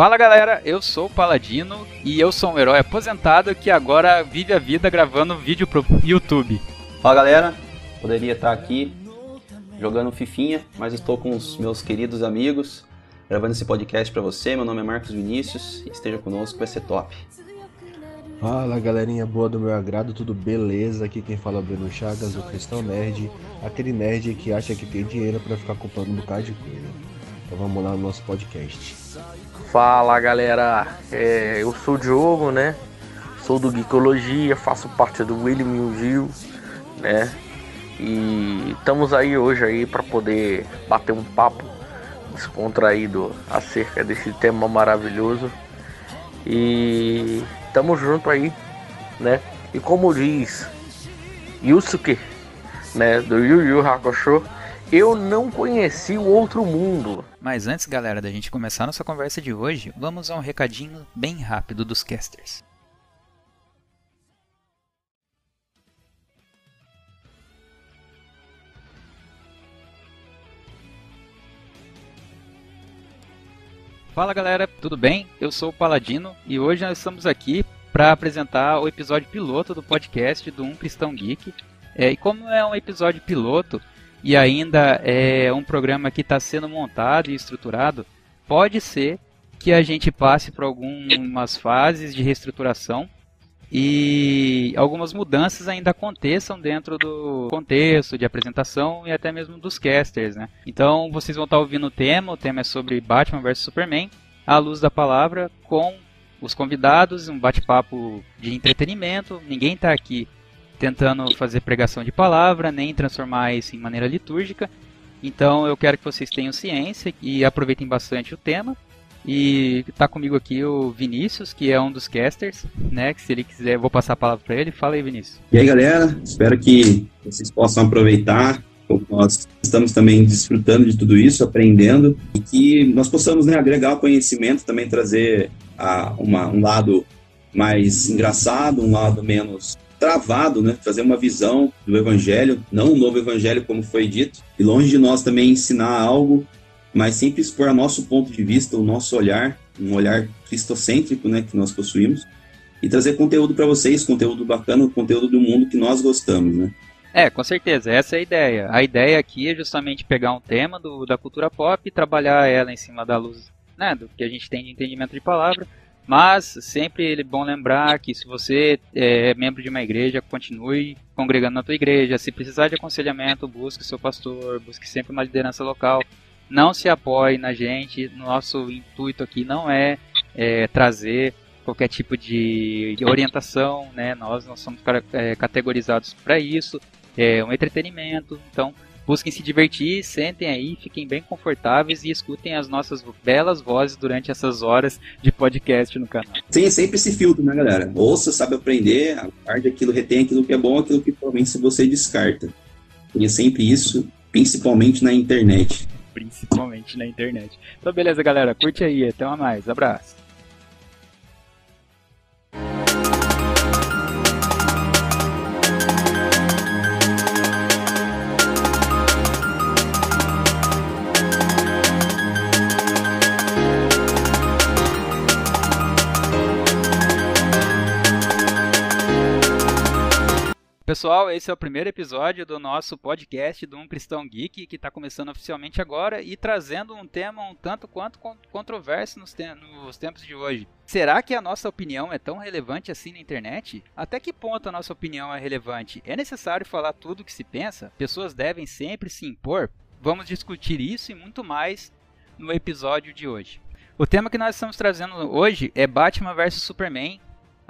Fala 0.00 0.16
galera, 0.16 0.62
eu 0.64 0.80
sou 0.80 1.08
o 1.08 1.10
Paladino 1.10 1.86
e 2.02 2.18
eu 2.18 2.32
sou 2.32 2.54
um 2.54 2.58
herói 2.58 2.78
aposentado 2.78 3.54
que 3.54 3.70
agora 3.70 4.22
vive 4.22 4.50
a 4.50 4.58
vida 4.58 4.88
gravando 4.88 5.36
vídeo 5.36 5.66
pro 5.66 5.84
YouTube. 6.02 6.58
Fala 7.02 7.16
galera, 7.16 7.54
poderia 8.00 8.32
estar 8.32 8.50
aqui 8.50 8.96
jogando 9.78 10.10
Fifinha, 10.10 10.64
mas 10.78 10.94
estou 10.94 11.18
com 11.18 11.36
os 11.36 11.58
meus 11.58 11.82
queridos 11.82 12.22
amigos 12.22 12.82
gravando 13.28 13.52
esse 13.52 13.66
podcast 13.66 14.10
para 14.10 14.22
você. 14.22 14.56
Meu 14.56 14.64
nome 14.64 14.80
é 14.80 14.82
Marcos 14.82 15.10
Vinícius 15.10 15.82
e 15.84 15.90
esteja 15.90 16.16
conosco, 16.16 16.58
vai 16.58 16.66
ser 16.66 16.80
top. 16.80 17.14
Fala 18.40 18.80
galerinha 18.80 19.26
boa 19.26 19.50
do 19.50 19.60
meu 19.60 19.74
agrado, 19.74 20.14
tudo 20.14 20.32
beleza? 20.32 21.04
Aqui 21.04 21.20
quem 21.20 21.36
fala 21.36 21.58
é 21.58 21.60
o 21.60 21.62
Bruno 21.62 21.92
Chagas, 21.92 22.36
o 22.36 22.42
Cristão 22.44 22.80
Nerd, 22.80 23.30
aquele 23.62 23.92
nerd 23.92 24.32
que 24.32 24.50
acha 24.50 24.74
que 24.74 24.86
tem 24.86 25.04
dinheiro 25.04 25.38
para 25.40 25.58
ficar 25.58 25.74
comprando 25.74 26.08
um 26.08 26.16
bocado 26.16 26.44
de 26.44 26.52
coisa. 26.52 26.88
Então 27.44 27.58
vamos 27.58 27.84
lá 27.84 27.90
no 27.90 27.98
nosso 27.98 28.22
podcast. 28.22 28.96
Fala 29.70 30.18
galera, 30.18 30.84
é, 31.12 31.58
eu 31.62 31.72
sou 31.72 31.94
o 31.94 31.98
Diogo, 31.98 32.50
né? 32.50 32.74
Sou 33.44 33.56
do 33.56 33.70
Geekologia, 33.70 34.56
faço 34.56 34.88
parte 34.88 35.22
do 35.22 35.44
William 35.44 35.96
Gil, 35.96 36.28
né? 36.98 37.32
E 37.96 38.74
estamos 38.76 39.14
aí 39.14 39.38
hoje 39.38 39.64
aí 39.64 39.86
para 39.86 40.02
poder 40.02 40.66
bater 40.88 41.12
um 41.12 41.22
papo 41.22 41.62
descontraído 42.34 43.30
acerca 43.48 44.02
desse 44.02 44.32
tema 44.32 44.66
maravilhoso. 44.66 45.48
E 46.44 47.44
tamo 47.72 47.96
junto 47.96 48.28
aí, 48.28 48.52
né? 49.20 49.38
E 49.72 49.78
como 49.78 50.12
diz 50.12 50.66
Yusuke, 51.62 52.18
né, 52.92 53.20
do 53.20 53.38
Yu 53.38 53.62
Yu 53.62 53.86
Hakusho, 53.86 54.42
eu 54.90 55.14
não 55.14 55.48
conheci 55.48 56.18
o 56.18 56.26
outro 56.26 56.64
mundo. 56.64 57.24
Mas 57.40 57.66
antes, 57.66 57.86
galera, 57.86 58.20
da 58.20 58.30
gente 58.30 58.50
começar 58.50 58.84
nossa 58.84 59.02
conversa 59.02 59.40
de 59.40 59.50
hoje, 59.50 59.90
vamos 59.96 60.30
a 60.30 60.36
um 60.36 60.40
recadinho 60.40 61.06
bem 61.14 61.40
rápido 61.40 61.86
dos 61.86 62.02
casters. 62.02 62.62
Fala 74.14 74.34
galera, 74.34 74.66
tudo 74.66 74.98
bem? 74.98 75.26
Eu 75.40 75.50
sou 75.50 75.70
o 75.70 75.72
Paladino 75.72 76.36
e 76.46 76.58
hoje 76.58 76.84
nós 76.84 76.98
estamos 76.98 77.24
aqui 77.24 77.64
para 77.90 78.12
apresentar 78.12 78.78
o 78.80 78.86
episódio 78.86 79.30
piloto 79.30 79.74
do 79.74 79.82
podcast 79.82 80.50
do 80.50 80.62
Um 80.62 80.76
Cristão 80.76 81.14
Geek. 81.14 81.54
É, 81.94 82.10
e 82.10 82.18
como 82.18 82.46
é 82.50 82.62
um 82.66 82.74
episódio 82.74 83.22
piloto, 83.22 83.80
e 84.22 84.36
ainda 84.36 85.00
é 85.02 85.52
um 85.52 85.62
programa 85.62 86.10
que 86.10 86.20
está 86.20 86.38
sendo 86.38 86.68
montado 86.68 87.30
e 87.30 87.34
estruturado, 87.34 88.06
pode 88.46 88.80
ser 88.80 89.18
que 89.58 89.72
a 89.72 89.82
gente 89.82 90.10
passe 90.10 90.50
por 90.50 90.64
algumas 90.64 91.56
fases 91.56 92.14
de 92.14 92.22
reestruturação 92.22 93.08
e 93.70 94.74
algumas 94.76 95.12
mudanças 95.12 95.68
ainda 95.68 95.92
aconteçam 95.92 96.60
dentro 96.60 96.98
do 96.98 97.48
contexto 97.50 98.18
de 98.18 98.24
apresentação 98.24 99.06
e 99.06 99.12
até 99.12 99.30
mesmo 99.30 99.58
dos 99.58 99.78
casters, 99.78 100.34
né? 100.34 100.48
Então 100.66 101.10
vocês 101.12 101.36
vão 101.36 101.44
estar 101.44 101.58
ouvindo 101.58 101.86
o 101.86 101.90
tema, 101.90 102.32
o 102.32 102.36
tema 102.36 102.62
é 102.62 102.64
sobre 102.64 103.00
Batman 103.00 103.40
vs 103.40 103.58
Superman, 103.58 104.10
à 104.46 104.58
luz 104.58 104.80
da 104.80 104.90
palavra, 104.90 105.50
com 105.64 105.94
os 106.40 106.54
convidados, 106.54 107.28
um 107.28 107.38
bate-papo 107.38 108.24
de 108.38 108.54
entretenimento. 108.54 109.40
Ninguém 109.46 109.74
está 109.74 109.92
aqui 109.92 110.26
tentando 110.80 111.36
fazer 111.36 111.60
pregação 111.60 112.02
de 112.02 112.10
palavra, 112.10 112.72
nem 112.72 112.94
transformar 112.94 113.54
isso 113.54 113.76
em 113.76 113.78
maneira 113.78 114.06
litúrgica. 114.06 114.68
Então 115.22 115.66
eu 115.66 115.76
quero 115.76 115.98
que 115.98 116.04
vocês 116.04 116.30
tenham 116.30 116.52
ciência 116.52 117.12
e 117.20 117.44
aproveitem 117.44 117.86
bastante 117.86 118.32
o 118.32 118.38
tema. 118.38 118.74
E 119.26 119.84
está 119.86 120.08
comigo 120.08 120.34
aqui 120.34 120.64
o 120.64 120.90
Vinícius, 120.90 121.52
que 121.52 121.70
é 121.70 121.78
um 121.78 121.92
dos 121.92 122.08
casters, 122.08 122.64
né? 122.90 123.12
Que 123.12 123.20
se 123.20 123.30
ele 123.30 123.44
quiser, 123.44 123.76
vou 123.76 123.90
passar 123.90 124.14
a 124.14 124.16
palavra 124.16 124.42
para 124.42 124.56
ele. 124.56 124.70
Fala 124.70 124.94
aí, 124.94 125.02
Vinícius. 125.02 125.38
E 125.52 125.58
aí, 125.58 125.66
galera, 125.66 126.18
espero 126.24 126.58
que 126.58 127.06
vocês 127.22 127.50
possam 127.50 127.84
aproveitar. 127.84 128.64
Nós 129.10 129.46
estamos 129.62 129.92
também 129.92 130.24
desfrutando 130.24 130.86
de 130.86 130.96
tudo 130.96 131.18
isso, 131.18 131.44
aprendendo, 131.44 132.18
e 132.34 132.40
que 132.40 132.84
nós 132.92 133.08
possamos 133.08 133.44
né, 133.44 133.56
agregar 133.56 133.92
o 133.92 133.98
conhecimento, 133.98 134.64
também 134.64 134.88
trazer 134.88 135.50
a, 135.78 136.14
uma, 136.18 136.48
um 136.48 136.60
lado 136.60 137.04
mais 137.54 138.08
engraçado, 138.08 138.82
um 138.82 138.90
lado 138.90 139.22
menos 139.22 139.76
travado, 140.00 140.62
né? 140.62 140.76
Fazer 140.82 141.02
uma 141.02 141.16
visão 141.16 141.70
do 141.86 141.96
evangelho, 141.96 142.64
não 142.72 142.94
um 142.94 142.98
novo 142.98 143.18
evangelho 143.18 143.64
como 143.64 143.82
foi 143.82 144.08
dito, 144.08 144.40
e 144.58 144.64
longe 144.64 144.88
de 144.88 144.98
nós 144.98 145.22
também 145.22 145.50
ensinar 145.50 146.00
algo, 146.00 146.46
mas 146.92 147.14
sempre 147.14 147.42
expor 147.42 147.72
nosso 147.74 148.06
ponto 148.06 148.32
de 148.32 148.42
vista, 148.42 148.76
o 148.76 148.82
nosso 148.82 149.14
olhar, 149.14 149.58
um 149.78 149.94
olhar 149.94 150.26
cristocêntrico, 150.48 151.28
né, 151.28 151.42
que 151.42 151.56
nós 151.56 151.70
possuímos, 151.70 152.26
e 152.82 152.88
trazer 152.88 153.12
conteúdo 153.12 153.54
para 153.54 153.66
vocês, 153.66 154.02
conteúdo 154.02 154.44
bacana, 154.44 154.88
conteúdo 154.88 155.28
do 155.28 155.38
mundo 155.38 155.68
que 155.68 155.76
nós 155.76 156.00
gostamos, 156.00 156.56
né? 156.56 156.74
É, 157.12 157.28
com 157.28 157.42
certeza, 157.42 157.90
essa 157.90 158.16
é 158.16 158.20
a 158.20 158.22
ideia. 158.22 158.68
A 158.70 158.82
ideia 158.82 159.18
aqui 159.18 159.48
é 159.48 159.54
justamente 159.54 160.04
pegar 160.04 160.32
um 160.32 160.40
tema 160.40 160.78
do, 160.78 161.04
da 161.04 161.18
cultura 161.18 161.50
pop 161.50 161.82
e 161.84 161.90
trabalhar 161.90 162.48
ela 162.48 162.72
em 162.72 162.76
cima 162.76 163.04
da 163.04 163.18
luz, 163.18 163.52
né, 163.76 163.94
do 163.94 164.08
que 164.16 164.24
a 164.24 164.28
gente 164.28 164.48
tem 164.48 164.64
de 164.64 164.70
entendimento 164.70 165.12
de 165.12 165.20
palavra, 165.20 165.66
mas 166.06 166.58
sempre 166.60 167.12
é 167.12 167.22
bom 167.22 167.44
lembrar 167.44 167.98
que 167.98 168.14
se 168.14 168.26
você 168.26 168.80
é 168.94 169.34
membro 169.34 169.62
de 169.62 169.68
uma 169.68 169.82
igreja, 169.82 170.20
continue 170.20 170.96
congregando 171.14 171.54
na 171.54 171.62
tua 171.62 171.74
igreja. 171.74 172.18
Se 172.18 172.32
precisar 172.32 172.68
de 172.68 172.74
aconselhamento, 172.74 173.46
busque 173.46 173.84
seu 173.84 173.98
pastor, 173.98 174.60
busque 174.60 174.88
sempre 174.88 175.12
uma 175.12 175.22
liderança 175.22 175.62
local. 175.62 176.02
Não 176.48 176.74
se 176.74 176.88
apoie 176.88 177.38
na 177.38 177.52
gente. 177.52 178.08
Nosso 178.16 178.70
intuito 178.70 179.22
aqui 179.22 179.44
não 179.44 179.70
é, 179.70 179.98
é 180.34 180.66
trazer 180.66 181.32
qualquer 181.64 181.88
tipo 181.88 182.16
de, 182.16 182.96
de, 182.96 183.04
orientação, 183.04 183.88
né? 183.94 184.14
Nós 184.14 184.46
não 184.46 184.56
somos 184.56 184.80
é, 185.12 185.36
categorizados 185.36 186.14
para 186.14 186.38
isso. 186.38 186.80
É 187.16 187.44
um 187.44 187.52
entretenimento. 187.52 188.40
Então, 188.50 188.74
Busquem 189.06 189.32
se 189.32 189.42
divertir, 189.42 190.04
sentem 190.04 190.48
aí, 190.48 190.76
fiquem 190.80 191.06
bem 191.06 191.22
confortáveis 191.22 192.04
e 192.04 192.10
escutem 192.10 192.54
as 192.54 192.68
nossas 192.68 193.04
belas 193.24 193.60
vozes 193.60 193.96
durante 193.96 194.30
essas 194.30 194.62
horas 194.62 195.00
de 195.20 195.32
podcast 195.32 195.98
no 195.98 196.06
canal. 196.06 196.32
Tem 196.50 196.70
sempre 196.70 196.96
esse 196.96 197.12
filtro, 197.16 197.42
né, 197.42 197.54
galera? 197.54 197.90
Ouça, 197.94 198.30
sabe 198.30 198.54
aprender, 198.54 199.18
guarde 199.44 199.68
aquilo, 199.68 199.92
retém 199.92 200.24
aquilo 200.24 200.44
que 200.44 200.52
é 200.52 200.58
bom, 200.58 200.78
aquilo 200.78 201.02
que 201.02 201.12
provavelmente 201.12 201.58
você 201.58 201.86
descarta. 201.86 202.48
Tenha 203.12 203.28
sempre 203.28 203.68
isso, 203.68 204.08
principalmente 204.30 205.02
na 205.02 205.12
internet. 205.12 205.88
Principalmente 206.14 206.96
na 206.96 207.06
internet. 207.06 207.58
Então, 207.78 207.92
beleza, 207.92 208.22
galera. 208.22 208.54
Curte 208.54 208.84
aí. 208.84 209.08
Até 209.08 209.24
mais. 209.36 209.68
Abraço. 209.68 210.19
Pessoal, 230.90 231.30
esse 231.30 231.48
é 231.48 231.54
o 231.54 231.56
primeiro 231.56 231.88
episódio 231.88 232.44
do 232.44 232.58
nosso 232.58 232.98
podcast 232.98 233.64
do 233.64 233.78
Um 233.78 233.86
Cristão 233.86 234.26
Geek, 234.26 234.66
que 234.66 234.74
está 234.74 234.90
começando 234.90 235.28
oficialmente 235.28 235.80
agora 235.80 236.20
e 236.20 236.36
trazendo 236.36 236.96
um 236.96 237.06
tema 237.06 237.48
um 237.48 237.54
tanto 237.54 237.86
quanto 237.86 238.18
controverso 238.50 239.20
nos, 239.20 239.32
te 239.32 239.54
nos 239.54 239.96
tempos 239.96 240.20
de 240.26 240.34
hoje. 240.34 240.66
Será 240.84 241.22
que 241.22 241.32
a 241.32 241.40
nossa 241.40 241.68
opinião 241.68 242.12
é 242.12 242.18
tão 242.18 242.38
relevante 242.38 242.90
assim 242.90 243.12
na 243.12 243.20
internet? 243.20 243.84
Até 243.96 244.18
que 244.18 244.32
ponto 244.32 244.68
a 244.68 244.72
nossa 244.72 244.92
opinião 244.92 245.32
é 245.32 245.38
relevante? 245.38 246.02
É 246.04 246.16
necessário 246.16 246.66
falar 246.66 246.92
tudo 246.92 247.20
o 247.20 247.24
que 247.24 247.32
se 247.32 247.44
pensa? 247.44 247.92
Pessoas 247.96 248.34
devem 248.34 248.66
sempre 248.66 249.08
se 249.08 249.24
impor? 249.24 249.70
Vamos 250.02 250.26
discutir 250.26 250.80
isso 250.80 251.12
e 251.12 251.14
muito 251.14 251.44
mais 251.44 251.92
no 252.36 252.52
episódio 252.52 253.14
de 253.14 253.28
hoje. 253.28 253.62
O 253.96 254.08
tema 254.08 254.28
que 254.28 254.38
nós 254.38 254.56
estamos 254.56 254.76
trazendo 254.76 255.14
hoje 255.32 255.70
é 255.76 255.86
Batman 255.86 256.34
vs 256.34 256.54
Superman, 256.54 257.20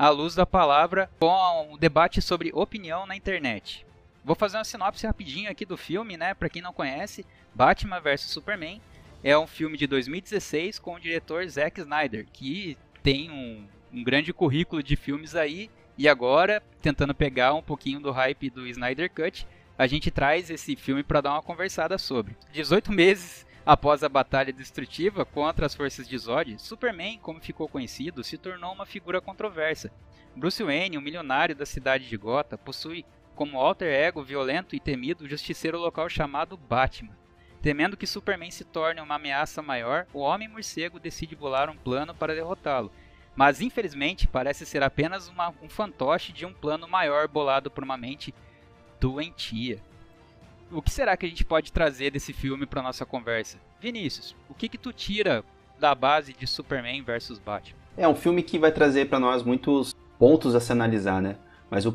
à 0.00 0.08
luz 0.08 0.35
da 0.35 0.47
palavra 0.47 1.11
com 1.20 1.75
um 1.75 1.76
debate 1.76 2.23
sobre 2.23 2.50
opinião 2.55 3.05
na 3.05 3.14
internet. 3.14 3.85
Vou 4.25 4.35
fazer 4.35 4.56
uma 4.56 4.64
sinopse 4.64 5.06
rapidinho 5.06 5.50
aqui 5.50 5.67
do 5.67 5.76
filme, 5.76 6.17
né? 6.17 6.32
Para 6.32 6.49
quem 6.49 6.62
não 6.62 6.73
conhece, 6.73 7.26
Batman 7.55 8.00
vs 8.00 8.23
Superman 8.23 8.81
é 9.23 9.37
um 9.37 9.47
filme 9.47 9.76
de 9.76 9.87
2016 9.87 10.79
com 10.79 10.94
o 10.94 10.99
diretor 10.99 11.47
Zack 11.47 11.79
Snyder, 11.82 12.26
que 12.32 12.79
tem 13.02 13.31
um, 13.31 13.67
um 13.93 14.02
grande 14.02 14.32
currículo 14.32 14.82
de 14.82 14.97
filmes 14.97 15.35
aí 15.35 15.70
e 15.99 16.08
agora, 16.08 16.62
tentando 16.81 17.14
pegar 17.14 17.53
um 17.53 17.62
pouquinho 17.62 18.00
do 18.00 18.11
hype 18.11 18.49
do 18.49 18.67
Snyder 18.67 19.12
Cut, 19.12 19.46
a 19.76 19.87
gente 19.87 20.11
traz 20.11 20.49
esse 20.49 20.76
filme 20.76 21.03
para 21.03 21.20
dar 21.20 21.32
uma 21.32 21.43
conversada 21.43 21.99
sobre. 21.99 22.35
18 22.55 22.91
meses 22.91 23.46
Após 23.65 24.03
a 24.03 24.09
batalha 24.09 24.53
destrutiva 24.53 25.25
contra 25.25 25.67
as 25.67 25.75
forças 25.75 26.09
de 26.09 26.17
Zod, 26.17 26.59
Superman, 26.59 27.19
como 27.19 27.41
ficou 27.41 27.69
conhecido, 27.69 28.25
se 28.25 28.39
tornou 28.39 28.73
uma 28.73 28.87
figura 28.87 29.21
controversa. 29.21 29.93
Bruce 30.35 30.62
Wayne, 30.62 30.97
um 30.97 31.03
milionário 31.03 31.55
da 31.55 31.67
cidade 31.67 32.09
de 32.09 32.17
Gotham, 32.17 32.57
possui 32.57 33.05
como 33.35 33.59
alter 33.59 33.93
ego 33.93 34.23
violento 34.23 34.75
e 34.75 34.81
temido 34.81 35.25
o 35.25 35.29
justiceiro 35.29 35.79
local 35.79 36.09
chamado 36.09 36.57
Batman. 36.57 37.17
Temendo 37.61 37.97
que 37.97 38.07
Superman 38.07 38.51
se 38.51 38.65
torne 38.65 39.03
uma 39.03 39.17
ameaça 39.17 39.61
maior, 39.61 40.06
o 40.15 40.21
Homem-Morcego 40.21 40.99
decide 40.99 41.37
bolar 41.37 41.69
um 41.69 41.77
plano 41.77 42.15
para 42.15 42.35
derrotá-lo. 42.35 42.91
Mas 43.37 43.61
infelizmente 43.61 44.27
parece 44.27 44.65
ser 44.65 44.83
apenas 44.83 45.29
uma, 45.29 45.55
um 45.63 45.69
fantoche 45.69 46.33
de 46.33 46.47
um 46.47 46.53
plano 46.53 46.89
maior 46.89 47.29
bolado 47.29 47.71
por 47.71 47.85
uma 47.85 47.97
mente 47.97 48.35
doentia. 48.99 49.83
O 50.72 50.81
que 50.81 50.90
será 50.90 51.17
que 51.17 51.26
a 51.26 51.28
gente 51.28 51.44
pode 51.44 51.72
trazer 51.72 52.12
desse 52.12 52.32
filme 52.32 52.64
para 52.64 52.81
nossa 52.81 53.05
conversa? 53.05 53.58
Vinícius, 53.81 54.37
o 54.49 54.55
que 54.55 54.69
que 54.69 54.78
tu 54.78 54.93
tira 54.93 55.43
da 55.81 55.94
base 55.96 56.32
de 56.32 56.46
Superman 56.46 57.02
versus 57.02 57.40
Batman? 57.40 57.76
É 57.96 58.06
um 58.06 58.14
filme 58.14 58.40
que 58.40 58.56
vai 58.56 58.70
trazer 58.70 59.08
para 59.08 59.19
nós 59.19 59.43
muitos 59.43 59.93
pontos 60.17 60.55
a 60.55 60.61
se 60.61 60.70
analisar, 60.70 61.20
né? 61.20 61.37
Mas 61.69 61.87
o, 61.87 61.93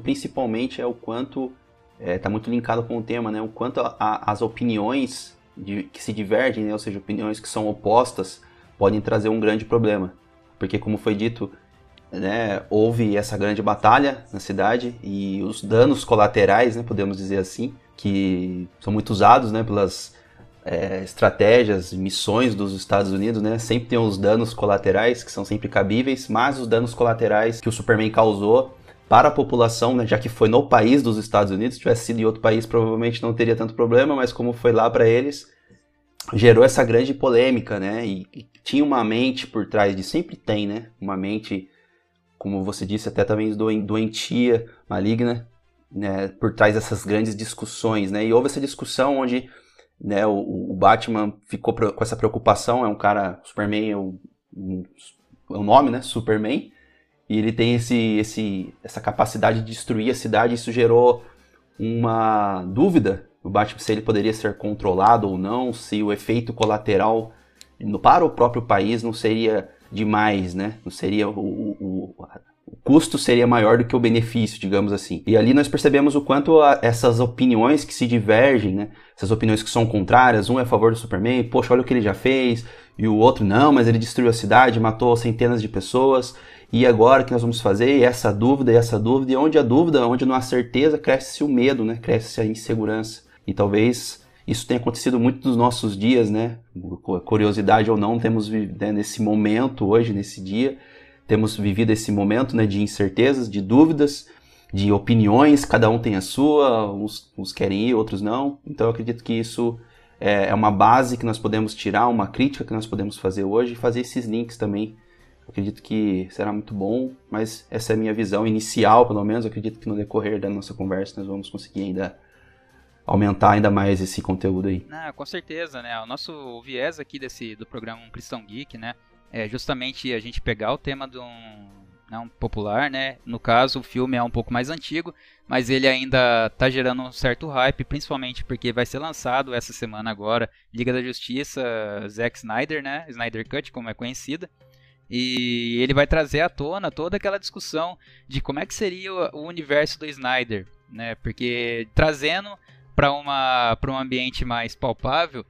principalmente 0.00 0.80
é 0.80 0.86
o 0.86 0.94
quanto 0.94 1.52
está 1.98 2.28
é, 2.28 2.32
muito 2.32 2.48
linkado 2.48 2.84
com 2.84 2.98
o 2.98 3.02
tema, 3.02 3.30
né? 3.32 3.42
O 3.42 3.48
quanto 3.48 3.80
a, 3.80 3.96
a, 3.98 4.30
as 4.30 4.40
opiniões 4.40 5.36
de, 5.56 5.84
que 5.84 6.00
se 6.00 6.12
divergem, 6.12 6.64
né? 6.64 6.72
ou 6.72 6.78
seja, 6.78 6.98
opiniões 6.98 7.40
que 7.40 7.48
são 7.48 7.68
opostas, 7.68 8.40
podem 8.78 9.00
trazer 9.00 9.28
um 9.28 9.40
grande 9.40 9.64
problema. 9.64 10.14
Porque, 10.58 10.78
como 10.78 10.96
foi 10.96 11.14
dito, 11.14 11.50
né, 12.10 12.62
houve 12.70 13.16
essa 13.16 13.36
grande 13.36 13.60
batalha 13.60 14.24
na 14.32 14.38
cidade 14.38 14.94
e 15.02 15.42
os 15.42 15.62
danos 15.62 16.04
colaterais, 16.04 16.76
né, 16.76 16.82
podemos 16.82 17.16
dizer 17.16 17.38
assim, 17.38 17.74
que 17.96 18.68
são 18.80 18.92
muito 18.92 19.10
usados 19.10 19.52
né, 19.52 19.62
pelas 19.62 20.14
é, 20.64 21.02
estratégias, 21.02 21.92
missões 21.92 22.54
dos 22.54 22.72
Estados 22.74 23.12
Unidos, 23.12 23.42
né? 23.42 23.58
Sempre 23.58 23.88
tem 23.88 23.98
os 23.98 24.16
danos 24.16 24.54
colaterais 24.54 25.24
que 25.24 25.32
são 25.32 25.44
sempre 25.44 25.68
cabíveis, 25.68 26.28
mas 26.28 26.58
os 26.58 26.66
danos 26.66 26.94
colaterais 26.94 27.60
que 27.60 27.68
o 27.68 27.72
Superman 27.72 28.10
causou 28.10 28.76
para 29.08 29.28
a 29.28 29.30
população, 29.30 29.94
né, 29.94 30.06
já 30.06 30.18
que 30.18 30.30
foi 30.30 30.48
no 30.48 30.66
país 30.68 31.02
dos 31.02 31.18
Estados 31.18 31.52
Unidos, 31.52 31.74
se 31.74 31.80
tivesse 31.80 32.06
sido 32.06 32.20
em 32.20 32.24
outro 32.24 32.40
país 32.40 32.64
provavelmente 32.64 33.22
não 33.22 33.34
teria 33.34 33.54
tanto 33.54 33.74
problema, 33.74 34.16
mas 34.16 34.32
como 34.32 34.54
foi 34.54 34.72
lá 34.72 34.88
para 34.88 35.06
eles, 35.06 35.52
gerou 36.32 36.64
essa 36.64 36.82
grande 36.82 37.12
polêmica, 37.12 37.78
né? 37.78 38.06
E, 38.06 38.26
e, 38.32 38.46
tinha 38.64 38.84
uma 38.84 39.02
mente 39.02 39.46
por 39.46 39.66
trás 39.66 39.94
de 39.94 40.02
sempre 40.02 40.36
tem, 40.36 40.66
né? 40.66 40.86
Uma 41.00 41.16
mente, 41.16 41.68
como 42.38 42.62
você 42.62 42.86
disse, 42.86 43.08
até 43.08 43.24
também 43.24 43.52
doentia, 43.84 44.66
maligna, 44.88 45.48
né? 45.92 46.28
Por 46.28 46.54
trás 46.54 46.74
dessas 46.74 47.04
grandes 47.04 47.36
discussões, 47.36 48.10
né? 48.10 48.24
E 48.24 48.32
houve 48.32 48.46
essa 48.46 48.60
discussão 48.60 49.18
onde, 49.18 49.48
né? 50.00 50.26
O, 50.26 50.70
o 50.70 50.74
Batman 50.74 51.34
ficou 51.46 51.74
com 51.74 52.02
essa 52.02 52.16
preocupação, 52.16 52.84
é 52.84 52.88
um 52.88 52.96
cara, 52.96 53.40
Superman 53.44 53.90
é 53.90 53.96
o, 53.96 54.18
um, 54.56 54.82
é 55.50 55.56
o 55.56 55.62
nome, 55.62 55.90
né? 55.90 56.02
Superman 56.02 56.72
e 57.32 57.38
ele 57.38 57.50
tem 57.50 57.74
esse, 57.74 57.96
esse, 58.18 58.74
essa 58.84 59.00
capacidade 59.00 59.60
de 59.60 59.64
destruir 59.64 60.10
a 60.10 60.14
cidade. 60.14 60.52
Isso 60.52 60.70
gerou 60.70 61.24
uma 61.78 62.62
dúvida 62.62 63.26
no 63.42 63.48
Batman 63.48 63.78
se 63.78 63.90
ele 63.90 64.02
poderia 64.02 64.34
ser 64.34 64.58
controlado 64.58 65.26
ou 65.26 65.38
não, 65.38 65.72
se 65.72 66.02
o 66.02 66.12
efeito 66.12 66.52
colateral 66.52 67.32
para 68.02 68.22
o 68.22 68.28
próprio 68.28 68.60
país 68.60 69.02
não 69.02 69.14
seria 69.14 69.70
demais, 69.90 70.54
né? 70.54 70.78
Não 70.84 70.92
seria 70.92 71.26
o, 71.26 71.32
o, 71.32 72.14
o 72.18 72.26
custo 72.84 73.16
seria 73.16 73.46
maior 73.46 73.78
do 73.78 73.84
que 73.84 73.94
o 73.94 74.00
benefício, 74.00 74.60
digamos 74.60 74.92
assim. 74.92 75.22
E 75.26 75.36
ali 75.36 75.54
nós 75.54 75.68
percebemos 75.68 76.14
o 76.14 76.20
quanto 76.20 76.60
a, 76.60 76.78
essas 76.82 77.20
opiniões 77.20 77.84
que 77.84 77.94
se 77.94 78.06
divergem, 78.06 78.74
né? 78.74 78.88
Essas 79.16 79.30
opiniões 79.30 79.62
que 79.62 79.70
são 79.70 79.86
contrárias, 79.86 80.50
um 80.50 80.58
é 80.58 80.62
a 80.62 80.66
favor 80.66 80.92
do 80.92 80.98
Superman, 80.98 81.44
poxa, 81.44 81.72
olha 81.72 81.82
o 81.82 81.84
que 81.84 81.92
ele 81.94 82.02
já 82.02 82.14
fez, 82.14 82.64
e 82.98 83.06
o 83.06 83.16
outro 83.16 83.44
não, 83.44 83.72
mas 83.72 83.88
ele 83.88 83.98
destruiu 83.98 84.30
a 84.30 84.32
cidade, 84.32 84.80
matou 84.80 85.16
centenas 85.16 85.62
de 85.62 85.68
pessoas. 85.68 86.34
E 86.72 86.86
agora 86.86 87.22
o 87.22 87.26
que 87.26 87.32
nós 87.32 87.42
vamos 87.42 87.60
fazer? 87.60 87.98
E 87.98 88.02
essa 88.02 88.32
dúvida, 88.32 88.72
e 88.72 88.76
essa 88.76 88.98
dúvida, 88.98 89.32
e 89.32 89.36
onde 89.36 89.58
a 89.58 89.62
dúvida, 89.62 90.06
onde 90.06 90.24
não 90.24 90.34
há 90.34 90.40
certeza, 90.40 90.98
cresce 90.98 91.44
o 91.44 91.48
medo, 91.48 91.84
né? 91.84 91.98
Cresce 92.00 92.40
a 92.40 92.44
insegurança. 92.44 93.22
E 93.46 93.52
talvez 93.52 94.24
isso 94.46 94.66
tenha 94.66 94.80
acontecido 94.80 95.20
muito 95.20 95.46
nos 95.46 95.56
nossos 95.56 95.96
dias, 95.96 96.30
né? 96.30 96.58
Curiosidade 97.24 97.90
ou 97.90 97.96
não, 97.96 98.18
temos 98.18 98.48
né, 98.48 98.90
nesse 98.92 99.22
momento 99.22 99.86
hoje, 99.86 100.12
nesse 100.12 100.42
dia, 100.42 100.78
temos 101.32 101.56
vivido 101.56 101.88
esse 101.88 102.12
momento 102.12 102.54
né, 102.54 102.66
de 102.66 102.82
incertezas, 102.82 103.50
de 103.50 103.62
dúvidas, 103.62 104.28
de 104.70 104.92
opiniões, 104.92 105.64
cada 105.64 105.88
um 105.88 105.98
tem 105.98 106.14
a 106.14 106.20
sua, 106.20 106.92
uns, 106.92 107.32
uns 107.38 107.54
querem 107.54 107.88
ir, 107.88 107.94
outros 107.94 108.20
não. 108.20 108.58
Então 108.66 108.86
eu 108.86 108.90
acredito 108.90 109.24
que 109.24 109.32
isso 109.32 109.80
é, 110.20 110.48
é 110.48 110.54
uma 110.54 110.70
base 110.70 111.16
que 111.16 111.24
nós 111.24 111.38
podemos 111.38 111.74
tirar, 111.74 112.06
uma 112.08 112.26
crítica 112.26 112.66
que 112.66 112.74
nós 112.74 112.86
podemos 112.86 113.16
fazer 113.16 113.44
hoje 113.44 113.72
e 113.72 113.76
fazer 113.76 114.00
esses 114.00 114.26
links 114.26 114.58
também 114.58 114.94
acredito 115.48 115.82
que 115.82 116.28
será 116.30 116.52
muito 116.52 116.74
bom, 116.74 117.12
mas 117.30 117.66
essa 117.70 117.92
é 117.92 117.94
a 117.94 117.98
minha 117.98 118.12
visão 118.12 118.46
inicial, 118.46 119.06
pelo 119.06 119.24
menos. 119.24 119.44
Eu 119.44 119.50
acredito 119.50 119.80
que 119.80 119.88
no 119.88 119.96
decorrer 119.96 120.38
da 120.38 120.50
nossa 120.50 120.74
conversa 120.74 121.18
nós 121.18 121.26
vamos 121.26 121.48
conseguir 121.48 121.82
ainda 121.82 122.18
aumentar 123.06 123.52
ainda 123.52 123.70
mais 123.70 124.00
esse 124.00 124.20
conteúdo 124.22 124.68
aí. 124.68 124.86
Ah, 124.90 125.12
com 125.12 125.26
certeza, 125.26 125.82
né? 125.82 125.98
O 126.00 126.06
nosso 126.06 126.62
viés 126.62 127.00
aqui 127.00 127.18
desse 127.18 127.56
do 127.56 127.66
programa 127.66 128.00
Cristão 128.10 128.44
Geek, 128.44 128.78
né, 128.78 128.94
é 129.32 129.48
justamente 129.48 130.12
a 130.12 130.20
gente 130.20 130.40
pegar 130.40 130.72
o 130.72 130.78
tema 130.78 131.08
de 131.08 131.18
um, 131.18 131.68
né, 132.10 132.18
um 132.18 132.28
popular, 132.28 132.90
né? 132.90 133.16
No 133.24 133.40
caso, 133.40 133.80
o 133.80 133.82
filme 133.82 134.16
é 134.16 134.22
um 134.22 134.30
pouco 134.30 134.52
mais 134.52 134.68
antigo, 134.68 135.14
mas 135.48 135.70
ele 135.70 135.88
ainda 135.88 136.50
tá 136.50 136.68
gerando 136.68 137.02
um 137.02 137.10
certo 137.10 137.48
hype, 137.48 137.84
principalmente 137.84 138.44
porque 138.44 138.70
vai 138.72 138.84
ser 138.84 138.98
lançado 138.98 139.54
essa 139.54 139.72
semana 139.72 140.10
agora 140.10 140.50
Liga 140.72 140.92
da 140.92 141.02
Justiça, 141.02 141.62
Zack 142.08 142.36
Snyder, 142.36 142.82
né? 142.82 143.06
Snyder 143.08 143.48
Cut, 143.48 143.72
como 143.72 143.88
é 143.88 143.94
conhecida. 143.94 144.50
E 145.08 145.78
ele 145.80 145.94
vai 145.94 146.06
trazer 146.06 146.40
à 146.40 146.48
tona 146.50 146.90
toda 146.90 147.16
aquela 147.16 147.38
discussão 147.38 147.98
de 148.28 148.40
como 148.40 148.60
é 148.60 148.66
que 148.66 148.74
seria 148.74 149.12
o 149.32 149.46
universo 149.46 149.98
do 149.98 150.06
Snyder, 150.06 150.66
né? 150.90 151.14
Porque 151.16 151.88
trazendo 151.94 152.50
para 152.94 153.10
uma 153.10 153.76
para 153.76 153.90
um 153.90 153.96
ambiente 153.96 154.44
mais 154.44 154.74
palpável, 154.74 155.44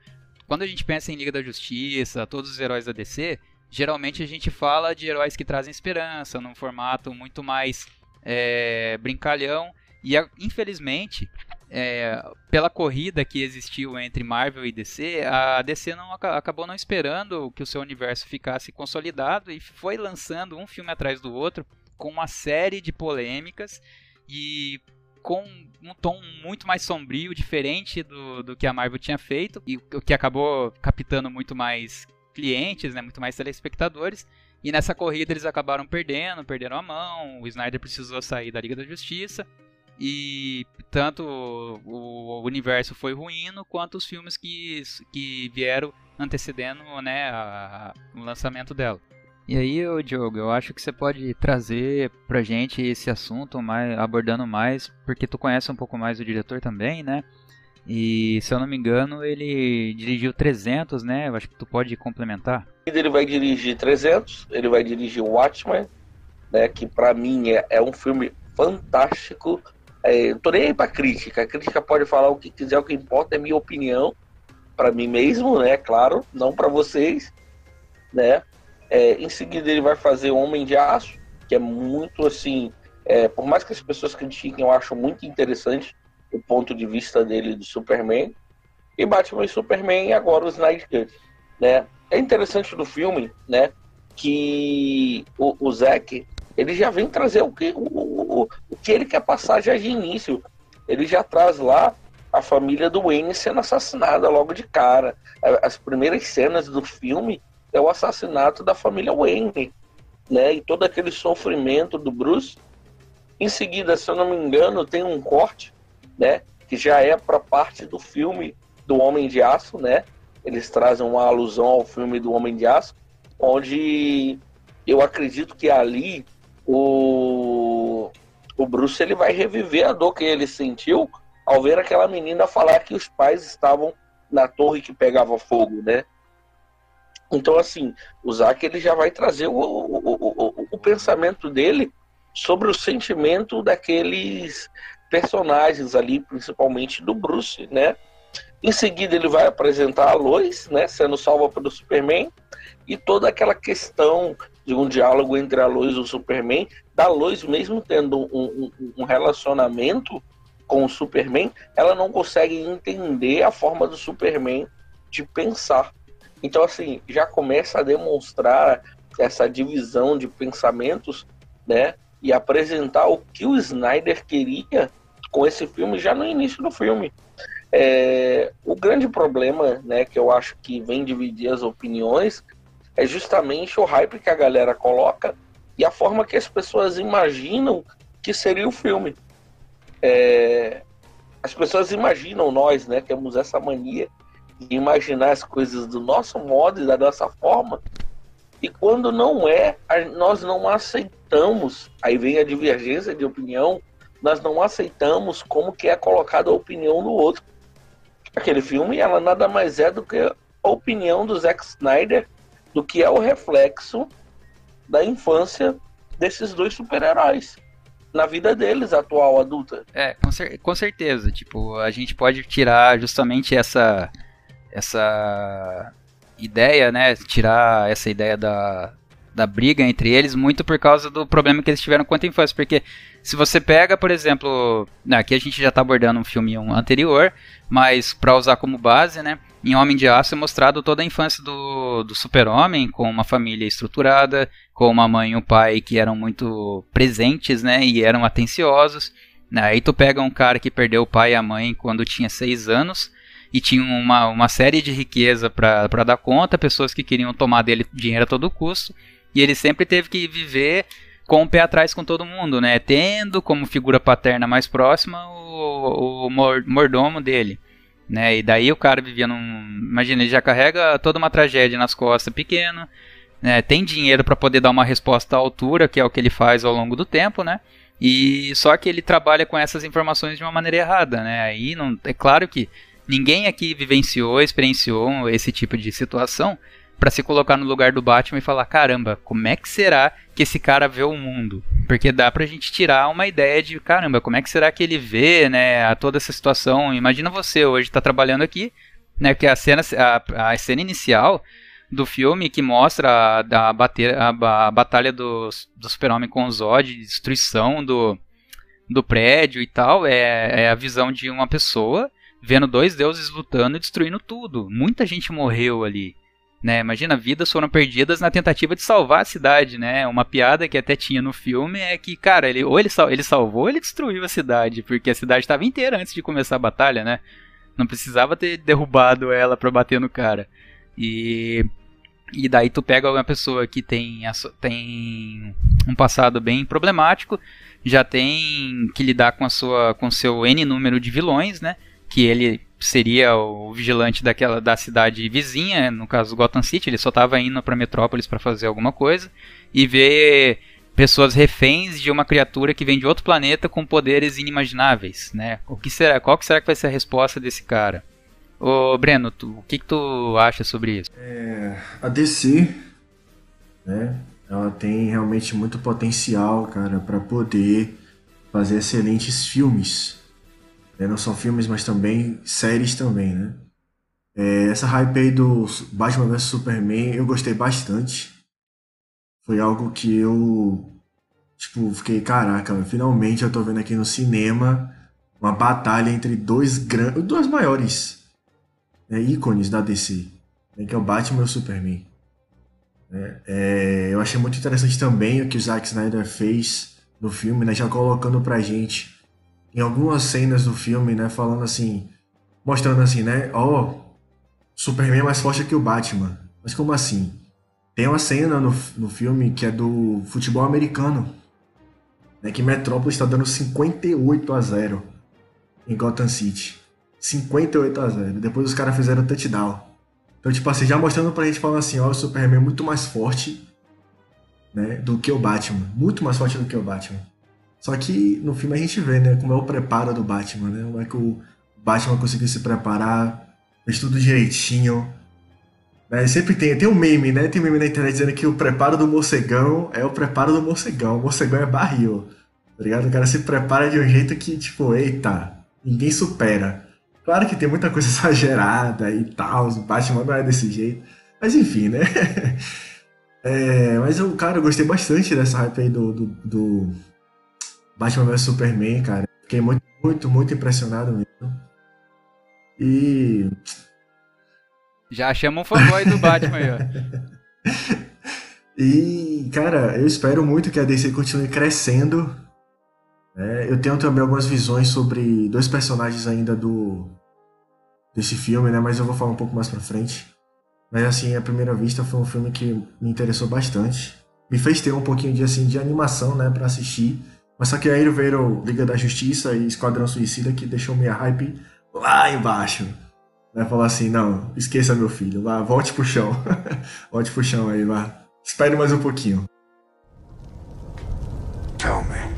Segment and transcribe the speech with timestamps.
[0.46, 3.38] quando a gente pensa em Liga da Justiça, todos os heróis da DC,
[3.72, 7.86] geralmente a gente fala de heróis que trazem esperança, num formato muito mais
[8.22, 9.72] é, brincalhão.
[10.04, 11.28] E infelizmente,
[11.70, 17.50] é, pela corrida que existiu entre Marvel e DC, a DC não acabou não esperando
[17.52, 21.64] que o seu universo ficasse consolidado e foi lançando um filme atrás do outro
[21.96, 23.81] com uma série de polêmicas
[24.29, 24.81] e
[25.22, 25.44] com
[25.81, 30.00] um tom muito mais sombrio, diferente do, do que a Marvel tinha feito, e o
[30.00, 34.27] que acabou captando muito mais clientes, né, muito mais telespectadores.
[34.62, 38.77] E nessa corrida eles acabaram perdendo, perderam a mão, o Snyder precisou sair da Liga
[38.77, 39.46] da Justiça.
[40.01, 41.22] E tanto
[41.84, 48.24] o universo foi ruindo, quanto os filmes que, que vieram antecedendo né, a, a, o
[48.24, 49.01] lançamento dela.
[49.46, 54.46] E aí, Diogo, eu acho que você pode trazer pra gente esse assunto mais, abordando
[54.46, 57.24] mais, porque tu conhece um pouco mais o diretor também, né?
[57.86, 61.29] E se eu não me engano, ele dirigiu 300, né?
[61.29, 62.67] Eu acho que tu pode complementar.
[62.86, 65.89] Ele vai dirigir 300, ele vai dirigir Watchmen,
[66.51, 66.69] né?
[66.69, 69.60] Que para mim é, é um filme fantástico,
[70.03, 71.43] é, tô nem aí pra crítica.
[71.43, 74.15] A crítica pode falar o que quiser, o que importa é minha opinião.
[74.77, 75.77] para mim mesmo, né?
[75.77, 77.32] Claro, não para vocês,
[78.12, 78.43] né?
[78.91, 82.72] É, em seguida ele vai fazer Homem de Aço, que é muito assim.
[83.05, 85.94] É, por mais que as pessoas critiquem, eu acho muito interessante
[86.32, 88.34] o ponto de vista dele do Superman.
[88.96, 91.15] E Batman e Superman e agora o Snyder Cut,
[91.60, 91.86] né?
[92.10, 93.72] É interessante do filme, né?
[94.15, 99.05] Que o, o Zack ele já vem trazer o que, o, o, o que ele
[99.05, 100.43] quer passar já de início.
[100.86, 101.94] Ele já traz lá
[102.32, 105.17] a família do Wayne sendo assassinada logo de cara.
[105.62, 107.41] As primeiras cenas do filme
[107.72, 109.72] é o assassinato da família Wayne,
[110.31, 110.55] né?
[110.55, 112.56] E todo aquele sofrimento do Bruce.
[113.41, 115.74] Em seguida, se eu não me engano, tem um corte,
[116.22, 116.43] né?
[116.69, 118.55] Que já é para parte do filme
[118.86, 120.05] do Homem de Aço, né?
[120.44, 122.94] Eles trazem uma alusão ao filme do Homem de Aço,
[123.38, 124.38] onde
[124.86, 126.24] eu acredito que ali
[126.64, 128.08] o,
[128.56, 131.10] o Bruce ele vai reviver a dor que ele sentiu
[131.44, 133.93] ao ver aquela menina falar que os pais estavam
[134.31, 136.05] na torre que pegava fogo, né?
[137.32, 141.91] Então, assim, o Zack ele já vai trazer o, o, o, o, pensamento dele
[142.34, 144.69] sobre o sentimento daqueles
[145.12, 147.94] personagens ali, principalmente do Bruce, né?
[148.62, 152.32] Em seguida, ele vai apresentar a Lois, né, sendo salva pelo Superman,
[152.88, 157.44] e toda aquela questão de um diálogo entre a Lois e o Superman, da Lois
[157.44, 160.22] mesmo tendo um, um, um relacionamento
[160.66, 164.66] com o Superman, ela não consegue entender a forma do Superman
[165.10, 165.92] de pensar.
[166.42, 168.82] Então, assim, já começa a demonstrar
[169.19, 171.26] essa divisão de pensamentos,
[171.66, 171.94] né?
[172.22, 174.90] E apresentar o que o Snyder queria
[175.32, 177.12] com esse filme já no início do filme.
[177.72, 182.44] É, o grande problema, né, que eu acho que vem dividir as opiniões,
[182.94, 185.34] é justamente o hype que a galera coloca
[185.77, 187.82] e a forma que as pessoas imaginam
[188.20, 189.17] que seria o filme.
[190.03, 190.82] É,
[191.43, 194.08] as pessoas imaginam nós, né, temos essa mania
[194.60, 197.82] de imaginar as coisas do nosso modo e da nossa forma.
[198.60, 199.77] E quando não é,
[200.15, 201.91] nós não aceitamos.
[202.01, 203.82] Aí vem a divergência de opinião.
[204.22, 207.43] Nós não aceitamos como que é colocada a opinião do outro.
[208.34, 210.19] Aquele filme, ela nada mais é do que
[210.62, 212.29] a opinião do Zack Snyder
[212.72, 214.08] do que é o reflexo
[214.88, 215.76] da infância
[216.19, 217.56] desses dois super-heróis
[218.12, 219.84] na vida deles atual adulta.
[219.93, 221.31] É, com, cer com certeza.
[221.32, 224.10] Tipo, a gente pode tirar justamente essa
[224.70, 225.93] essa
[226.38, 227.14] ideia, né?
[227.14, 228.94] Tirar essa ideia da,
[229.34, 232.55] da briga entre eles muito por causa do problema que eles tiveram quanto à infância.
[232.55, 232.82] Porque
[233.22, 237.32] se você pega, por exemplo, né, aqui a gente já está abordando um filme anterior,
[237.69, 239.39] mas para usar como base, né?
[239.65, 243.67] Em Homem de Aço é mostrado toda a infância do, do super-homem, com uma família
[243.67, 247.84] estruturada, com uma mãe e um pai que eram muito presentes, né?
[247.84, 249.12] E eram atenciosos.
[249.55, 252.69] Aí tu pega um cara que perdeu o pai e a mãe quando tinha seis
[252.69, 253.12] anos,
[253.53, 257.86] e tinha uma, uma série de riqueza para dar conta, pessoas que queriam tomar dele
[257.93, 258.94] dinheiro a todo custo,
[259.34, 260.84] e ele sempre teve que viver
[261.27, 262.79] com o pé atrás com todo mundo, né?
[262.79, 267.58] Tendo como figura paterna mais próxima o, o mordomo dele.
[268.08, 268.39] Né?
[268.39, 269.39] E daí o cara vivia num.
[269.39, 272.86] Imagina, ele já carrega toda uma tragédia nas costas pequeno,
[273.41, 273.62] né?
[273.62, 276.65] tem dinheiro para poder dar uma resposta à altura, que é o que ele faz
[276.65, 277.60] ao longo do tempo, né?
[277.98, 281.43] E só que ele trabalha com essas informações de uma maneira errada, né?
[281.43, 282.69] Aí não, é claro que
[283.08, 286.58] ninguém aqui vivenciou, experienciou esse tipo de situação,
[287.03, 290.44] para se colocar no lugar do Batman e falar: caramba, como é que será que
[290.44, 291.61] esse cara vê o mundo?
[291.89, 294.99] Porque dá pra gente tirar uma ideia de: caramba, como é que será que ele
[294.99, 296.94] vê, né, a toda essa situação?
[296.94, 298.73] Imagina você hoje tá trabalhando aqui,
[299.19, 301.43] né, que a cena, a, a cena inicial
[301.91, 304.29] do filme que mostra a, a, bater, a,
[304.69, 308.17] a batalha do, do Super-Homem com o Zod, destruição do,
[308.89, 312.09] do prédio e tal, é, é a visão de uma pessoa
[312.41, 314.69] vendo dois deuses lutando e destruindo tudo.
[314.71, 316.15] Muita gente morreu ali.
[316.62, 316.78] Né?
[316.78, 320.06] Imagina, vidas foram perdidas na tentativa de salvar a cidade, né?
[320.06, 323.24] Uma piada que até tinha no filme é que, cara, ele, ou ele, sal, ele
[323.24, 326.60] salvou ou ele destruiu a cidade, porque a cidade estava inteira antes de começar a
[326.60, 327.19] batalha, né?
[327.76, 330.48] Não precisava ter derrubado ela para bater no cara.
[330.96, 331.66] E
[332.32, 334.22] e daí tu pega uma pessoa que tem,
[334.60, 335.54] tem
[335.86, 337.38] um passado bem problemático,
[337.84, 341.76] já tem que lidar com a sua com seu N número de vilões, né?
[342.08, 347.08] Que ele seria o vigilante daquela da cidade vizinha, no caso Gotham City, ele só
[347.08, 349.31] estava indo para Metrópolis para fazer alguma coisa
[349.72, 350.58] e ver
[350.94, 355.60] pessoas reféns de uma criatura que vem de outro planeta com poderes inimagináveis, né?
[355.67, 356.20] O que será?
[356.20, 358.05] Qual que será que vai ser a resposta desse cara?
[358.60, 361.10] Ô, Breno, tu, o que, que tu acha sobre isso?
[361.17, 362.72] É, a DC,
[363.84, 364.20] né?
[364.48, 367.98] Ela tem realmente muito potencial, cara, para poder
[368.53, 370.21] fazer excelentes filmes
[370.99, 371.06] né?
[371.06, 373.55] Não só filmes, mas também séries também, né?
[374.34, 378.32] É, essa hype aí do Batman vs Superman eu gostei bastante.
[379.44, 380.91] Foi algo que eu,
[381.56, 384.94] tipo, fiquei, caraca, finalmente eu tô vendo aqui no cinema
[385.41, 388.22] uma batalha entre dois grandes, dois maiores
[389.08, 390.29] né, ícones da DC,
[390.77, 392.06] né, que é o Batman e o Superman.
[393.11, 397.65] É, é, eu achei muito interessante também o que o Zack Snyder fez no filme,
[397.65, 399.21] né, já colocando pra gente
[399.74, 402.08] em algumas cenas do filme, né, falando assim,
[402.64, 404.00] mostrando assim, né, ó, oh,
[404.74, 406.38] Superman é mais forte que o Batman.
[406.62, 407.32] Mas como assim?
[407.94, 411.29] Tem uma cena no, no filme que é do futebol americano,
[412.43, 415.02] né, que Metrópolis está dando 58 a 0
[415.86, 416.81] em Gotham City.
[417.19, 418.41] 58 a 0.
[418.41, 419.81] Depois os caras fizeram touchdown.
[420.41, 423.06] Então, tipo assim, já mostrando pra gente falando assim, ó, o Superman é muito mais
[423.06, 423.69] forte,
[424.74, 425.86] né, do que o Batman.
[425.94, 427.20] Muito mais forte do que o Batman.
[427.82, 430.84] Só que no filme a gente vê, né, como é o preparo do Batman, né?
[430.84, 431.43] Como é que o
[431.84, 435.12] Batman conseguiu se preparar, fez tudo direitinho.
[436.08, 436.24] Né?
[436.29, 437.48] Sempre tem, tem um meme, né?
[437.48, 440.62] Tem um meme na internet dizendo que o preparo do morcegão é o preparo do
[440.62, 441.19] morcegão.
[441.19, 442.29] O morcegão é barril.
[442.79, 443.08] Tá ligado?
[443.08, 445.53] O cara se prepara de um jeito que, tipo, eita,
[445.84, 446.86] ninguém supera.
[447.24, 451.03] Claro que tem muita coisa exagerada e tal, o Batman não é desse jeito.
[451.41, 452.01] Mas enfim, né?
[453.44, 456.94] É, mas eu, cara, eu gostei bastante dessa hype aí do, do, do
[458.05, 459.29] Batman vs Superman, cara.
[459.43, 461.61] Fiquei muito, muito, muito impressionado mesmo.
[462.79, 463.51] E.
[465.11, 466.79] Já chama um fanboy do Batman aí, ó.
[468.79, 472.35] e, cara, eu espero muito que a DC continue crescendo
[473.37, 477.09] é, eu tenho também algumas visões sobre dois personagens ainda do
[478.15, 478.79] desse filme, né?
[478.79, 480.27] Mas eu vou falar um pouco mais pra frente.
[480.91, 484.15] Mas assim, à primeira vista foi um filme que me interessou bastante.
[484.51, 487.19] Me fez ter um pouquinho de assim de animação, né, para assistir.
[487.62, 491.62] Mas só que aí veio Liga da Justiça e Esquadrão Suicida que deixou minha hype
[491.94, 492.84] lá embaixo.
[493.54, 493.64] Né?
[493.66, 496.32] Falar assim, não, esqueça meu filho, vá, volte pro chão.
[497.12, 498.24] volte pro chão aí, vá.
[498.44, 499.44] Espere mais um pouquinho.
[501.78, 502.34] Tell me.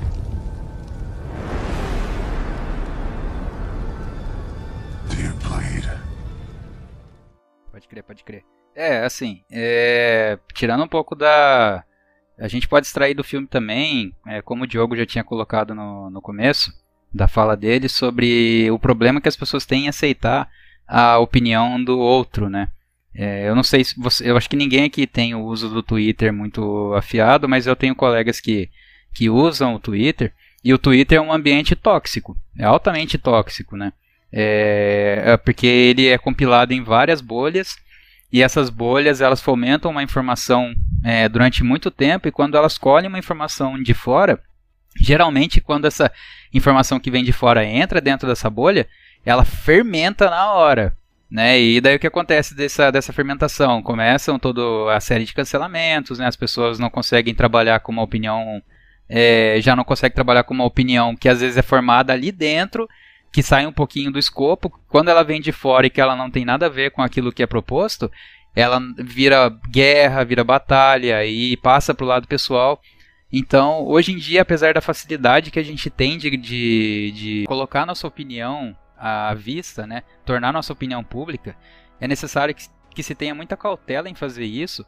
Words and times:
Pode 7.72 7.88
crer, 7.88 8.04
pode 8.04 8.24
crer. 8.24 8.44
É, 8.74 9.06
assim, 9.06 9.42
é, 9.50 10.38
tirando 10.52 10.84
um 10.84 10.88
pouco 10.88 11.14
da. 11.14 11.82
A 12.38 12.48
gente 12.48 12.68
pode 12.68 12.86
extrair 12.86 13.14
do 13.14 13.24
filme 13.24 13.46
também, 13.46 14.12
é, 14.26 14.42
como 14.42 14.64
o 14.64 14.66
Diogo 14.66 14.96
já 14.96 15.06
tinha 15.06 15.22
colocado 15.22 15.74
no, 15.74 16.10
no 16.10 16.20
começo 16.20 16.72
da 17.12 17.28
fala 17.28 17.56
dele, 17.56 17.88
sobre 17.88 18.68
o 18.70 18.78
problema 18.78 19.20
que 19.20 19.28
as 19.28 19.36
pessoas 19.36 19.64
têm 19.64 19.84
em 19.84 19.88
aceitar 19.88 20.48
a 20.86 21.18
opinião 21.18 21.82
do 21.82 21.98
outro, 21.98 22.50
né? 22.50 22.68
É, 23.14 23.48
eu 23.48 23.54
não 23.54 23.62
sei 23.62 23.84
se 23.84 23.98
você. 23.98 24.28
Eu 24.28 24.36
acho 24.36 24.50
que 24.50 24.56
ninguém 24.56 24.84
aqui 24.84 25.06
tem 25.06 25.34
o 25.34 25.44
uso 25.44 25.68
do 25.68 25.82
Twitter 25.82 26.32
muito 26.32 26.92
afiado, 26.94 27.48
mas 27.48 27.66
eu 27.66 27.76
tenho 27.76 27.94
colegas 27.94 28.40
que, 28.40 28.68
que 29.14 29.30
usam 29.30 29.74
o 29.74 29.78
Twitter. 29.78 30.32
E 30.64 30.74
o 30.74 30.78
Twitter 30.78 31.18
é 31.18 31.20
um 31.20 31.32
ambiente 31.32 31.76
tóxico, 31.76 32.36
é 32.58 32.64
altamente 32.64 33.16
tóxico, 33.16 33.76
né? 33.76 33.92
É, 34.32 35.22
é, 35.26 35.36
porque 35.36 35.66
ele 35.66 36.08
é 36.08 36.18
compilado 36.18 36.72
em 36.72 36.82
várias 36.82 37.20
bolhas 37.20 37.76
e 38.34 38.42
essas 38.42 38.68
bolhas 38.68 39.20
elas 39.20 39.40
fomentam 39.40 39.92
uma 39.92 40.02
informação 40.02 40.74
é, 41.04 41.28
durante 41.28 41.62
muito 41.62 41.88
tempo 41.88 42.26
e 42.26 42.32
quando 42.32 42.56
elas 42.56 42.76
colhem 42.76 43.08
uma 43.08 43.20
informação 43.20 43.80
de 43.80 43.94
fora, 43.94 44.40
geralmente 45.00 45.60
quando 45.60 45.84
essa 45.84 46.10
informação 46.52 46.98
que 46.98 47.12
vem 47.12 47.22
de 47.22 47.32
fora 47.32 47.64
entra 47.64 48.00
dentro 48.00 48.26
dessa 48.26 48.50
bolha, 48.50 48.88
ela 49.24 49.44
fermenta 49.44 50.28
na 50.28 50.52
hora. 50.52 50.96
Né? 51.30 51.60
E 51.60 51.80
daí 51.80 51.94
o 51.94 51.98
que 52.00 52.08
acontece 52.08 52.56
dessa, 52.56 52.90
dessa 52.90 53.12
fermentação? 53.12 53.80
Começam 53.80 54.36
toda 54.36 54.92
a 54.92 54.98
série 54.98 55.24
de 55.24 55.32
cancelamentos, 55.32 56.18
né? 56.18 56.26
as 56.26 56.34
pessoas 56.34 56.76
não 56.76 56.90
conseguem 56.90 57.36
trabalhar 57.36 57.78
com 57.78 57.92
uma 57.92 58.02
opinião, 58.02 58.60
é, 59.08 59.58
já 59.60 59.76
não 59.76 59.84
conseguem 59.84 60.14
trabalhar 60.16 60.42
com 60.42 60.54
uma 60.54 60.64
opinião 60.64 61.14
que 61.14 61.28
às 61.28 61.40
vezes 61.40 61.56
é 61.56 61.62
formada 61.62 62.12
ali 62.12 62.32
dentro 62.32 62.88
que 63.34 63.42
sai 63.42 63.66
um 63.66 63.72
pouquinho 63.72 64.12
do 64.12 64.18
escopo, 64.18 64.70
quando 64.88 65.08
ela 65.08 65.24
vem 65.24 65.40
de 65.40 65.50
fora 65.50 65.88
e 65.88 65.90
que 65.90 66.00
ela 66.00 66.14
não 66.14 66.30
tem 66.30 66.44
nada 66.44 66.66
a 66.66 66.68
ver 66.68 66.92
com 66.92 67.02
aquilo 67.02 67.32
que 67.32 67.42
é 67.42 67.46
proposto, 67.48 68.08
ela 68.54 68.80
vira 68.96 69.50
guerra, 69.68 70.24
vira 70.24 70.44
batalha 70.44 71.26
e 71.26 71.56
passa 71.56 71.92
para 71.92 72.04
o 72.04 72.06
lado 72.06 72.28
pessoal. 72.28 72.80
Então, 73.32 73.84
hoje 73.88 74.12
em 74.12 74.18
dia, 74.18 74.42
apesar 74.42 74.72
da 74.72 74.80
facilidade 74.80 75.50
que 75.50 75.58
a 75.58 75.64
gente 75.64 75.90
tem 75.90 76.16
de, 76.16 76.30
de, 76.36 77.10
de 77.10 77.44
colocar 77.48 77.84
nossa 77.84 78.06
opinião 78.06 78.72
à 78.96 79.34
vista, 79.34 79.84
né, 79.84 80.04
tornar 80.24 80.52
nossa 80.52 80.72
opinião 80.72 81.02
pública, 81.02 81.56
é 82.00 82.06
necessário 82.06 82.54
que, 82.54 82.68
que 82.94 83.02
se 83.02 83.16
tenha 83.16 83.34
muita 83.34 83.56
cautela 83.56 84.08
em 84.08 84.14
fazer 84.14 84.44
isso, 84.44 84.86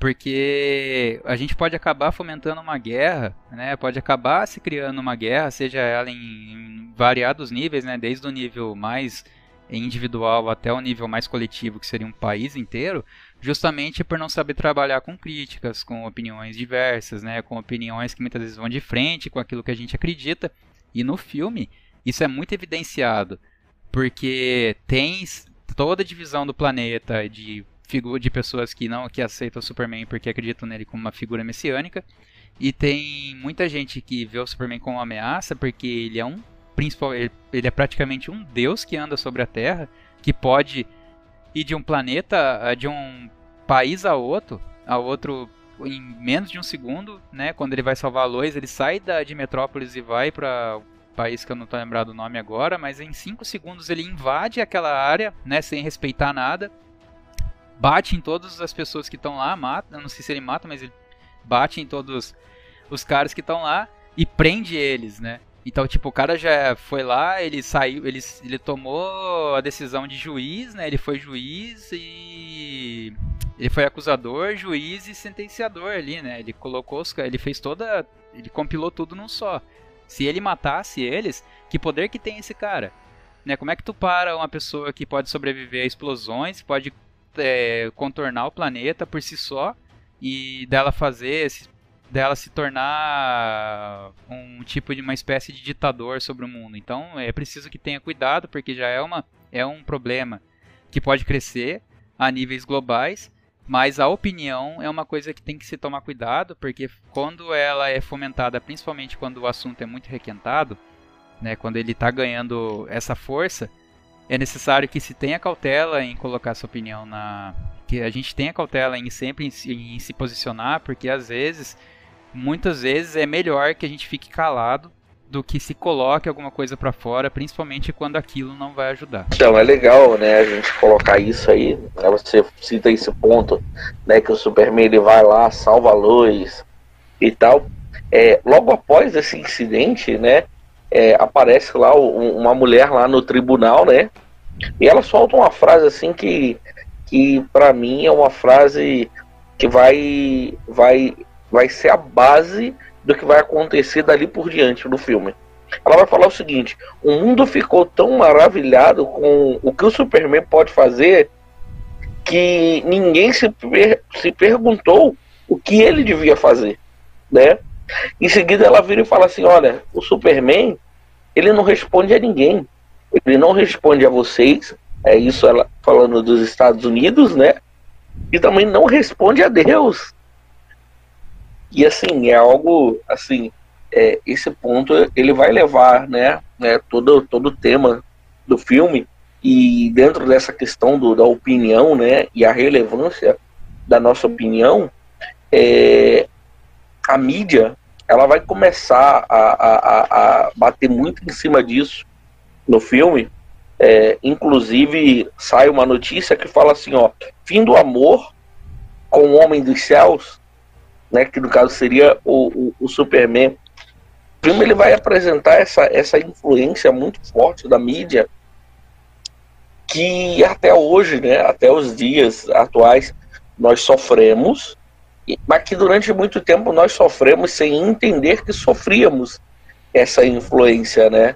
porque 0.00 1.20
a 1.26 1.36
gente 1.36 1.54
pode 1.54 1.76
acabar 1.76 2.10
fomentando 2.10 2.58
uma 2.58 2.78
guerra, 2.78 3.36
né? 3.52 3.76
Pode 3.76 3.98
acabar 3.98 4.48
se 4.48 4.58
criando 4.58 4.98
uma 4.98 5.14
guerra, 5.14 5.50
seja 5.50 5.78
ela 5.78 6.10
em, 6.10 6.14
em 6.16 6.92
variados 6.96 7.50
níveis, 7.50 7.84
né? 7.84 7.98
Desde 7.98 8.26
o 8.26 8.30
nível 8.30 8.74
mais 8.74 9.22
individual 9.68 10.48
até 10.48 10.72
o 10.72 10.80
nível 10.80 11.06
mais 11.06 11.26
coletivo, 11.26 11.78
que 11.78 11.86
seria 11.86 12.06
um 12.06 12.12
país 12.12 12.56
inteiro, 12.56 13.04
justamente 13.42 14.02
por 14.02 14.18
não 14.18 14.28
saber 14.28 14.54
trabalhar 14.54 15.02
com 15.02 15.16
críticas, 15.18 15.84
com 15.84 16.06
opiniões 16.06 16.56
diversas, 16.56 17.22
né? 17.22 17.42
Com 17.42 17.58
opiniões 17.58 18.14
que 18.14 18.22
muitas 18.22 18.40
vezes 18.40 18.56
vão 18.56 18.70
de 18.70 18.80
frente 18.80 19.28
com 19.28 19.38
aquilo 19.38 19.62
que 19.62 19.70
a 19.70 19.76
gente 19.76 19.94
acredita. 19.94 20.50
E 20.94 21.04
no 21.04 21.18
filme 21.18 21.68
isso 22.06 22.24
é 22.24 22.26
muito 22.26 22.54
evidenciado, 22.54 23.38
porque 23.92 24.74
tem 24.86 25.22
toda 25.76 26.02
a 26.02 26.06
divisão 26.06 26.46
do 26.46 26.54
planeta 26.54 27.28
de 27.28 27.66
de 28.20 28.30
pessoas 28.30 28.74
que 28.74 28.88
não 28.88 29.08
que 29.08 29.22
aceitam 29.22 29.60
o 29.60 29.62
Superman 29.62 30.06
porque 30.06 30.28
acreditam 30.28 30.68
nele 30.68 30.84
como 30.84 31.00
uma 31.00 31.12
figura 31.12 31.42
messiânica. 31.42 32.04
E 32.58 32.72
tem 32.72 33.34
muita 33.36 33.68
gente 33.68 34.00
que 34.00 34.24
vê 34.24 34.38
o 34.38 34.46
Superman 34.46 34.78
como 34.78 34.96
uma 34.96 35.02
ameaça 35.02 35.56
porque 35.56 35.86
ele 35.86 36.18
é 36.18 36.24
um 36.24 36.38
principal 36.76 37.14
ele, 37.14 37.30
é 37.52 37.70
praticamente 37.70 38.30
um 38.30 38.42
deus 38.42 38.84
que 38.84 38.96
anda 38.96 39.16
sobre 39.16 39.42
a 39.42 39.46
Terra 39.46 39.88
que 40.22 40.32
pode 40.32 40.86
ir 41.54 41.64
de 41.64 41.74
um 41.74 41.82
planeta 41.82 42.74
de 42.74 42.86
um 42.86 43.28
país 43.66 44.04
a 44.04 44.14
outro 44.14 44.60
a 44.86 44.98
outro 44.98 45.48
em 45.86 46.00
menos 46.00 46.50
de 46.50 46.58
um 46.58 46.62
segundo, 46.62 47.20
né? 47.32 47.52
Quando 47.54 47.72
ele 47.72 47.82
vai 47.82 47.96
salvar 47.96 48.24
a 48.24 48.26
Lois, 48.26 48.54
ele 48.54 48.66
sai 48.66 49.00
da, 49.00 49.22
de 49.22 49.34
Metrópolis 49.34 49.96
e 49.96 50.00
vai 50.00 50.30
para 50.30 50.80
país 51.16 51.44
que 51.44 51.52
eu 51.52 51.56
não 51.56 51.64
estou 51.64 51.78
lembrado 51.78 52.10
o 52.10 52.14
nome 52.14 52.38
agora, 52.38 52.78
mas 52.78 53.00
em 53.00 53.12
5 53.12 53.44
segundos 53.44 53.90
ele 53.90 54.02
invade 54.02 54.60
aquela 54.60 54.90
área, 54.90 55.34
né, 55.44 55.60
sem 55.60 55.82
respeitar 55.82 56.32
nada 56.32 56.70
bate 57.80 58.14
em 58.14 58.20
todas 58.20 58.60
as 58.60 58.72
pessoas 58.72 59.08
que 59.08 59.16
estão 59.16 59.36
lá, 59.36 59.56
mata, 59.56 59.98
não 59.98 60.08
sei 60.08 60.22
se 60.22 60.30
ele 60.30 60.40
mata, 60.40 60.68
mas 60.68 60.82
ele 60.82 60.92
bate 61.42 61.80
em 61.80 61.86
todos 61.86 62.34
os 62.90 63.02
caras 63.02 63.32
que 63.32 63.40
estão 63.40 63.62
lá 63.62 63.88
e 64.16 64.26
prende 64.26 64.76
eles, 64.76 65.18
né? 65.18 65.40
Então, 65.64 65.86
tipo, 65.86 66.08
o 66.08 66.12
cara 66.12 66.36
já 66.36 66.76
foi 66.76 67.02
lá, 67.02 67.42
ele 67.42 67.62
saiu, 67.62 68.06
ele, 68.06 68.20
ele 68.42 68.58
tomou 68.58 69.54
a 69.54 69.60
decisão 69.60 70.06
de 70.06 70.16
juiz, 70.16 70.74
né? 70.74 70.86
Ele 70.86 70.98
foi 70.98 71.18
juiz 71.18 71.90
e 71.92 73.14
ele 73.58 73.70
foi 73.70 73.84
acusador, 73.84 74.56
juiz 74.56 75.06
e 75.06 75.14
sentenciador 75.14 75.92
ali, 75.92 76.20
né? 76.20 76.40
Ele 76.40 76.52
colocou 76.52 77.00
os, 77.00 77.16
ele 77.18 77.38
fez 77.38 77.60
toda, 77.60 78.06
ele 78.34 78.48
compilou 78.50 78.90
tudo 78.90 79.14
num 79.14 79.28
só. 79.28 79.60
Se 80.06 80.24
ele 80.24 80.40
matasse 80.40 81.02
eles, 81.02 81.44
que 81.68 81.78
poder 81.78 82.08
que 82.08 82.18
tem 82.18 82.38
esse 82.38 82.52
cara? 82.52 82.92
Né? 83.44 83.56
Como 83.56 83.70
é 83.70 83.76
que 83.76 83.82
tu 83.82 83.94
para 83.94 84.36
uma 84.36 84.48
pessoa 84.48 84.92
que 84.92 85.06
pode 85.06 85.30
sobreviver 85.30 85.84
a 85.84 85.86
explosões, 85.86 86.62
pode 86.62 86.92
é, 87.36 87.90
contornar 87.94 88.46
o 88.46 88.52
planeta 88.52 89.06
por 89.06 89.22
si 89.22 89.36
só 89.36 89.74
e 90.20 90.66
dela 90.66 90.92
fazer 90.92 91.50
dela 92.10 92.34
se 92.34 92.50
tornar 92.50 94.10
um 94.28 94.64
tipo 94.64 94.94
de 94.94 95.00
uma 95.00 95.14
espécie 95.14 95.52
de 95.52 95.62
ditador 95.62 96.20
sobre 96.20 96.44
o 96.44 96.48
mundo. 96.48 96.76
Então 96.76 97.18
é 97.18 97.30
preciso 97.30 97.70
que 97.70 97.78
tenha 97.78 98.00
cuidado 98.00 98.48
porque 98.48 98.74
já 98.74 98.88
é 98.88 99.00
uma 99.00 99.24
é 99.52 99.64
um 99.64 99.82
problema 99.82 100.42
que 100.90 101.00
pode 101.00 101.24
crescer 101.24 101.82
a 102.18 102.30
níveis 102.30 102.64
globais, 102.64 103.32
mas 103.66 104.00
a 104.00 104.08
opinião 104.08 104.82
é 104.82 104.90
uma 104.90 105.04
coisa 105.04 105.32
que 105.32 105.42
tem 105.42 105.56
que 105.56 105.66
se 105.66 105.76
tomar 105.76 106.00
cuidado 106.00 106.56
porque 106.56 106.90
quando 107.10 107.54
ela 107.54 107.88
é 107.88 108.00
fomentada, 108.00 108.60
principalmente 108.60 109.16
quando 109.16 109.38
o 109.38 109.46
assunto 109.46 109.80
é 109.80 109.86
muito 109.86 110.08
requentado, 110.08 110.76
né, 111.40 111.56
quando 111.56 111.76
ele 111.76 111.92
está 111.92 112.10
ganhando 112.10 112.86
essa 112.90 113.14
força, 113.14 113.70
é 114.30 114.38
necessário 114.38 114.88
que 114.88 115.00
se 115.00 115.12
tenha 115.12 115.40
cautela 115.40 116.04
em 116.04 116.14
colocar 116.14 116.54
sua 116.54 116.68
opinião 116.68 117.04
na. 117.04 117.52
Que 117.88 118.00
a 118.00 118.08
gente 118.10 118.32
tenha 118.32 118.52
cautela 118.52 118.96
em 118.96 119.10
sempre 119.10 119.44
em, 119.44 119.96
em 119.96 119.98
se 119.98 120.12
posicionar, 120.12 120.78
porque 120.80 121.08
às 121.08 121.28
vezes, 121.28 121.76
muitas 122.32 122.82
vezes, 122.82 123.16
é 123.16 123.26
melhor 123.26 123.74
que 123.74 123.84
a 123.84 123.88
gente 123.88 124.06
fique 124.06 124.30
calado 124.30 124.92
do 125.28 125.42
que 125.42 125.58
se 125.58 125.74
coloque 125.74 126.28
alguma 126.28 126.50
coisa 126.52 126.76
para 126.76 126.92
fora, 126.92 127.28
principalmente 127.28 127.92
quando 127.92 128.16
aquilo 128.16 128.54
não 128.54 128.72
vai 128.72 128.92
ajudar. 128.92 129.26
Então, 129.34 129.58
é 129.58 129.62
legal, 129.64 130.16
né, 130.16 130.38
a 130.38 130.44
gente 130.44 130.72
colocar 130.74 131.18
isso 131.18 131.50
aí, 131.50 131.76
né, 131.96 132.08
você 132.08 132.44
cita 132.60 132.90
esse 132.90 133.12
ponto, 133.12 133.62
né, 134.06 134.20
que 134.20 134.30
o 134.30 134.36
Superman 134.36 134.84
ele 134.84 135.00
vai 135.00 135.24
lá, 135.24 135.50
salva 135.50 135.90
a 135.90 135.94
luz 135.94 136.64
e 137.20 137.32
tal. 137.32 137.66
É, 138.12 138.40
logo 138.44 138.72
após 138.72 139.14
esse 139.14 139.36
incidente, 139.36 140.16
né, 140.18 140.44
é, 140.90 141.14
aparece 141.14 141.76
lá 141.76 141.94
uma 141.94 142.54
mulher 142.54 142.90
lá 142.90 143.06
no 143.06 143.22
tribunal, 143.22 143.84
né, 143.84 144.10
e 144.80 144.88
ela 144.88 145.02
solta 145.02 145.36
uma 145.36 145.50
frase 145.50 145.86
assim 145.86 146.12
que, 146.12 146.56
que 147.06 147.40
para 147.52 147.72
mim 147.72 148.04
é 148.04 148.10
uma 148.10 148.30
frase 148.30 149.10
que 149.56 149.68
vai, 149.68 150.54
vai, 150.66 151.16
vai 151.50 151.68
ser 151.68 151.90
a 151.90 151.96
base 151.96 152.74
do 153.04 153.14
que 153.14 153.24
vai 153.24 153.40
acontecer 153.40 154.02
dali 154.02 154.26
por 154.26 154.50
diante 154.50 154.88
no 154.88 154.98
filme. 154.98 155.34
Ela 155.84 155.98
vai 155.98 156.06
falar 156.06 156.26
o 156.26 156.30
seguinte: 156.30 156.76
o 157.02 157.12
mundo 157.12 157.46
ficou 157.46 157.86
tão 157.86 158.18
maravilhado 158.18 159.06
com 159.06 159.58
o 159.62 159.72
que 159.72 159.84
o 159.84 159.90
Superman 159.90 160.42
pode 160.42 160.72
fazer 160.72 161.30
que 162.24 162.82
ninguém 162.86 163.32
se, 163.32 163.48
per 163.50 164.02
se 164.16 164.30
perguntou 164.32 165.16
o 165.48 165.58
que 165.58 165.80
ele 165.80 166.04
devia 166.04 166.36
fazer, 166.36 166.78
né? 167.30 167.58
Em 168.20 168.28
seguida 168.28 168.64
ela 168.64 168.80
vira 168.80 169.02
e 169.02 169.04
fala 169.04 169.26
assim: 169.26 169.44
olha, 169.44 169.82
o 169.92 170.02
Superman 170.02 170.78
ele 171.34 171.52
não 171.52 171.62
responde 171.62 172.14
a 172.14 172.18
ninguém, 172.18 172.66
ele 173.24 173.38
não 173.38 173.52
responde 173.52 174.04
a 174.04 174.10
vocês, 174.10 174.74
é 175.04 175.16
isso 175.16 175.46
ela 175.46 175.68
falando 175.82 176.22
dos 176.22 176.40
Estados 176.40 176.84
Unidos, 176.84 177.34
né? 177.34 177.54
E 178.32 178.38
também 178.38 178.66
não 178.66 178.84
responde 178.84 179.42
a 179.42 179.48
Deus. 179.48 180.12
E 181.72 181.86
assim, 181.86 182.30
é 182.30 182.34
algo 182.34 183.00
assim, 183.08 183.52
é, 183.92 184.18
esse 184.26 184.50
ponto 184.50 185.10
ele 185.14 185.32
vai 185.32 185.52
levar, 185.52 186.08
né, 186.08 186.40
né 186.58 186.80
todo 186.90 187.22
todo 187.22 187.46
o 187.46 187.56
tema 187.56 188.02
do 188.46 188.58
filme 188.58 189.06
e 189.42 189.90
dentro 189.94 190.26
dessa 190.26 190.52
questão 190.52 190.98
do, 190.98 191.14
da 191.14 191.24
opinião, 191.24 191.94
né, 191.94 192.26
e 192.34 192.44
a 192.44 192.52
relevância 192.52 193.36
da 193.86 193.98
nossa 193.98 194.26
opinião, 194.26 194.90
é, 195.50 196.28
a 197.08 197.16
mídia 197.16 197.76
ela 198.10 198.26
vai 198.26 198.40
começar 198.40 199.24
a, 199.28 199.38
a, 199.38 200.00
a, 200.10 200.52
bater 200.56 200.90
muito 200.90 201.22
em 201.24 201.32
cima 201.32 201.62
disso 201.62 202.04
no 202.66 202.80
filme. 202.80 203.30
É, 203.78 204.18
inclusive 204.22 205.28
sai 205.38 205.68
uma 205.68 205.86
notícia 205.86 206.36
que 206.36 206.48
fala 206.48 206.72
assim, 206.72 206.94
ó, 206.94 207.10
fim 207.44 207.64
do 207.64 207.76
amor 207.76 208.34
com 209.08 209.20
o 209.20 209.34
homem 209.34 209.62
dos 209.62 209.82
céus 209.82 210.40
né, 211.10 211.24
que 211.24 211.40
no 211.40 211.48
caso 211.48 211.74
seria 211.74 212.18
o, 212.24 212.48
o, 212.48 212.74
o 212.80 212.88
Superman. 212.88 213.58
O 214.42 214.46
filme 214.46 214.64
ele 214.64 214.74
vai 214.74 214.92
apresentar 214.92 215.60
essa, 215.60 215.82
essa 215.84 216.18
influência 216.18 216.92
muito 216.92 217.20
forte 217.30 217.68
da 217.68 217.78
mídia 217.78 218.28
que 219.86 220.44
até 220.44 220.72
hoje, 220.72 221.20
né, 221.20 221.40
até 221.40 221.70
os 221.70 221.96
dias 221.96 222.48
atuais, 222.50 223.12
nós 223.58 223.80
sofremos, 223.80 224.78
mas 225.46 225.62
que 225.62 225.76
durante 225.76 226.12
muito 226.12 226.40
tempo 226.40 226.72
nós 226.72 226.92
sofremos 226.92 227.52
sem 227.52 227.74
entender 227.76 228.44
que 228.44 228.52
sofríamos 228.52 229.40
essa 229.92 230.24
influência, 230.24 231.10
né? 231.10 231.34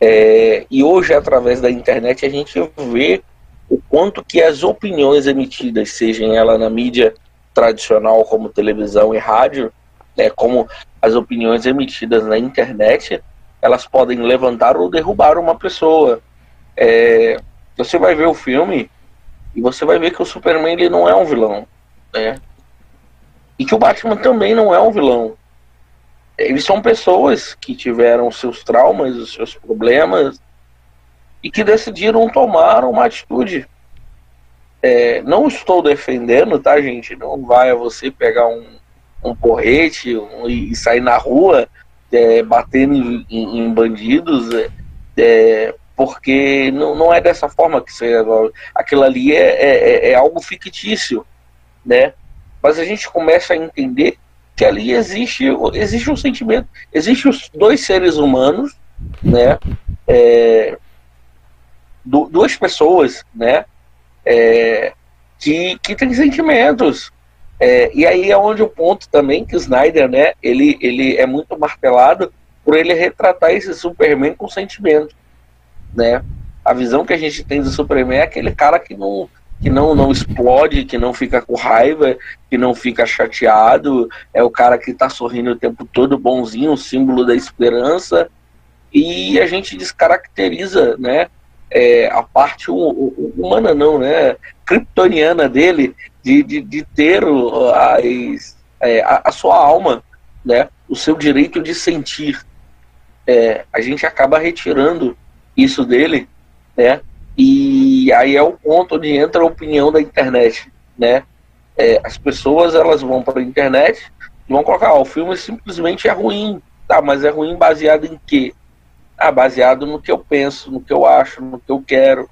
É, 0.00 0.66
e 0.70 0.82
hoje, 0.82 1.14
através 1.14 1.60
da 1.60 1.70
internet, 1.70 2.26
a 2.26 2.28
gente 2.28 2.58
vê 2.76 3.22
o 3.68 3.80
quanto 3.88 4.24
que 4.24 4.42
as 4.42 4.62
opiniões 4.62 5.26
emitidas, 5.26 5.90
sejam 5.90 6.34
ela 6.34 6.58
na 6.58 6.68
mídia 6.68 7.14
tradicional 7.54 8.24
como 8.24 8.48
televisão 8.48 9.14
e 9.14 9.18
rádio, 9.18 9.72
né, 10.16 10.28
como 10.30 10.68
as 11.00 11.14
opiniões 11.14 11.66
emitidas 11.66 12.24
na 12.26 12.36
internet, 12.36 13.22
elas 13.60 13.86
podem 13.86 14.18
levantar 14.20 14.76
ou 14.76 14.90
derrubar 14.90 15.38
uma 15.38 15.54
pessoa. 15.54 16.20
É, 16.76 17.36
você 17.76 17.98
vai 17.98 18.14
ver 18.14 18.26
o 18.26 18.34
filme 18.34 18.90
e 19.54 19.60
você 19.60 19.84
vai 19.84 19.98
ver 19.98 20.12
que 20.12 20.22
o 20.22 20.26
Superman 20.26 20.72
ele 20.72 20.88
não 20.88 21.08
é 21.08 21.14
um 21.14 21.24
vilão, 21.24 21.66
né? 22.12 22.36
E 23.62 23.64
que 23.64 23.76
o 23.76 23.78
Batman 23.78 24.16
também 24.16 24.56
não 24.56 24.74
é 24.74 24.80
um 24.80 24.90
vilão. 24.90 25.36
Eles 26.36 26.64
são 26.64 26.82
pessoas 26.82 27.54
que 27.54 27.76
tiveram 27.76 28.28
seus 28.28 28.64
traumas, 28.64 29.14
os 29.14 29.32
seus 29.32 29.54
problemas 29.54 30.42
e 31.40 31.48
que 31.48 31.62
decidiram 31.62 32.28
tomar 32.28 32.84
uma 32.84 33.04
atitude 33.04 33.64
é, 34.82 35.22
não 35.22 35.46
estou 35.46 35.80
defendendo, 35.80 36.58
tá, 36.58 36.80
gente? 36.82 37.14
Não 37.14 37.40
vai 37.46 37.70
a 37.70 37.76
você 37.76 38.10
pegar 38.10 38.48
um, 38.48 38.64
um 39.22 39.32
porrete 39.32 40.16
um, 40.16 40.48
e 40.48 40.74
sair 40.74 41.00
na 41.00 41.16
rua 41.16 41.68
é, 42.10 42.42
batendo 42.42 42.96
em, 42.96 43.24
em, 43.30 43.58
em 43.60 43.72
bandidos, 43.72 44.52
é, 44.52 44.70
é, 45.18 45.74
porque 45.94 46.72
não, 46.72 46.96
não 46.96 47.14
é 47.14 47.20
dessa 47.20 47.48
forma 47.48 47.80
que 47.80 47.92
você. 47.92 48.12
Aquilo 48.74 49.04
ali 49.04 49.32
é, 49.32 49.38
é, 49.38 50.08
é, 50.08 50.10
é 50.10 50.14
algo 50.16 50.42
fictício, 50.42 51.24
né? 51.86 52.12
Mas 52.62 52.78
a 52.78 52.84
gente 52.84 53.10
começa 53.10 53.54
a 53.54 53.56
entender 53.56 54.18
que 54.54 54.64
ali 54.64 54.92
existe, 54.92 55.46
existe 55.74 56.10
um 56.10 56.16
sentimento, 56.16 56.68
existem 56.92 57.30
os 57.30 57.48
dois 57.48 57.84
seres 57.84 58.16
humanos, 58.16 58.76
né? 59.22 59.58
É, 60.06 60.78
duas 62.04 62.54
pessoas, 62.56 63.24
né? 63.34 63.64
é, 64.24 64.92
que, 65.38 65.78
que 65.80 65.94
tem 65.94 66.12
sentimentos. 66.14 67.12
É, 67.60 67.90
e 67.94 68.06
aí 68.06 68.30
é 68.30 68.36
onde 68.36 68.62
o 68.62 68.68
ponto 68.68 69.08
também 69.08 69.44
que 69.44 69.56
Snyder, 69.56 70.08
né, 70.08 70.32
ele, 70.42 70.76
ele 70.80 71.16
é 71.16 71.26
muito 71.26 71.56
martelado 71.58 72.32
por 72.64 72.76
ele 72.76 72.94
retratar 72.94 73.50
esse 73.50 73.72
Superman 73.74 74.34
com 74.34 74.48
sentimento, 74.48 75.14
né? 75.94 76.24
A 76.64 76.72
visão 76.72 77.04
que 77.04 77.12
a 77.12 77.18
gente 77.18 77.44
tem 77.44 77.60
do 77.60 77.70
Superman 77.70 78.18
é 78.18 78.22
aquele 78.22 78.52
cara 78.52 78.78
que 78.78 78.96
não 78.96 79.28
que 79.62 79.70
não 79.70 79.94
não 79.94 80.10
explode, 80.10 80.84
que 80.84 80.98
não 80.98 81.14
fica 81.14 81.40
com 81.40 81.54
raiva, 81.54 82.16
que 82.50 82.58
não 82.58 82.74
fica 82.74 83.06
chateado, 83.06 84.08
é 84.34 84.42
o 84.42 84.50
cara 84.50 84.76
que 84.76 84.90
está 84.90 85.08
sorrindo 85.08 85.52
o 85.52 85.56
tempo 85.56 85.84
todo, 85.84 86.18
bonzinho, 86.18 86.76
símbolo 86.76 87.24
da 87.24 87.34
esperança. 87.34 88.28
E 88.92 89.40
a 89.40 89.46
gente 89.46 89.76
descaracteriza, 89.76 90.96
né, 90.98 91.28
é, 91.70 92.06
a 92.08 92.22
parte 92.22 92.70
humana 92.70 93.74
não, 93.74 93.98
né? 93.98 94.36
Kryptoniana 94.66 95.48
dele 95.48 95.94
de, 96.22 96.42
de, 96.42 96.60
de 96.60 96.84
ter 96.84 97.24
as, 97.74 98.58
é, 98.80 99.00
a, 99.02 99.22
a, 99.24 99.32
sua 99.32 99.56
alma, 99.56 100.04
né? 100.44 100.68
O 100.88 100.94
seu 100.94 101.16
direito 101.16 101.62
de 101.62 101.74
sentir. 101.74 102.44
É, 103.26 103.64
a 103.72 103.80
gente 103.80 104.04
acaba 104.04 104.38
retirando 104.38 105.16
isso 105.56 105.84
dele, 105.84 106.28
né? 106.76 107.00
E 107.36 108.12
aí 108.12 108.36
é 108.36 108.42
o 108.42 108.52
ponto 108.52 108.96
onde 108.96 109.10
entra 109.10 109.42
a 109.42 109.46
opinião 109.46 109.90
da 109.90 110.00
internet, 110.00 110.70
né? 110.98 111.22
É, 111.76 112.00
as 112.04 112.18
pessoas 112.18 112.74
elas 112.74 113.00
vão 113.00 113.22
para 113.22 113.40
a 113.40 113.42
internet 113.42 114.12
e 114.48 114.52
vão 114.52 114.62
colocar, 114.62 114.92
ó, 114.92 115.00
o 115.00 115.06
filme 115.06 115.36
simplesmente 115.36 116.08
é 116.08 116.12
ruim, 116.12 116.60
tá? 116.86 117.00
Mas 117.00 117.24
é 117.24 117.30
ruim 117.30 117.56
baseado 117.56 118.04
em 118.04 118.20
quê? 118.26 118.52
Ah, 119.16 119.32
baseado 119.32 119.86
no 119.86 120.00
que 120.00 120.10
eu 120.10 120.18
penso, 120.18 120.70
no 120.70 120.80
que 120.80 120.92
eu 120.92 121.06
acho, 121.06 121.42
no 121.42 121.58
que 121.58 121.70
eu 121.70 121.82
quero. 121.86 122.28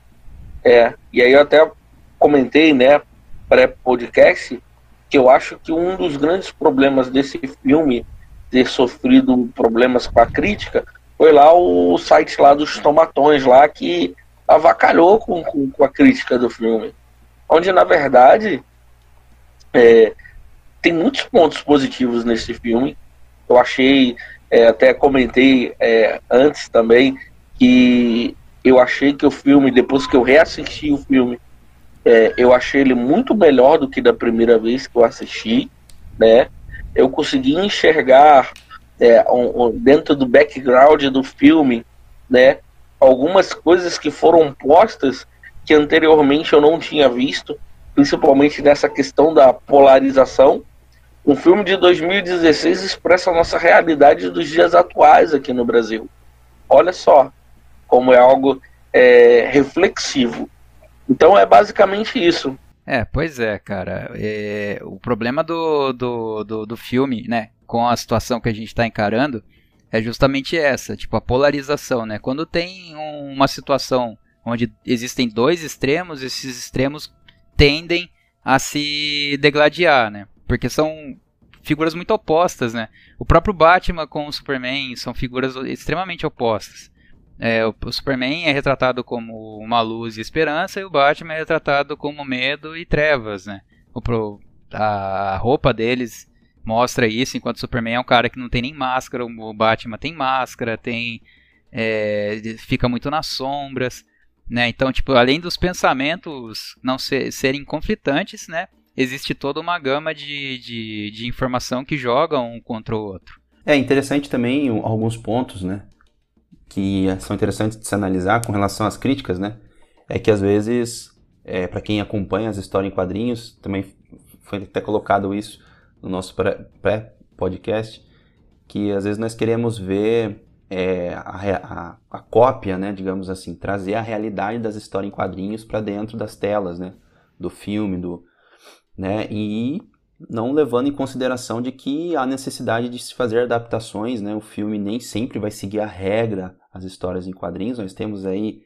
É, 0.63 0.93
e 1.13 1.23
aí 1.23 1.33
eu 1.33 1.41
até 1.41 1.71
comentei, 2.19 2.75
né, 2.75 3.01
pré-podcast, 3.49 4.63
que 5.09 5.17
eu 5.17 5.31
acho 5.31 5.59
que 5.59 5.73
um 5.73 5.97
dos 5.97 6.17
grandes 6.17 6.53
problemas 6.53 7.09
desse 7.11 7.41
filme 7.63 8.05
ter 8.51 8.67
sofrido 8.67 9.51
problemas 9.55 10.07
com 10.07 10.21
a 10.21 10.27
crítica 10.27 10.85
foi 11.17 11.33
lá 11.33 11.53
o 11.53 11.97
site 11.99 12.41
lá 12.41 12.55
dos 12.55 12.79
tomatões 12.79 13.45
lá 13.45 13.69
que 13.69 14.15
avacalhou 14.51 15.19
com, 15.21 15.43
com, 15.45 15.71
com 15.71 15.85
a 15.85 15.89
crítica 15.89 16.37
do 16.37 16.51
filme. 16.51 16.93
Onde, 17.49 17.71
na 17.73 17.85
verdade, 17.85 18.63
é, 19.73 20.13
tem 20.83 20.93
muitos 20.93 21.23
pontos 21.23 21.63
positivos 21.63 22.25
nesse 22.25 22.53
filme. 22.55 22.97
Eu 23.49 23.57
achei 23.57 24.17
é, 24.51 24.67
até 24.67 24.93
comentei 24.93 25.73
é, 25.79 26.21
antes 26.29 26.69
também 26.69 27.17
que 27.57 28.37
eu 28.65 28.81
achei 28.81 29.13
que 29.13 29.25
o 29.25 29.31
filme, 29.31 29.71
depois 29.71 30.07
que 30.07 30.17
eu 30.17 30.23
reassisti 30.23 30.93
o 30.93 30.99
filme, 30.99 31.39
é, 32.05 32.35
eu 32.37 32.53
achei 32.53 32.81
ele 32.81 32.95
muito 32.95 33.35
melhor 33.35 33.79
do 33.79 33.89
que 33.89 34.01
da 34.01 34.13
primeira 34.13 34.59
vez 34.59 34.87
que 34.87 34.97
eu 34.97 35.05
assisti, 35.05 35.71
né? 36.19 36.49
Eu 36.95 37.09
consegui 37.09 37.55
enxergar 37.55 38.51
é, 38.99 39.23
um, 39.31 39.67
um, 39.67 39.71
dentro 39.71 40.17
do 40.17 40.27
background 40.27 41.05
do 41.05 41.23
filme, 41.23 41.87
né? 42.29 42.59
Algumas 43.01 43.55
coisas 43.55 43.99
que 43.99 44.11
foram 44.11 44.53
postas 44.53 45.27
que 45.65 45.75
anteriormente 45.75 46.53
eu 46.53 46.61
não 46.61 46.79
tinha 46.79 47.09
visto, 47.09 47.59
principalmente 47.95 48.63
nessa 48.63 48.89
questão 48.89 49.33
da 49.33 49.53
polarização, 49.53 50.63
um 51.25 51.35
filme 51.35 51.65
de 51.65 51.77
2016 51.77 52.83
expressa 52.83 53.31
a 53.31 53.35
nossa 53.35 53.59
realidade 53.59 54.31
dos 54.31 54.49
dias 54.49 54.75
atuais 54.75 55.35
aqui 55.35 55.53
no 55.53 55.65
Brasil. 55.65 56.09
Olha 56.69 56.93
só 56.93 57.33
como 57.87 58.13
é 58.13 58.19
algo 58.19 58.61
é, 58.93 59.49
reflexivo. 59.51 60.49
Então 61.09 61.37
é 61.37 61.45
basicamente 61.45 62.25
isso. 62.25 62.59
É, 62.87 63.05
pois 63.05 63.39
é, 63.39 63.59
cara. 63.59 64.11
É, 64.15 64.81
o 64.83 64.99
problema 64.99 65.45
do, 65.45 65.93
do, 65.93 66.45
do, 66.45 66.67
do, 66.67 66.77
filme, 66.77 67.25
né, 67.29 67.51
com 67.67 67.87
a 67.87 67.97
situação 67.97 68.41
que 68.41 68.49
a 68.49 68.55
gente 68.55 68.69
está 68.69 68.87
encarando, 68.87 69.43
é 69.91 70.01
justamente 70.01 70.57
essa, 70.57 70.97
tipo 70.97 71.17
a 71.17 71.21
polarização, 71.21 72.07
né? 72.07 72.19
Quando 72.19 72.47
tem 72.47 72.95
um, 72.97 73.33
uma 73.33 73.49
situação 73.49 74.17
onde 74.45 74.73
existem 74.87 75.29
dois 75.29 75.63
extremos, 75.63 76.23
esses 76.23 76.59
extremos 76.59 77.13
tendem 77.57 78.11
a 78.45 78.59
se 78.59 79.37
degladiar, 79.41 80.11
né? 80.11 80.27
Porque 80.47 80.69
são 80.69 81.17
figuras 81.63 81.95
muito 81.95 82.13
opostas, 82.13 82.73
né? 82.73 82.89
O 83.19 83.25
próprio 83.25 83.53
Batman 83.53 84.07
com 84.07 84.27
o 84.27 84.33
Superman 84.33 84.97
são 84.97 85.13
figuras 85.13 85.57
extremamente 85.57 86.25
opostas. 86.25 86.91
É, 87.39 87.67
o, 87.67 87.75
o, 87.85 87.93
Superman 87.93 88.45
é 88.45 88.53
retratado 88.53 89.03
como 89.03 89.59
uma 89.59 89.81
luz 89.81 90.17
e 90.17 90.21
esperança 90.21 90.79
e 90.79 90.85
o 90.85 90.91
Batman 90.91 91.35
é 91.35 91.39
retratado 91.39 91.97
como 91.97 92.25
medo 92.25 92.77
e 92.77 92.85
trevas, 92.85 93.47
né? 93.47 93.63
O, 93.93 94.39
a 94.73 95.37
roupa 95.37 95.73
deles 95.73 96.30
mostra 96.71 97.09
isso, 97.09 97.37
enquanto 97.37 97.57
o 97.57 97.61
Superman 97.61 97.95
é 97.95 98.01
um 98.01 98.05
cara 98.05 98.31
que 98.31 98.39
não 98.39 98.49
tem 98.49 98.63
nem 98.63 98.73
máscara, 98.73 99.27
o 99.27 99.53
Batman 99.53 99.99
tem 99.99 100.15
máscara, 100.15 100.79
tem 100.79 101.21
é, 101.73 102.41
fica 102.59 102.89
muito 102.89 103.11
nas 103.11 103.27
sombras, 103.27 104.05
né? 104.49 104.69
Então, 104.69 104.93
tipo, 104.93 105.13
além 105.13 105.41
dos 105.41 105.57
pensamentos 105.57 106.77
não 106.81 106.97
ser, 106.97 107.33
serem 107.33 107.65
conflitantes, 107.65 108.47
né? 108.47 108.69
Existe 108.97 109.35
toda 109.35 109.61
uma 109.61 109.79
gama 109.81 110.15
de, 110.15 110.59
de, 110.59 111.11
de 111.11 111.27
informação 111.27 111.85
que 111.85 111.97
joga 111.97 112.39
um 112.39 112.61
contra 112.61 112.97
o 112.97 113.03
outro. 113.03 113.41
É 113.67 113.75
interessante 113.75 114.31
também 114.31 114.69
alguns 114.69 115.17
pontos, 115.17 115.63
né? 115.65 115.83
Que 116.69 117.07
são 117.19 117.35
interessantes 117.35 117.79
de 117.79 117.87
se 117.87 117.95
analisar 117.97 118.45
com 118.45 118.53
relação 118.53 118.87
às 118.87 118.97
críticas, 118.97 119.41
né? 119.41 119.57
É 120.09 120.21
que 120.21 120.31
às 120.31 120.41
vezes, 120.41 121.11
é, 121.45 121.67
para 121.67 121.81
quem 121.81 122.01
acompanha 122.01 122.49
as 122.49 122.59
histórias 122.59 122.93
em 122.93 122.95
quadrinhos, 122.95 123.59
também 123.61 123.85
foi 124.43 124.59
até 124.63 124.81
colocado 124.81 125.35
isso, 125.35 125.61
no 126.03 126.09
nosso 126.09 126.35
pré-podcast, 126.35 128.05
que 128.67 128.93
às 128.93 129.05
vezes 129.05 129.19
nós 129.19 129.35
queremos 129.35 129.79
ver 129.79 130.47
é, 130.71 131.13
a, 131.15 131.57
a, 131.57 131.99
a, 132.11 132.19
cópia, 132.21 132.79
né, 132.79 132.93
digamos 132.93 133.29
assim, 133.29 133.57
trazer 133.57 133.95
a 133.95 134.01
realidade 134.01 134.61
das 134.61 134.77
histórias 134.77 135.13
em 135.13 135.15
quadrinhos 135.15 135.65
para 135.65 135.81
dentro 135.81 136.17
das 136.17 136.37
telas, 136.37 136.79
né, 136.79 136.95
do 137.39 137.51
filme, 137.51 137.99
do, 137.99 138.23
né, 138.97 139.27
e 139.31 139.83
não 140.29 140.53
levando 140.53 140.87
em 140.87 140.93
consideração 140.93 141.61
de 141.61 141.73
que 141.73 142.15
há 142.15 142.25
necessidade 142.25 142.89
de 142.89 142.99
se 142.99 143.15
fazer 143.15 143.41
adaptações, 143.41 144.21
né, 144.21 144.35
o 144.35 144.41
filme 144.41 144.79
nem 144.79 145.01
sempre 145.01 145.41
vai 145.41 145.51
seguir 145.51 145.81
a 145.81 145.87
regra, 145.87 146.57
as 146.73 146.85
histórias 146.85 147.27
em 147.27 147.33
quadrinhos, 147.33 147.79
nós 147.79 147.93
temos 147.93 148.25
aí, 148.25 148.63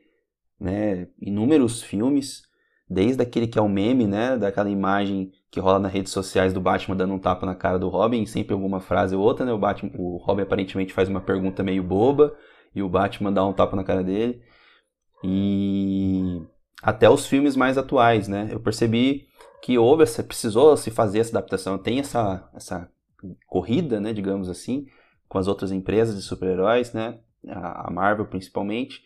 né, 0.61 1.09
inúmeros 1.19 1.83
filmes, 1.83 2.43
desde 2.89 3.23
aquele 3.23 3.47
que 3.47 3.59
é 3.59 3.63
o 3.63 3.69
meme, 3.69 4.07
né, 4.07 4.37
daquela 4.37 4.69
imagem 4.69 5.33
que 5.51 5.61
rola 5.61 5.79
nas 5.79 5.93
redes 5.93 6.13
sociais 6.13 6.53
do 6.53 6.61
Batman 6.61 6.97
dando 6.97 7.15
um 7.15 7.19
tapa 7.19 7.47
na 7.47 7.55
cara 7.55 7.79
do 7.79 7.89
Robin, 7.89 8.27
sempre 8.27 8.53
alguma 8.53 8.81
frase 8.81 9.15
ou 9.15 9.23
outra, 9.23 9.47
né? 9.47 9.53
O, 9.53 9.59
Batman, 9.59 9.93
o 9.97 10.17
Robin 10.17 10.43
aparentemente 10.43 10.93
faz 10.93 11.09
uma 11.09 11.21
pergunta 11.21 11.63
meio 11.63 11.83
boba 11.83 12.35
e 12.75 12.83
o 12.83 12.89
Batman 12.89 13.33
dá 13.33 13.47
um 13.47 13.53
tapa 13.53 13.77
na 13.77 13.85
cara 13.85 14.03
dele. 14.03 14.43
E 15.23 16.43
até 16.83 17.09
os 17.09 17.27
filmes 17.27 17.55
mais 17.55 17.79
atuais, 17.79 18.27
né? 18.27 18.49
Eu 18.51 18.59
percebi 18.59 19.29
que 19.63 19.79
houve 19.79 20.03
essa, 20.03 20.25
precisou 20.25 20.77
se 20.77 20.91
fazer 20.91 21.21
essa 21.21 21.39
adaptação. 21.39 21.79
Tem 21.79 22.01
essa, 22.01 22.51
essa 22.53 22.91
corrida, 23.47 24.01
né, 24.01 24.13
digamos 24.13 24.49
assim, 24.49 24.87
com 25.29 25.39
as 25.39 25.47
outras 25.47 25.73
empresas 25.73 26.17
de 26.17 26.23
super-heróis, 26.23 26.93
né? 26.93 27.21
A 27.49 27.91
Marvel 27.93 28.27
principalmente, 28.27 29.03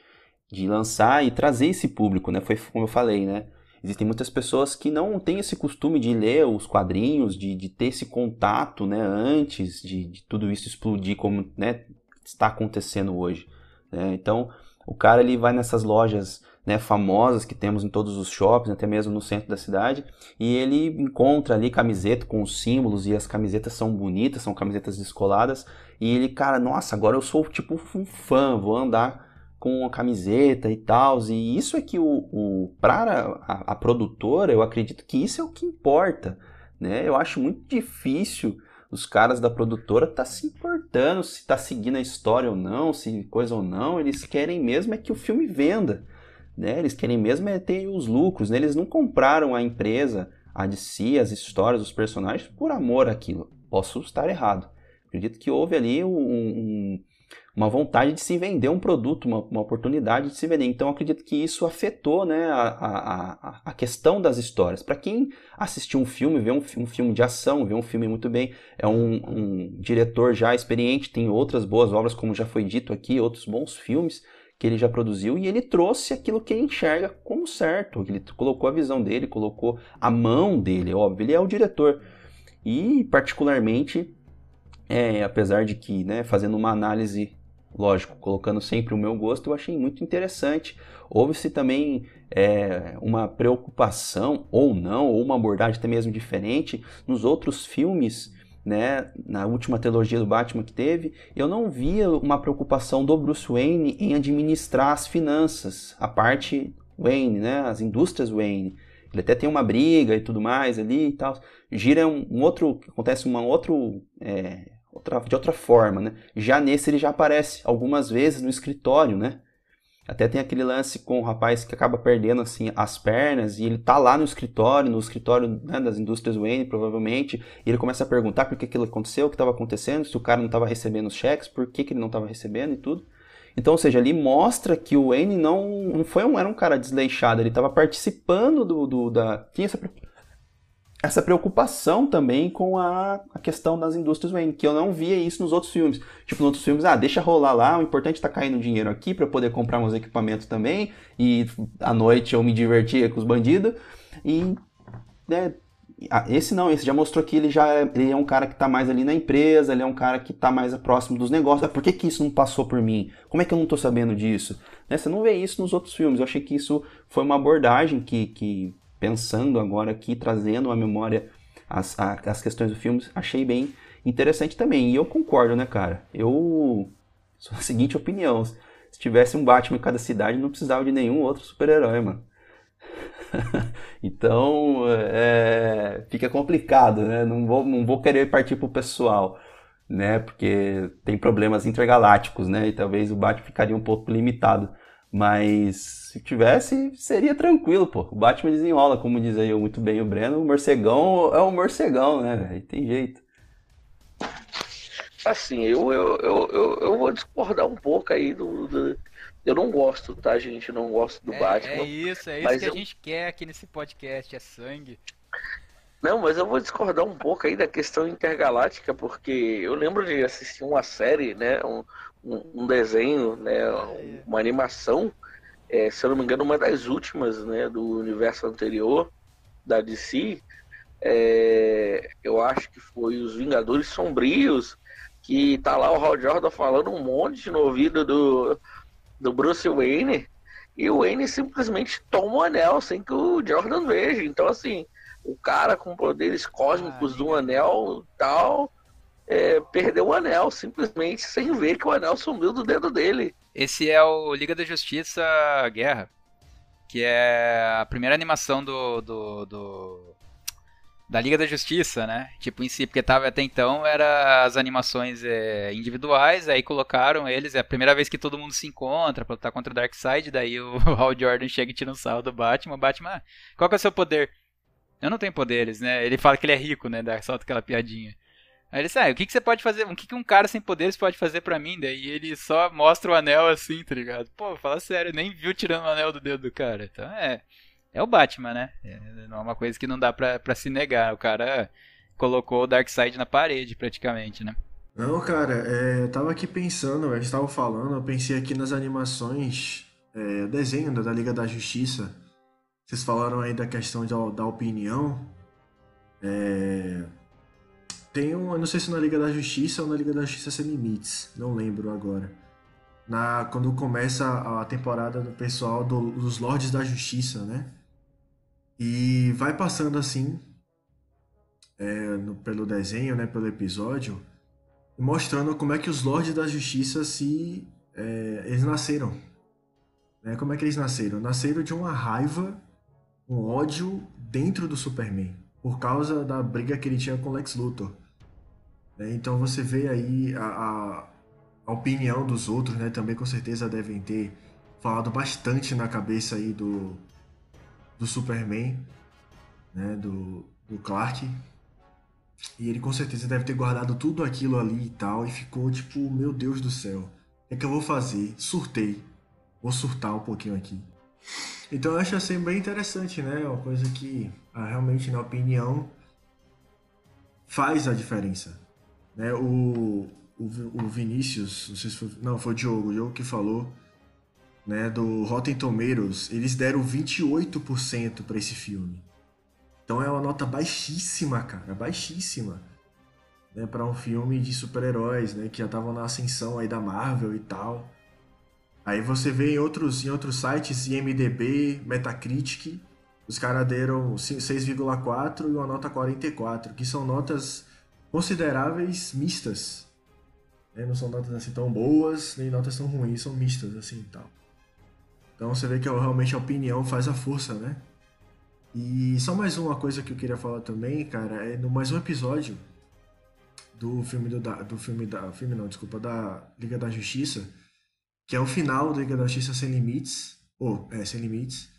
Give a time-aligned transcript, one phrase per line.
[0.51, 2.41] de lançar e trazer esse público, né?
[2.41, 3.49] Foi como eu falei, né?
[3.83, 7.87] Existem muitas pessoas que não têm esse costume de ler os quadrinhos, de, de ter
[7.87, 11.85] esse contato né, antes de, de tudo isso explodir como né,
[12.25, 13.49] está acontecendo hoje.
[13.91, 14.15] Né?
[14.15, 14.51] Então,
[14.87, 18.87] o cara ele vai nessas lojas né, famosas que temos em todos os shoppings, até
[18.87, 20.05] mesmo no centro da cidade,
[20.39, 24.99] e ele encontra ali camiseta com os símbolos e as camisetas são bonitas, são camisetas
[24.99, 25.65] descoladas,
[25.99, 29.28] e ele, cara, nossa, agora eu sou tipo um fã, vou andar
[29.59, 31.19] com a camiseta e tal.
[31.29, 35.45] E isso é que o, o para a, a, produtora, eu acredito que isso é
[35.45, 36.39] o que importa,
[36.81, 37.07] né?
[37.07, 38.59] Eu acho muito difícil
[38.91, 43.25] os caras da produtora tá se importando se tá seguindo a história ou não, se
[43.25, 44.01] coisa ou não.
[44.01, 46.07] Eles querem mesmo é que o filme venda,
[46.57, 46.79] né?
[46.79, 48.57] Eles querem mesmo é ter os lucros, né?
[48.57, 53.51] Eles não compraram a empresa, a de si, as histórias, os personagens por amor àquilo.
[53.69, 54.71] Posso estar errado.
[55.07, 57.05] Acredito que houve ali um, um
[57.59, 60.65] uma vontade de se vender um produto, uma, uma oportunidade de se vender.
[60.65, 64.81] Então, acredito que isso afetou né, a, a, a questão das histórias.
[64.81, 68.31] Para quem assistiu um filme, vê um, um, filme de ação, vê um filme muito
[68.31, 72.93] bem, é um, um diretor já experiente, tem outras boas obras, como já foi dito
[72.93, 74.23] aqui, outros bons filmes
[74.57, 78.05] que ele já produziu e ele trouxe aquilo que ele enxerga como certo.
[78.09, 82.01] Ele colocou a visão dele, colocou a mão dele, óbvio, ele é o diretor.
[82.65, 84.15] E, particularmente,
[84.89, 87.37] é, apesar de que, né, fazendo uma análise
[87.79, 90.77] lógico, colocando sempre o meu gosto, eu achei muito interessante.
[91.09, 97.65] Houve-se também é, uma preocupação, ou não, ou uma abordagem até mesmo diferente nos outros
[97.65, 98.37] filmes.
[98.65, 103.51] Né, na última trilogia do Batman que teve, eu não via uma preocupação do Bruce
[103.51, 108.77] Wayne em administrar as finanças, a parte Wayne, né, as indústrias Wayne.
[109.11, 111.41] Ele até tem uma briga e tudo mais ali e tal.
[111.73, 114.67] Gira um, um outro, acontece um outro é,
[114.99, 116.15] outra, de outra forma, né?
[116.37, 119.41] Já nesse ele já aparece algumas vezes no escritório, né?
[120.07, 123.77] Até tem aquele lance com o rapaz que acaba perdendo assim as pernas e ele
[123.77, 128.07] tá lá no escritório, no escritório né, das indústrias Wayne, provavelmente, e ele começa a
[128.07, 131.09] perguntar por que aquilo aconteceu, o que estava acontecendo, se o cara não estava recebendo
[131.09, 133.07] os cheques, por que, que ele não estava recebendo e tudo.
[133.55, 136.79] Então, ou seja, ali mostra que o Wayne não, não foi um, era um cara
[136.79, 139.47] desleixado, ele estava participando do, do, da.
[139.53, 139.79] Tinha essa
[141.03, 145.43] essa preocupação também com a, a questão das indústrias Wayne, que eu não via isso
[145.43, 146.01] nos outros filmes.
[146.27, 149.15] Tipo, nos outros filmes, ah, deixa rolar lá, o importante é tá caindo dinheiro aqui
[149.15, 151.47] para poder comprar uns equipamentos também, e
[151.79, 153.75] à noite eu me divertia com os bandidos.
[154.25, 154.57] E
[155.29, 155.55] né,
[156.29, 158.69] esse não, esse já mostrou que ele já é, ele é um cara que está
[158.69, 161.63] mais ali na empresa, ele é um cara que está mais próximo dos negócios.
[161.63, 163.13] Ah, por que, que isso não passou por mim?
[163.29, 164.61] Como é que eu não estou sabendo disso?
[164.89, 166.19] Né, você não vê isso nos outros filmes.
[166.19, 171.31] Eu achei que isso foi uma abordagem que, que pensando agora aqui, trazendo à memória
[171.69, 174.91] as, as questões do filme, achei bem interessante também.
[174.91, 176.05] E eu concordo, né, cara?
[176.15, 176.91] Eu
[177.39, 178.45] sou a seguinte opinião.
[178.45, 182.25] Se tivesse um Batman em cada cidade, não precisava de nenhum outro super-herói, mano.
[184.03, 187.25] então, é, fica complicado, né?
[187.25, 189.39] Não vou, não vou querer partir pro pessoal.
[189.89, 190.19] né?
[190.21, 192.69] Porque tem problemas intergalácticos, né?
[192.69, 194.71] E talvez o Batman ficaria um pouco limitado.
[195.13, 198.01] Mas se tivesse, seria tranquilo, pô.
[198.11, 200.41] O Batman desenrola, como diz aí muito bem o Breno.
[200.41, 202.49] O morcegão é um morcegão, né?
[202.51, 203.21] Aí tem jeito.
[205.23, 208.99] Assim, eu, eu, eu, eu, eu vou discordar um pouco aí do, do,
[209.45, 210.71] Eu não gosto, tá, gente?
[210.71, 211.83] Eu não gosto do é, Batman.
[211.83, 212.73] É isso, é isso que eu...
[212.73, 214.99] a gente quer aqui nesse podcast, é sangue.
[216.01, 220.25] Não, mas eu vou discordar um pouco aí da questão intergaláctica, porque eu lembro de
[220.25, 221.61] assistir uma série, né?
[221.63, 221.85] Um,
[222.25, 223.61] um, desenho, né,
[224.27, 225.13] uma animação,
[225.69, 229.11] é, se eu não me engano, uma das últimas né, do universo anterior
[229.65, 230.43] da DC.
[231.01, 234.77] É, eu acho que foi os Vingadores Sombrios,
[235.23, 238.59] que tá lá o Hal Jordan falando um monte no ouvido do,
[239.21, 240.27] do Bruce Wayne,
[240.77, 244.23] e o Wayne simplesmente toma o anel sem que o Jordan veja.
[244.25, 244.87] Então, assim,
[245.25, 248.73] o cara com poderes cósmicos ah, do anel tal
[249.29, 253.35] é, perdeu o anel, simplesmente sem ver que o anel sumiu do dedo dele.
[253.55, 255.23] Esse é o Liga da Justiça
[255.71, 256.09] Guerra,
[256.89, 260.17] que é a primeira animação do, do, do
[261.11, 262.31] da Liga da Justiça, né?
[262.39, 267.55] Tipo, em si, porque tava até então era as animações é, individuais, aí colocaram eles,
[267.55, 270.61] é a primeira vez que todo mundo se encontra pra lutar contra o Darkseid, daí
[270.61, 273.23] o Hal Jordan chega e tira um sal do Batman, Batman, ah,
[273.57, 274.31] qual que é o seu poder?
[275.01, 276.05] Eu não tenho poderes, né?
[276.05, 277.03] Ele fala que ele é rico, né?
[277.23, 278.15] Solta aquela piadinha.
[278.71, 279.85] Aí ele sai, ah, o que, que você pode fazer?
[279.87, 281.81] O que, que um cara sem poderes pode fazer para mim?
[281.81, 284.29] Daí ele só mostra o anel assim, tá ligado?
[284.37, 286.85] Pô, fala sério, nem viu tirando o anel do dedo do cara.
[286.85, 287.43] Então é.
[287.93, 288.71] É o Batman, né?
[288.85, 289.01] É,
[289.31, 291.15] é uma coisa que não dá pra, pra se negar.
[291.15, 291.71] O cara
[292.17, 294.55] colocou o Darkseid na parede, praticamente, né?
[294.95, 298.73] Não, cara, é, eu tava aqui pensando, a gente tava falando, eu pensei aqui nas
[298.73, 302.15] animações, é, desenho da Liga da Justiça.
[302.85, 305.25] Vocês falaram aí da questão da opinião.
[306.23, 307.05] É,
[308.13, 310.51] tem um, eu não sei se na Liga da Justiça ou na Liga da Justiça
[310.51, 312.31] Sem Limites, não lembro agora.
[313.07, 317.67] Na, quando começa a temporada do pessoal do, dos Lordes da Justiça, né?
[318.79, 320.39] E vai passando assim,
[321.79, 324.21] é, no, pelo desenho, né, pelo episódio,
[324.99, 327.67] mostrando como é que os Lordes da Justiça se.
[327.95, 329.13] É, eles nasceram.
[330.23, 330.37] Né?
[330.37, 331.21] Como é que eles nasceram?
[331.21, 332.61] Nasceram de uma raiva,
[333.29, 335.35] um ódio dentro do Superman,
[335.69, 337.93] por causa da briga que ele tinha com Lex Luthor.
[338.97, 339.13] Né?
[339.13, 341.05] Então você vê aí a, a,
[341.67, 342.89] a, opinião dos outros, né?
[342.89, 344.33] Também com certeza devem ter
[344.81, 346.97] falado bastante na cabeça aí do,
[347.99, 348.79] do Superman,
[349.75, 349.95] né?
[349.97, 351.29] Do, do Clark.
[352.59, 355.27] E ele com certeza deve ter guardado tudo aquilo ali e tal.
[355.27, 357.01] E ficou tipo, meu Deus do céu.
[357.01, 358.35] O que, é que eu vou fazer?
[358.39, 359.03] Surtei.
[359.63, 360.81] Vou surtar um pouquinho aqui.
[361.71, 363.47] Então eu acho assim bem interessante, né?
[363.47, 364.33] Uma coisa que
[364.67, 365.89] realmente, na opinião,
[367.47, 368.59] faz a diferença.
[369.17, 369.33] Né?
[369.33, 370.45] O, o,
[370.75, 373.73] o Vinícius, não sei se foi, não, foi o Diogo, o Diogo que falou,
[374.67, 379.03] né, do Rotten Tomatoes, eles deram 28% para esse filme.
[379.83, 382.61] Então é uma nota baixíssima, cara, baixíssima.
[383.55, 387.35] Né, para um filme de super-heróis, né, que já estavam na ascensão aí da Marvel
[387.35, 387.91] e tal.
[388.85, 392.79] Aí você vê em outros, em outros sites, IMDB, Metacritic,
[393.29, 397.67] os caras deram 6,4 e uma nota 44, que são notas
[398.11, 399.87] consideráveis mistas.
[400.75, 400.87] Né?
[400.87, 404.29] Não são notas assim tão boas, nem notas tão ruins, são mistas assim e tal.
[405.37, 407.77] Então você vê que realmente a opinião faz a força, né?
[408.75, 411.99] E só mais uma coisa que eu queria falar também, cara, é no mais um
[411.99, 412.57] episódio
[413.79, 417.47] do filme do, do filme da filme não, desculpa, da Liga da Justiça,
[418.27, 421.71] que é o final da Liga da Justiça sem limites, ou é, sem limites,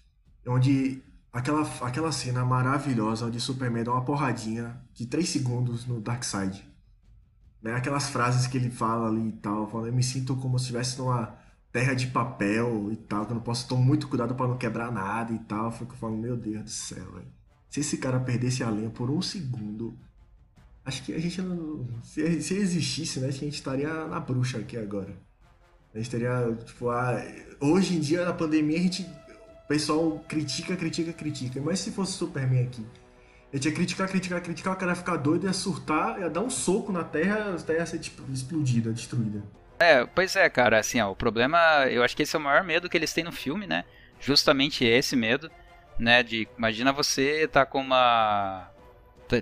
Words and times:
onde 0.48 1.02
Aquela, 1.32 1.62
aquela 1.82 2.12
cena 2.12 2.44
maravilhosa 2.44 3.28
onde 3.28 3.40
Superman 3.40 3.84
dá 3.84 3.92
uma 3.92 4.04
porradinha 4.04 4.82
de 4.94 5.06
3 5.06 5.30
segundos 5.30 5.86
no 5.86 6.02
Darkseid. 6.02 6.68
Né? 7.62 7.74
Aquelas 7.74 8.10
frases 8.10 8.48
que 8.48 8.58
ele 8.58 8.72
fala 8.72 9.08
ali 9.08 9.30
e 9.30 9.34
tal, 9.34 9.70
falando, 9.70 9.88
eu 9.88 9.94
me 9.94 10.04
sinto 10.04 10.36
como 10.36 10.58
se 10.58 10.66
estivesse 10.66 10.98
numa 10.98 11.38
terra 11.72 11.94
de 11.94 12.08
papel 12.08 12.92
e 12.92 12.96
tal, 12.96 13.26
que 13.26 13.32
eu 13.32 13.36
não 13.36 13.44
posso 13.44 13.68
tomar 13.68 13.84
muito 13.84 14.08
cuidado 14.08 14.34
para 14.34 14.48
não 14.48 14.58
quebrar 14.58 14.92
nada 14.92 15.32
e 15.34 15.40
tal. 15.40 15.66
Eu 15.66 15.72
fico 15.72 15.96
falando, 15.96 16.18
meu 16.18 16.36
Deus 16.36 16.64
do 16.64 16.70
céu, 16.70 17.12
velho. 17.12 17.28
Se 17.70 17.82
esse 17.82 17.98
cara 17.98 18.20
perdesse 18.20 18.64
a 18.64 18.72
linha 18.72 18.90
por 18.90 19.12
um 19.12 19.22
segundo, 19.22 19.96
acho 20.84 21.04
que 21.04 21.14
a 21.14 21.20
gente 21.20 21.42
não. 21.42 21.88
Se, 22.04 22.42
se 22.42 22.56
existisse, 22.56 23.20
né? 23.20 23.28
Que 23.28 23.36
a 23.36 23.40
gente 23.40 23.54
estaria 23.54 24.08
na 24.08 24.20
bruxa 24.20 24.58
aqui 24.58 24.76
agora. 24.76 25.16
A 25.94 25.98
gente 25.98 26.10
teria, 26.10 26.58
tipo, 26.66 26.90
ah, 26.90 27.24
hoje 27.60 27.96
em 27.96 28.00
dia 28.00 28.26
na 28.26 28.34
pandemia 28.34 28.78
a 28.78 28.82
gente 28.82 29.08
pessoal 29.70 30.20
critica, 30.28 30.76
critica, 30.76 31.14
critica. 31.14 31.62
Mas 31.62 31.80
se 31.80 31.92
fosse 31.92 32.14
Superman 32.14 32.64
aqui? 32.64 32.84
Ele 33.54 33.62
tinha 33.62 33.74
criticar, 33.74 34.10
criticar, 34.10 34.42
criticar, 34.42 34.74
o 34.74 34.76
cara 34.76 34.92
ia 34.92 34.96
ficar 34.96 35.16
doido, 35.18 35.46
ia 35.46 35.54
surtar, 35.54 36.20
ia 36.20 36.30
dar 36.30 36.42
um 36.42 36.50
soco 36.50 36.92
na 36.92 37.04
Terra, 37.04 37.56
a 37.56 37.62
Terra 37.62 37.80
ia 37.80 37.86
ser 37.86 38.00
tipo, 38.00 38.24
explodida, 38.32 38.92
destruída. 38.92 39.44
É, 39.80 40.06
pois 40.06 40.36
é, 40.36 40.50
cara, 40.50 40.80
assim, 40.80 41.00
ó, 41.00 41.12
o 41.12 41.16
problema, 41.16 41.86
eu 41.88 42.04
acho 42.04 42.18
que 42.18 42.24
esse 42.24 42.36
é 42.36 42.40
o 42.40 42.42
maior 42.42 42.64
medo 42.64 42.90
que 42.90 42.98
eles 42.98 43.14
têm 43.14 43.24
no 43.24 43.32
filme, 43.32 43.66
né? 43.66 43.86
Justamente 44.20 44.84
esse 44.84 45.16
medo, 45.16 45.50
né? 45.98 46.22
De, 46.22 46.48
imagina 46.58 46.92
você 46.92 47.48
tá 47.48 47.66
com 47.66 47.80
uma. 47.80 48.70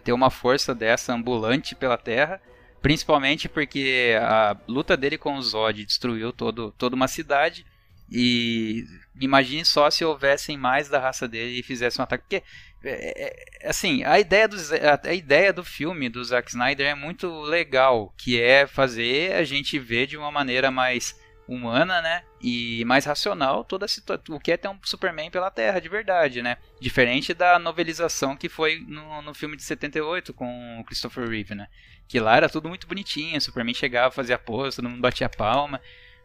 ter 0.04 0.14
uma 0.14 0.30
força 0.30 0.76
dessa 0.76 1.14
ambulante 1.14 1.74
pela 1.74 1.98
Terra, 1.98 2.40
principalmente 2.82 3.50
porque 3.50 4.16
a 4.22 4.56
luta 4.68 4.96
dele 4.96 5.18
com 5.18 5.36
o 5.36 5.42
Zod 5.42 5.84
destruiu 5.86 6.32
todo, 6.32 6.72
toda 6.78 6.96
uma 6.96 7.08
cidade 7.08 7.66
e 8.10 8.86
imagine 9.20 9.66
só 9.66 9.90
se 9.90 10.06
houvessem 10.06 10.58
mais 10.58 10.88
da 10.88 11.00
raça 11.00 11.28
dele 11.28 11.60
e 11.60 11.64
fizessem 11.64 12.02
um 12.02 12.04
ataque. 12.04 12.24
Porque 12.24 12.44
é, 12.84 13.64
é, 13.64 13.70
assim, 13.70 14.04
a 14.04 14.20
ideia, 14.20 14.48
do, 14.48 14.58
a, 15.04 15.14
ideia 15.14 15.52
do 15.52 15.64
filme 15.64 16.10
do 16.10 16.24
Zack 16.24 16.50
Snyder 16.50 16.88
é 16.88 16.96
muito 16.96 17.28
legal, 17.42 18.14
que 18.18 18.40
é 18.40 18.68
fazer 18.68 19.34
a 19.34 19.44
gente 19.44 19.78
ver 19.80 20.08
de 20.08 20.18
uma 20.18 20.32
maneira 20.32 20.72
mais 20.72 21.20
humana, 21.48 22.02
né? 22.02 22.24
E 22.42 22.84
mais 22.86 23.06
racional 23.06 23.64
toda 23.64 23.86
a 23.86 23.88
situação, 23.88 24.36
o 24.36 24.40
que 24.40 24.52
é 24.52 24.58
ter 24.58 24.68
um 24.68 24.78
Superman 24.84 25.32
pela 25.32 25.50
Terra, 25.50 25.80
de 25.80 25.90
verdade, 25.90 26.42
né? 26.42 26.58
Diferente 26.80 27.34
da 27.34 27.58
novelização 27.58 28.36
que 28.36 28.50
foi 28.50 28.84
no, 28.86 29.22
no 29.22 29.34
filme 29.34 29.56
de 29.56 29.64
78 29.64 30.34
com 30.34 30.80
o 30.80 30.84
Christopher 30.84 31.28
Reeve, 31.28 31.56
né? 31.56 31.68
Que 32.08 32.20
lá 32.20 32.36
era 32.36 32.50
tudo 32.50 32.70
muito 32.70 32.86
bonitinho, 32.86 33.40
Superman 33.42 33.74
chegava, 33.74 34.12
fazia 34.12 34.38
pose, 34.38 34.76
todo 34.76 34.90
mundo 34.90 35.02
batia 35.02 35.30
palma. 35.30 35.82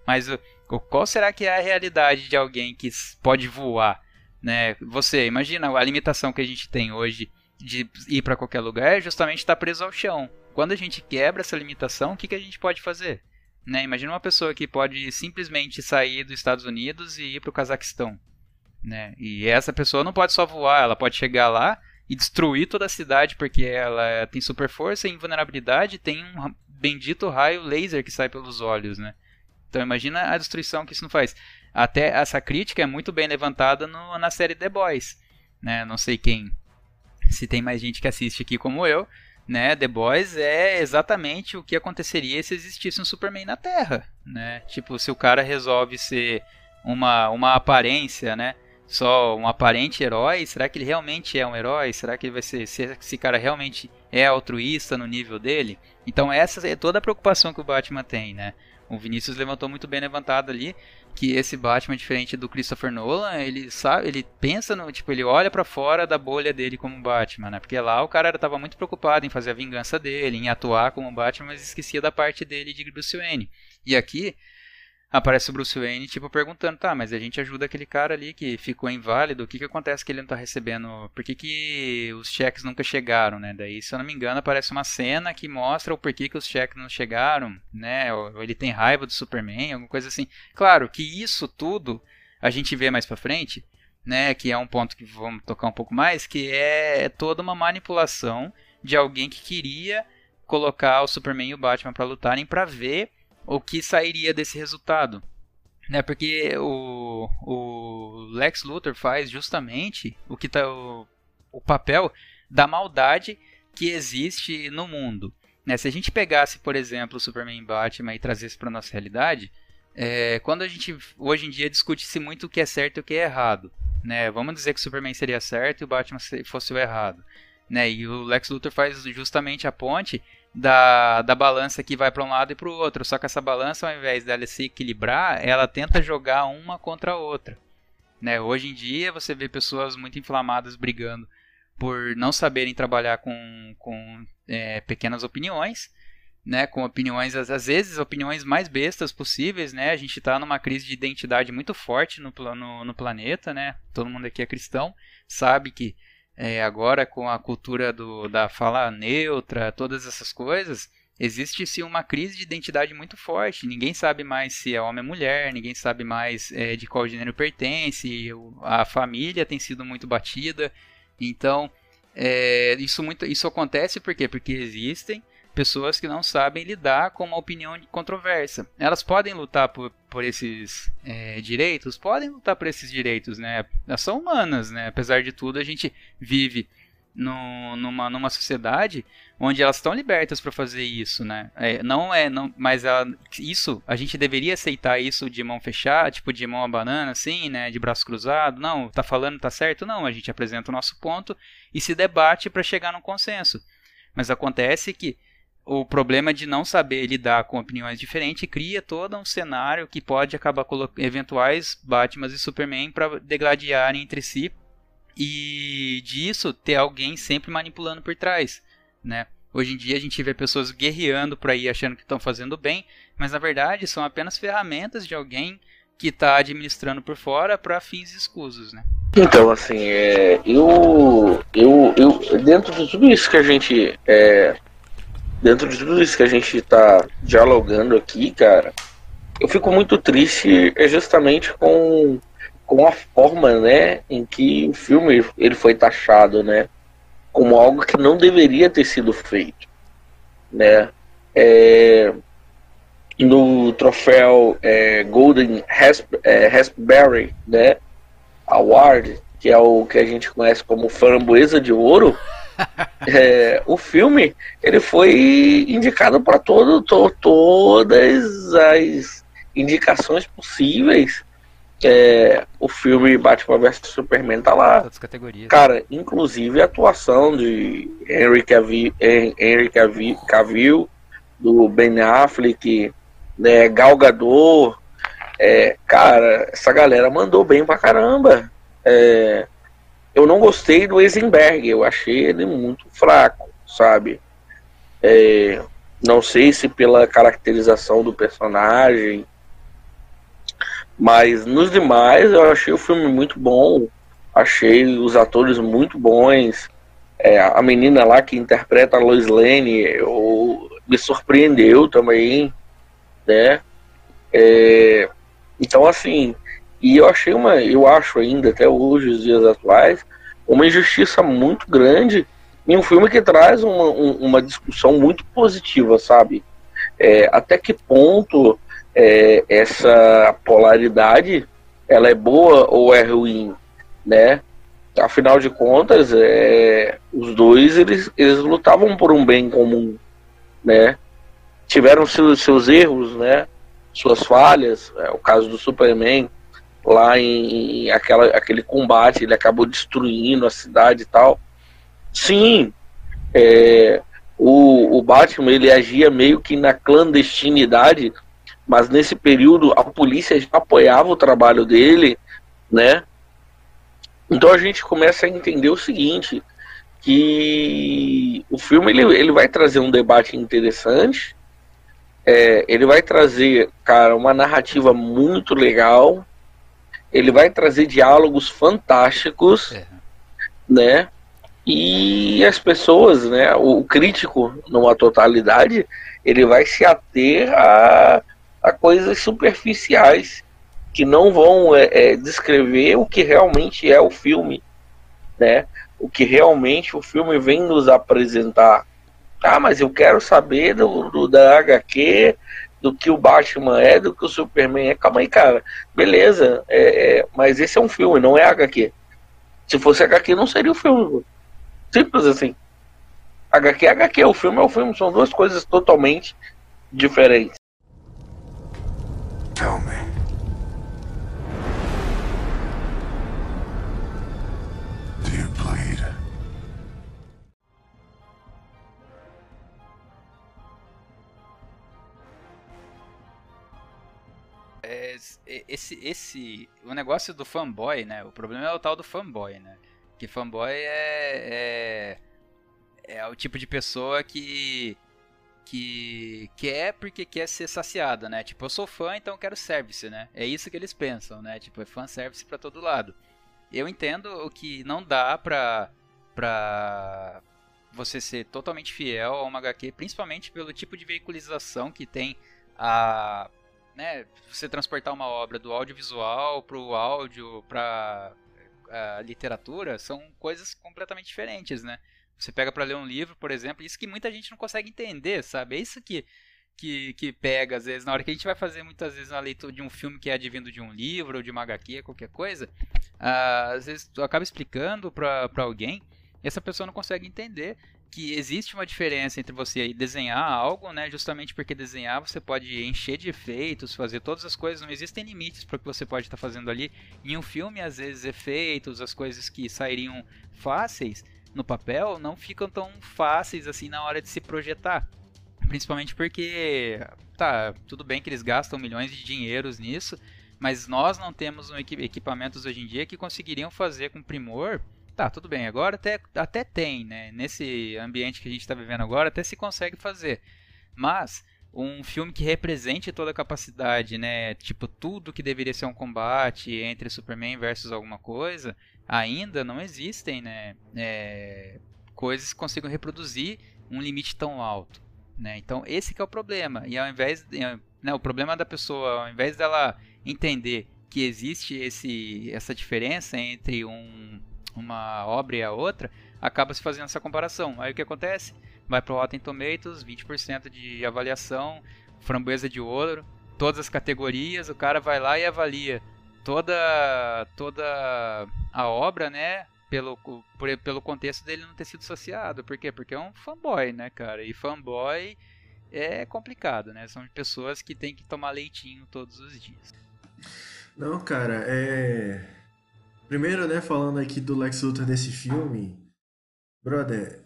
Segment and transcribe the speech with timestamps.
[0.07, 0.28] Mas
[0.80, 2.90] qual será que é a realidade de alguém que
[3.22, 4.00] pode voar?
[4.42, 4.74] Né?
[4.80, 9.00] Você, imagina a limitação que a gente tem hoje de ir para qualquer lugar é
[9.00, 10.28] justamente estar tá preso ao chão.
[10.52, 13.22] Quando a gente quebra essa limitação, o que, que a gente pode fazer?
[13.64, 13.84] Né?
[13.84, 18.18] Imagina uma pessoa que pode simplesmente sair dos Estados Unidos e ir para o Cazaquistão.
[18.82, 19.14] Né?
[19.16, 22.90] E essa pessoa não pode só voar, ela pode chegar lá e destruir toda a
[22.90, 28.28] cidade porque ela tem super força e invulnerabilidade tem um bendito raio laser que sai
[28.28, 29.14] pelos olhos, né?
[29.72, 31.34] Então imagina a destruição que isso não faz.
[31.72, 35.18] Até essa crítica é muito bem levantada no, na série The Boys,
[35.62, 35.82] né?
[35.86, 36.52] Não sei quem,
[37.30, 39.08] se tem mais gente que assiste aqui como eu,
[39.48, 39.74] né?
[39.74, 44.60] The Boys é exatamente o que aconteceria se existisse um Superman na Terra, né?
[44.68, 46.42] Tipo, se o cara resolve ser
[46.84, 48.54] uma, uma aparência, né?
[48.86, 51.94] Só um aparente herói, será que ele realmente é um herói?
[51.94, 55.78] Será que ele vai ser, se esse cara realmente é altruísta no nível dele?
[56.06, 58.52] Então essa é toda a preocupação que o Batman tem, né?
[58.89, 60.74] O Vinícius levantou muito bem levantado ali
[61.14, 65.51] que esse Batman diferente do Christopher Nolan, ele sabe, ele pensa no, tipo, ele olha
[65.51, 67.61] para fora da bolha dele como Batman, né?
[67.61, 71.12] Porque lá o cara estava muito preocupado em fazer a vingança dele, em atuar como
[71.12, 73.51] Batman, mas esquecia da parte dele de Bruce Wayne.
[73.85, 74.35] E aqui
[75.12, 78.56] aparece o Bruce Wayne, tipo, perguntando, tá, mas a gente ajuda aquele cara ali que
[78.56, 82.30] ficou inválido, o que que acontece que ele não tá recebendo, por que que os
[82.30, 83.52] cheques nunca chegaram, né?
[83.52, 86.46] Daí, se eu não me engano, aparece uma cena que mostra o porquê que os
[86.46, 88.12] cheques não chegaram, né?
[88.14, 90.26] Ou ele tem raiva do Superman, alguma coisa assim.
[90.54, 92.02] Claro que isso tudo
[92.40, 93.62] a gente vê mais pra frente,
[94.06, 94.32] né?
[94.32, 98.50] Que é um ponto que vamos tocar um pouco mais, que é toda uma manipulação
[98.82, 100.06] de alguém que queria
[100.46, 103.10] colocar o Superman e o Batman para lutarem para ver
[103.47, 105.22] o que sairia desse resultado.
[105.88, 111.07] Né, porque o, o Lex Luthor faz justamente o que tá o,
[111.51, 112.12] o papel
[112.49, 113.38] da maldade
[113.74, 115.32] que existe no mundo.
[115.66, 118.93] Né, se a gente pegasse, por exemplo, o Superman e Batman e trazesse para nossa
[118.93, 119.51] realidade,
[119.95, 123.05] é, quando a gente hoje em dia discute-se muito o que é certo e o
[123.05, 123.70] que é errado.
[124.05, 127.22] Né, vamos dizer que o Superman seria certo e o Batman fosse o errado.
[127.68, 130.22] Né, e o Lex Luthor faz justamente a ponte
[130.55, 133.05] da, da balança que vai para um lado e para o outro.
[133.05, 137.16] Só que essa balança, ao invés dela se equilibrar, ela tenta jogar uma contra a
[137.16, 137.59] outra.
[138.20, 138.40] Né?
[138.40, 141.28] Hoje em dia você vê pessoas muito inflamadas brigando
[141.78, 145.90] por não saberem trabalhar com, com é, pequenas opiniões,
[146.44, 146.66] né?
[146.66, 149.72] com opiniões, às vezes, opiniões mais bestas possíveis.
[149.72, 149.90] Né?
[149.90, 153.53] A gente está numa crise de identidade muito forte no, no, no planeta.
[153.55, 153.74] Né?
[153.92, 154.94] Todo mundo aqui é cristão,
[155.26, 155.96] sabe que
[156.37, 162.03] é, agora com a cultura do, da fala neutra, todas essas coisas, existe sim uma
[162.03, 163.66] crise de identidade muito forte.
[163.66, 167.35] Ninguém sabe mais se é homem ou mulher, ninguém sabe mais é, de qual gênero
[167.35, 168.30] pertence,
[168.62, 170.72] a família tem sido muito batida.
[171.20, 171.70] Então,
[172.14, 174.26] é, isso, muito, isso acontece por quê?
[174.26, 175.22] Porque existem
[175.55, 178.66] pessoas que não sabem lidar com uma opinião controversa.
[178.78, 181.96] Elas podem lutar por, por esses é, direitos?
[181.98, 183.64] Podem lutar por esses direitos, né?
[183.86, 184.88] Elas são humanas, né?
[184.88, 186.68] Apesar de tudo, a gente vive
[187.14, 189.05] no, numa, numa sociedade
[189.38, 191.50] onde elas estão libertas para fazer isso, né?
[191.57, 193.07] É, não é, não, mas ela,
[193.38, 197.50] isso a gente deveria aceitar isso de mão fechada, tipo de mão a banana, assim,
[197.50, 197.70] né?
[197.70, 198.61] De braço cruzado.
[198.61, 199.84] Não, tá falando, tá certo?
[199.84, 201.36] Não, a gente apresenta o nosso ponto
[201.74, 203.62] e se debate para chegar num consenso.
[204.14, 205.18] Mas acontece que
[205.64, 210.34] o problema de não saber lidar com opiniões diferentes cria todo um cenário que pode
[210.34, 214.52] acabar colocando eventuais Batman e Superman para degladiarem entre si
[215.16, 218.62] e disso ter alguém sempre manipulando por trás,
[219.04, 219.26] né?
[219.54, 222.86] Hoje em dia a gente vê pessoas guerreando por aí achando que estão fazendo bem,
[223.18, 225.60] mas na verdade são apenas ferramentas de alguém
[225.98, 228.82] que está administrando por fora para fins escusos, né?
[229.14, 234.56] Então, assim, é, eu, eu, eu, dentro de tudo isso que a gente é,
[235.43, 238.72] dentro de tudo isso que a gente está dialogando aqui, cara,
[239.40, 242.20] eu fico muito triste é justamente com,
[242.64, 246.68] com a forma, né, em que o filme ele foi taxado, né,
[247.32, 249.66] como algo que não deveria ter sido feito,
[250.51, 250.88] né.
[251.34, 252.12] É,
[253.18, 255.64] no troféu é, Golden
[256.22, 257.76] é, Raspberry, né,
[258.47, 262.16] Award, que é o que a gente conhece como framboesa de ouro,
[263.06, 271.24] é, o filme ele foi indicado para todo, to, todas as indicações possíveis
[271.84, 274.78] é, o filme Batman vs Superman tá lá.
[274.78, 275.48] Todas as categorias.
[275.48, 280.88] Cara, inclusive a atuação de Henry Cavill, Henry Cavill, Cavill
[281.38, 282.94] do Ben Affleck,
[283.36, 284.76] né, Gal Gadot,
[285.38, 288.50] é, cara, essa galera mandou bem pra caramba.
[288.84, 289.46] É,
[290.14, 294.20] eu não gostei do Eisenberg, eu achei ele muito fraco, sabe?
[295.02, 295.62] É,
[296.06, 299.24] não sei se pela caracterização do personagem,
[300.98, 303.88] mas nos demais eu achei o filme muito bom,
[304.34, 306.68] achei os atores muito bons.
[307.18, 312.52] É, a menina lá que interpreta a Lois Lane eu, me surpreendeu também,
[313.26, 313.60] né?
[314.32, 315.08] É,
[315.60, 316.34] então assim,
[316.83, 320.05] e eu achei uma, eu acho ainda até hoje, os dias atuais,
[320.47, 322.26] uma injustiça muito grande
[322.66, 326.43] em um filme que traz uma, uma discussão muito positiva, sabe?
[326.99, 328.59] É, até que ponto
[328.95, 331.49] é, essa polaridade
[331.89, 333.55] ela é boa ou é ruim,
[334.05, 334.41] né?
[334.99, 339.97] Afinal de contas, é, os dois eles, eles lutavam por um bem comum,
[340.64, 340.99] né?
[341.66, 343.47] Tiveram seus, seus erros, né?
[343.93, 344.93] Suas falhas.
[344.99, 346.28] É, o caso do Superman
[346.85, 351.39] lá em, aquela, aquele combate, ele acabou destruindo a cidade e tal.
[352.12, 352.72] Sim,
[353.33, 354.03] é,
[354.37, 358.12] o, o Batman ele agia meio que na clandestinidade
[358.66, 362.18] mas nesse período a polícia já apoiava o trabalho dele,
[362.70, 363.03] né?
[364.30, 366.43] Então a gente começa a entender o seguinte,
[367.01, 371.37] que o filme ele, ele vai trazer um debate interessante,
[372.24, 376.24] é, ele vai trazer, cara, uma narrativa muito legal,
[377.12, 379.84] ele vai trazer diálogos fantásticos, é.
[380.68, 381.08] né?
[381.64, 383.54] E as pessoas, né?
[383.54, 385.86] O crítico, numa totalidade,
[386.24, 388.22] ele vai se ater a
[388.62, 390.44] a coisas superficiais
[390.94, 394.62] que não vão é, é, descrever o que realmente é o filme,
[395.38, 395.66] né?
[395.98, 398.86] O que realmente o filme vem nos apresentar.
[399.42, 402.36] Ah, mas eu quero saber do, do da HQ,
[402.83, 404.95] do que o Batman é, do que o Superman é.
[404.95, 405.62] Calma aí, cara.
[405.95, 408.93] Beleza, é, é, mas esse é um filme, não é HQ.
[409.68, 411.24] Se fosse HQ, não seria o filme.
[411.93, 412.55] Simples assim.
[413.51, 416.35] HQ é HQ, o filme é o filme, são duas coisas totalmente
[416.93, 417.55] diferentes.
[419.55, 420.01] Tell me.
[435.68, 438.24] Esse, esse, o negócio do fanboy, né?
[438.24, 439.76] O problema é o tal do fanboy, né?
[440.18, 442.18] Que fanboy é,
[443.07, 444.96] é, é o tipo de pessoa que
[445.64, 448.42] que quer porque quer ser saciada, né?
[448.44, 450.28] Tipo, eu sou fã, então quero service, né?
[450.34, 451.59] É isso que eles pensam, né?
[451.59, 453.14] Tipo, é fan service para todo lado.
[453.72, 455.90] Eu entendo que não dá pra,
[456.34, 457.42] pra
[457.92, 462.36] você ser totalmente fiel a uma HQ, principalmente pelo tipo de veiculização que tem
[462.76, 463.50] a
[463.95, 468.32] né, você transportar uma obra do audiovisual para o áudio, para
[468.88, 471.99] a literatura, são coisas completamente diferentes, né?
[472.38, 475.43] Você pega para ler um livro, por exemplo, isso que muita gente não consegue entender,
[475.45, 475.76] sabe?
[475.76, 476.24] É isso que,
[476.76, 479.40] que, que pega, às vezes, na hora que a gente vai fazer muitas vezes uma
[479.40, 482.28] leitura de um filme que é advindo de um livro ou de uma HQ, qualquer
[482.28, 482.68] coisa,
[483.20, 486.03] uh, às vezes tu acaba explicando para alguém
[486.43, 487.76] e essa pessoa não consegue entender
[488.12, 491.10] que existe uma diferença entre você desenhar algo, né?
[491.10, 495.64] Justamente porque desenhar você pode encher de efeitos, fazer todas as coisas, não existem limites
[495.64, 496.92] para o que você pode estar tá fazendo ali.
[497.24, 502.68] Em um filme, às vezes, efeitos, as coisas que sairiam fáceis, no papel não ficam
[502.68, 505.08] tão fáceis assim na hora de se projetar.
[505.66, 507.00] Principalmente porque,
[507.34, 510.18] tá, tudo bem que eles gastam milhões de dinheiros nisso,
[510.60, 514.82] mas nós não temos um equipamentos hoje em dia que conseguiriam fazer com primor.
[515.14, 517.30] Tá, tudo bem, agora até, até tem, né?
[517.32, 520.40] Nesse ambiente que a gente está vivendo agora, até se consegue fazer.
[520.94, 524.54] Mas um filme que represente toda a capacidade, né?
[524.54, 530.40] Tipo, tudo que deveria ser um combate entre Superman versus alguma coisa, ainda não existem
[530.40, 531.80] né, é,
[532.14, 533.58] coisas que consigam reproduzir
[533.90, 535.02] um limite tão alto.
[535.36, 535.58] Né?
[535.58, 536.84] Então esse é o problema.
[536.86, 537.58] E ao invés de,
[538.02, 543.84] né, o problema da pessoa, ao invés dela entender que existe esse, essa diferença entre
[543.84, 544.40] um,
[544.74, 546.10] uma obra e a outra,
[546.40, 547.80] acaba se fazendo essa comparação.
[547.80, 548.54] Aí o que acontece?
[548.88, 551.82] Vai para o Rotten Tomatoes, 20% de avaliação,
[552.20, 553.24] framboesa de ouro,
[553.58, 556.02] todas as categorias, o cara vai lá e avalia
[556.44, 557.84] toda toda
[558.72, 562.64] a obra, né, pelo, por, pelo contexto dele não ter sido associado.
[562.64, 562.90] Por quê?
[562.90, 564.42] Porque é um fanboy, né, cara?
[564.42, 565.36] E fanboy
[565.92, 567.06] é complicado, né?
[567.06, 569.94] São pessoas que têm que tomar leitinho todos os dias.
[570.96, 572.61] Não, cara, é.
[573.33, 575.99] Primeiro, né, falando aqui do Lex Luthor desse filme,
[576.85, 577.41] brother,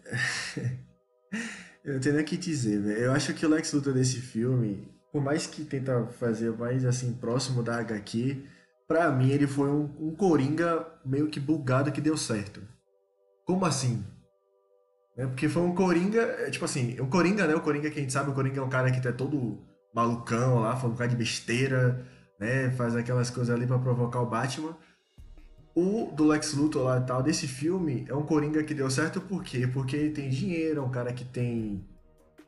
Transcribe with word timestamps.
eu 1.81 1.93
não 1.93 2.01
tenho 2.01 2.15
nem 2.15 2.25
o 2.25 2.27
que 2.27 2.35
dizer, 2.35 2.81
velho. 2.81 2.99
Eu 3.03 3.13
acho 3.13 3.33
que 3.33 3.45
o 3.45 3.49
Lex 3.49 3.71
Luthor 3.71 3.93
desse 3.93 4.19
filme, 4.19 4.85
por 5.13 5.23
mais 5.23 5.47
que 5.47 5.63
tenta 5.63 6.05
fazer 6.19 6.51
mais 6.51 6.83
assim 6.83 7.13
próximo 7.13 7.63
da 7.63 7.79
HQ, 7.79 8.43
pra 8.85 9.09
mim 9.13 9.29
ele 9.29 9.47
foi 9.47 9.69
um, 9.69 9.89
um 9.97 10.13
coringa 10.13 10.85
meio 11.05 11.29
que 11.29 11.39
bugado 11.39 11.89
que 11.89 12.01
deu 12.01 12.17
certo. 12.17 12.61
Como 13.45 13.63
assim? 13.63 14.03
É 15.15 15.25
porque 15.25 15.47
foi 15.47 15.61
um 15.61 15.73
coringa, 15.73 16.19
é, 16.21 16.49
tipo 16.49 16.65
assim, 16.65 16.99
o 16.99 17.07
coringa, 17.07 17.47
né? 17.47 17.55
O 17.55 17.61
coringa 17.61 17.89
que 17.89 17.97
a 17.97 18.01
gente 18.01 18.11
sabe, 18.11 18.29
o 18.29 18.33
coringa 18.33 18.59
é 18.59 18.63
um 18.63 18.67
cara 18.67 18.91
que 18.91 19.01
tá 19.01 19.13
todo 19.13 19.65
malucão 19.95 20.59
lá, 20.59 20.75
falando 20.75 20.95
um 20.95 20.97
cara 20.97 21.09
de 21.09 21.15
besteira, 21.15 22.05
né? 22.37 22.71
Faz 22.71 22.93
aquelas 22.93 23.29
coisas 23.29 23.55
ali 23.55 23.65
para 23.65 23.79
provocar 23.79 24.19
o 24.19 24.29
Batman. 24.29 24.75
O 25.79 26.11
do 26.11 26.25
Lex 26.25 26.55
Luthor 26.55 26.85
lá 26.85 26.97
e 26.97 27.01
tal, 27.01 27.21
desse 27.21 27.47
filme, 27.47 28.03
é 28.09 28.15
um 28.15 28.23
Coringa 28.23 28.63
que 28.63 28.73
deu 28.73 28.89
certo 28.89 29.21
por 29.21 29.43
quê? 29.43 29.67
Porque 29.67 29.95
ele 29.95 30.09
tem 30.09 30.27
dinheiro, 30.27 30.79
é 30.79 30.83
um 30.83 30.89
cara 30.89 31.13
que 31.13 31.23
tem 31.23 31.85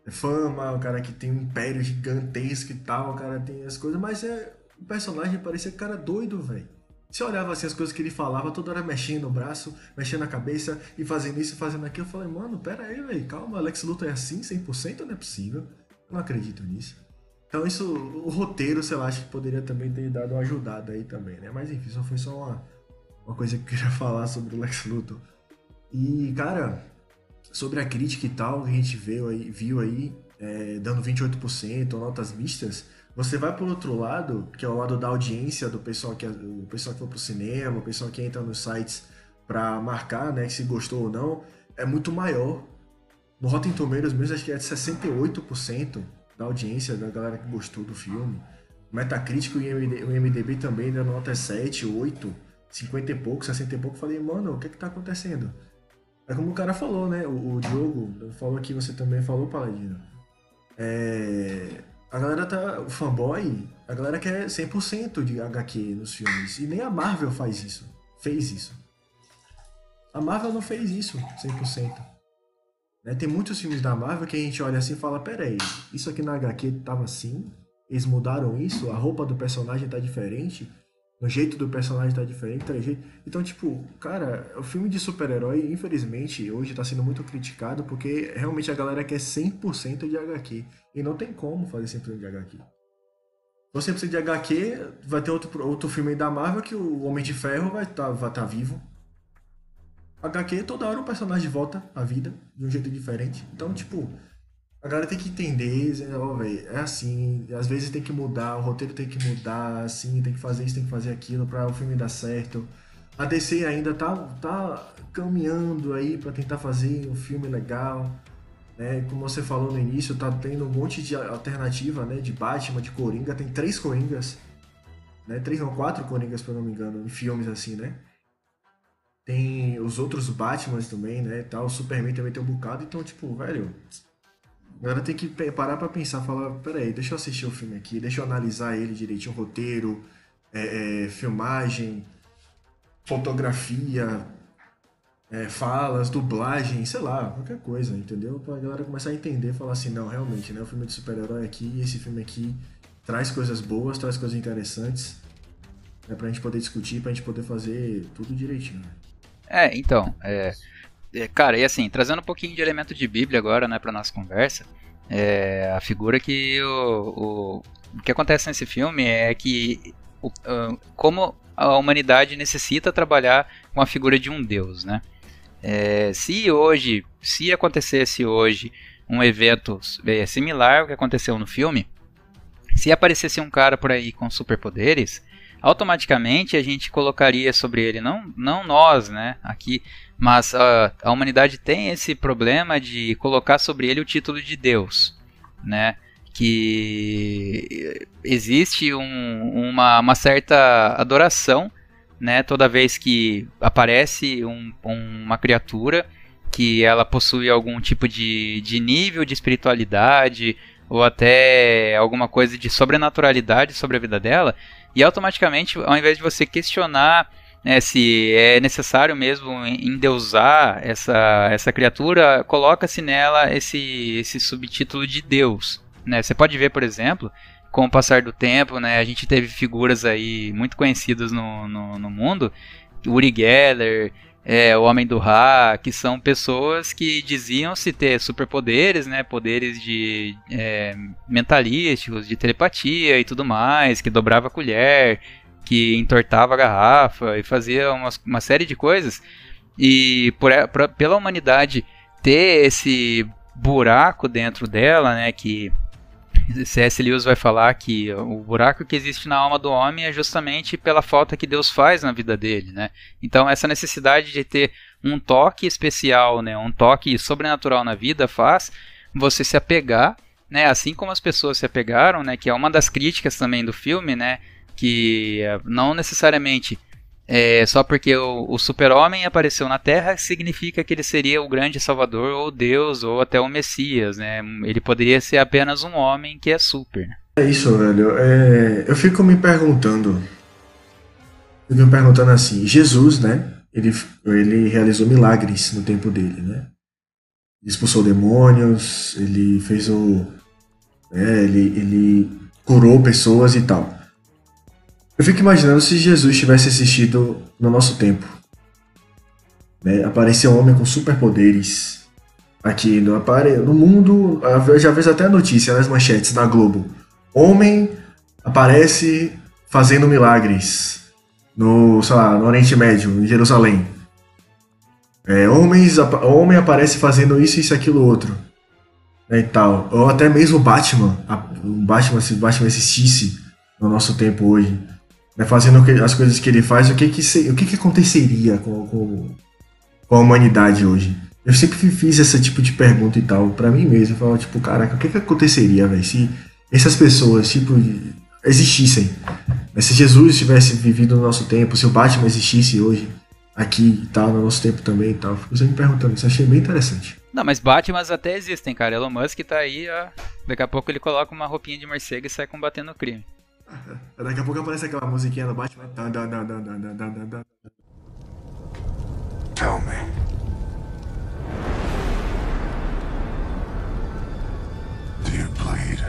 fama, 0.07 0.65
é 0.65 0.71
um 0.71 0.79
cara 0.79 0.99
que 0.99 1.13
tem 1.13 1.29
um 1.29 1.43
império 1.43 1.79
gigantesco 1.83 2.71
e 2.71 2.75
tal, 2.77 3.11
o 3.11 3.15
cara 3.15 3.39
tem 3.39 3.63
as 3.65 3.77
coisas, 3.77 4.01
mas 4.01 4.23
é 4.23 4.57
o 4.81 4.83
personagem 4.83 5.37
parecia 5.37 5.71
cara 5.71 5.95
doido, 5.95 6.41
velho. 6.41 6.67
Você 7.07 7.23
olhava 7.23 7.53
assim 7.53 7.67
as 7.67 7.73
coisas 7.75 7.93
que 7.93 8.01
ele 8.01 8.09
falava, 8.09 8.49
toda 8.49 8.71
hora 8.71 8.81
mexendo 8.81 9.27
o 9.27 9.29
braço, 9.29 9.77
mexendo 9.95 10.23
a 10.23 10.27
cabeça 10.27 10.81
e 10.97 11.05
fazendo 11.05 11.39
isso 11.39 11.53
e 11.53 11.57
fazendo 11.57 11.85
aquilo. 11.85 12.07
Eu 12.07 12.11
falei, 12.11 12.27
mano, 12.27 12.57
pera 12.57 12.85
aí, 12.85 12.99
velho, 12.99 13.25
calma, 13.25 13.59
Lex 13.59 13.83
Luthor 13.83 14.07
é 14.07 14.11
assim 14.11 14.41
100%? 14.41 15.01
Não 15.01 15.11
é 15.11 15.15
possível. 15.15 15.67
Eu 16.09 16.13
não 16.13 16.19
acredito 16.19 16.63
nisso. 16.63 16.97
Então 17.47 17.63
isso, 17.67 17.93
o 17.93 18.29
roteiro, 18.29 18.81
sei 18.81 18.97
lá, 18.97 19.05
acho 19.05 19.25
que 19.25 19.29
poderia 19.29 19.61
também 19.61 19.91
ter 19.91 20.09
dado 20.09 20.31
uma 20.31 20.41
ajudada 20.41 20.93
aí 20.93 21.03
também, 21.03 21.39
né? 21.39 21.51
Mas 21.53 21.69
enfim, 21.69 21.89
só 21.91 22.03
foi 22.03 22.17
só 22.17 22.35
uma, 22.35 22.63
uma 23.29 23.35
coisa 23.35 23.57
que 23.57 23.63
eu 23.63 23.67
queria 23.67 23.91
falar 23.93 24.25
sobre 24.27 24.55
o 24.55 24.59
Lex 24.59 24.85
Luthor. 24.85 25.17
E, 25.93 26.33
cara, 26.35 26.83
sobre 27.51 27.79
a 27.79 27.85
crítica 27.85 28.25
e 28.25 28.29
tal, 28.29 28.63
que 28.63 28.69
a 28.69 28.73
gente 28.73 28.97
viu 28.97 29.29
aí, 29.29 29.49
viu 29.51 29.79
aí 29.79 30.15
é, 30.39 30.79
dando 30.79 31.01
28%, 31.03 31.93
notas 31.93 32.33
mistas, 32.33 32.85
você 33.15 33.37
vai 33.37 33.55
pro 33.55 33.67
outro 33.67 33.97
lado, 33.97 34.47
que 34.57 34.65
é 34.65 34.69
o 34.69 34.77
lado 34.77 34.97
da 34.97 35.07
audiência, 35.07 35.69
do 35.69 35.79
pessoal 35.79 36.15
que, 36.15 36.25
o 36.25 36.65
pessoal 36.69 36.93
que 36.93 36.99
for 36.99 37.07
pro 37.07 37.19
cinema, 37.19 37.77
o 37.77 37.81
pessoal 37.81 38.09
que 38.09 38.21
entra 38.21 38.41
nos 38.41 38.63
sites 38.63 39.03
para 39.47 39.79
marcar, 39.81 40.31
né, 40.33 40.47
se 40.47 40.63
gostou 40.63 41.03
ou 41.03 41.09
não, 41.09 41.43
é 41.75 41.85
muito 41.85 42.11
maior. 42.11 42.63
No 43.41 43.47
Rotten 43.47 43.73
Tomatoes 43.73 44.13
mesmo, 44.13 44.35
acho 44.35 44.45
que 44.45 44.51
é 44.51 44.57
de 44.57 44.63
68% 44.63 46.01
da 46.37 46.45
audiência, 46.45 46.95
da 46.95 47.09
galera 47.09 47.37
que 47.37 47.49
gostou 47.49 47.83
do 47.83 47.93
filme. 47.93 48.41
Metacritic 48.91 49.55
e 49.55 50.03
o 50.03 50.21
MDB 50.21 50.55
também 50.55 50.91
dando 50.91 51.11
nota 51.11 51.33
7, 51.35 51.85
8 51.85 52.48
50 52.69 53.11
e 53.11 53.15
pouco, 53.15 53.45
60 53.45 53.75
e 53.75 53.77
pouco, 53.77 53.97
falei, 53.97 54.19
mano, 54.19 54.53
o 54.53 54.59
que 54.59 54.67
é 54.67 54.69
que 54.69 54.77
tá 54.77 54.87
acontecendo? 54.87 55.53
É 56.27 56.35
como 56.35 56.51
o 56.51 56.53
cara 56.53 56.73
falou, 56.73 57.09
né? 57.09 57.25
O, 57.25 57.55
o 57.55 57.59
Diogo 57.59 58.31
falou 58.33 58.57
aqui, 58.57 58.73
você 58.73 58.93
também 58.93 59.21
falou, 59.21 59.47
Paladino. 59.47 59.99
É, 60.77 61.83
a 62.11 62.19
galera 62.19 62.45
tá. 62.45 62.79
O 62.81 62.89
fanboy, 62.89 63.67
a 63.87 63.93
galera 63.93 64.19
quer 64.19 64.45
100% 64.45 65.23
de 65.23 65.41
HQ 65.41 65.79
nos 65.95 66.13
filmes. 66.13 66.59
E 66.59 66.67
nem 66.67 66.81
a 66.81 66.89
Marvel 66.89 67.31
faz 67.31 67.63
isso. 67.63 67.85
Fez 68.21 68.51
isso. 68.51 68.73
A 70.13 70.21
Marvel 70.21 70.53
não 70.53 70.61
fez 70.61 70.91
isso 70.91 71.17
100%. 71.17 71.95
Né? 73.03 73.15
Tem 73.15 73.27
muitos 73.27 73.59
filmes 73.59 73.81
da 73.81 73.95
Marvel 73.95 74.27
que 74.27 74.35
a 74.35 74.39
gente 74.39 74.61
olha 74.61 74.77
assim 74.77 74.93
e 74.93 74.97
fala: 74.97 75.19
peraí, 75.19 75.57
isso 75.93 76.09
aqui 76.09 76.21
na 76.21 76.35
HQ 76.35 76.81
tava 76.85 77.03
assim? 77.03 77.51
Eles 77.89 78.05
mudaram 78.05 78.59
isso? 78.59 78.91
A 78.91 78.95
roupa 78.95 79.25
do 79.25 79.35
personagem 79.35 79.89
tá 79.89 79.99
diferente? 79.99 80.71
O 81.21 81.27
jeito 81.27 81.57
do 81.57 81.67
personagem 81.67 82.15
tá 82.15 82.23
diferente, 82.23 82.63
tá 82.63 82.73
jeito. 82.75 83.03
Então, 83.27 83.43
tipo, 83.43 83.85
cara, 83.99 84.53
o 84.55 84.63
filme 84.63 84.87
de 84.87 84.97
super-herói, 84.97 85.69
infelizmente, 85.69 86.49
hoje 86.49 86.73
tá 86.73 86.83
sendo 86.83 87.03
muito 87.03 87.23
criticado 87.25 87.83
porque 87.83 88.31
realmente 88.35 88.71
a 88.71 88.73
galera 88.73 89.03
quer 89.03 89.17
100% 89.17 90.09
de 90.09 90.17
HQ. 90.17 90.63
E 90.95 91.03
não 91.03 91.17
tem 91.17 91.33
como 91.33 91.67
fazer 91.67 91.99
100% 91.99 92.17
de 92.17 92.25
HQ. 92.25 92.57
Se 93.81 93.91
você 93.91 94.07
de 94.07 94.17
HQ, 94.17 94.93
vai 95.05 95.21
ter 95.21 95.29
outro, 95.29 95.67
outro 95.67 95.89
filme 95.89 96.11
aí 96.11 96.15
da 96.15 96.31
Marvel 96.31 96.61
que 96.61 96.73
o 96.73 97.03
Homem 97.03 97.23
de 97.23 97.33
Ferro 97.33 97.69
vai 97.69 97.83
estar 97.83 98.05
tá, 98.05 98.11
vai 98.11 98.31
tá 98.31 98.45
vivo. 98.45 98.81
HQ, 100.23 100.63
toda 100.63 100.87
hora 100.87 100.99
o 100.99 101.03
personagem 101.03 101.49
volta 101.49 101.83
à 101.93 102.03
vida 102.03 102.33
de 102.55 102.65
um 102.65 102.69
jeito 102.69 102.89
diferente. 102.89 103.45
Então, 103.53 103.73
tipo, 103.73 104.09
a 104.81 104.87
galera 104.87 105.07
tem 105.07 105.17
que 105.17 105.29
entender, 105.29 105.93
ó, 106.15 106.35
véio, 106.35 106.67
é 106.69 106.79
assim, 106.79 107.45
às 107.57 107.67
vezes 107.67 107.89
tem 107.89 108.01
que 108.01 108.13
mudar, 108.13 108.57
o 108.57 108.61
roteiro 108.61 108.93
tem 108.93 109.07
que 109.07 109.21
mudar, 109.27 109.83
assim, 109.83 110.21
tem 110.21 110.33
que 110.33 110.39
fazer 110.39 110.63
isso, 110.63 110.75
tem 110.75 110.85
que 110.85 110.89
fazer 110.89 111.11
aquilo 111.11 111.45
para 111.45 111.67
o 111.67 111.73
filme 111.73 111.95
dar 111.95 112.07
certo. 112.07 112.65
A 113.17 113.25
DC 113.25 113.65
ainda 113.65 113.93
tá, 113.93 114.15
tá 114.41 114.93
caminhando 115.11 115.93
aí 115.93 116.17
para 116.17 116.31
tentar 116.31 116.57
fazer 116.57 117.09
um 117.09 117.15
filme 117.15 117.49
legal. 117.49 118.09
Né? 118.77 119.05
Como 119.09 119.27
você 119.27 119.41
falou 119.41 119.73
no 119.73 119.77
início, 119.77 120.15
tá 120.15 120.31
tendo 120.31 120.65
um 120.65 120.69
monte 120.69 121.01
de 121.01 121.13
alternativa, 121.13 122.05
né? 122.05 122.21
De 122.21 122.31
Batman, 122.31 122.81
de 122.81 122.91
Coringa, 122.91 123.35
tem 123.35 123.49
três 123.49 123.77
Coringas. 123.77 124.37
Né? 125.27 125.37
Três 125.39 125.59
não, 125.59 125.75
quatro 125.75 126.05
Coringas, 126.05 126.39
se 126.39 126.47
eu 126.47 126.55
não 126.55 126.61
me 126.61 126.71
engano, 126.71 127.05
em 127.05 127.09
filmes 127.09 127.49
assim, 127.49 127.75
né? 127.75 127.93
Tem 129.25 129.77
os 129.81 129.99
outros 129.99 130.29
Batmans 130.29 130.87
também, 130.87 131.21
né? 131.21 131.43
Tal, 131.43 131.65
o 131.65 131.69
Superman 131.69 132.13
também 132.13 132.31
tem 132.31 132.41
um 132.41 132.45
bocado, 132.45 132.85
então, 132.85 133.03
tipo, 133.03 133.35
velho, 133.35 133.75
Agora 134.81 135.01
tem 135.01 135.15
que 135.15 135.27
parar 135.51 135.75
pra 135.75 135.89
pensar, 135.89 136.21
falar, 136.21 136.51
peraí, 136.59 136.93
deixa 136.93 137.13
eu 137.13 137.17
assistir 137.17 137.45
o 137.45 137.51
filme 137.51 137.75
aqui, 137.75 137.99
deixa 137.99 138.21
eu 138.21 138.25
analisar 138.25 138.77
ele 138.77 138.93
direitinho, 138.93 139.35
roteiro, 139.35 140.01
é, 140.53 141.05
é, 141.05 141.09
filmagem, 141.09 142.05
fotografia, 143.03 144.25
é, 145.29 145.49
falas, 145.49 146.09
dublagem, 146.09 146.85
sei 146.85 147.01
lá, 147.01 147.29
qualquer 147.31 147.57
coisa, 147.59 147.95
entendeu? 147.95 148.39
Pra 148.39 148.57
galera 148.57 148.83
começar 148.85 149.09
a 149.09 149.13
entender, 149.13 149.51
falar 149.53 149.73
assim, 149.73 149.89
não, 149.89 150.07
realmente, 150.07 150.53
né, 150.53 150.61
o 150.61 150.65
filme 150.65 150.85
de 150.85 150.93
super-herói 150.93 151.45
aqui, 151.45 151.79
esse 151.81 151.99
filme 151.99 152.21
aqui 152.21 152.55
traz 153.05 153.31
coisas 153.31 153.59
boas, 153.59 153.97
traz 153.97 154.15
coisas 154.15 154.37
interessantes, 154.37 155.17
né, 156.07 156.15
pra 156.15 156.27
gente 156.27 156.39
poder 156.39 156.57
discutir, 156.57 157.01
pra 157.01 157.11
gente 157.11 157.23
poder 157.23 157.43
fazer 157.43 158.07
tudo 158.15 158.33
direitinho. 158.33 158.81
É, 159.45 159.77
então, 159.77 160.15
é... 160.23 160.53
É, 161.13 161.27
cara, 161.27 161.57
e 161.57 161.63
assim, 161.63 161.89
trazendo 161.89 162.19
um 162.19 162.25
pouquinho 162.25 162.55
de 162.55 162.61
elemento 162.61 162.93
de 162.93 163.07
Bíblia 163.07 163.39
agora, 163.39 163.67
né, 163.67 163.79
pra 163.79 163.91
nossa 163.91 164.13
conversa, 164.13 164.65
é, 165.09 165.73
a 165.75 165.81
figura 165.81 166.19
que 166.19 166.61
o, 166.61 167.13
o, 167.15 167.63
o, 167.97 168.01
que 168.03 168.11
acontece 168.11 168.47
nesse 168.47 168.65
filme 168.65 169.03
é 169.03 169.33
que 169.33 169.93
o, 170.21 170.31
como 170.95 171.35
a 171.57 171.75
humanidade 171.75 172.35
necessita 172.35 172.93
trabalhar 172.93 173.49
com 173.73 173.81
a 173.81 173.85
figura 173.85 174.19
de 174.19 174.29
um 174.29 174.41
Deus, 174.41 174.83
né? 174.83 175.01
É, 175.61 176.13
se 176.13 176.49
hoje, 176.49 177.03
se 177.21 177.51
acontecesse 177.51 178.25
hoje 178.25 178.71
um 179.09 179.21
evento 179.21 179.79
é, 180.05 180.25
similar 180.25 180.81
ao 180.81 180.87
que 180.87 180.93
aconteceu 180.93 181.37
no 181.37 181.45
filme, 181.45 181.85
se 182.75 182.91
aparecesse 182.91 183.41
um 183.41 183.49
cara 183.49 183.77
por 183.77 183.91
aí 183.91 184.11
com 184.13 184.29
superpoderes, 184.29 185.21
automaticamente 185.61 186.55
a 186.55 186.63
gente 186.63 186.89
colocaria 186.89 187.51
sobre 187.51 187.81
ele, 187.81 187.99
não, 187.99 188.31
não 188.37 188.63
nós, 188.63 189.09
né, 189.09 189.35
aqui, 189.43 189.83
mas 190.19 190.53
a, 190.53 190.91
a 191.01 191.11
humanidade 191.11 191.57
tem 191.57 191.89
esse 191.89 192.13
problema 192.13 192.79
de 192.79 193.15
colocar 193.15 193.57
sobre 193.57 193.87
ele 193.87 194.01
o 194.01 194.05
título 194.05 194.41
de 194.41 194.57
Deus, 194.57 195.17
né, 195.63 195.95
que 196.33 198.05
existe 198.23 198.93
um, 198.93 199.69
uma, 199.69 199.99
uma 199.99 200.15
certa 200.15 200.95
adoração, 200.97 201.71
né, 202.19 202.43
toda 202.43 202.67
vez 202.67 202.97
que 202.97 203.47
aparece 203.61 204.43
um, 204.43 204.73
uma 204.83 205.37
criatura 205.37 206.05
que 206.51 206.83
ela 206.83 207.05
possui 207.05 207.49
algum 207.49 207.79
tipo 207.79 208.05
de, 208.07 208.59
de 208.61 208.79
nível 208.79 209.23
de 209.23 209.33
espiritualidade 209.33 210.57
ou 210.89 211.03
até 211.03 211.95
alguma 211.95 212.27
coisa 212.27 212.57
de 212.57 212.69
sobrenaturalidade 212.69 213.73
sobre 213.73 213.95
a 213.95 213.99
vida 213.99 214.19
dela, 214.19 214.55
e 214.95 215.03
automaticamente, 215.03 215.77
ao 215.77 215.95
invés 215.95 216.17
de 216.17 216.23
você 216.23 216.45
questionar 216.45 217.31
né, 217.63 217.81
se 217.81 218.33
é 218.33 218.59
necessário 218.59 219.15
mesmo 219.15 219.65
endeusar 219.65 220.79
essa, 220.81 221.49
essa 221.51 221.71
criatura, 221.71 222.43
coloca-se 222.45 223.01
nela 223.01 223.53
esse, 223.53 224.17
esse 224.19 224.39
subtítulo 224.39 225.05
de 225.05 225.21
Deus. 225.21 225.81
Né? 226.05 226.23
Você 226.23 226.33
pode 226.33 226.57
ver, 226.57 226.69
por 226.69 226.83
exemplo, 226.83 227.31
com 227.71 227.85
o 227.85 227.89
passar 227.89 228.21
do 228.21 228.31
tempo, 228.31 228.79
né, 228.79 228.97
a 228.99 229.03
gente 229.03 229.27
teve 229.27 229.47
figuras 229.47 230.05
aí 230.05 230.51
muito 230.53 230.75
conhecidas 230.75 231.31
no, 231.31 231.67
no, 231.67 231.99
no 231.99 232.09
mundo, 232.09 232.51
Uri 233.05 233.33
Geller, 233.35 234.11
é, 234.43 234.75
o 234.75 234.83
Homem 234.83 235.05
do 235.05 235.19
Ra, 235.19 235.77
que 235.77 235.91
são 235.91 236.19
pessoas 236.19 236.91
que 236.93 237.21
diziam 237.21 237.75
se 237.75 237.93
ter 237.93 238.19
superpoderes, 238.19 239.05
né, 239.05 239.21
poderes 239.21 239.81
de 239.81 240.35
é, 240.49 240.95
mentalísticos, 241.27 242.27
de 242.27 242.35
telepatia 242.35 243.19
e 243.19 243.23
tudo 243.23 243.45
mais, 243.45 244.01
que 244.01 244.09
dobrava 244.09 244.47
a 244.47 244.49
colher, 244.49 245.19
que 245.69 245.95
entortava 245.97 246.55
a 246.55 246.57
garrafa 246.57 247.37
e 247.37 247.43
fazia 247.43 247.93
uma, 247.93 248.09
uma 248.25 248.41
série 248.41 248.65
de 248.65 248.75
coisas. 248.75 249.21
E 249.77 250.33
por, 250.39 250.51
por, 250.69 250.89
pela 250.89 251.15
humanidade 251.15 251.85
ter 252.23 252.65
esse 252.65 253.23
buraco 253.53 254.27
dentro 254.27 254.67
dela, 254.67 255.13
né, 255.13 255.31
que 255.31 255.71
C.S. 256.65 257.03
Lewis 257.03 257.23
vai 257.23 257.35
falar 257.35 257.71
que 257.75 258.11
o 258.11 258.39
buraco 258.39 258.83
que 258.83 258.95
existe 258.95 259.27
na 259.27 259.35
alma 259.35 259.59
do 259.59 259.69
homem 259.69 260.05
é 260.05 260.11
justamente 260.11 260.75
pela 260.75 261.03
falta 261.03 261.37
que 261.37 261.45
Deus 261.45 261.69
faz 261.69 262.01
na 262.01 262.11
vida 262.11 262.35
dele, 262.35 262.71
né? 262.71 262.89
Então 263.21 263.47
essa 263.47 263.67
necessidade 263.67 264.31
de 264.31 264.43
ter 264.43 264.71
um 265.03 265.19
toque 265.19 265.67
especial, 265.67 266.41
né, 266.41 266.57
um 266.57 266.71
toque 266.71 267.15
sobrenatural 267.19 267.83
na 267.83 267.93
vida 267.93 268.27
faz 268.27 268.71
você 269.13 269.43
se 269.43 269.55
apegar, 269.55 270.17
né, 270.49 270.65
assim 270.65 270.95
como 270.95 271.11
as 271.11 271.19
pessoas 271.19 271.59
se 271.59 271.65
apegaram, 271.67 272.23
né, 272.23 272.35
que 272.35 272.49
é 272.49 272.53
uma 272.55 272.71
das 272.71 272.89
críticas 272.89 273.37
também 273.37 273.63
do 273.63 273.71
filme, 273.71 274.15
né, 274.15 274.39
que 274.79 275.41
não 275.65 275.93
necessariamente 275.93 276.79
é, 277.31 277.63
só 277.67 277.83
porque 277.83 278.15
o, 278.15 278.47
o 278.49 278.57
super-homem 278.57 279.23
apareceu 279.23 279.69
na 279.69 279.77
Terra 279.77 280.17
significa 280.17 280.83
que 280.83 280.95
ele 280.95 281.03
seria 281.03 281.39
o 281.39 281.47
grande 281.47 281.79
salvador, 281.79 282.31
ou 282.31 282.49
Deus, 282.49 283.03
ou 283.03 283.21
até 283.21 283.39
o 283.39 283.47
Messias, 283.47 284.17
né? 284.17 284.41
Ele 284.63 284.81
poderia 284.81 285.21
ser 285.21 285.37
apenas 285.37 285.83
um 285.83 285.93
homem 285.93 286.39
que 286.39 286.49
é 286.49 286.57
super. 286.57 287.07
É 287.35 287.43
isso, 287.43 287.77
velho. 287.77 288.17
É, 288.17 288.85
eu 288.87 288.95
fico 288.95 289.23
me 289.23 289.35
perguntando. 289.35 290.19
Fico 291.67 291.81
me 291.85 291.91
perguntando 291.91 292.31
assim: 292.31 292.65
Jesus, 292.65 293.19
né? 293.19 293.53
Ele, 293.71 293.93
ele 294.25 294.67
realizou 294.67 295.05
milagres 295.05 295.71
no 295.73 295.83
tempo 295.83 296.09
dele, 296.09 296.41
né? 296.41 296.65
Ele 297.61 297.69
expulsou 297.69 298.01
demônios, 298.01 299.15
ele 299.17 299.59
fez 299.59 299.87
o. 299.87 300.25
É, 301.11 301.43
ele, 301.43 301.79
ele 301.79 302.31
curou 302.65 303.03
pessoas 303.03 303.53
e 303.53 303.61
tal. 303.61 303.98
Eu 305.19 305.25
fico 305.25 305.39
imaginando 305.39 305.81
se 305.81 305.97
Jesus 305.97 306.39
tivesse 306.39 306.69
assistido 306.69 307.41
no 307.59 307.69
nosso 307.69 307.97
tempo. 307.97 308.25
Né? 309.83 310.01
Apareceu 310.05 310.49
um 310.51 310.57
homem 310.57 310.73
com 310.73 310.85
superpoderes 310.85 312.05
aqui 312.63 313.01
no, 313.01 313.21
no 313.65 313.73
mundo. 313.73 314.41
Eu 314.65 314.79
já 314.79 314.91
vejo 314.91 315.11
até 315.11 315.25
a 315.25 315.29
notícia 315.29 315.73
nas 315.73 315.89
manchetes 315.89 316.31
da 316.31 316.45
Globo. 316.45 316.85
Homem 317.33 317.89
aparece 318.45 319.37
fazendo 319.69 320.07
milagres 320.07 321.01
no, 321.55 322.01
sei 322.01 322.15
lá, 322.15 322.37
no 322.37 322.45
Oriente 322.45 322.73
Médio, 322.77 323.21
em 323.21 323.27
Jerusalém. 323.27 323.85
É, 325.27 325.49
homens, 325.49 325.97
homem 325.97 326.57
aparece 326.57 326.97
fazendo 326.97 327.41
isso, 327.41 327.59
isso, 327.59 327.73
aquilo, 327.73 328.05
outro. 328.05 328.33
Né, 329.29 329.39
e 329.39 329.43
tal. 329.43 329.89
Ou 329.91 330.07
até 330.07 330.29
mesmo 330.29 330.59
Batman. 330.59 331.17
Batman, 331.61 332.21
se 332.21 332.35
Batman 332.35 332.67
existisse 332.67 333.37
no 333.81 333.89
nosso 333.89 334.15
tempo 334.15 334.47
hoje 334.47 334.79
né, 335.39 335.45
fazendo 335.45 335.81
as 336.03 336.13
coisas 336.13 336.37
que 336.37 336.49
ele 336.49 336.61
faz, 336.61 336.89
o 336.89 336.95
que 336.95 337.07
que, 337.07 337.23
se, 337.23 337.49
o 337.49 337.55
que, 337.55 337.65
que 337.65 337.75
aconteceria 337.75 338.57
com, 338.57 338.85
com, 338.87 339.29
com, 340.05 340.15
a 340.15 340.19
humanidade 340.19 340.85
hoje? 340.85 341.15
Eu 341.45 341.53
sempre 341.53 341.77
fiz 341.89 342.19
esse 342.19 342.41
tipo 342.41 342.61
de 342.61 342.73
pergunta 342.73 343.17
e 343.17 343.21
tal, 343.21 343.49
para 343.51 343.71
mim 343.71 343.85
mesmo. 343.85 344.15
Eu 344.15 344.19
falava, 344.19 344.37
tipo, 344.37 344.59
caraca, 344.59 344.95
o 344.95 344.99
que 344.99 345.07
que 345.07 345.17
aconteceria, 345.17 345.87
velho, 345.87 346.03
se 346.03 346.29
essas 346.69 346.97
pessoas, 346.97 347.49
tipo, 347.49 347.73
existissem? 348.43 349.09
Se 349.77 349.93
Jesus 349.93 350.37
tivesse 350.37 350.75
vivido 350.75 351.15
no 351.15 351.21
nosso 351.21 351.45
tempo, 351.45 351.77
se 351.77 351.85
o 351.85 351.89
Batman 351.89 352.27
existisse 352.27 352.81
hoje, 352.81 353.07
aqui 353.55 354.01
e 354.03 354.07
tal, 354.07 354.33
no 354.33 354.43
nosso 354.43 354.61
tempo 354.61 354.81
também 354.81 355.11
e 355.11 355.13
tal. 355.13 355.37
Fico 355.37 355.55
sempre 355.55 355.71
me 355.71 355.77
perguntando, 355.77 356.15
isso 356.15 356.25
achei 356.25 356.45
bem 356.45 356.59
interessante. 356.59 357.17
Não, 357.33 357.45
mas 357.45 357.59
Batmans 357.59 358.11
até 358.11 358.35
existem, 358.35 358.75
cara. 358.75 358.95
Elon 358.95 359.09
Musk 359.09 359.39
tá 359.39 359.59
aí, 359.59 359.87
ó. 359.89 360.07
Daqui 360.45 360.61
a 360.61 360.67
pouco 360.67 360.91
ele 360.91 360.99
coloca 360.99 361.33
uma 361.33 361.47
roupinha 361.47 361.77
de 361.77 361.87
morcego 361.87 362.27
e 362.27 362.29
sai 362.29 362.45
combatendo 362.45 362.91
o 362.91 362.95
crime. 362.95 363.23
Daqui 364.17 364.39
a 364.39 364.43
pouco 364.43 364.59
aparece 364.61 364.85
aquela 364.85 365.05
musiquinha 365.05 365.47
do 365.47 365.53
Batman. 365.53 365.89
Tell 369.55 369.79
me. 369.81 370.29
Do 375.23 375.31
you 375.35 375.47
bleed? 375.57 375.99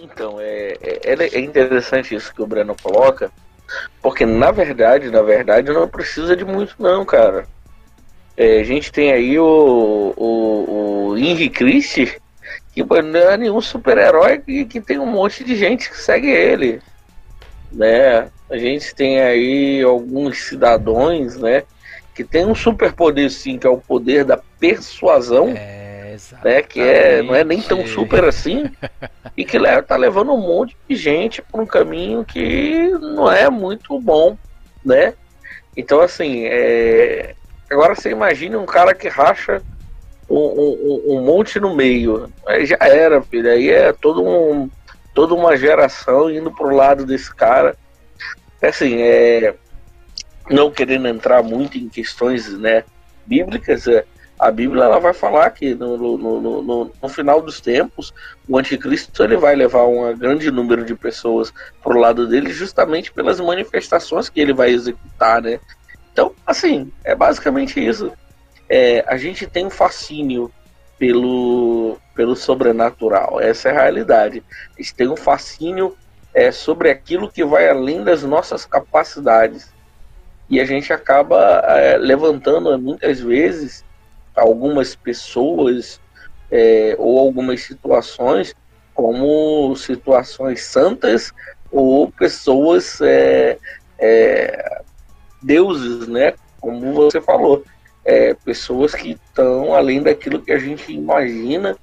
Então, 0.00 0.40
é, 0.40 0.78
é, 0.80 1.36
é 1.36 1.40
interessante 1.40 2.14
isso 2.14 2.32
que 2.32 2.40
o 2.40 2.46
Breno 2.46 2.74
coloca, 2.80 3.30
porque 4.00 4.24
na 4.24 4.50
verdade, 4.50 5.10
na 5.10 5.22
verdade, 5.22 5.72
não 5.72 5.88
precisa 5.88 6.36
de 6.36 6.44
muito 6.44 6.74
não, 6.78 7.04
cara. 7.04 7.46
É, 8.38 8.60
a 8.60 8.62
gente 8.62 8.92
tem 8.92 9.10
aí 9.10 9.36
o, 9.36 10.14
o, 10.16 11.08
o 11.08 11.18
Henry 11.18 11.50
Christie, 11.50 12.16
que 12.72 12.84
não 12.84 13.18
é 13.18 13.36
nenhum 13.36 13.60
super-herói 13.60 14.38
que, 14.38 14.64
que 14.64 14.80
tem 14.80 14.96
um 14.96 15.06
monte 15.06 15.42
de 15.42 15.56
gente 15.56 15.90
que 15.90 16.00
segue 16.00 16.30
ele. 16.30 16.80
Né? 17.72 18.30
A 18.48 18.56
gente 18.56 18.94
tem 18.94 19.20
aí 19.20 19.82
alguns 19.82 20.38
cidadãos, 20.38 21.36
né? 21.36 21.64
Que 22.14 22.22
tem 22.22 22.46
um 22.46 22.54
superpoder 22.54 23.28
sim, 23.28 23.58
que 23.58 23.66
é 23.66 23.70
o 23.70 23.78
poder 23.78 24.24
da 24.24 24.36
persuasão. 24.36 25.48
É, 25.48 26.16
né, 26.44 26.62
que 26.62 26.80
é, 26.80 27.22
não 27.22 27.34
é 27.34 27.42
nem 27.42 27.60
tão 27.60 27.84
super 27.88 28.24
assim. 28.24 28.70
e 29.36 29.44
que 29.44 29.58
leva, 29.58 29.82
tá 29.82 29.96
levando 29.96 30.32
um 30.32 30.40
monte 30.40 30.76
de 30.88 30.94
gente 30.94 31.42
para 31.42 31.60
um 31.60 31.66
caminho 31.66 32.24
que 32.24 32.88
não 33.00 33.30
é 33.30 33.50
muito 33.50 34.00
bom, 34.00 34.36
né? 34.84 35.14
Então, 35.76 36.00
assim, 36.00 36.44
é, 36.44 37.34
Agora 37.70 37.94
você 37.94 38.10
imagina 38.10 38.58
um 38.58 38.66
cara 38.66 38.94
que 38.94 39.08
racha 39.08 39.62
um, 40.28 40.36
um, 40.36 41.02
um, 41.16 41.22
monte 41.22 41.58
no 41.58 41.74
meio. 41.74 42.30
Aí 42.46 42.66
já 42.66 42.78
era, 42.80 43.22
filho. 43.22 43.50
Aí 43.50 43.70
é 43.70 43.92
todo 43.92 44.24
um, 44.24 44.70
toda 45.14 45.34
uma 45.34 45.56
geração 45.56 46.30
indo 46.30 46.50
pro 46.50 46.74
lado 46.74 47.04
desse 47.04 47.34
cara. 47.34 47.76
Assim, 48.62 49.00
é, 49.02 49.54
não 50.50 50.70
querendo 50.70 51.08
entrar 51.08 51.42
muito 51.42 51.78
em 51.78 51.88
questões 51.88 52.52
né, 52.58 52.84
bíblicas, 53.26 53.86
é, 53.86 54.04
a 54.38 54.50
Bíblia 54.50 54.84
ela 54.84 55.00
vai 55.00 55.12
falar 55.12 55.50
que 55.50 55.74
no, 55.74 55.96
no, 55.96 56.40
no, 56.62 56.92
no, 57.02 57.08
final 57.08 57.42
dos 57.42 57.60
tempos 57.60 58.14
o 58.48 58.56
anticristo 58.56 59.22
ele 59.24 59.36
vai 59.36 59.56
levar 59.56 59.84
um 59.86 60.16
grande 60.16 60.50
número 60.50 60.84
de 60.84 60.94
pessoas 60.94 61.52
pro 61.82 61.98
lado 61.98 62.26
dele 62.28 62.52
justamente 62.52 63.12
pelas 63.12 63.40
manifestações 63.40 64.28
que 64.28 64.40
ele 64.40 64.52
vai 64.52 64.70
executar, 64.70 65.42
né? 65.42 65.58
Então, 66.12 66.34
assim, 66.46 66.92
é 67.04 67.14
basicamente 67.14 67.84
isso. 67.84 68.12
É, 68.68 69.04
a 69.06 69.16
gente 69.16 69.46
tem 69.46 69.66
um 69.66 69.70
fascínio 69.70 70.52
pelo, 70.98 71.96
pelo 72.14 72.34
sobrenatural, 72.34 73.40
essa 73.40 73.68
é 73.68 73.72
a 73.72 73.82
realidade. 73.82 74.42
A 74.76 74.82
gente 74.82 74.94
tem 74.94 75.08
um 75.08 75.16
fascínio 75.16 75.96
é, 76.34 76.50
sobre 76.50 76.90
aquilo 76.90 77.30
que 77.30 77.44
vai 77.44 77.68
além 77.68 78.02
das 78.02 78.22
nossas 78.22 78.66
capacidades. 78.66 79.72
E 80.50 80.60
a 80.60 80.64
gente 80.64 80.92
acaba 80.92 81.62
é, 81.66 81.96
levantando 81.96 82.76
muitas 82.78 83.20
vezes 83.20 83.84
algumas 84.34 84.94
pessoas 84.94 86.00
é, 86.50 86.94
ou 86.98 87.18
algumas 87.18 87.60
situações 87.62 88.54
como 88.94 89.76
situações 89.76 90.64
santas 90.64 91.32
ou 91.70 92.10
pessoas 92.10 93.00
é, 93.00 93.58
é, 93.98 94.82
deuses, 95.42 96.08
né? 96.08 96.34
Como 96.60 96.92
você 96.92 97.20
falou, 97.20 97.64
é, 98.04 98.34
pessoas 98.34 98.94
que 98.94 99.12
estão 99.12 99.74
além 99.74 100.02
daquilo 100.02 100.42
que 100.42 100.52
a 100.52 100.58
gente 100.58 100.92
imagina 100.92 101.76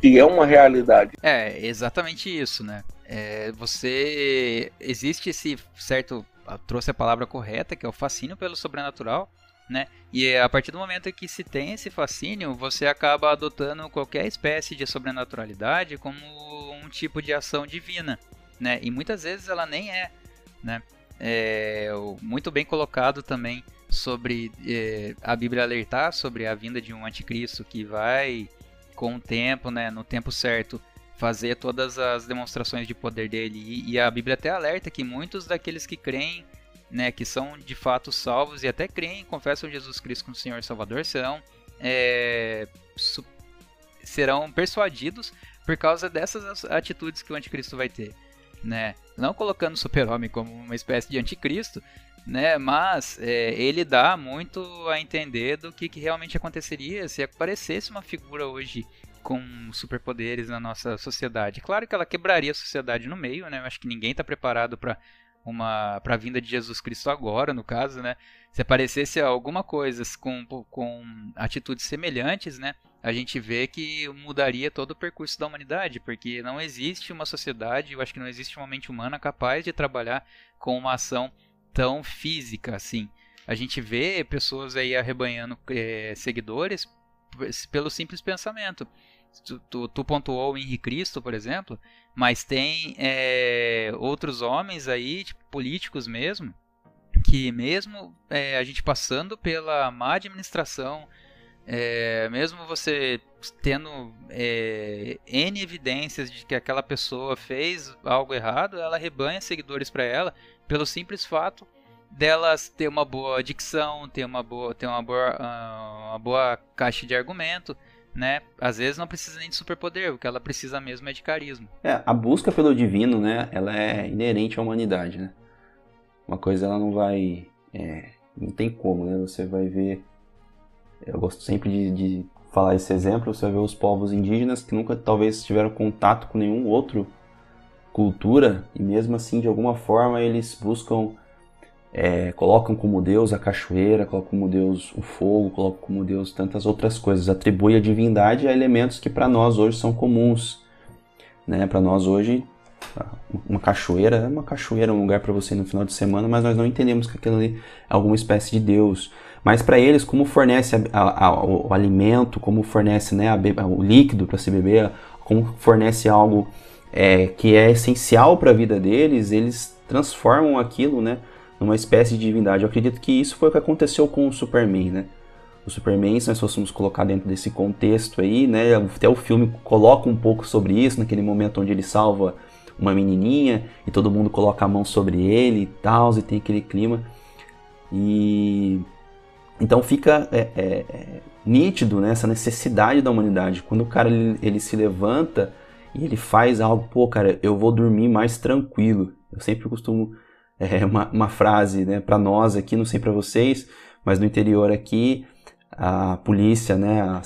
que 0.00 0.18
é 0.18 0.24
uma 0.24 0.46
realidade. 0.46 1.12
É, 1.22 1.64
exatamente 1.64 2.28
isso, 2.28 2.64
né? 2.64 2.82
É, 3.04 3.52
você 3.52 4.72
existe 4.80 5.30
esse 5.30 5.58
certo 5.76 6.24
trouxe 6.66 6.90
a 6.90 6.94
palavra 6.94 7.26
correta, 7.26 7.76
que 7.76 7.84
é 7.84 7.88
o 7.88 7.92
fascínio 7.92 8.36
pelo 8.36 8.56
sobrenatural, 8.56 9.30
né? 9.68 9.86
E 10.12 10.36
a 10.36 10.48
partir 10.48 10.72
do 10.72 10.78
momento 10.78 11.12
que 11.12 11.28
se 11.28 11.44
tem 11.44 11.72
esse 11.72 11.90
fascínio, 11.90 12.54
você 12.54 12.86
acaba 12.86 13.30
adotando 13.30 13.88
qualquer 13.88 14.26
espécie 14.26 14.74
de 14.74 14.86
sobrenaturalidade 14.86 15.96
como 15.96 16.18
um 16.72 16.88
tipo 16.88 17.22
de 17.22 17.32
ação 17.32 17.66
divina, 17.66 18.18
né? 18.58 18.80
E 18.82 18.90
muitas 18.90 19.22
vezes 19.22 19.48
ela 19.48 19.66
nem 19.66 19.90
é, 19.90 20.10
né? 20.62 20.82
É, 21.20 21.90
muito 22.22 22.50
bem 22.50 22.64
colocado 22.64 23.22
também 23.22 23.62
sobre 23.90 24.50
é, 24.66 25.14
a 25.20 25.36
Bíblia 25.36 25.62
alertar 25.62 26.12
sobre 26.12 26.46
a 26.46 26.54
vinda 26.54 26.80
de 26.80 26.94
um 26.94 27.04
anticristo 27.04 27.62
que 27.62 27.84
vai 27.84 28.48
com 28.94 29.16
o 29.16 29.20
tempo, 29.20 29.70
né, 29.70 29.90
no 29.90 30.02
tempo 30.02 30.32
certo, 30.32 30.80
fazer 31.16 31.56
todas 31.56 31.98
as 31.98 32.26
demonstrações 32.26 32.86
de 32.86 32.94
poder 32.94 33.28
dele. 33.28 33.58
E, 33.58 33.90
e, 33.92 34.00
a 34.00 34.10
Bíblia 34.10 34.34
até 34.34 34.48
alerta 34.48 34.90
que 34.90 35.04
muitos 35.04 35.46
daqueles 35.46 35.86
que 35.86 35.96
creem, 35.96 36.44
né, 36.90 37.12
que 37.12 37.24
são 37.24 37.58
de 37.58 37.74
fato 37.74 38.10
salvos 38.10 38.62
e 38.62 38.68
até 38.68 38.88
creem, 38.88 39.24
confessam 39.24 39.70
Jesus 39.70 40.00
Cristo 40.00 40.24
como 40.24 40.34
Senhor 40.34 40.58
e 40.58 40.62
Salvador, 40.62 41.04
serão 41.04 41.42
é, 41.78 42.66
serão 44.02 44.50
persuadidos 44.50 45.32
por 45.66 45.76
causa 45.76 46.08
dessas 46.08 46.64
atitudes 46.64 47.22
que 47.22 47.32
o 47.32 47.36
anticristo 47.36 47.76
vai 47.76 47.88
ter 47.88 48.14
né? 48.62 48.94
Não 49.16 49.34
colocando 49.34 49.74
o 49.74 49.78
Super-Homem 49.78 50.30
como 50.30 50.52
uma 50.52 50.74
espécie 50.74 51.08
de 51.10 51.18
anticristo, 51.18 51.82
né? 52.26 52.58
Mas 52.58 53.18
é, 53.20 53.52
ele 53.54 53.84
dá 53.84 54.16
muito 54.16 54.60
a 54.88 55.00
entender 55.00 55.56
do 55.56 55.72
que, 55.72 55.88
que 55.88 56.00
realmente 56.00 56.36
aconteceria 56.36 57.08
se 57.08 57.22
aparecesse 57.22 57.90
uma 57.90 58.02
figura 58.02 58.46
hoje 58.46 58.86
com 59.22 59.42
superpoderes 59.72 60.48
na 60.48 60.58
nossa 60.58 60.96
sociedade. 60.96 61.60
Claro 61.60 61.86
que 61.86 61.94
ela 61.94 62.06
quebraria 62.06 62.52
a 62.52 62.54
sociedade 62.54 63.08
no 63.08 63.16
meio, 63.16 63.48
né? 63.50 63.58
Eu 63.58 63.64
acho 63.64 63.80
que 63.80 63.88
ninguém 63.88 64.12
está 64.12 64.24
preparado 64.24 64.78
para 64.78 64.96
uma 65.44 66.00
para 66.00 66.14
a 66.14 66.18
vinda 66.18 66.40
de 66.40 66.48
Jesus 66.48 66.80
Cristo 66.80 67.10
agora, 67.10 67.54
no 67.54 67.64
caso, 67.64 68.02
né? 68.02 68.16
Se 68.52 68.62
aparecesse 68.62 69.20
alguma 69.20 69.62
coisa 69.62 70.02
com, 70.18 70.44
com 70.70 71.32
atitudes 71.36 71.84
semelhantes, 71.84 72.58
né? 72.58 72.74
A 73.02 73.12
gente 73.12 73.40
vê 73.40 73.66
que 73.66 74.08
mudaria 74.08 74.70
todo 74.70 74.90
o 74.90 74.96
percurso 74.96 75.38
da 75.38 75.46
humanidade, 75.46 76.00
porque 76.00 76.42
não 76.42 76.60
existe 76.60 77.12
uma 77.12 77.24
sociedade, 77.24 77.92
eu 77.92 78.00
acho 78.00 78.12
que 78.12 78.20
não 78.20 78.28
existe 78.28 78.58
uma 78.58 78.66
mente 78.66 78.90
humana 78.90 79.18
capaz 79.18 79.64
de 79.64 79.72
trabalhar 79.72 80.26
com 80.58 80.76
uma 80.76 80.94
ação 80.94 81.32
tão 81.72 82.02
física 82.04 82.76
assim. 82.76 83.08
A 83.46 83.54
gente 83.54 83.80
vê 83.80 84.22
pessoas 84.22 84.76
aí 84.76 84.94
arrebanhando 84.94 85.58
é, 85.70 86.12
seguidores 86.14 86.86
pelo 87.70 87.90
simples 87.90 88.20
pensamento. 88.20 88.86
Tu, 89.44 89.58
tu, 89.70 89.88
tu, 89.88 90.04
pontuou 90.04 90.52
o 90.52 90.58
Henri 90.58 90.76
Cristo, 90.76 91.22
por 91.22 91.32
exemplo, 91.32 91.78
mas 92.14 92.44
tem 92.44 92.94
é, 92.98 93.92
outros 93.98 94.42
homens 94.42 94.88
aí, 94.88 95.24
tipo, 95.24 95.44
políticos 95.50 96.06
mesmo, 96.06 96.54
que 97.24 97.50
mesmo 97.52 98.14
é, 98.28 98.56
a 98.56 98.64
gente 98.64 98.82
passando 98.82 99.36
pela 99.36 99.90
má 99.90 100.14
administração, 100.14 101.06
é, 101.66 102.28
mesmo 102.30 102.66
você 102.66 103.20
tendo 103.62 104.12
é, 104.28 105.18
N 105.26 105.60
evidências 105.62 106.30
de 106.30 106.44
que 106.44 106.54
aquela 106.54 106.82
pessoa 106.82 107.36
fez 107.36 107.96
algo 108.04 108.34
errado, 108.34 108.78
ela 108.78 108.98
rebanha 108.98 109.40
seguidores 109.40 109.90
para 109.90 110.04
ela 110.04 110.34
pelo 110.66 110.86
simples 110.86 111.24
fato 111.24 111.66
delas 112.10 112.68
ter 112.68 112.88
uma 112.88 113.04
boa 113.04 113.42
dicção, 113.42 114.08
ter 114.08 114.24
uma 114.24 114.42
boa, 114.42 114.74
ter 114.74 114.86
uma 114.86 115.02
boa, 115.02 115.36
uh, 115.36 116.08
uma 116.10 116.18
boa 116.18 116.58
caixa 116.74 117.06
de 117.06 117.14
argumento, 117.14 117.76
né? 118.14 118.40
Às 118.60 118.78
vezes 118.78 118.98
não 118.98 119.06
precisa 119.06 119.38
nem 119.38 119.48
de 119.48 119.56
superpoder, 119.56 120.12
o 120.12 120.18
que 120.18 120.26
ela 120.26 120.40
precisa 120.40 120.80
mesmo 120.80 121.08
é 121.08 121.12
de 121.12 121.22
carisma. 121.22 121.68
É, 121.82 122.02
a 122.04 122.12
busca 122.12 122.50
pelo 122.50 122.74
divino, 122.74 123.20
né? 123.20 123.48
Ela 123.52 123.76
é 123.76 124.08
inerente 124.08 124.58
à 124.58 124.62
humanidade, 124.62 125.18
né? 125.18 125.32
Uma 126.26 126.38
coisa 126.38 126.66
ela 126.66 126.78
não 126.78 126.92
vai, 126.92 127.46
é, 127.72 128.10
não 128.36 128.50
tem 128.50 128.70
como, 128.70 129.04
né? 129.04 129.16
Você 129.18 129.46
vai 129.46 129.68
ver, 129.68 130.04
eu 131.06 131.18
gosto 131.18 131.42
sempre 131.42 131.70
de, 131.70 131.90
de 131.90 132.26
falar 132.52 132.74
esse 132.74 132.92
exemplo, 132.92 133.32
você 133.32 133.46
vai 133.46 133.52
ver 133.52 133.58
os 133.58 133.74
povos 133.74 134.12
indígenas 134.12 134.62
que 134.62 134.74
nunca 134.74 134.96
talvez 134.96 135.44
tiveram 135.44 135.70
contato 135.70 136.28
com 136.28 136.38
nenhum 136.38 136.66
outro 136.66 137.06
cultura 137.92 138.64
e 138.74 138.82
mesmo 138.82 139.16
assim 139.16 139.40
de 139.40 139.48
alguma 139.48 139.74
forma 139.74 140.20
eles 140.20 140.54
buscam 140.54 141.12
é, 141.92 142.32
colocam 142.32 142.76
como 142.76 143.02
Deus 143.02 143.32
a 143.32 143.38
cachoeira, 143.38 144.06
colocam 144.06 144.30
como 144.30 144.48
Deus 144.48 144.92
o 144.96 145.02
fogo, 145.02 145.50
colocam 145.50 145.80
como 145.80 146.04
Deus 146.04 146.32
tantas 146.32 146.66
outras 146.66 146.98
coisas, 146.98 147.28
atribui 147.28 147.74
a 147.76 147.80
divindade 147.80 148.46
a 148.46 148.52
elementos 148.52 149.00
que 149.00 149.10
para 149.10 149.28
nós 149.28 149.58
hoje 149.58 149.78
são 149.78 149.92
comuns. 149.92 150.60
Né? 151.46 151.66
Para 151.66 151.80
nós 151.80 152.06
hoje, 152.06 152.44
uma 153.48 153.58
cachoeira 153.58 154.16
é 154.16 154.26
uma 154.28 154.42
cachoeira, 154.42 154.92
um 154.92 155.00
lugar 155.00 155.20
para 155.20 155.32
você 155.32 155.54
ir 155.54 155.58
no 155.58 155.64
final 155.64 155.84
de 155.84 155.92
semana, 155.92 156.28
mas 156.28 156.44
nós 156.44 156.56
não 156.56 156.64
entendemos 156.64 157.06
que 157.10 157.16
aquilo 157.16 157.36
ali 157.36 157.60
é 157.88 157.94
alguma 157.94 158.14
espécie 158.14 158.52
de 158.52 158.60
Deus. 158.60 159.12
Mas 159.42 159.62
para 159.62 159.78
eles, 159.78 160.04
como 160.04 160.24
fornece 160.24 160.76
a, 160.76 161.00
a, 161.00 161.26
a, 161.26 161.44
o 161.44 161.72
alimento, 161.72 162.38
como 162.38 162.62
fornece 162.62 163.14
né, 163.14 163.28
o 163.64 163.82
líquido 163.82 164.26
para 164.26 164.38
se 164.38 164.50
beber, 164.50 164.90
como 165.24 165.54
fornece 165.58 166.08
algo 166.08 166.48
é, 166.92 167.28
que 167.28 167.54
é 167.54 167.70
essencial 167.70 168.36
para 168.36 168.50
a 168.50 168.54
vida 168.54 168.78
deles, 168.78 169.32
eles 169.32 169.76
transformam 169.88 170.58
aquilo, 170.58 171.00
né? 171.00 171.18
Numa 171.60 171.74
espécie 171.74 172.16
de 172.16 172.26
divindade. 172.26 172.64
Eu 172.64 172.68
acredito 172.68 173.00
que 173.00 173.12
isso 173.12 173.36
foi 173.36 173.50
o 173.50 173.52
que 173.52 173.58
aconteceu 173.58 174.08
com 174.08 174.26
o 174.26 174.32
Superman, 174.32 174.90
né? 174.90 175.04
O 175.66 175.70
Superman, 175.70 176.18
se 176.18 176.28
nós 176.28 176.40
fôssemos 176.40 176.70
colocar 176.70 177.04
dentro 177.04 177.28
desse 177.28 177.50
contexto 177.50 178.22
aí, 178.22 178.46
né? 178.46 178.74
Até 178.76 179.06
o 179.08 179.14
filme 179.14 179.52
coloca 179.62 180.08
um 180.08 180.16
pouco 180.16 180.46
sobre 180.46 180.72
isso, 180.72 180.98
naquele 180.98 181.20
momento 181.20 181.60
onde 181.60 181.70
ele 181.70 181.82
salva 181.82 182.34
uma 182.78 182.94
menininha 182.94 183.66
e 183.86 183.90
todo 183.90 184.10
mundo 184.10 184.30
coloca 184.30 184.64
a 184.64 184.68
mão 184.68 184.84
sobre 184.86 185.20
ele 185.20 185.60
e 185.60 185.66
tal, 185.66 186.16
e 186.16 186.22
tem 186.22 186.38
aquele 186.38 186.62
clima. 186.62 187.02
E 187.92 188.80
então 189.60 189.82
fica 189.82 190.26
é, 190.32 190.48
é, 190.56 190.84
é, 190.88 191.20
nítido 191.44 192.00
né, 192.00 192.12
essa 192.12 192.26
necessidade 192.26 193.02
da 193.02 193.10
humanidade. 193.10 193.62
Quando 193.62 193.82
o 193.82 193.86
cara 193.86 194.08
ele, 194.08 194.38
ele, 194.42 194.58
se 194.58 194.74
levanta 194.74 195.52
e 195.94 196.04
ele 196.04 196.16
faz 196.16 196.60
algo, 196.60 196.88
pô, 196.90 197.06
cara, 197.06 197.38
eu 197.42 197.58
vou 197.58 197.70
dormir 197.70 198.08
mais 198.08 198.38
tranquilo. 198.38 199.12
Eu 199.30 199.40
sempre 199.40 199.68
costumo 199.68 200.12
é, 200.60 200.84
uma, 200.84 201.08
uma 201.10 201.28
frase 201.28 201.86
né, 201.86 202.00
para 202.00 202.18
nós 202.18 202.54
aqui, 202.54 202.76
não 202.76 202.84
sei 202.84 203.00
para 203.00 203.10
vocês, 203.10 203.66
mas 204.04 204.18
no 204.18 204.26
interior 204.26 204.70
aqui, 204.70 205.26
a 205.72 206.18
polícia, 206.18 206.76
né, 206.76 207.00
a, 207.00 207.22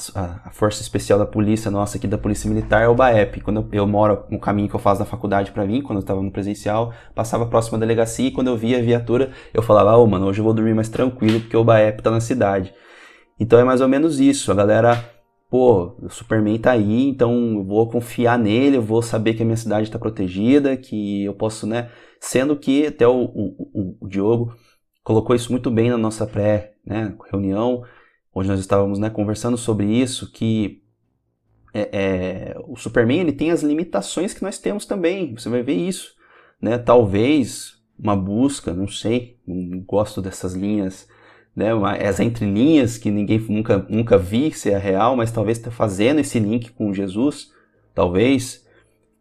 a, 0.46 0.50
Força 0.50 0.80
Especial 0.80 1.18
da 1.18 1.26
Polícia 1.26 1.70
nossa 1.70 1.96
aqui, 1.96 2.06
da 2.06 2.16
Polícia 2.16 2.48
Militar, 2.48 2.82
é 2.82 2.88
o 2.88 2.94
BAEP. 2.94 3.40
Quando 3.40 3.62
eu, 3.62 3.68
eu 3.72 3.86
moro 3.86 4.24
no 4.30 4.38
caminho 4.38 4.68
que 4.68 4.76
eu 4.76 4.80
faço 4.80 5.00
da 5.00 5.04
faculdade 5.04 5.50
para 5.50 5.64
vir, 5.64 5.82
quando 5.82 5.98
eu 5.98 6.02
estava 6.02 6.22
no 6.22 6.30
presencial, 6.30 6.92
passava 7.14 7.46
próximo 7.46 7.76
à 7.76 7.80
delegacia 7.80 8.28
e 8.28 8.30
quando 8.30 8.48
eu 8.48 8.56
via 8.56 8.78
a 8.78 8.82
viatura, 8.82 9.32
eu 9.52 9.62
falava, 9.62 9.96
ô 9.96 10.04
oh, 10.04 10.06
mano, 10.06 10.26
hoje 10.26 10.38
eu 10.38 10.44
vou 10.44 10.54
dormir 10.54 10.74
mais 10.74 10.88
tranquilo 10.88 11.40
porque 11.40 11.56
o 11.56 11.64
BAEP 11.64 12.00
tá 12.00 12.10
na 12.10 12.20
cidade. 12.20 12.72
Então 13.40 13.58
é 13.58 13.64
mais 13.64 13.80
ou 13.80 13.88
menos 13.88 14.20
isso, 14.20 14.52
a 14.52 14.54
galera 14.54 15.13
pô, 15.54 15.94
o 16.02 16.10
Superman 16.10 16.58
tá 16.58 16.72
aí, 16.72 17.06
então 17.06 17.58
eu 17.58 17.64
vou 17.64 17.88
confiar 17.88 18.36
nele, 18.36 18.76
eu 18.76 18.82
vou 18.82 19.00
saber 19.00 19.34
que 19.34 19.42
a 19.42 19.44
minha 19.44 19.56
cidade 19.56 19.86
está 19.86 19.96
protegida, 19.96 20.76
que 20.76 21.22
eu 21.22 21.32
posso, 21.32 21.64
né, 21.64 21.92
Sendo 22.18 22.56
que 22.56 22.88
até 22.88 23.06
o, 23.06 23.22
o, 23.22 23.96
o 24.00 24.08
Diogo 24.08 24.52
colocou 25.04 25.36
isso 25.36 25.52
muito 25.52 25.70
bem 25.70 25.90
na 25.90 25.96
nossa 25.96 26.26
pré-reunião, 26.26 27.82
né, 27.82 27.88
onde 28.34 28.48
nós 28.48 28.58
estávamos 28.58 28.98
né, 28.98 29.08
conversando 29.08 29.56
sobre 29.56 29.86
isso, 29.86 30.32
que 30.32 30.82
é, 31.72 31.88
é, 31.92 32.56
o 32.66 32.74
Superman 32.76 33.20
ele 33.20 33.32
tem 33.32 33.52
as 33.52 33.62
limitações 33.62 34.34
que 34.34 34.42
nós 34.42 34.58
temos 34.58 34.84
também. 34.84 35.36
Você 35.36 35.48
vai 35.48 35.62
ver 35.62 35.74
isso. 35.74 36.16
Né? 36.60 36.78
Talvez 36.78 37.74
uma 37.96 38.16
busca, 38.16 38.74
não 38.74 38.88
sei, 38.88 39.38
não 39.46 39.78
gosto 39.82 40.20
dessas 40.20 40.54
linhas, 40.54 41.06
né? 41.54 41.70
as 42.06 42.20
entrelinhas 42.20 42.98
que 42.98 43.10
ninguém 43.10 43.38
nunca, 43.48 43.86
nunca 43.88 44.18
vi 44.18 44.52
se 44.52 44.70
é 44.70 44.78
real, 44.78 45.16
mas 45.16 45.30
talvez 45.30 45.58
está 45.58 45.70
fazendo 45.70 46.20
esse 46.20 46.38
link 46.38 46.72
com 46.72 46.92
Jesus, 46.92 47.52
talvez 47.94 48.64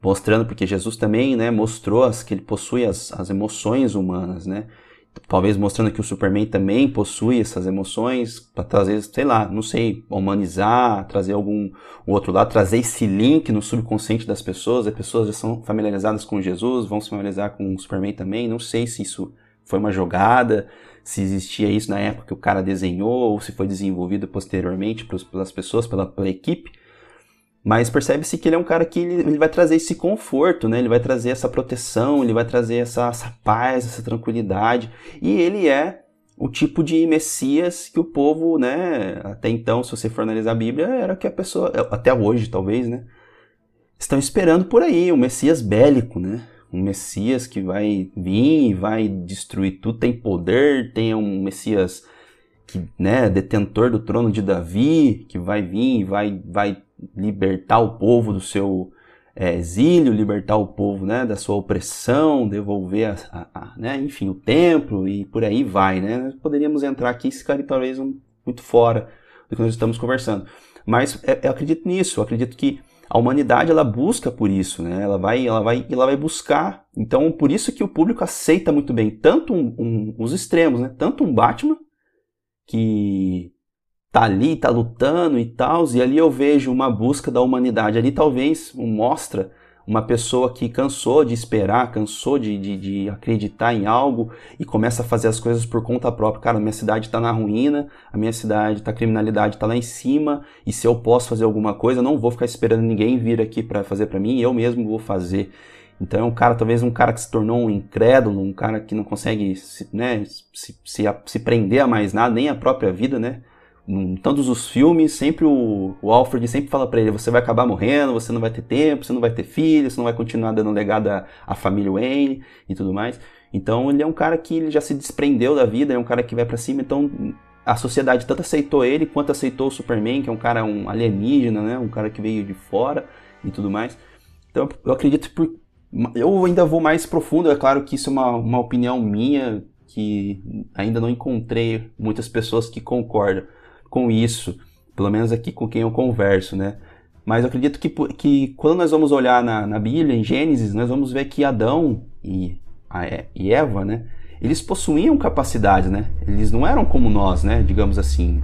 mostrando 0.01 0.45
porque 0.45 0.67
Jesus 0.67 0.97
também, 0.97 1.35
né, 1.35 1.49
mostrou 1.49 2.03
as, 2.03 2.23
que 2.23 2.33
ele 2.33 2.41
possui 2.41 2.85
as, 2.85 3.13
as 3.13 3.29
emoções 3.29 3.95
humanas, 3.95 4.45
né? 4.45 4.67
Talvez 5.27 5.55
mostrando 5.55 5.91
que 5.91 6.01
o 6.01 6.03
Superman 6.03 6.45
também 6.47 6.89
possui 6.89 7.39
essas 7.39 7.67
emoções 7.67 8.39
para 8.39 8.63
trazer, 8.63 8.99
sei 9.01 9.23
lá, 9.23 9.47
não 9.47 9.61
sei, 9.61 10.03
humanizar, 10.09 11.07
trazer 11.07 11.33
algum 11.33 11.69
outro 12.05 12.31
lado, 12.31 12.51
trazer 12.51 12.79
esse 12.79 13.05
link 13.05 13.51
no 13.51 13.61
subconsciente 13.61 14.25
das 14.25 14.41
pessoas. 14.41 14.87
As 14.87 14.93
pessoas 14.93 15.27
já 15.27 15.33
são 15.33 15.61
familiarizadas 15.61 16.25
com 16.25 16.41
Jesus, 16.41 16.87
vão 16.87 16.99
se 16.99 17.09
familiarizar 17.09 17.51
com 17.51 17.75
o 17.75 17.79
Superman 17.79 18.13
também. 18.13 18.47
Não 18.47 18.57
sei 18.57 18.87
se 18.87 19.03
isso 19.03 19.31
foi 19.63 19.77
uma 19.77 19.91
jogada, 19.91 20.67
se 21.03 21.21
existia 21.21 21.69
isso 21.69 21.89
na 21.89 21.99
época 21.99 22.27
que 22.27 22.33
o 22.33 22.37
cara 22.37 22.63
desenhou 22.63 23.31
ou 23.31 23.41
se 23.41 23.51
foi 23.51 23.67
desenvolvido 23.67 24.27
posteriormente 24.27 25.05
pelas 25.05 25.51
pessoas, 25.51 25.85
pela, 25.85 26.05
pela 26.05 26.29
equipe. 26.29 26.71
Mas 27.63 27.89
percebe-se 27.89 28.37
que 28.37 28.47
ele 28.47 28.55
é 28.55 28.59
um 28.59 28.63
cara 28.63 28.83
que 28.83 28.99
ele, 28.99 29.13
ele, 29.21 29.37
vai 29.37 29.47
trazer 29.47 29.75
esse 29.75 29.95
conforto, 29.95 30.67
né? 30.67 30.79
Ele 30.79 30.89
vai 30.89 30.99
trazer 30.99 31.29
essa 31.29 31.47
proteção, 31.47 32.23
ele 32.23 32.33
vai 32.33 32.45
trazer 32.45 32.75
essa, 32.75 33.07
essa 33.07 33.33
paz, 33.43 33.85
essa 33.85 34.01
tranquilidade. 34.01 34.91
E 35.21 35.39
ele 35.39 35.67
é 35.67 36.03
o 36.37 36.49
tipo 36.49 36.83
de 36.83 37.05
Messias 37.07 37.87
que 37.87 37.99
o 37.99 38.03
povo, 38.03 38.57
né? 38.57 39.21
Até 39.23 39.47
então, 39.47 39.81
se 39.81 39.91
você 39.91 40.09
for 40.09 40.23
analisar 40.23 40.51
a 40.51 40.55
Bíblia, 40.55 40.87
era 40.87 41.15
que 41.15 41.25
a 41.25 41.31
pessoa, 41.31 41.69
até 41.89 42.13
hoje 42.13 42.49
talvez, 42.49 42.87
né? 42.87 43.05
Estão 43.97 44.19
esperando 44.19 44.65
por 44.65 44.81
aí, 44.81 45.09
um 45.11 45.17
Messias 45.17 45.61
bélico, 45.61 46.19
né? 46.19 46.45
Um 46.73 46.81
Messias 46.81 47.45
que 47.45 47.61
vai 47.61 48.09
vir 48.17 48.71
e 48.71 48.73
vai 48.73 49.07
destruir 49.07 49.79
tudo, 49.79 49.99
tem 49.99 50.11
poder, 50.11 50.91
tem 50.91 51.13
um 51.13 51.43
Messias 51.43 52.05
que, 52.65 52.81
né, 52.97 53.29
detentor 53.29 53.91
do 53.91 53.99
trono 53.99 54.31
de 54.31 54.41
Davi, 54.41 55.25
que 55.29 55.37
vai 55.37 55.61
vir 55.61 55.99
e 55.99 56.03
vai, 56.03 56.41
vai 56.43 56.81
libertar 57.15 57.79
o 57.79 57.97
povo 57.97 58.33
do 58.33 58.39
seu 58.39 58.91
é, 59.35 59.55
exílio, 59.55 60.13
libertar 60.13 60.57
o 60.57 60.67
povo 60.67 61.05
né, 61.05 61.25
da 61.25 61.35
sua 61.35 61.55
opressão, 61.55 62.47
devolver, 62.47 63.15
a, 63.31 63.39
a, 63.39 63.47
a, 63.53 63.77
né, 63.77 63.97
enfim, 63.97 64.29
o 64.29 64.35
templo 64.35 65.07
e 65.07 65.25
por 65.25 65.43
aí 65.43 65.63
vai. 65.63 66.01
Né? 66.01 66.33
Poderíamos 66.41 66.83
entrar 66.83 67.09
aqui 67.09 67.29
e 67.29 67.31
ficar 67.31 67.61
talvez 67.63 67.99
um, 67.99 68.15
muito 68.45 68.61
fora 68.61 69.09
do 69.49 69.55
que 69.55 69.61
nós 69.61 69.73
estamos 69.73 69.97
conversando. 69.97 70.45
Mas 70.85 71.21
é, 71.23 71.39
eu 71.43 71.51
acredito 71.51 71.87
nisso, 71.87 72.19
eu 72.19 72.23
acredito 72.23 72.55
que 72.57 72.79
a 73.13 73.19
humanidade 73.19 73.69
ela 73.69 73.83
busca 73.83 74.31
por 74.31 74.49
isso, 74.49 74.81
né? 74.81 75.03
Ela 75.03 75.19
vai, 75.19 75.45
ela 75.45 75.61
vai, 75.61 75.85
ela 75.87 76.07
vai 76.07 76.17
buscar. 76.17 76.87
Então, 76.97 77.31
por 77.31 77.51
isso 77.51 77.71
que 77.71 77.83
o 77.83 77.87
público 77.87 78.23
aceita 78.23 78.71
muito 78.71 78.91
bem 78.91 79.11
tanto 79.11 79.53
um, 79.53 79.75
um, 79.77 80.15
os 80.17 80.33
extremos, 80.33 80.79
né? 80.81 80.89
Tanto 80.97 81.23
um 81.23 81.31
Batman 81.31 81.77
que 82.65 83.53
tá 84.11 84.23
ali, 84.23 84.55
tá 84.55 84.71
lutando 84.71 85.37
e 85.37 85.45
tal, 85.45 85.85
e 85.93 86.01
ali 86.01 86.17
eu 86.17 86.31
vejo 86.31 86.71
uma 86.71 86.89
busca 86.89 87.29
da 87.29 87.39
humanidade. 87.39 87.99
Ali 87.99 88.11
talvez 88.11 88.73
mostra 88.73 89.51
uma 89.85 90.01
pessoa 90.01 90.53
que 90.53 90.69
cansou 90.69 91.25
de 91.25 91.33
esperar, 91.33 91.91
cansou 91.91 92.39
de, 92.39 92.57
de, 92.57 92.77
de, 92.77 93.09
acreditar 93.09 93.73
em 93.73 93.85
algo 93.85 94.31
e 94.59 94.63
começa 94.63 95.01
a 95.01 95.05
fazer 95.05 95.27
as 95.27 95.39
coisas 95.39 95.65
por 95.65 95.81
conta 95.81 96.11
própria. 96.11 96.41
Cara, 96.41 96.59
minha 96.59 96.71
cidade 96.71 97.07
está 97.07 97.19
na 97.19 97.31
ruína, 97.31 97.87
a 98.11 98.17
minha 98.17 98.31
cidade, 98.31 98.81
tá, 98.81 98.91
a 98.91 98.93
criminalidade 98.93 99.55
está 99.55 99.67
lá 99.67 99.75
em 99.75 99.81
cima, 99.81 100.43
e 100.65 100.71
se 100.71 100.87
eu 100.87 100.95
posso 100.95 101.29
fazer 101.29 101.43
alguma 101.43 101.73
coisa, 101.73 102.01
não 102.01 102.17
vou 102.17 102.31
ficar 102.31 102.45
esperando 102.45 102.81
ninguém 102.81 103.17
vir 103.17 103.41
aqui 103.41 103.61
para 103.61 103.83
fazer 103.83 104.05
para 104.07 104.19
mim, 104.19 104.39
eu 104.39 104.53
mesmo 104.53 104.87
vou 104.87 104.99
fazer. 104.99 105.51
Então 105.99 106.19
é 106.19 106.23
um 106.23 106.33
cara, 106.33 106.55
talvez 106.55 106.81
um 106.81 106.91
cara 106.91 107.13
que 107.13 107.21
se 107.21 107.29
tornou 107.29 107.65
um 107.65 107.69
incrédulo, 107.69 108.41
um 108.41 108.53
cara 108.53 108.79
que 108.79 108.95
não 108.95 109.03
consegue 109.03 109.55
se, 109.55 109.87
né, 109.93 110.23
se, 110.25 110.75
se, 110.83 111.03
se 111.25 111.39
prender 111.39 111.81
a 111.81 111.87
mais 111.87 112.13
nada, 112.13 112.33
nem 112.33 112.49
a 112.49 112.55
própria 112.55 112.91
vida, 112.91 113.19
né? 113.19 113.41
Em 113.85 114.15
todos 114.15 114.47
os 114.47 114.69
filmes, 114.69 115.11
sempre 115.11 115.43
o, 115.43 115.95
o 116.01 116.11
Alfred 116.11 116.47
sempre 116.47 116.69
fala 116.69 116.87
para 116.89 117.01
ele: 117.01 117.11
você 117.11 117.29
vai 117.29 117.41
acabar 117.41 117.65
morrendo, 117.65 118.13
você 118.13 118.31
não 118.31 118.39
vai 118.39 118.49
ter 118.49 118.61
tempo, 118.61 119.03
você 119.03 119.11
não 119.11 119.19
vai 119.19 119.31
ter 119.31 119.43
filho, 119.43 119.91
você 119.91 119.97
não 119.97 120.05
vai 120.05 120.13
continuar 120.13 120.53
dando 120.53 120.71
legado 120.71 121.09
à, 121.09 121.25
à 121.45 121.53
família 121.53 121.91
Wayne 121.91 122.43
e 122.69 122.75
tudo 122.75 122.93
mais. 122.93 123.19
Então 123.51 123.89
ele 123.89 124.01
é 124.01 124.05
um 124.05 124.13
cara 124.13 124.37
que 124.37 124.55
ele 124.55 124.71
já 124.71 124.79
se 124.79 124.93
desprendeu 124.93 125.53
da 125.53 125.65
vida, 125.65 125.93
é 125.93 125.97
um 125.97 126.03
cara 126.03 126.23
que 126.23 126.33
vai 126.33 126.45
para 126.45 126.55
cima. 126.55 126.81
Então 126.81 127.11
a 127.65 127.75
sociedade 127.75 128.25
tanto 128.25 128.41
aceitou 128.41 128.85
ele 128.85 129.05
quanto 129.05 129.33
aceitou 129.33 129.67
o 129.67 129.71
Superman, 129.71 130.21
que 130.21 130.29
é 130.29 130.33
um 130.33 130.37
cara 130.37 130.63
um 130.63 130.89
alienígena, 130.89 131.61
né? 131.61 131.77
Um 131.77 131.89
cara 131.89 132.09
que 132.09 132.21
veio 132.21 132.45
de 132.45 132.53
fora 132.53 133.05
e 133.43 133.51
tudo 133.51 133.69
mais. 133.69 133.97
Então 134.49 134.69
eu 134.85 134.93
acredito 134.93 135.29
por 135.31 135.53
eu 136.15 136.45
ainda 136.45 136.65
vou 136.65 136.79
mais 136.79 137.05
profundo, 137.05 137.51
é 137.51 137.55
claro 137.55 137.83
que 137.83 137.95
isso 137.95 138.09
é 138.09 138.13
uma, 138.13 138.29
uma 138.31 138.59
opinião 138.59 138.99
minha, 138.99 139.63
que 139.87 140.41
ainda 140.73 140.99
não 140.99 141.09
encontrei 141.09 141.91
muitas 141.99 142.27
pessoas 142.27 142.67
que 142.67 142.81
concordam 142.81 143.43
com 143.93 144.09
isso, 144.09 144.57
pelo 144.95 145.11
menos 145.11 145.31
aqui 145.31 145.51
com 145.51 145.67
quem 145.67 145.83
eu 145.83 145.91
converso, 145.91 146.55
né? 146.55 146.77
Mas 147.23 147.43
eu 147.43 147.47
acredito 147.47 147.77
que, 147.77 147.89
que 148.17 148.47
quando 148.57 148.79
nós 148.79 148.89
vamos 148.89 149.11
olhar 149.11 149.43
na, 149.43 149.67
na 149.67 149.77
Bíblia, 149.77 150.15
em 150.15 150.23
Gênesis, 150.23 150.73
nós 150.73 150.89
vamos 150.89 151.11
ver 151.11 151.25
que 151.25 151.43
Adão 151.43 152.01
e, 152.23 152.57
a, 152.89 153.03
e 153.35 153.53
Eva, 153.53 153.85
né? 153.85 154.05
Eles 154.41 154.63
possuíam 154.63 155.15
capacidades, 155.15 155.91
né? 155.91 156.07
Eles 156.27 156.51
não 156.51 156.65
eram 156.65 156.83
como 156.83 157.07
nós, 157.07 157.43
né? 157.43 157.61
Digamos 157.61 157.99
assim. 157.99 158.41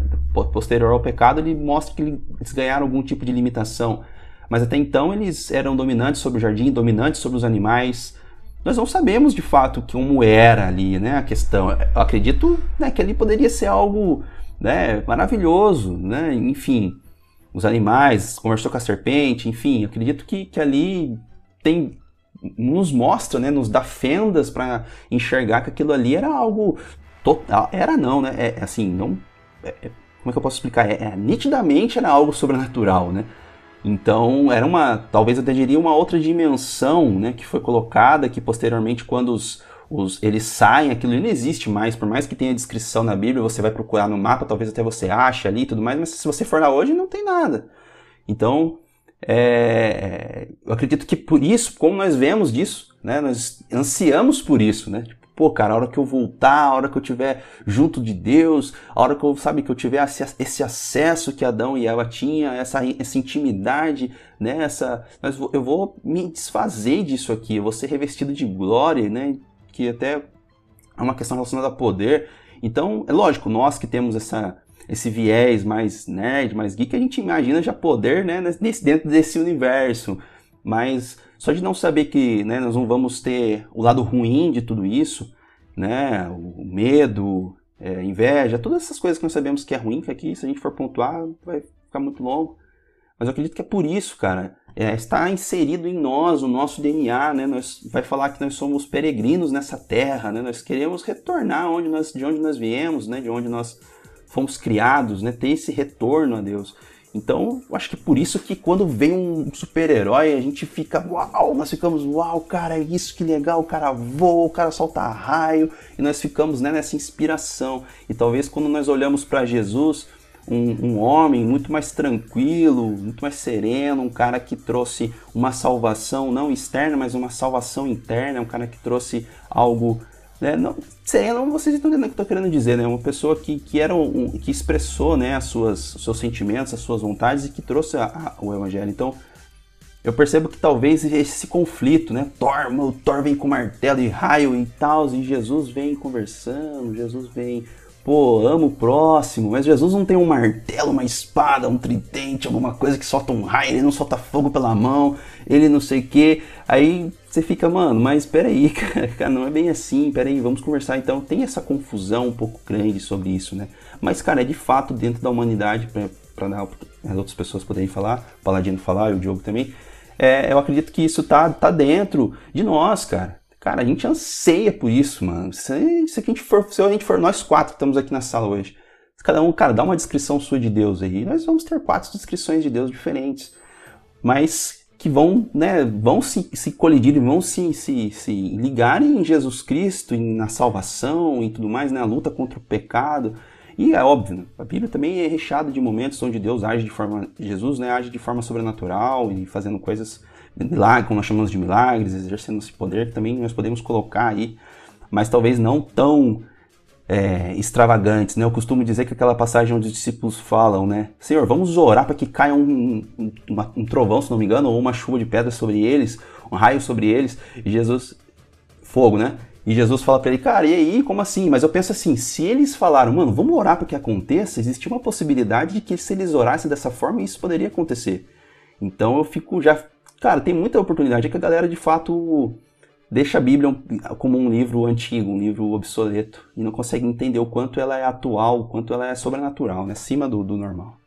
Posterior 0.54 0.92
ao 0.92 1.00
pecado, 1.00 1.40
ele 1.42 1.56
mostra 1.56 1.96
que 1.96 2.04
eles 2.04 2.54
ganharam 2.54 2.86
algum 2.86 3.02
tipo 3.02 3.26
de 3.26 3.32
limitação. 3.32 4.02
Mas 4.48 4.62
até 4.62 4.78
então 4.78 5.12
eles 5.12 5.50
eram 5.50 5.76
dominantes 5.76 6.22
sobre 6.22 6.38
o 6.38 6.42
jardim, 6.42 6.72
dominantes 6.72 7.22
sobre 7.22 7.38
os 7.38 7.44
animais. 7.44 8.16
Nós 8.64 8.78
não 8.78 8.86
sabemos 8.86 9.34
de 9.34 9.42
fato 9.42 9.84
como 9.92 10.24
era 10.24 10.68
ali, 10.68 11.00
né? 11.00 11.18
A 11.18 11.24
questão. 11.24 11.72
Eu 11.72 12.02
acredito 12.02 12.60
né, 12.78 12.92
que 12.92 13.02
ali 13.02 13.16
poderia 13.16 13.50
ser 13.50 13.66
algo 13.66 14.24
né, 14.60 15.04
maravilhoso, 15.08 15.96
né? 15.96 16.34
Enfim, 16.34 16.94
os 17.54 17.66
animais, 17.66 18.38
conversou 18.38 18.70
com 18.70 18.78
a 18.78 18.82
serpente, 18.82 19.50
enfim, 19.50 19.86
acredito 19.86 20.26
que, 20.26 20.46
que 20.46 20.60
ali 20.60 21.18
tem 21.64 21.98
nos 22.58 22.92
mostra, 22.92 23.40
né, 23.40 23.52
nos 23.52 23.68
dá 23.68 23.82
fendas 23.82 24.50
para 24.50 24.86
enxergar 25.12 25.62
que 25.62 25.70
aquilo 25.70 25.92
ali 25.92 26.16
era 26.16 26.28
algo 26.28 26.78
total, 27.24 27.68
era 27.72 27.98
não, 27.98 28.22
né, 28.22 28.34
é, 28.38 28.64
assim, 28.64 28.90
não, 28.90 29.18
é, 29.62 29.76
é, 29.82 29.92
como 30.22 30.30
é 30.30 30.32
que 30.32 30.38
eu 30.38 30.42
posso 30.42 30.56
explicar, 30.56 30.90
é, 30.90 31.04
é, 31.04 31.16
nitidamente 31.18 31.98
era 31.98 32.10
algo 32.10 32.32
sobrenatural, 32.32 33.12
né, 33.12 33.26
então 33.84 34.52
era 34.52 34.66
uma, 34.66 34.98
talvez 35.12 35.38
eu 35.38 35.44
até 35.44 35.52
diria 35.52 35.78
uma 35.78 35.94
outra 35.94 36.18
dimensão, 36.18 37.10
né, 37.20 37.34
que 37.34 37.46
foi 37.46 37.60
colocada, 37.60 38.30
que 38.30 38.40
posteriormente 38.40 39.04
quando 39.04 39.34
os, 39.34 39.62
os, 39.90 40.22
eles 40.22 40.44
saem, 40.44 40.92
aquilo 40.92 41.20
não 41.20 41.26
existe 41.28 41.70
mais, 41.70 41.96
por 41.96 42.08
mais 42.08 42.28
que 42.28 42.36
tenha 42.36 42.54
descrição 42.54 43.04
na 43.04 43.16
Bíblia, 43.16 43.42
você 43.42 43.62
vai 43.62 43.72
procurar 43.72 44.08
no 44.08 44.18
mapa, 44.18 44.46
talvez 44.46 44.70
até 44.70 44.84
você 44.84 45.10
ache 45.10 45.48
ali 45.48 45.62
e 45.62 45.66
tudo 45.66 45.82
mais, 45.82 46.00
mas 46.00 46.10
se 46.10 46.28
você 46.28 46.46
for 46.46 46.62
lá 46.62 46.72
hoje, 46.72 46.94
não 46.94 47.08
tem 47.08 47.26
nada. 47.26 47.70
Então, 48.28 48.80
é, 49.28 50.48
eu 50.66 50.72
acredito 50.72 51.06
que 51.06 51.16
por 51.16 51.44
isso, 51.44 51.74
como 51.78 51.98
nós 51.98 52.16
vemos 52.16 52.54
disso, 52.54 52.96
né, 53.04 53.20
nós 53.20 53.64
ansiamos 53.74 54.42
por 54.42 54.62
isso, 54.62 54.90
né? 54.90 55.02
Tipo, 55.02 55.20
pô, 55.36 55.52
cara, 55.52 55.74
a 55.74 55.78
hora 55.78 55.88
que 55.88 55.98
eu 55.98 56.06
voltar, 56.06 56.66
a 56.66 56.74
hora 56.74 56.90
que 56.90 56.98
eu 56.98 57.02
estiver 57.02 57.44
junto 57.66 58.04
de 58.04 58.14
Deus, 58.14 58.74
a 58.94 59.02
hora 59.02 59.16
que 59.16 59.24
eu, 59.24 59.36
sabe, 59.38 59.62
que 59.62 59.72
eu 59.72 59.76
tiver 59.76 60.04
esse 60.38 60.62
acesso 60.62 61.34
que 61.34 61.46
Adão 61.46 61.78
e 61.78 61.88
Eva 61.88 62.06
tinham, 62.06 62.54
essa, 62.54 62.82
essa 63.00 63.18
intimidade, 63.18 64.12
né, 64.40 64.64
essa, 64.64 65.06
mas 65.22 65.40
eu 65.54 65.64
vou 65.64 65.98
me 66.04 66.30
desfazer 66.30 67.04
disso 67.04 67.32
aqui, 67.32 67.56
eu 67.56 67.64
vou 67.64 67.72
ser 67.72 67.88
revestido 67.88 68.34
de 68.34 68.46
glória, 68.46 69.10
né, 69.10 69.38
que 69.80 69.88
até 69.88 70.22
é 70.98 71.02
uma 71.02 71.16
questão 71.16 71.38
relacionada 71.38 71.70
a 71.70 71.72
poder. 71.72 72.28
Então, 72.62 73.06
é 73.08 73.14
lógico, 73.14 73.50
nós 73.50 73.80
que 73.80 73.88
temos 73.88 74.14
essa 74.14 74.62
esse 74.90 75.10
viés 75.10 75.64
mais 75.64 76.08
nerd, 76.08 76.56
mais 76.56 76.76
geek, 76.76 76.96
a 76.96 77.00
gente 77.00 77.22
imagina 77.22 77.62
já 77.62 77.72
poder 77.72 78.26
né, 78.26 78.42
nesse, 78.60 78.84
dentro 78.84 79.08
desse 79.08 79.40
universo. 79.40 80.18
Mas 80.62 81.18
só 81.38 81.54
de 81.54 81.64
não 81.64 81.74
saber 81.74 82.06
que 82.06 82.44
né, 82.44 82.60
nós 82.60 82.76
não 82.76 82.88
vamos 82.88 83.22
ter 83.22 83.68
o 83.72 83.84
lado 83.84 84.02
ruim 84.02 84.52
de 84.52 84.64
tudo 84.64 84.86
isso, 84.86 85.34
né, 85.78 86.28
o 86.28 86.66
medo, 86.66 87.56
é, 87.80 88.04
inveja, 88.04 88.60
todas 88.60 88.84
essas 88.84 89.00
coisas 89.00 89.18
que 89.18 89.24
nós 89.24 89.32
sabemos 89.32 89.64
que 89.64 89.76
é 89.76 89.78
ruim, 89.78 90.02
que 90.02 90.12
aqui 90.12 90.36
se 90.36 90.46
a 90.46 90.50
gente 90.50 90.60
for 90.60 90.72
pontuar 90.72 91.24
vai 91.46 91.62
ficar 91.62 92.00
muito 92.00 92.22
longo. 92.22 92.58
Mas 93.18 93.28
eu 93.28 93.32
acredito 93.32 93.56
que 93.56 93.62
é 93.62 93.66
por 93.66 93.86
isso, 93.86 94.18
cara. 94.18 94.58
É, 94.76 94.94
está 94.94 95.30
inserido 95.30 95.88
em 95.88 95.94
nós, 95.94 96.42
o 96.42 96.48
nosso 96.48 96.82
DNA, 96.82 97.34
né? 97.34 97.48
Nós, 97.48 97.82
vai 97.92 98.04
falar 98.04 98.30
que 98.30 98.42
nós 98.42 98.56
somos 98.56 98.86
peregrinos 98.86 99.52
nessa 99.52 99.78
terra, 99.78 100.32
né? 100.32 100.42
Nós 100.42 100.62
queremos 100.62 101.04
retornar 101.04 101.70
onde 101.70 101.90
nós, 101.90 102.14
de 102.14 102.24
onde 102.24 102.40
nós 102.40 102.58
viemos, 102.58 103.08
né? 103.08 103.20
De 103.20 103.30
onde 103.30 103.50
nós 103.50 103.80
fomos 104.28 104.58
criados, 104.58 105.22
né? 105.22 105.32
Ter 105.32 105.50
esse 105.50 105.72
retorno 105.72 106.38
a 106.38 106.42
Deus. 106.42 106.76
Então, 107.14 107.64
acho 107.74 107.90
que 107.90 107.98
por 107.98 108.20
isso 108.20 108.38
que 108.38 108.56
quando 108.56 108.88
vem 108.88 109.12
um 109.12 109.52
super-herói, 109.52 110.34
a 110.34 110.42
gente 110.42 110.66
fica, 110.66 111.04
uau, 111.10 111.56
nós 111.56 111.70
ficamos, 111.70 112.06
uau, 112.06 112.42
cara, 112.42 112.78
é 112.78 112.82
isso 112.82 113.16
que 113.16 113.24
legal, 113.24 113.60
o 113.60 113.64
cara 113.64 113.92
voa, 113.92 114.46
o 114.46 114.50
cara 114.50 114.70
solta 114.70 115.02
raio, 115.08 115.72
e 115.98 116.02
nós 116.04 116.22
ficamos 116.22 116.62
né, 116.62 116.72
nessa 116.72 116.96
inspiração. 116.96 117.84
E 118.08 118.14
talvez 118.14 118.48
quando 118.48 118.70
nós 118.70 118.88
olhamos 118.88 119.24
para 119.24 119.44
Jesus, 119.44 120.08
um, 120.50 120.88
um, 120.88 121.00
homem 121.00 121.46
muito 121.46 121.72
mais 121.72 121.92
tranquilo, 121.92 122.88
muito 122.88 123.22
mais 123.22 123.36
sereno, 123.36 124.02
um 124.02 124.10
cara 124.10 124.40
que 124.40 124.56
trouxe 124.56 125.14
uma 125.34 125.52
salvação 125.52 126.32
não 126.32 126.52
externa, 126.52 126.98
mas 126.98 127.14
uma 127.14 127.30
salvação 127.30 127.88
interna, 127.88 128.42
um 128.42 128.46
cara 128.46 128.68
que 128.68 128.78
trouxe 128.80 129.28
algo 129.50 130.02
né, 130.42 130.56
não, 130.56 130.78
sereno, 131.04 131.52
vocês 131.52 131.76
estão 131.76 131.92
entendendo 131.92 132.12
o 132.12 132.14
que 132.14 132.20
eu 132.20 132.24
estou 132.24 132.26
querendo 132.26 132.50
dizer, 132.50 132.78
né? 132.78 132.88
Uma 132.88 132.98
pessoa 132.98 133.36
que, 133.36 133.60
que 133.60 133.80
era 133.80 133.94
um, 133.94 134.32
que 134.32 134.50
expressou, 134.50 135.18
né, 135.18 135.36
as 135.36 135.46
suas, 135.46 135.96
os 135.96 136.04
seus 136.04 136.18
sentimentos, 136.18 136.74
as 136.74 136.80
suas 136.80 137.02
vontades 137.02 137.46
e 137.46 137.50
que 137.50 137.62
trouxe 137.62 137.98
a, 137.98 138.06
a, 138.06 138.36
o 138.40 138.56
evangelho. 138.56 138.90
Então, 138.90 139.14
eu 140.02 140.14
percebo 140.14 140.48
que 140.48 140.58
talvez 140.58 141.04
esse 141.04 141.46
conflito, 141.46 142.14
né? 142.14 142.32
Thor, 142.40 142.72
o 142.72 142.92
Thor 142.94 143.22
vem 143.22 143.36
com 143.36 143.50
martelo 143.50 144.00
e 144.00 144.08
raio 144.08 144.56
e 144.56 144.66
tal, 144.66 145.14
e 145.14 145.24
Jesus 145.24 145.70
vem 145.70 145.94
conversando, 145.94 146.96
Jesus 146.96 147.28
vem 147.28 147.66
pô, 148.04 148.48
amo 148.48 148.68
o 148.68 148.72
próximo, 148.72 149.52
mas 149.52 149.66
Jesus 149.66 149.94
não 149.94 150.06
tem 150.06 150.18
um 150.18 150.26
martelo, 150.26 150.92
uma 150.92 151.04
espada, 151.04 151.70
um 151.70 151.78
tridente, 151.78 152.48
alguma 152.48 152.74
coisa 152.74 152.98
que 152.98 153.06
solta 153.06 153.32
um 153.32 153.44
raio, 153.44 153.72
ele 153.72 153.82
não 153.82 153.92
solta 153.92 154.18
fogo 154.18 154.50
pela 154.50 154.74
mão, 154.74 155.16
ele 155.48 155.70
não 155.70 155.80
sei 155.80 156.00
o 156.00 156.08
que. 156.08 156.42
Aí 156.68 157.12
você 157.30 157.42
fica, 157.42 157.70
mano, 157.70 158.00
mas 158.00 158.26
peraí, 158.26 158.70
cara, 159.18 159.30
não 159.30 159.46
é 159.46 159.50
bem 159.50 159.70
assim, 159.70 160.12
peraí, 160.12 160.40
vamos 160.40 160.62
conversar 160.62 160.98
então. 160.98 161.22
Tem 161.22 161.44
essa 161.44 161.62
confusão 161.62 162.28
um 162.28 162.34
pouco 162.34 162.60
grande 162.66 163.00
sobre 163.00 163.30
isso, 163.30 163.56
né? 163.56 163.68
Mas, 164.02 164.22
cara, 164.22 164.42
é 164.42 164.46
de 164.46 164.54
fato 164.54 164.94
dentro 164.94 165.22
da 165.22 165.30
humanidade, 165.30 165.88
para 166.36 166.68
as 167.04 167.18
outras 167.18 167.36
pessoas 167.36 167.64
poderem 167.64 167.88
falar, 167.88 168.28
o 168.42 168.44
Paladino 168.44 168.78
falar 168.78 169.12
e 169.12 169.14
o 169.14 169.20
Diogo 169.20 169.42
também. 169.42 169.74
É, 170.18 170.52
eu 170.52 170.58
acredito 170.58 170.92
que 170.92 171.04
isso 171.04 171.24
tá, 171.24 171.50
tá 171.50 171.72
dentro 171.72 172.34
de 172.54 172.64
nós, 172.64 173.06
cara. 173.06 173.40
Cara, 173.60 173.82
a 173.82 173.86
gente 173.86 174.08
anseia 174.08 174.72
por 174.72 174.90
isso, 174.90 175.26
mano. 175.26 175.52
Se, 175.52 176.08
se, 176.08 176.20
a 176.20 176.24
gente 176.24 176.42
for, 176.42 176.72
se 176.72 176.82
a 176.82 176.90
gente 176.90 177.04
for 177.04 177.18
nós 177.18 177.44
quatro 177.44 177.74
que 177.74 177.76
estamos 177.76 177.98
aqui 177.98 178.12
na 178.12 178.22
sala 178.22 178.48
hoje, 178.48 178.78
cada 179.24 179.42
um, 179.42 179.52
cara, 179.52 179.74
dá 179.74 179.84
uma 179.84 179.96
descrição 179.96 180.40
sua 180.40 180.60
de 180.60 180.70
Deus 180.70 181.02
aí. 181.02 181.26
Nós 181.26 181.46
vamos 181.46 181.64
ter 181.64 181.80
quatro 181.82 182.12
descrições 182.12 182.64
de 182.64 182.70
Deus 182.70 182.90
diferentes. 182.90 183.54
Mas 184.24 184.80
que 184.98 185.08
vão, 185.08 185.50
né, 185.54 185.86
vão 185.86 186.22
se, 186.22 186.50
se 186.54 186.74
colidir, 186.74 187.20
vão 187.22 187.40
se, 187.40 187.74
se, 187.74 188.12
se 188.12 188.32
ligarem 188.32 189.18
em 189.18 189.24
Jesus 189.24 189.62
Cristo, 189.62 190.14
em, 190.14 190.36
na 190.36 190.50
salvação 190.50 191.42
e 191.42 191.50
tudo 191.50 191.70
mais, 191.70 191.90
na 191.90 192.02
né, 192.02 192.06
luta 192.06 192.30
contra 192.30 192.60
o 192.60 192.62
pecado. 192.62 193.36
E 193.78 193.94
é 193.94 194.04
óbvio, 194.04 194.40
né, 194.40 194.46
a 194.58 194.66
Bíblia 194.66 194.90
também 194.90 195.22
é 195.22 195.28
recheada 195.28 195.72
de 195.72 195.80
momentos 195.80 196.22
onde 196.22 196.38
Deus 196.38 196.66
age 196.66 196.84
de 196.84 196.90
forma, 196.90 197.30
Jesus 197.40 197.80
né, 197.80 197.90
age 197.92 198.10
de 198.10 198.20
forma 198.20 198.42
sobrenatural 198.42 199.32
e 199.32 199.46
fazendo 199.46 199.80
coisas 199.80 200.22
milagre, 200.66 201.08
como 201.08 201.18
nós 201.18 201.26
chamamos 201.26 201.52
de 201.52 201.58
milagres, 201.58 202.14
exercendo 202.14 202.60
esse 202.60 202.72
poder, 202.72 203.14
também 203.14 203.38
nós 203.38 203.54
podemos 203.54 203.82
colocar 203.82 204.28
aí, 204.28 204.58
mas 205.12 205.30
talvez 205.30 205.60
não 205.60 205.82
tão 205.82 206.44
é, 207.08 207.54
extravagantes, 207.56 208.36
né? 208.36 208.44
Eu 208.44 208.52
costumo 208.52 208.84
dizer 208.84 209.06
que 209.06 209.14
aquela 209.14 209.36
passagem 209.36 209.76
onde 209.76 209.88
os 209.88 209.94
discípulos 209.94 210.40
falam, 210.40 210.86
né? 210.86 211.10
Senhor, 211.20 211.46
vamos 211.46 211.78
orar 211.78 212.06
para 212.06 212.16
que 212.16 212.26
caia 212.26 212.54
um, 212.54 213.06
um, 213.18 213.32
uma, 213.50 213.72
um, 213.76 213.86
trovão, 213.86 214.22
se 214.22 214.30
não 214.30 214.38
me 214.38 214.46
engano, 214.46 214.70
ou 214.70 214.80
uma 214.80 214.94
chuva 214.94 215.18
de 215.18 215.26
pedra 215.26 215.52
sobre 215.52 215.82
eles, 215.82 216.20
um 216.52 216.56
raio 216.56 216.80
sobre 216.80 217.08
eles, 217.08 217.38
e 217.66 217.70
Jesus... 217.70 218.16
Fogo, 218.82 219.20
né? 219.20 219.38
E 219.68 219.76
Jesus 219.76 220.02
fala 220.02 220.20
para 220.20 220.32
ele, 220.32 220.42
cara, 220.42 220.66
e 220.66 220.74
aí, 220.74 221.04
como 221.04 221.22
assim? 221.22 221.48
Mas 221.48 221.62
eu 221.62 221.70
penso 221.70 221.92
assim, 221.92 222.16
se 222.16 222.42
eles 222.42 222.76
falaram, 222.76 223.14
mano, 223.14 223.32
vamos 223.32 223.54
orar 223.54 223.78
para 223.78 223.86
que 223.86 223.96
aconteça, 223.96 224.60
existia 224.60 224.92
uma 224.92 225.00
possibilidade 225.00 225.76
de 225.76 225.82
que 225.82 225.96
se 225.96 226.12
eles 226.14 226.34
orassem 226.34 226.68
dessa 226.68 226.90
forma, 226.90 227.22
isso 227.22 227.40
poderia 227.40 227.68
acontecer. 227.68 228.28
Então 228.82 229.16
eu 229.16 229.24
fico 229.24 229.62
já 229.62 229.76
Cara, 230.20 230.42
tem 230.42 230.54
muita 230.54 230.80
oportunidade. 230.80 231.28
É 231.28 231.30
que 231.30 231.38
a 231.38 231.40
galera 231.40 231.68
de 231.68 231.76
fato 231.76 232.54
deixa 233.10 233.38
a 233.38 233.42
Bíblia 233.42 233.74
como 234.18 234.38
um 234.38 234.50
livro 234.50 234.86
antigo, 234.86 235.32
um 235.32 235.40
livro 235.40 235.72
obsoleto, 235.72 236.48
e 236.56 236.64
não 236.64 236.72
consegue 236.72 237.06
entender 237.06 237.40
o 237.40 237.46
quanto 237.46 237.80
ela 237.80 237.98
é 237.98 238.04
atual, 238.04 238.62
o 238.62 238.68
quanto 238.68 238.94
ela 238.94 239.08
é 239.08 239.16
sobrenatural, 239.16 239.86
né? 239.86 239.94
acima 239.94 240.28
do, 240.28 240.44
do 240.44 240.58
normal. 240.58 240.98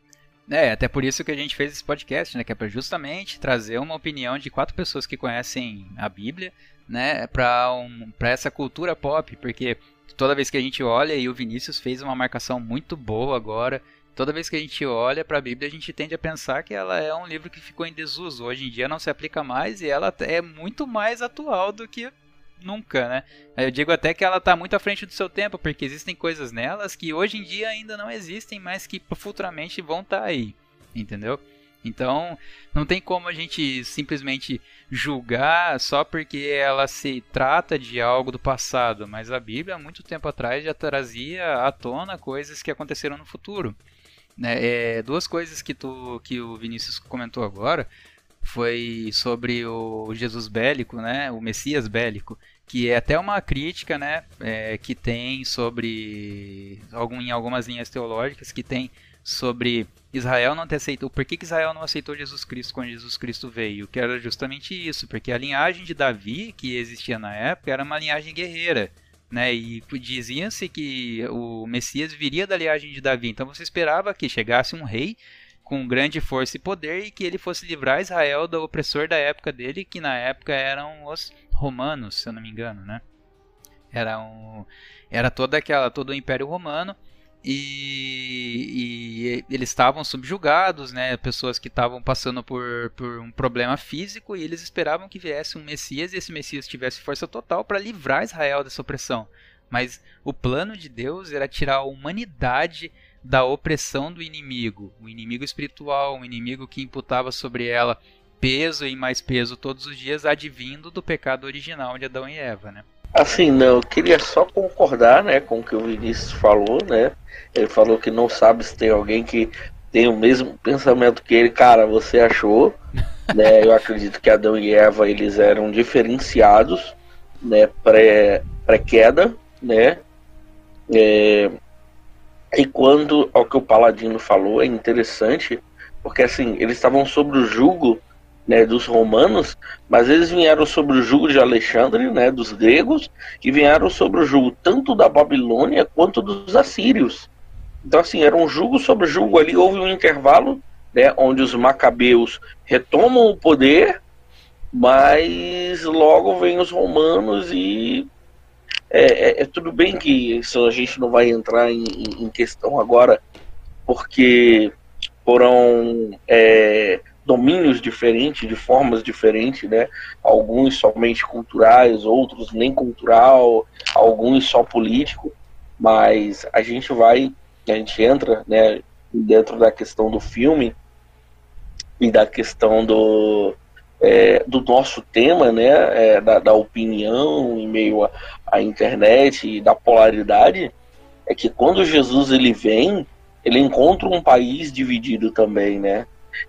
É, 0.49 0.71
até 0.71 0.87
por 0.87 1.05
isso 1.05 1.23
que 1.23 1.31
a 1.31 1.35
gente 1.35 1.55
fez 1.55 1.71
esse 1.71 1.83
podcast, 1.83 2.37
né? 2.37 2.43
Que 2.43 2.51
é 2.51 2.55
para 2.55 2.67
justamente 2.67 3.39
trazer 3.39 3.79
uma 3.79 3.95
opinião 3.95 4.37
de 4.37 4.49
quatro 4.49 4.75
pessoas 4.75 5.05
que 5.05 5.15
conhecem 5.15 5.87
a 5.97 6.09
Bíblia, 6.09 6.51
né? 6.87 7.25
Para 7.27 7.73
um, 7.73 8.11
pra 8.19 8.29
essa 8.29 8.51
cultura 8.51 8.95
pop, 8.95 9.37
porque 9.37 9.77
toda 10.17 10.35
vez 10.35 10.49
que 10.49 10.57
a 10.57 10.61
gente 10.61 10.83
olha, 10.83 11.13
e 11.15 11.29
o 11.29 11.33
Vinícius 11.33 11.79
fez 11.79 12.01
uma 12.01 12.15
marcação 12.15 12.59
muito 12.59 12.97
boa 12.97 13.37
agora, 13.37 13.81
toda 14.15 14.33
vez 14.33 14.49
que 14.49 14.55
a 14.55 14.59
gente 14.59 14.85
olha 14.85 15.25
para 15.25 15.37
a 15.37 15.41
Bíblia, 15.41 15.67
a 15.67 15.71
gente 15.71 15.93
tende 15.93 16.13
a 16.13 16.19
pensar 16.19 16.63
que 16.63 16.73
ela 16.73 16.99
é 16.99 17.13
um 17.13 17.27
livro 17.27 17.49
que 17.49 17.59
ficou 17.59 17.85
em 17.85 17.93
desuso. 17.93 18.43
Hoje 18.43 18.65
em 18.65 18.69
dia 18.69 18.87
não 18.87 18.99
se 18.99 19.09
aplica 19.09 19.43
mais 19.43 19.81
e 19.81 19.89
ela 19.89 20.13
é 20.19 20.41
muito 20.41 20.85
mais 20.85 21.21
atual 21.21 21.71
do 21.71 21.87
que 21.87 22.11
nunca, 22.63 23.07
né? 23.09 23.23
Eu 23.57 23.69
digo 23.69 23.91
até 23.91 24.13
que 24.13 24.23
ela 24.23 24.37
está 24.37 24.55
muito 24.55 24.75
à 24.75 24.79
frente 24.79 25.05
do 25.05 25.11
seu 25.11 25.29
tempo, 25.29 25.57
porque 25.57 25.85
existem 25.85 26.15
coisas 26.15 26.51
nelas 26.51 26.95
que 26.95 27.13
hoje 27.13 27.37
em 27.37 27.43
dia 27.43 27.69
ainda 27.69 27.97
não 27.97 28.09
existem, 28.09 28.59
mas 28.59 28.87
que 28.87 29.01
futuramente 29.15 29.81
vão 29.81 30.01
estar 30.01 30.21
tá 30.21 30.25
aí, 30.25 30.55
entendeu? 30.95 31.39
Então, 31.85 32.37
não 32.73 32.85
tem 32.85 33.01
como 33.01 33.27
a 33.27 33.33
gente 33.33 33.83
simplesmente 33.83 34.61
julgar 34.89 35.79
só 35.81 36.03
porque 36.03 36.37
ela 36.37 36.87
se 36.87 37.21
trata 37.33 37.77
de 37.77 37.99
algo 37.99 38.31
do 38.31 38.39
passado, 38.39 39.05
mas 39.05 39.29
a 39.29 39.39
Bíblia, 39.39 39.75
há 39.75 39.79
muito 39.79 40.01
tempo 40.01 40.27
atrás, 40.27 40.63
já 40.63 40.73
trazia 40.73 41.65
à 41.65 41.71
tona 41.71 42.17
coisas 42.17 42.63
que 42.63 42.71
aconteceram 42.71 43.17
no 43.17 43.25
futuro. 43.25 43.75
Né? 44.37 44.65
É, 44.65 45.03
duas 45.03 45.27
coisas 45.27 45.61
que, 45.61 45.73
tu, 45.73 46.21
que 46.23 46.39
o 46.41 46.57
Vinícius 46.57 46.99
comentou 46.99 47.43
agora 47.43 47.87
foi 48.41 49.09
sobre 49.13 49.65
o 49.65 50.13
Jesus 50.13 50.47
bélico, 50.47 50.97
né? 50.97 51.31
o 51.31 51.39
Messias 51.39 51.87
bélico 51.87 52.37
que 52.65 52.89
é 52.89 52.95
até 52.95 53.19
uma 53.19 53.41
crítica, 53.41 53.97
né, 53.97 54.23
é, 54.39 54.77
que 54.77 54.95
tem 54.95 55.43
sobre 55.43 56.81
algum, 56.91 57.21
em 57.21 57.31
algumas 57.31 57.67
linhas 57.67 57.89
teológicas 57.89 58.51
que 58.51 58.63
tem 58.63 58.89
sobre 59.23 59.87
Israel 60.11 60.53
não 60.53 60.67
ter 60.67 60.75
aceitado, 60.77 61.09
por 61.09 61.23
que, 61.23 61.37
que 61.37 61.45
Israel 61.45 61.73
não 61.73 61.81
aceitou 61.81 62.15
Jesus 62.15 62.43
Cristo 62.43 62.73
quando 62.73 62.89
Jesus 62.89 63.15
Cristo 63.15 63.49
veio? 63.49 63.87
Que 63.87 63.99
era 63.99 64.19
justamente 64.19 64.73
isso, 64.73 65.07
porque 65.07 65.31
a 65.31 65.37
linhagem 65.37 65.83
de 65.83 65.93
Davi 65.93 66.53
que 66.55 66.75
existia 66.75 67.17
na 67.17 67.33
época 67.33 67.71
era 67.71 67.83
uma 67.83 67.99
linhagem 67.99 68.33
guerreira, 68.33 68.91
né? 69.33 69.53
E 69.53 69.81
dizia-se 69.99 70.69
que 70.69 71.25
o 71.27 71.65
Messias 71.65 72.13
viria 72.13 72.45
da 72.45 72.55
linhagem 72.55 72.93
de 72.93 73.01
Davi, 73.01 73.29
então 73.29 73.47
você 73.47 73.63
esperava 73.63 74.13
que 74.13 74.29
chegasse 74.29 74.75
um 74.75 74.83
rei 74.83 75.17
com 75.63 75.87
grande 75.87 76.21
força 76.21 76.55
e 76.55 76.59
poder 76.59 77.05
e 77.05 77.11
que 77.11 77.23
ele 77.23 77.39
fosse 77.39 77.65
livrar 77.65 77.99
Israel 77.99 78.47
do 78.47 78.61
opressor 78.61 79.07
da 79.07 79.15
época 79.15 79.51
dele, 79.51 79.83
que 79.83 79.99
na 79.99 80.15
época 80.15 80.53
eram 80.53 81.05
os 81.05 81.33
romanos, 81.51 82.15
se 82.15 82.29
eu 82.29 82.33
não 82.33 82.41
me 82.41 82.49
engano, 82.49 82.85
né? 82.85 83.01
Era, 83.91 84.19
um, 84.19 84.65
era 85.09 85.31
toda 85.31 85.57
aquela, 85.57 85.89
todo 85.89 86.11
o 86.11 86.13
Império 86.13 86.45
Romano 86.45 86.95
e, 87.43 89.43
e 89.49 89.53
eles 89.53 89.69
estavam 89.69 90.03
subjugados, 90.03 90.93
né? 90.93 91.17
Pessoas 91.17 91.59
que 91.59 91.67
estavam 91.67 92.01
passando 92.01 92.41
por, 92.41 92.91
por 92.95 93.19
um 93.19 93.31
problema 93.31 93.75
físico 93.75 94.35
e 94.35 94.43
eles 94.43 94.61
esperavam 94.61 95.09
que 95.09 95.19
viesse 95.19 95.57
um 95.57 95.63
Messias 95.63 96.13
e 96.13 96.17
esse 96.17 96.31
Messias 96.31 96.67
tivesse 96.67 97.01
força 97.01 97.27
total 97.27 97.65
para 97.65 97.79
livrar 97.79 98.23
Israel 98.23 98.63
dessa 98.63 98.81
opressão. 98.81 99.27
Mas 99.69 100.01
o 100.23 100.33
plano 100.33 100.77
de 100.77 100.87
Deus 100.87 101.31
era 101.31 101.47
tirar 101.47 101.77
a 101.77 101.83
humanidade 101.83 102.91
da 103.23 103.43
opressão 103.43 104.11
do 104.11 104.21
inimigo, 104.21 104.93
o 105.01 105.09
inimigo 105.09 105.43
espiritual, 105.43 106.17
um 106.17 106.25
inimigo 106.25 106.67
que 106.67 106.81
imputava 106.81 107.31
sobre 107.31 107.67
ela 107.67 107.99
peso 108.39 108.85
e 108.85 108.95
mais 108.95 109.21
peso 109.21 109.55
todos 109.55 109.85
os 109.85 109.97
dias, 109.97 110.25
advindo 110.25 110.91
do 110.91 111.01
pecado 111.01 111.45
original 111.45 111.97
de 111.97 112.05
Adão 112.05 112.27
e 112.27 112.37
Eva, 112.37 112.71
né? 112.71 112.83
Assim, 113.13 113.51
não, 113.51 113.77
eu 113.77 113.81
queria 113.81 114.17
só 114.17 114.43
concordar, 114.43 115.23
né, 115.23 115.39
com 115.39 115.59
o 115.59 115.63
que 115.63 115.75
o 115.75 115.85
Vinícius 115.85 116.31
falou, 116.31 116.79
né? 116.89 117.11
Ele 117.53 117.67
falou 117.67 117.99
que 117.99 118.09
não 118.09 118.27
sabe 118.27 118.63
se 118.63 118.75
tem 118.75 118.89
alguém 118.89 119.23
que 119.23 119.51
tem 119.91 120.07
o 120.07 120.17
mesmo 120.17 120.57
pensamento 120.63 121.21
que 121.21 121.35
ele, 121.35 121.51
cara, 121.51 121.85
você 121.85 122.19
achou, 122.19 122.73
né? 123.35 123.63
Eu 123.63 123.71
acredito 123.71 124.19
que 124.19 124.31
Adão 124.31 124.57
e 124.57 124.73
Eva 124.73 125.07
eles 125.07 125.37
eram 125.37 125.69
diferenciados, 125.69 126.95
né, 127.39 127.67
pré 127.83 128.41
pré 128.65 128.77
queda, 128.79 129.33
né? 129.61 129.99
É, 130.91 131.51
e 132.57 132.65
quando 132.65 133.29
ao 133.33 133.45
que 133.45 133.57
o 133.57 133.61
Paladino 133.61 134.17
falou 134.17 134.61
é 134.61 134.65
interessante, 134.65 135.59
porque 136.01 136.23
assim 136.23 136.55
eles 136.59 136.77
estavam 136.77 137.05
sob 137.05 137.37
o 137.37 137.45
jugo 137.45 137.99
né, 138.47 138.65
dos 138.65 138.85
romanos, 138.85 139.57
mas 139.87 140.09
eles 140.09 140.29
vieram 140.29 140.65
sobre 140.65 140.97
o 140.97 141.01
jugo 141.01 141.29
de 141.29 141.39
Alexandre, 141.39 142.11
né, 142.11 142.29
dos 142.29 142.51
gregos, 142.51 143.09
e 143.43 143.51
vieram 143.51 143.89
sobre 143.89 144.19
o 144.19 144.25
jugo 144.25 144.55
tanto 144.61 144.93
da 144.93 145.07
Babilônia 145.07 145.85
quanto 145.85 146.21
dos 146.21 146.55
assírios. 146.55 147.29
Então, 147.85 147.99
assim, 147.99 148.23
era 148.23 148.35
um 148.35 148.47
jugo 148.47 148.79
sobre 148.79 149.07
jugo 149.07 149.39
ali, 149.39 149.55
houve 149.55 149.79
um 149.79 149.87
intervalo, 149.87 150.61
né, 150.93 151.13
onde 151.17 151.41
os 151.41 151.55
macabeus 151.55 152.39
retomam 152.65 153.27
o 153.27 153.37
poder, 153.37 154.01
mas 154.71 155.83
logo 155.83 156.39
vem 156.39 156.59
os 156.59 156.71
romanos 156.71 157.51
e 157.51 158.07
é, 158.89 159.05
é, 159.05 159.41
é 159.41 159.45
tudo 159.45 159.71
bem 159.71 159.97
que 159.97 160.37
isso 160.37 160.65
a 160.65 160.71
gente 160.71 160.99
não 160.99 161.09
vai 161.09 161.29
entrar 161.29 161.71
em, 161.71 161.83
em 162.19 162.29
questão 162.29 162.79
agora, 162.79 163.21
porque 163.85 164.71
foram 165.25 166.17
é, 166.27 166.99
domínios 167.25 167.81
diferentes, 167.81 168.47
de 168.47 168.55
formas 168.55 169.01
diferentes, 169.01 169.69
né? 169.69 169.87
Alguns 170.21 170.77
somente 170.77 171.25
culturais, 171.25 172.05
outros 172.05 172.51
nem 172.51 172.73
cultural, 172.73 173.65
alguns 173.95 174.49
só 174.49 174.63
político, 174.63 175.31
mas 175.79 176.45
a 176.51 176.61
gente 176.61 176.91
vai, 176.93 177.31
a 177.67 177.73
gente 177.73 178.01
entra, 178.01 178.43
né, 178.47 178.81
dentro 179.13 179.57
da 179.57 179.71
questão 179.71 180.09
do 180.09 180.19
filme 180.19 180.75
e 181.99 182.11
da 182.11 182.25
questão 182.25 182.85
do 182.85 183.55
é, 184.01 184.43
do 184.45 184.59
nosso 184.61 185.01
tema, 185.01 185.49
né, 185.49 185.69
é, 186.15 186.21
da, 186.21 186.37
da, 186.37 186.53
opinião 186.53 187.57
em 187.57 187.65
meio 187.65 188.09
à 188.45 188.61
internet 188.61 189.47
e 189.47 189.61
da 189.61 189.73
polaridade, 189.73 190.73
é 191.25 191.33
que 191.33 191.47
quando 191.47 191.85
Jesus 191.85 192.29
ele 192.29 192.51
vem, 192.51 193.07
ele 193.45 193.59
encontra 193.59 194.09
um 194.09 194.21
país 194.21 194.73
dividido 194.73 195.31
também, 195.31 195.79
né? 195.79 196.05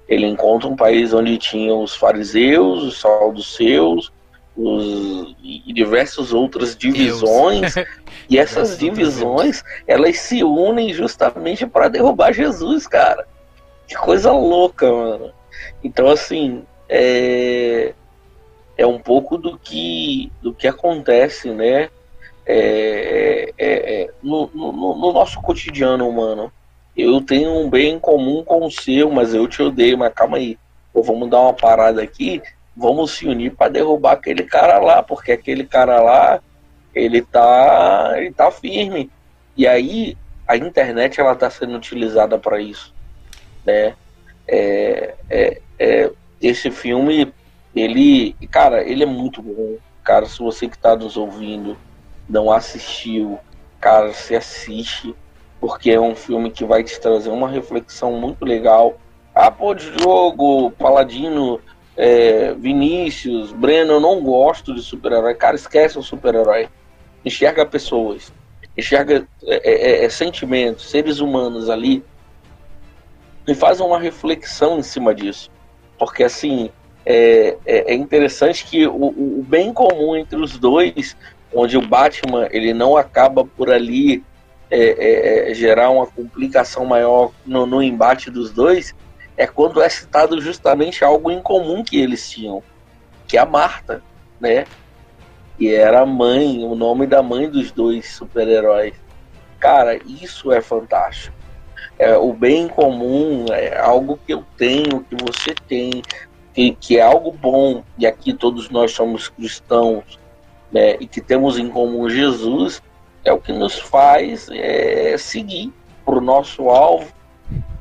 Ele 0.08 0.26
encontra 0.26 0.68
um 0.68 0.76
país 0.76 1.12
onde 1.12 1.36
tinham 1.38 1.82
os 1.82 1.94
fariseus, 1.94 2.82
os 2.82 3.00
saduceus, 3.00 4.12
os, 4.56 5.34
e 5.42 5.72
diversas 5.72 6.32
outras 6.32 6.76
divisões. 6.76 7.74
e 8.28 8.38
essas 8.38 8.78
divisões, 8.78 9.62
elas 9.86 10.18
se 10.18 10.42
unem 10.42 10.92
justamente 10.92 11.66
para 11.66 11.88
derrubar 11.88 12.32
Jesus, 12.32 12.86
cara. 12.86 13.26
Que 13.86 13.94
coisa 13.96 14.32
louca, 14.32 14.90
mano. 14.90 15.32
Então, 15.82 16.08
assim, 16.08 16.64
é, 16.88 17.92
é 18.76 18.86
um 18.86 18.98
pouco 18.98 19.36
do 19.36 19.58
que, 19.58 20.30
do 20.42 20.54
que 20.54 20.66
acontece, 20.66 21.50
né? 21.50 21.90
É, 22.46 23.52
é, 23.56 24.02
é 24.02 24.10
no, 24.22 24.50
no, 24.54 24.72
no 24.72 25.12
nosso 25.12 25.40
cotidiano 25.40 26.06
humano 26.06 26.52
eu 26.96 27.20
tenho 27.20 27.50
um 27.50 27.68
bem 27.68 27.98
comum 27.98 28.44
com 28.44 28.64
o 28.64 28.70
seu, 28.70 29.10
mas 29.10 29.34
eu 29.34 29.48
te 29.48 29.62
odeio, 29.62 29.98
mas 29.98 30.12
calma 30.14 30.36
aí. 30.36 30.58
Pô, 30.92 31.02
vamos 31.02 31.28
dar 31.28 31.40
uma 31.40 31.52
parada 31.52 32.00
aqui, 32.00 32.40
vamos 32.76 33.12
se 33.12 33.26
unir 33.26 33.54
para 33.54 33.72
derrubar 33.72 34.12
aquele 34.12 34.44
cara 34.44 34.78
lá, 34.78 35.02
porque 35.02 35.32
aquele 35.32 35.64
cara 35.64 36.00
lá, 36.00 36.40
ele 36.94 37.20
tá, 37.20 38.12
ele 38.16 38.32
tá 38.32 38.50
firme. 38.50 39.10
E 39.56 39.66
aí 39.66 40.16
a 40.46 40.56
internet 40.56 41.20
ela 41.20 41.34
tá 41.34 41.50
sendo 41.50 41.76
utilizada 41.76 42.38
para 42.38 42.60
isso, 42.60 42.94
né? 43.64 43.94
É, 44.46 45.14
é, 45.30 45.60
é, 45.78 46.10
esse 46.40 46.70
filme, 46.70 47.32
ele, 47.74 48.36
cara, 48.50 48.88
ele 48.88 49.02
é 49.02 49.06
muito 49.06 49.42
bom. 49.42 49.78
Cara, 50.04 50.26
se 50.26 50.38
você 50.38 50.68
que 50.68 50.78
tá 50.78 50.94
nos 50.94 51.16
ouvindo 51.16 51.76
não 52.28 52.52
assistiu, 52.52 53.38
cara, 53.80 54.12
se 54.12 54.36
assiste 54.36 55.14
porque 55.64 55.92
é 55.92 55.98
um 55.98 56.14
filme 56.14 56.50
que 56.50 56.62
vai 56.62 56.84
te 56.84 57.00
trazer 57.00 57.30
uma 57.30 57.48
reflexão 57.48 58.12
muito 58.12 58.44
legal. 58.44 58.98
Ah, 59.34 59.50
pô, 59.50 59.74
jogo, 59.74 60.70
Paladino, 60.72 61.58
é, 61.96 62.52
Vinícius, 62.52 63.50
Breno, 63.50 63.94
eu 63.94 64.00
não 64.00 64.22
gosto 64.22 64.74
de 64.74 64.82
super-herói. 64.82 65.34
Cara, 65.34 65.56
esquece 65.56 65.98
o 65.98 66.02
super-herói. 66.02 66.68
Enxerga 67.24 67.64
pessoas, 67.64 68.30
enxerga 68.76 69.26
é, 69.44 69.54
é, 69.54 70.02
é, 70.02 70.04
é 70.04 70.08
sentimentos, 70.10 70.90
seres 70.90 71.20
humanos 71.20 71.70
ali 71.70 72.04
e 73.48 73.54
faz 73.54 73.80
uma 73.80 73.98
reflexão 73.98 74.78
em 74.78 74.82
cima 74.82 75.14
disso. 75.14 75.50
Porque 75.98 76.24
assim, 76.24 76.68
é, 77.06 77.56
é, 77.64 77.92
é 77.92 77.94
interessante 77.94 78.66
que 78.66 78.86
o, 78.86 79.06
o, 79.06 79.44
bem 79.48 79.72
comum 79.72 80.14
entre 80.14 80.38
os 80.38 80.58
dois, 80.58 81.16
onde 81.54 81.78
o 81.78 81.80
Batman 81.80 82.48
ele 82.50 82.74
não 82.74 82.98
acaba 82.98 83.46
por 83.46 83.72
ali 83.72 84.22
é, 84.74 84.86
é, 84.88 85.50
é, 85.50 85.54
gerar 85.54 85.90
uma 85.90 86.04
complicação 86.04 86.84
maior 86.84 87.30
no, 87.46 87.64
no, 87.64 87.80
embate 87.80 88.28
dos 88.28 88.50
dois 88.50 88.92
é 89.36 89.46
quando 89.46 89.80
é 89.80 89.88
citado 89.88 90.40
justamente 90.40 91.04
algo 91.04 91.30
em 91.30 91.40
comum 91.40 91.84
que 91.84 92.00
eles 92.00 92.28
tinham, 92.28 92.60
que 93.28 93.36
é 93.36 93.40
a 93.40 93.46
Marta, 93.46 94.02
né? 94.40 94.64
Que 95.56 95.72
era 95.72 96.00
a 96.00 96.06
mãe, 96.06 96.64
o 96.64 96.74
nome 96.74 97.06
da 97.06 97.22
mãe 97.22 97.48
dos 97.48 97.70
dois 97.70 98.12
super-heróis. 98.14 98.94
Cara, 99.60 99.96
isso 100.04 100.50
é 100.50 100.60
fantástico. 100.60 101.36
É, 101.96 102.16
o 102.16 102.32
bem 102.32 102.66
comum 102.66 103.46
é 103.52 103.78
algo 103.78 104.18
que 104.26 104.34
eu 104.34 104.44
tenho, 104.56 105.04
que 105.04 105.14
você 105.14 105.54
tem, 105.68 106.02
que, 106.52 106.72
que 106.74 106.98
é 106.98 107.02
algo 107.02 107.30
bom, 107.30 107.84
e 107.96 108.08
aqui 108.08 108.34
todos 108.34 108.68
nós 108.70 108.90
somos 108.90 109.28
cristãos 109.28 110.18
né, 110.72 110.96
e 110.98 111.06
que 111.06 111.20
temos 111.20 111.58
em 111.58 111.68
comum 111.68 112.10
Jesus, 112.10 112.82
é 113.24 113.32
o 113.32 113.40
que 113.40 113.52
nos 113.52 113.78
faz 113.78 114.48
é, 114.50 115.16
seguir 115.16 115.72
para 116.04 116.18
o 116.18 116.20
nosso 116.20 116.68
alvo 116.68 117.12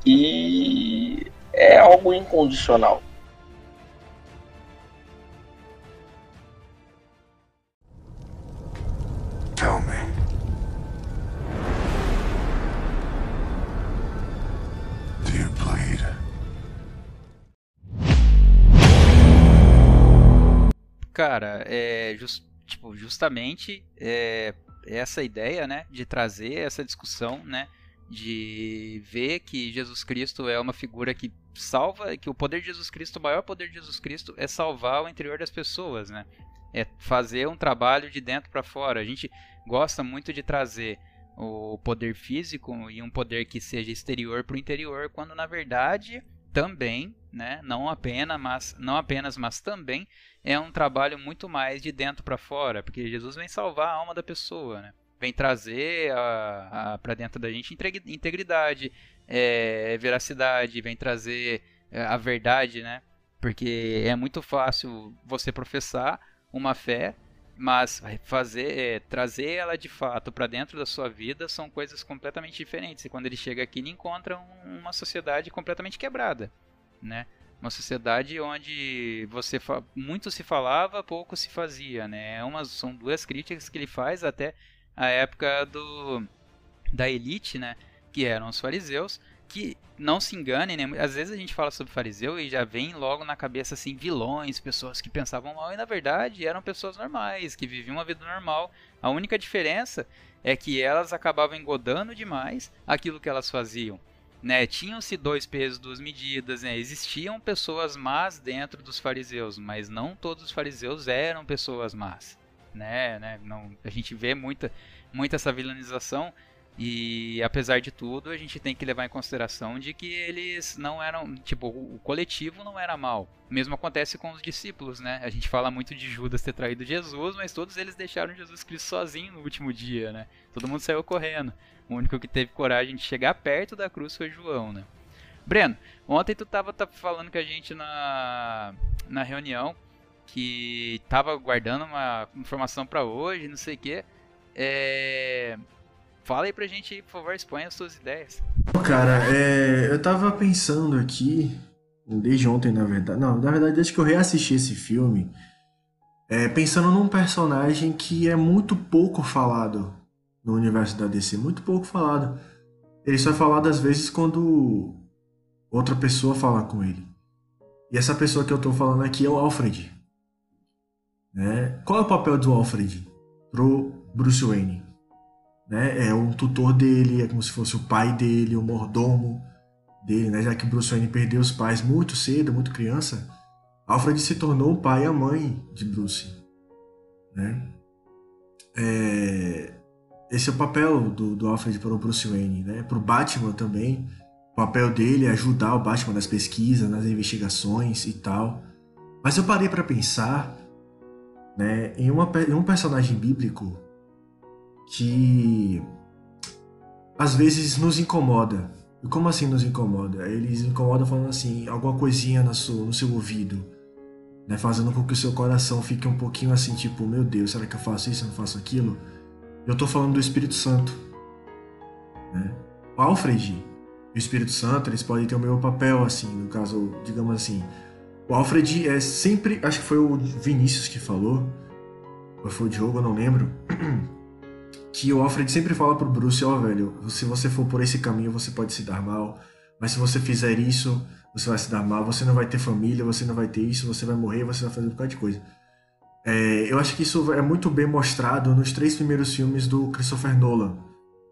e 0.05 1.27
é 1.51 1.77
algo 1.77 2.13
incondicional. 2.13 3.01
Tell 9.55 9.79
me. 9.81 10.13
Do 15.25 15.37
you 15.37 15.49
bleed? 15.51 16.01
Cara, 21.13 21.63
é 21.67 22.15
just, 22.17 22.43
tipo, 22.65 22.95
justamente 22.95 23.85
é, 23.97 24.53
essa 24.85 25.23
ideia, 25.23 25.67
né, 25.67 25.85
de 25.89 26.05
trazer 26.05 26.55
essa 26.55 26.83
discussão, 26.83 27.43
né, 27.43 27.67
de 28.09 29.01
ver 29.05 29.39
que 29.39 29.71
Jesus 29.71 30.03
Cristo 30.03 30.47
é 30.47 30.59
uma 30.59 30.73
figura 30.73 31.13
que 31.13 31.31
salva, 31.55 32.15
que 32.17 32.29
o 32.29 32.33
poder 32.33 32.59
de 32.59 32.67
Jesus 32.67 32.89
Cristo, 32.89 33.17
o 33.17 33.21
maior 33.21 33.41
poder 33.41 33.67
de 33.67 33.75
Jesus 33.75 33.99
Cristo 33.99 34.33
é 34.37 34.47
salvar 34.47 35.03
o 35.03 35.09
interior 35.09 35.37
das 35.37 35.49
pessoas, 35.49 36.09
né? 36.09 36.25
É 36.73 36.85
fazer 36.97 37.47
um 37.47 37.55
trabalho 37.55 38.09
de 38.09 38.19
dentro 38.19 38.49
para 38.49 38.63
fora. 38.63 38.99
A 38.99 39.05
gente 39.05 39.29
gosta 39.67 40.03
muito 40.03 40.33
de 40.33 40.41
trazer 40.41 40.99
o 41.37 41.77
poder 41.77 42.15
físico 42.15 42.89
e 42.89 43.01
um 43.01 43.09
poder 43.09 43.45
que 43.45 43.61
seja 43.61 43.91
exterior 43.91 44.43
para 44.43 44.55
o 44.55 44.59
interior, 44.59 45.09
quando 45.09 45.33
na 45.35 45.45
verdade 45.45 46.23
também, 46.51 47.15
né, 47.31 47.59
não 47.63 47.89
apenas, 47.89 48.39
mas 48.39 48.75
não 48.77 48.95
apenas, 48.95 49.37
mas 49.37 49.59
também 49.59 50.07
é 50.43 50.59
um 50.59 50.71
trabalho 50.71 51.17
muito 51.17 51.47
mais 51.47 51.81
de 51.81 51.91
dentro 51.91 52.23
para 52.23 52.37
fora, 52.37 52.83
porque 52.83 53.07
Jesus 53.07 53.35
vem 53.35 53.47
salvar 53.47 53.87
a 53.87 53.93
alma 53.93 54.13
da 54.13 54.21
pessoa, 54.21 54.81
né? 54.81 54.93
Vem 55.19 55.31
trazer 55.31 56.11
para 57.01 57.13
dentro 57.13 57.39
da 57.39 57.49
gente 57.49 57.73
integridade, 58.05 58.91
é, 59.25 59.97
veracidade, 59.97 60.81
vem 60.81 60.97
trazer 60.97 61.63
é, 61.89 62.03
a 62.03 62.17
verdade, 62.17 62.81
né? 62.81 63.01
Porque 63.39 64.03
é 64.05 64.15
muito 64.15 64.41
fácil 64.41 65.15
você 65.23 65.49
professar 65.49 66.19
uma 66.51 66.75
fé, 66.75 67.15
mas 67.57 68.01
fazer, 68.23 68.77
é, 68.77 68.99
trazer 68.99 69.51
ela 69.51 69.77
de 69.77 69.87
fato 69.87 70.29
para 70.29 70.47
dentro 70.47 70.77
da 70.77 70.85
sua 70.85 71.07
vida 71.07 71.47
são 71.47 71.69
coisas 71.69 72.03
completamente 72.03 72.57
diferentes. 72.57 73.05
E 73.05 73.09
quando 73.09 73.25
ele 73.25 73.37
chega 73.37 73.63
aqui, 73.63 73.79
ele 73.79 73.91
encontra 73.91 74.37
uma 74.65 74.91
sociedade 74.91 75.49
completamente 75.49 75.97
quebrada, 75.97 76.51
né? 77.01 77.25
Uma 77.63 77.71
sociedade 77.71 78.41
onde 78.41 79.25
você 79.31 79.57
muito 79.95 80.29
se 80.29 80.43
falava, 80.43 81.01
pouco 81.01 81.37
se 81.37 81.47
fazia, 81.47 82.09
né? 82.09 82.35
É 82.35 82.43
uma, 82.43 82.65
são 82.65 82.93
duas 82.93 83.25
críticas 83.25 83.69
que 83.69 83.77
ele 83.77 83.87
faz 83.87 84.21
até 84.21 84.53
a 84.97 85.07
época 85.07 85.65
do 85.67 86.27
da 86.91 87.09
elite, 87.09 87.57
né? 87.57 87.77
Que 88.11 88.25
eram 88.25 88.49
os 88.49 88.59
fariseus, 88.59 89.17
que 89.47 89.77
não 89.97 90.19
se 90.19 90.35
enganem, 90.35 90.75
né? 90.75 90.99
Às 90.99 91.15
vezes 91.15 91.33
a 91.33 91.37
gente 91.37 91.53
fala 91.53 91.71
sobre 91.71 91.93
fariseu 91.93 92.37
e 92.37 92.49
já 92.49 92.65
vem 92.65 92.93
logo 92.93 93.23
na 93.23 93.35
cabeça 93.37 93.75
assim 93.75 93.95
vilões, 93.95 94.59
pessoas 94.59 94.99
que 94.99 95.09
pensavam 95.09 95.55
mal 95.55 95.71
e 95.71 95.77
na 95.77 95.85
verdade 95.85 96.45
eram 96.45 96.61
pessoas 96.61 96.97
normais, 96.97 97.55
que 97.55 97.65
viviam 97.65 97.95
uma 97.95 98.03
vida 98.03 98.25
normal. 98.25 98.73
A 99.01 99.09
única 99.09 99.39
diferença 99.39 100.05
é 100.43 100.53
que 100.57 100.81
elas 100.81 101.13
acabavam 101.13 101.55
engodando 101.55 102.13
demais 102.13 102.69
aquilo 102.85 103.21
que 103.21 103.29
elas 103.29 103.49
faziam 103.49 103.97
né, 104.43 104.67
tinham-se 104.67 105.15
dois 105.15 105.45
pesos, 105.45 105.79
duas 105.79 105.99
medidas, 105.99 106.61
né, 106.61 106.77
existiam 106.77 107.39
pessoas 107.39 107.95
más 107.95 108.37
dentro 108.37 108.83
dos 108.83 108.99
fariseus, 108.99 109.57
mas 109.57 109.87
não 109.87 110.15
todos 110.15 110.43
os 110.43 110.51
fariseus 110.51 111.07
eram 111.07 111.45
pessoas 111.45 111.93
más, 111.93 112.37
né, 112.73 113.17
né, 113.19 113.39
não, 113.43 113.75
a 113.83 113.89
gente 113.89 114.13
vê 114.13 114.35
muita, 114.35 114.69
muita 115.13 115.37
essa 115.37 115.51
vilanização 115.51 116.33
e 116.77 117.41
apesar 117.43 117.79
de 117.79 117.91
tudo, 117.91 118.31
a 118.31 118.37
gente 118.37 118.59
tem 118.59 118.73
que 118.73 118.83
levar 118.83 119.05
em 119.05 119.09
consideração 119.09 119.77
de 119.77 119.93
que 119.93 120.11
eles 120.11 120.75
não 120.75 121.01
eram, 121.01 121.35
tipo, 121.35 121.67
o 121.67 121.99
coletivo 122.03 122.63
não 122.63 122.79
era 122.79 122.97
mal. 122.97 123.29
O 123.49 123.53
mesmo 123.53 123.75
acontece 123.75 124.17
com 124.17 124.31
os 124.31 124.41
discípulos, 124.41 124.99
né? 124.99 125.19
A 125.23 125.29
gente 125.29 125.47
fala 125.47 125.69
muito 125.69 125.93
de 125.93 126.09
Judas 126.09 126.41
ter 126.41 126.51
traído 126.51 126.83
Jesus, 126.83 127.35
mas 127.35 127.53
todos 127.53 127.77
eles 127.77 127.93
deixaram 127.93 128.33
Jesus 128.33 128.63
Cristo 128.63 128.87
sozinho 128.87 129.33
no 129.33 129.41
último 129.41 129.71
dia, 129.71 130.11
né? 130.11 130.27
Todo 130.51 130.67
mundo 130.67 130.79
saiu 130.79 131.03
correndo. 131.03 131.53
O 131.89 131.95
único 131.95 132.19
que 132.19 132.27
teve 132.27 132.51
coragem 132.51 132.95
de 132.95 133.01
chegar 133.01 133.33
perto 133.35 133.75
da 133.75 133.89
cruz 133.89 134.15
foi 134.15 134.29
João, 134.29 134.71
né? 134.71 134.83
Breno, 135.45 135.75
ontem 136.07 136.33
tu 136.33 136.45
tava, 136.45 136.71
tava 136.71 136.91
falando 136.91 137.29
com 137.29 137.37
a 137.37 137.43
gente 137.43 137.73
na, 137.73 138.73
na 139.09 139.23
reunião 139.23 139.75
que 140.25 141.01
tava 141.09 141.35
guardando 141.35 141.83
uma 141.83 142.27
informação 142.35 142.85
para 142.85 143.03
hoje, 143.03 143.47
não 143.47 143.57
sei 143.57 143.75
o 143.75 143.77
quê. 143.77 144.05
É, 144.55 145.57
Fala 146.23 146.45
aí 146.45 146.53
pra 146.53 146.65
gente, 146.65 147.01
por 147.01 147.11
favor, 147.11 147.35
exponha 147.35 147.67
as 147.67 147.73
suas 147.73 147.97
ideias. 147.97 148.41
Cara, 148.85 149.25
é, 149.29 149.91
eu 149.91 150.01
tava 150.01 150.31
pensando 150.31 150.97
aqui, 150.97 151.57
desde 152.07 152.47
ontem, 152.47 152.71
na 152.71 152.85
verdade. 152.85 153.19
Não, 153.19 153.37
na 153.37 153.51
verdade, 153.51 153.75
desde 153.75 153.91
que 153.91 153.99
eu 153.99 154.05
reassisti 154.05 154.53
esse 154.53 154.73
filme, 154.73 155.29
é, 156.29 156.47
pensando 156.47 156.91
num 156.91 157.09
personagem 157.09 157.91
que 157.91 158.29
é 158.29 158.37
muito 158.37 158.73
pouco 158.73 159.21
falado 159.21 159.93
no 160.43 160.53
universo 160.53 160.97
da 160.97 161.07
DC. 161.07 161.37
Muito 161.37 161.61
pouco 161.61 161.85
falado. 161.85 162.39
Ele 163.05 163.17
só 163.17 163.31
é 163.31 163.33
falado 163.33 163.67
às 163.67 163.79
vezes 163.79 164.09
quando 164.09 164.95
outra 165.69 165.95
pessoa 165.95 166.35
fala 166.35 166.63
com 166.63 166.83
ele. 166.83 167.07
E 167.91 167.97
essa 167.97 168.15
pessoa 168.15 168.45
que 168.45 168.51
eu 168.51 168.59
tô 168.59 168.71
falando 168.71 169.03
aqui 169.03 169.25
é 169.25 169.29
o 169.29 169.37
Alfred. 169.37 169.91
Né? 171.33 171.81
Qual 171.85 171.99
é 171.99 172.01
o 172.01 172.07
papel 172.07 172.37
do 172.37 172.51
Alfred 172.53 173.07
pro 173.51 173.91
Bruce 174.13 174.43
Wayne? 174.43 174.83
né? 175.73 176.07
É 176.07 176.13
um 176.13 176.31
tutor 176.31 176.73
dele, 176.73 177.21
é 177.23 177.27
como 177.27 177.41
se 177.41 177.51
fosse 177.51 177.75
o 177.75 177.79
pai 177.79 178.15
dele, 178.15 178.55
o 178.55 178.61
mordomo 178.61 179.41
dele, 180.05 180.29
né? 180.29 180.41
Já 180.41 180.53
que 180.55 180.65
Bruce 180.65 180.91
Wayne 180.91 181.07
perdeu 181.07 181.41
os 181.41 181.51
pais 181.51 181.81
muito 181.81 182.15
cedo, 182.15 182.53
muito 182.53 182.71
criança, 182.71 183.27
Alfred 183.87 184.19
se 184.19 184.35
tornou 184.35 184.73
o 184.73 184.81
pai 184.81 185.03
e 185.03 185.05
a 185.05 185.13
mãe 185.13 185.67
de 185.73 185.85
Bruce, 185.85 186.27
né? 187.35 187.69
É... 188.75 189.73
Esse 190.33 190.49
é 190.49 190.51
o 190.51 190.55
papel 190.55 190.99
do, 191.11 191.35
do 191.35 191.47
Alfred 191.47 191.77
para 191.77 191.93
o 191.93 191.97
Bruce 191.99 192.27
Wayne, 192.27 192.63
né? 192.63 192.81
Para 192.81 192.97
o 192.97 193.01
Batman 193.01 193.51
também, 193.51 194.09
o 194.53 194.55
papel 194.55 194.91
dele 194.91 195.27
é 195.27 195.29
ajudar 195.29 195.75
o 195.75 195.79
Batman 195.79 196.15
nas 196.15 196.25
pesquisas, 196.25 196.89
nas 196.89 197.05
investigações 197.05 198.07
e 198.07 198.13
tal. 198.13 198.63
Mas 199.23 199.37
eu 199.37 199.43
parei 199.43 199.69
para 199.69 199.83
pensar, 199.83 200.57
né? 201.55 201.93
Em, 201.97 202.09
uma, 202.09 202.27
em 202.49 202.51
um 202.51 202.63
personagem 202.63 203.15
bíblico 203.15 203.77
que 204.95 205.83
às 207.15 207.35
vezes 207.35 207.77
nos 207.77 207.99
incomoda. 207.99 208.71
E 209.03 209.07
como 209.07 209.29
assim 209.29 209.45
nos 209.45 209.63
incomoda? 209.63 210.27
Eles 210.27 210.61
incomodam 210.61 211.05
falando 211.05 211.29
assim, 211.29 211.67
alguma 211.67 211.93
coisinha 211.93 212.41
no 212.41 212.55
seu, 212.55 212.77
no 212.77 212.93
seu 212.93 213.13
ouvido, 213.13 213.63
né? 214.47 214.57
fazendo 214.57 214.91
com 214.91 215.03
que 215.03 215.13
o 215.13 215.15
seu 215.15 215.31
coração 215.33 215.79
fique 215.83 216.07
um 216.07 216.17
pouquinho 216.17 216.51
assim, 216.51 216.73
tipo, 216.73 217.05
meu 217.05 217.23
Deus, 217.23 217.51
será 217.51 217.67
que 217.67 217.75
eu 217.75 217.79
faço 217.79 218.09
isso, 218.09 218.23
eu 218.23 218.29
não 218.29 218.35
faço 218.35 218.57
aquilo? 218.57 218.97
Eu 219.65 219.75
tô 219.75 219.87
falando 219.87 220.13
do 220.13 220.19
Espírito 220.19 220.53
Santo. 220.53 220.93
Né? 222.33 222.53
O 222.97 223.01
Alfred 223.01 223.63
e 224.13 224.17
o 224.17 224.17
Espírito 224.17 224.51
Santo, 224.51 224.89
eles 224.89 225.01
podem 225.01 225.25
ter 225.25 225.35
o 225.35 225.39
mesmo 225.39 225.59
papel, 225.59 226.03
assim, 226.03 226.27
no 226.27 226.49
caso, 226.49 226.93
digamos 227.05 227.35
assim. 227.35 227.63
O 228.27 228.33
Alfred 228.33 228.87
é 228.87 228.99
sempre, 228.99 229.59
acho 229.63 229.79
que 229.79 229.85
foi 229.85 229.97
o 229.97 230.15
Vinícius 230.17 230.87
que 230.87 230.99
falou, 230.99 231.43
ou 232.43 232.49
foi 232.49 232.67
o 232.67 232.69
Diogo, 232.69 232.97
eu 232.99 233.01
não 233.01 233.15
lembro. 233.15 233.49
que 234.91 235.11
o 235.11 235.21
Alfred 235.21 235.51
sempre 235.51 235.73
fala 235.73 235.95
pro 235.95 236.09
Bruce, 236.09 236.43
ó, 236.43 236.55
oh, 236.55 236.61
velho, 236.61 236.93
se 237.09 237.25
você 237.25 237.49
for 237.49 237.65
por 237.65 237.81
esse 237.81 237.99
caminho, 237.99 238.31
você 238.31 238.51
pode 238.51 238.73
se 238.73 238.83
dar 238.83 239.01
mal, 239.01 239.39
mas 239.79 239.91
se 239.91 239.99
você 239.99 240.19
fizer 240.19 240.59
isso, 240.59 241.01
você 241.33 241.49
vai 241.49 241.57
se 241.57 241.71
dar 241.71 241.83
mal, 241.83 242.05
você 242.05 242.23
não 242.23 242.35
vai 242.35 242.45
ter 242.45 242.59
família, 242.59 243.03
você 243.03 243.25
não 243.25 243.33
vai 243.33 243.47
ter 243.47 243.61
isso, 243.61 243.87
você 243.87 244.05
vai 244.05 244.15
morrer, 244.15 244.43
você 244.43 244.65
vai 244.65 244.73
fazer 244.73 244.87
um 244.87 244.91
bocado 244.91 245.09
de 245.09 245.17
coisa. 245.17 245.41
É, 246.25 246.71
eu 246.71 246.79
acho 246.79 246.95
que 246.95 247.03
isso 247.03 247.31
é 247.33 247.41
muito 247.41 247.69
bem 247.69 247.85
mostrado 247.85 248.55
nos 248.55 248.71
três 248.71 248.95
primeiros 248.95 249.33
filmes 249.35 249.67
do 249.67 249.87
Christopher 249.87 250.37
Nolan, 250.37 250.77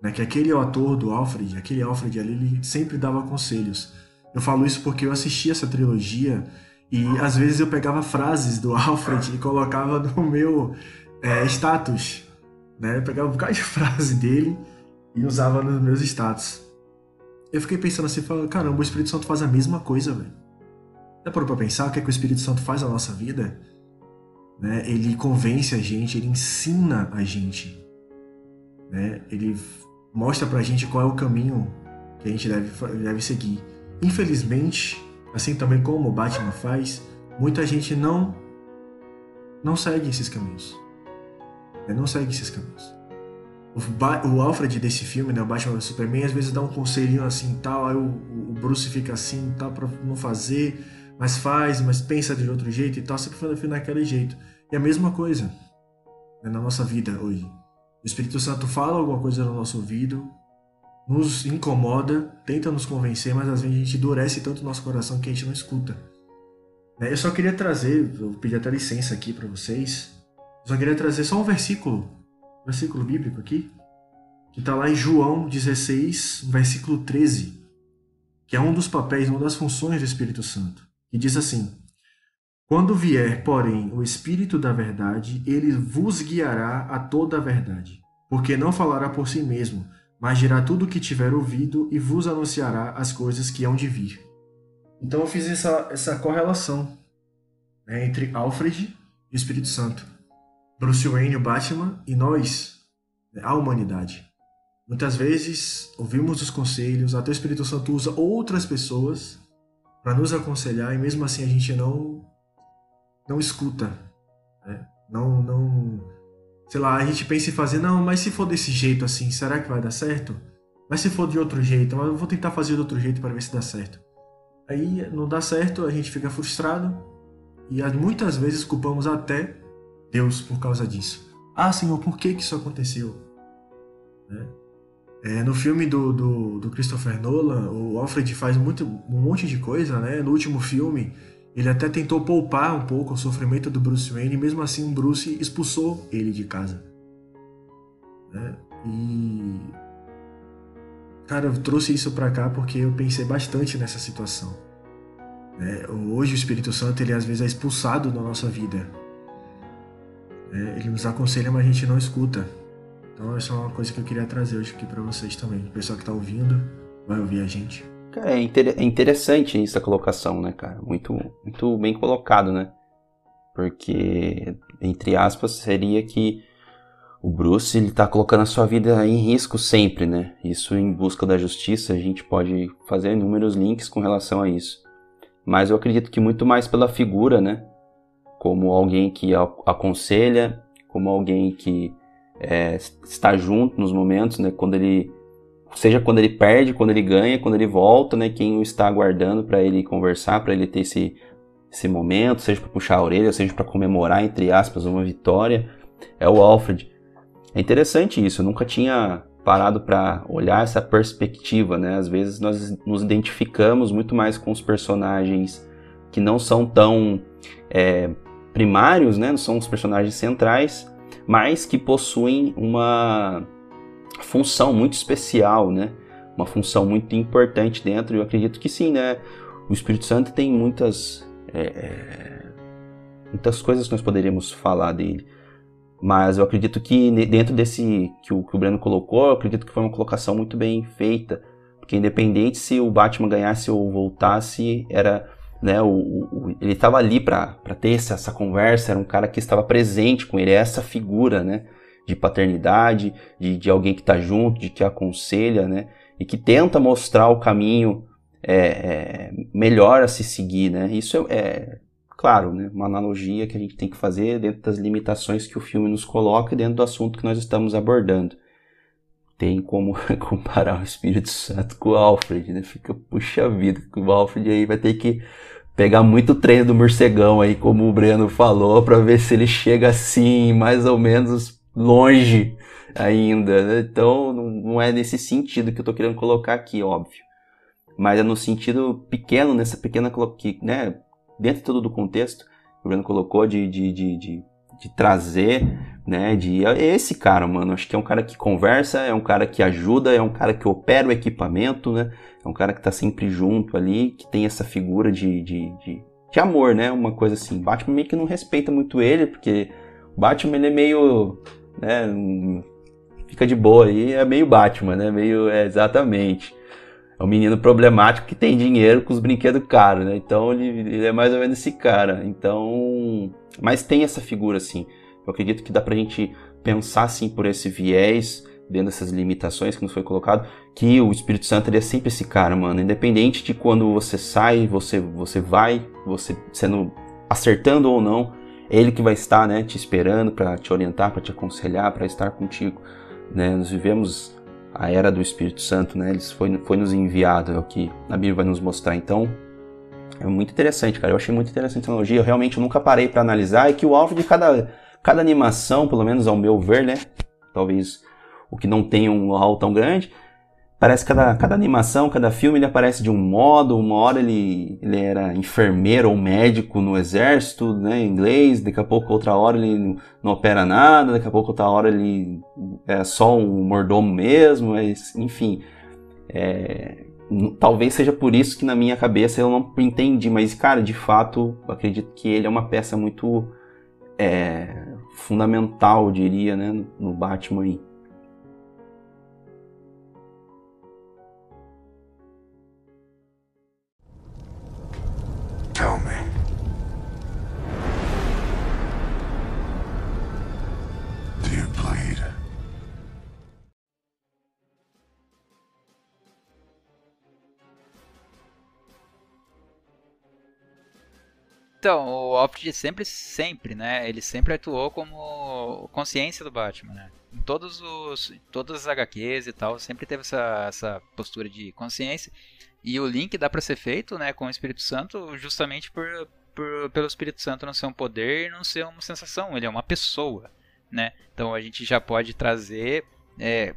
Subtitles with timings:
[0.01, 3.93] né, que aquele ator do Alfred, aquele Alfred ali, ele sempre dava conselhos.
[4.35, 6.43] Eu falo isso porque eu assisti essa trilogia
[6.91, 10.75] e às vezes eu pegava frases do Alfred e colocava no meu
[11.21, 12.23] é, status
[12.81, 12.97] né?
[12.97, 14.57] Eu pegava um bocado de frase dele
[15.15, 16.61] e usava nos meus status.
[17.53, 20.33] Eu fiquei pensando assim, falando, caramba, o Espírito Santo faz a mesma coisa, velho.
[21.23, 23.59] Já parou pra pensar o que, é que o Espírito Santo faz na nossa vida?
[24.59, 24.83] Né?
[24.89, 27.83] Ele convence a gente, ele ensina a gente.
[28.89, 29.21] Né?
[29.31, 29.55] Ele
[30.13, 31.71] mostra pra gente qual é o caminho
[32.19, 33.59] que a gente deve, deve seguir.
[34.01, 35.01] Infelizmente,
[35.33, 37.01] assim também como o Batman faz,
[37.39, 38.35] muita gente não
[39.63, 40.75] não segue esses caminhos.
[41.87, 42.93] É, não segue esses caminhos.
[43.75, 47.23] O, o Alfred desse filme, né, o Batman vs Superman, às vezes dá um conselhinho
[47.23, 48.05] assim tal, aí o,
[48.49, 50.83] o Bruce fica assim tal para não fazer,
[51.21, 54.35] mas faz, mas pensa de outro jeito e tal, sempre foi naquele jeito.
[54.71, 55.53] E a mesma coisa
[56.43, 57.45] né, na nossa vida hoje.
[58.03, 60.27] O Espírito Santo fala alguma coisa no nosso ouvido,
[61.07, 65.21] nos incomoda, tenta nos convencer, mas às vezes a gente endurece tanto o nosso coração
[65.21, 65.95] que a gente não escuta.
[66.99, 70.11] Né, eu só queria trazer, eu pedi até licença aqui para vocês,
[70.65, 72.09] só queria trazer só um versículo,
[72.63, 73.71] um versículo bíblico aqui,
[74.53, 77.63] que está lá em João 16, versículo 13,
[78.47, 81.77] que é um dos papéis, uma das funções do Espírito Santo, que diz assim:
[82.65, 88.55] Quando vier, porém, o Espírito da verdade, ele vos guiará a toda a verdade, porque
[88.55, 89.85] não falará por si mesmo,
[90.19, 93.87] mas dirá tudo o que tiver ouvido e vos anunciará as coisas que hão de
[93.87, 94.25] vir.
[95.01, 96.97] Então eu fiz essa, essa correlação
[97.85, 98.95] né, entre Alfred
[99.31, 100.05] e o Espírito Santo.
[100.79, 102.81] Bruce Wayne, o Batman, e nós,
[103.33, 104.25] né, a humanidade.
[104.87, 109.40] Muitas vezes ouvimos os conselhos, até o Espírito Santo usa outras pessoas
[110.03, 112.25] para nos aconselhar e mesmo assim a gente não
[113.27, 113.91] não escuta,
[114.65, 114.85] né?
[115.09, 116.11] não não
[116.69, 119.59] sei lá a gente pensa em fazer não, mas se for desse jeito assim, será
[119.59, 120.35] que vai dar certo?
[120.89, 123.41] Mas se for de outro jeito, eu vou tentar fazer de outro jeito para ver
[123.41, 123.99] se dá certo.
[124.69, 127.11] Aí não dá certo, a gente fica frustrado
[127.69, 129.55] e muitas vezes culpamos até
[130.11, 131.33] Deus por causa disso.
[131.55, 133.15] Ah, Senhor, por que, que isso aconteceu?
[134.29, 134.45] Né?
[135.23, 139.57] É, no filme do, do, do, Christopher Nolan, o Alfred faz muito, um monte de
[139.57, 140.21] coisa, né?
[140.21, 141.13] No último filme,
[141.55, 144.91] ele até tentou poupar um pouco o sofrimento do Bruce Wayne, e mesmo assim o
[144.91, 146.83] Bruce expulsou ele de casa.
[148.33, 148.55] Né?
[148.85, 149.59] E
[151.31, 154.53] Cara, eu trouxe isso para cá porque eu pensei bastante nessa situação.
[155.61, 158.85] É, hoje o Espírito Santo ele às vezes é expulsado da nossa vida.
[160.51, 162.45] É, ele nos aconselha, mas a gente não escuta.
[163.13, 165.59] Então essa é uma coisa que eu queria trazer hoje aqui para vocês também.
[165.59, 166.61] O pessoal que tá ouvindo
[167.07, 167.83] vai ouvir a gente.
[168.11, 170.81] Cara, é, inter é interessante essa colocação, né, cara?
[170.81, 171.13] Muito,
[171.43, 172.71] muito bem colocado, né?
[173.55, 176.43] Porque, entre aspas, seria que
[177.21, 180.33] o Bruce ele tá colocando a sua vida em risco sempre, né?
[180.43, 184.81] Isso em busca da justiça, a gente pode fazer inúmeros links com relação a isso.
[185.45, 187.63] Mas eu acredito que muito mais pela figura, né?
[188.39, 191.93] Como alguém que aconselha, como alguém que
[192.41, 194.51] é, está junto nos momentos, né?
[194.51, 195.11] Quando ele,
[195.75, 198.29] seja quando ele perde, quando ele ganha, quando ele volta, né?
[198.29, 201.15] Quem o está aguardando para ele conversar, para ele ter esse,
[201.71, 205.69] esse momento, seja para puxar a orelha, seja para comemorar entre aspas uma vitória,
[206.19, 206.91] é o Alfred.
[207.53, 211.97] É interessante isso, eu nunca tinha parado para olhar essa perspectiva, né?
[211.97, 215.67] Às vezes nós nos identificamos muito mais com os personagens
[216.11, 217.21] que não são tão
[217.69, 218.09] é,
[218.53, 219.29] primários, né?
[219.29, 220.90] Não são os personagens centrais,
[221.31, 223.47] mas que possuem uma
[224.19, 225.93] função muito especial, né?
[226.35, 228.17] Uma função muito importante dentro.
[228.17, 229.17] Eu acredito que sim, né?
[229.69, 232.51] O Espírito Santo tem muitas é, é
[233.29, 235.25] muitas coisas que nós poderíamos falar dele.
[236.01, 239.71] Mas eu acredito que dentro desse que o, que o Breno colocou, eu acredito que
[239.71, 241.41] foi uma colocação muito bem feita.
[241.79, 245.29] Porque independente se o Batman ganhasse ou voltasse, era.
[245.61, 249.39] Né, o, o ele estava ali para ter essa, essa, conversa, era um cara que
[249.39, 251.65] estava presente com ele, é essa figura né,
[252.07, 255.89] de paternidade, de, de alguém que está junto, de que aconselha, né,
[256.19, 258.07] e que tenta mostrar o caminho
[258.41, 260.71] é, é, melhor a se seguir.
[260.71, 260.87] Né?
[260.91, 261.79] Isso é, é
[262.21, 265.59] Claro, né, uma analogia que a gente tem que fazer dentro das limitações que o
[265.59, 268.35] filme nos coloca e dentro do assunto que nós estamos abordando.
[269.41, 272.61] Tem como comparar o Espírito Santo com o Alfred, né?
[272.61, 275.19] Fica, puxa vida, o Alfred aí vai ter que
[275.75, 279.87] pegar muito treino do morcegão aí, como o Breno falou, para ver se ele chega
[279.87, 282.55] assim, mais ou menos longe
[282.93, 283.63] ainda.
[283.63, 283.79] Né?
[283.79, 287.23] Então, não é nesse sentido que eu tô querendo colocar aqui, óbvio.
[287.97, 290.11] Mas é no sentido pequeno, nessa pequena,
[290.61, 290.99] né,
[291.39, 294.43] dentro de todo do contexto que o Bruno colocou de, de, de, de,
[294.81, 296.35] de trazer, né?
[296.35, 297.73] De é esse cara, mano.
[297.73, 300.53] Acho que é um cara que conversa, é um cara que ajuda, é um cara
[300.53, 302.11] que opera o equipamento, né?
[302.43, 306.03] É um cara que tá sempre junto ali, que tem essa figura de, de, de,
[306.31, 306.91] de amor, né?
[306.91, 307.61] Uma coisa assim.
[307.61, 309.69] Batman meio que não respeita muito ele, porque
[310.17, 311.41] Batman ele é meio.
[311.79, 312.63] Né,
[313.27, 315.11] fica de boa aí, é meio Batman, né?
[315.11, 315.47] Meio.
[315.47, 316.53] É, exatamente
[317.19, 320.15] é um menino problemático que tem dinheiro com os brinquedos caros, né?
[320.15, 322.23] Então ele, ele, é mais ou menos esse cara.
[322.25, 324.85] Então, mas tem essa figura assim.
[325.25, 326.33] Eu acredito que dá pra gente
[326.63, 331.45] pensar assim por esse viés dentro dessas limitações que nos foi colocado, que o Espírito
[331.45, 332.79] Santo ele é sempre esse cara, mano.
[332.79, 336.91] Independente de quando você sai, você, você vai, você sendo
[337.29, 338.33] acertando ou não,
[338.69, 342.05] é ele que vai estar, né, te esperando para te orientar, para te aconselhar, para
[342.05, 342.81] estar contigo,
[343.33, 343.55] né?
[343.55, 344.33] Nós vivemos
[344.73, 346.11] a era do Espírito Santo, né?
[346.11, 348.95] Ele foi, foi nos enviado, é o que a Bíblia vai nos mostrar.
[348.95, 349.29] Então,
[350.21, 351.13] é muito interessante, cara.
[351.13, 352.17] Eu achei muito interessante a analogia.
[352.17, 353.69] Eu realmente nunca parei para analisar.
[353.69, 354.71] E que o alvo de cada,
[355.01, 356.95] cada animação, pelo menos ao meu ver, né?
[357.53, 358.01] Talvez
[358.49, 360.11] o que não tenha um know tão grande,
[360.81, 363.77] Parece que cada, cada animação, cada filme, ele aparece de um modo.
[363.77, 368.61] Uma hora ele, ele era enfermeiro ou médico no exército, né, em inglês.
[368.61, 371.11] Daqui a pouco, outra hora, ele não opera nada.
[371.11, 372.41] Daqui a pouco, outra hora, ele
[372.87, 374.71] é só um mordomo mesmo.
[374.71, 375.61] Mas, enfim,
[376.27, 377.05] é,
[377.59, 380.29] talvez seja por isso que na minha cabeça eu não entendi.
[380.29, 383.47] Mas, cara, de fato, acredito que ele é uma peça muito
[384.17, 387.81] é, fundamental, diria, né, no Batman aí.
[395.73, 396.30] Tell me.
[411.81, 414.07] Então, o Alfred sempre, sempre, né?
[414.07, 417.11] Ele sempre atuou como consciência do Batman, né?
[417.33, 422.31] Em todos os, todas as HQs e tal, sempre teve essa, essa postura de consciência.
[422.83, 426.05] E o link dá para ser feito né, com o Espírito Santo justamente por,
[426.53, 429.81] por, pelo Espírito Santo não ser um poder não ser uma sensação, ele é uma
[429.81, 430.51] pessoa.
[430.91, 431.13] Né?
[431.33, 433.03] Então a gente já pode trazer.
[433.39, 433.73] É,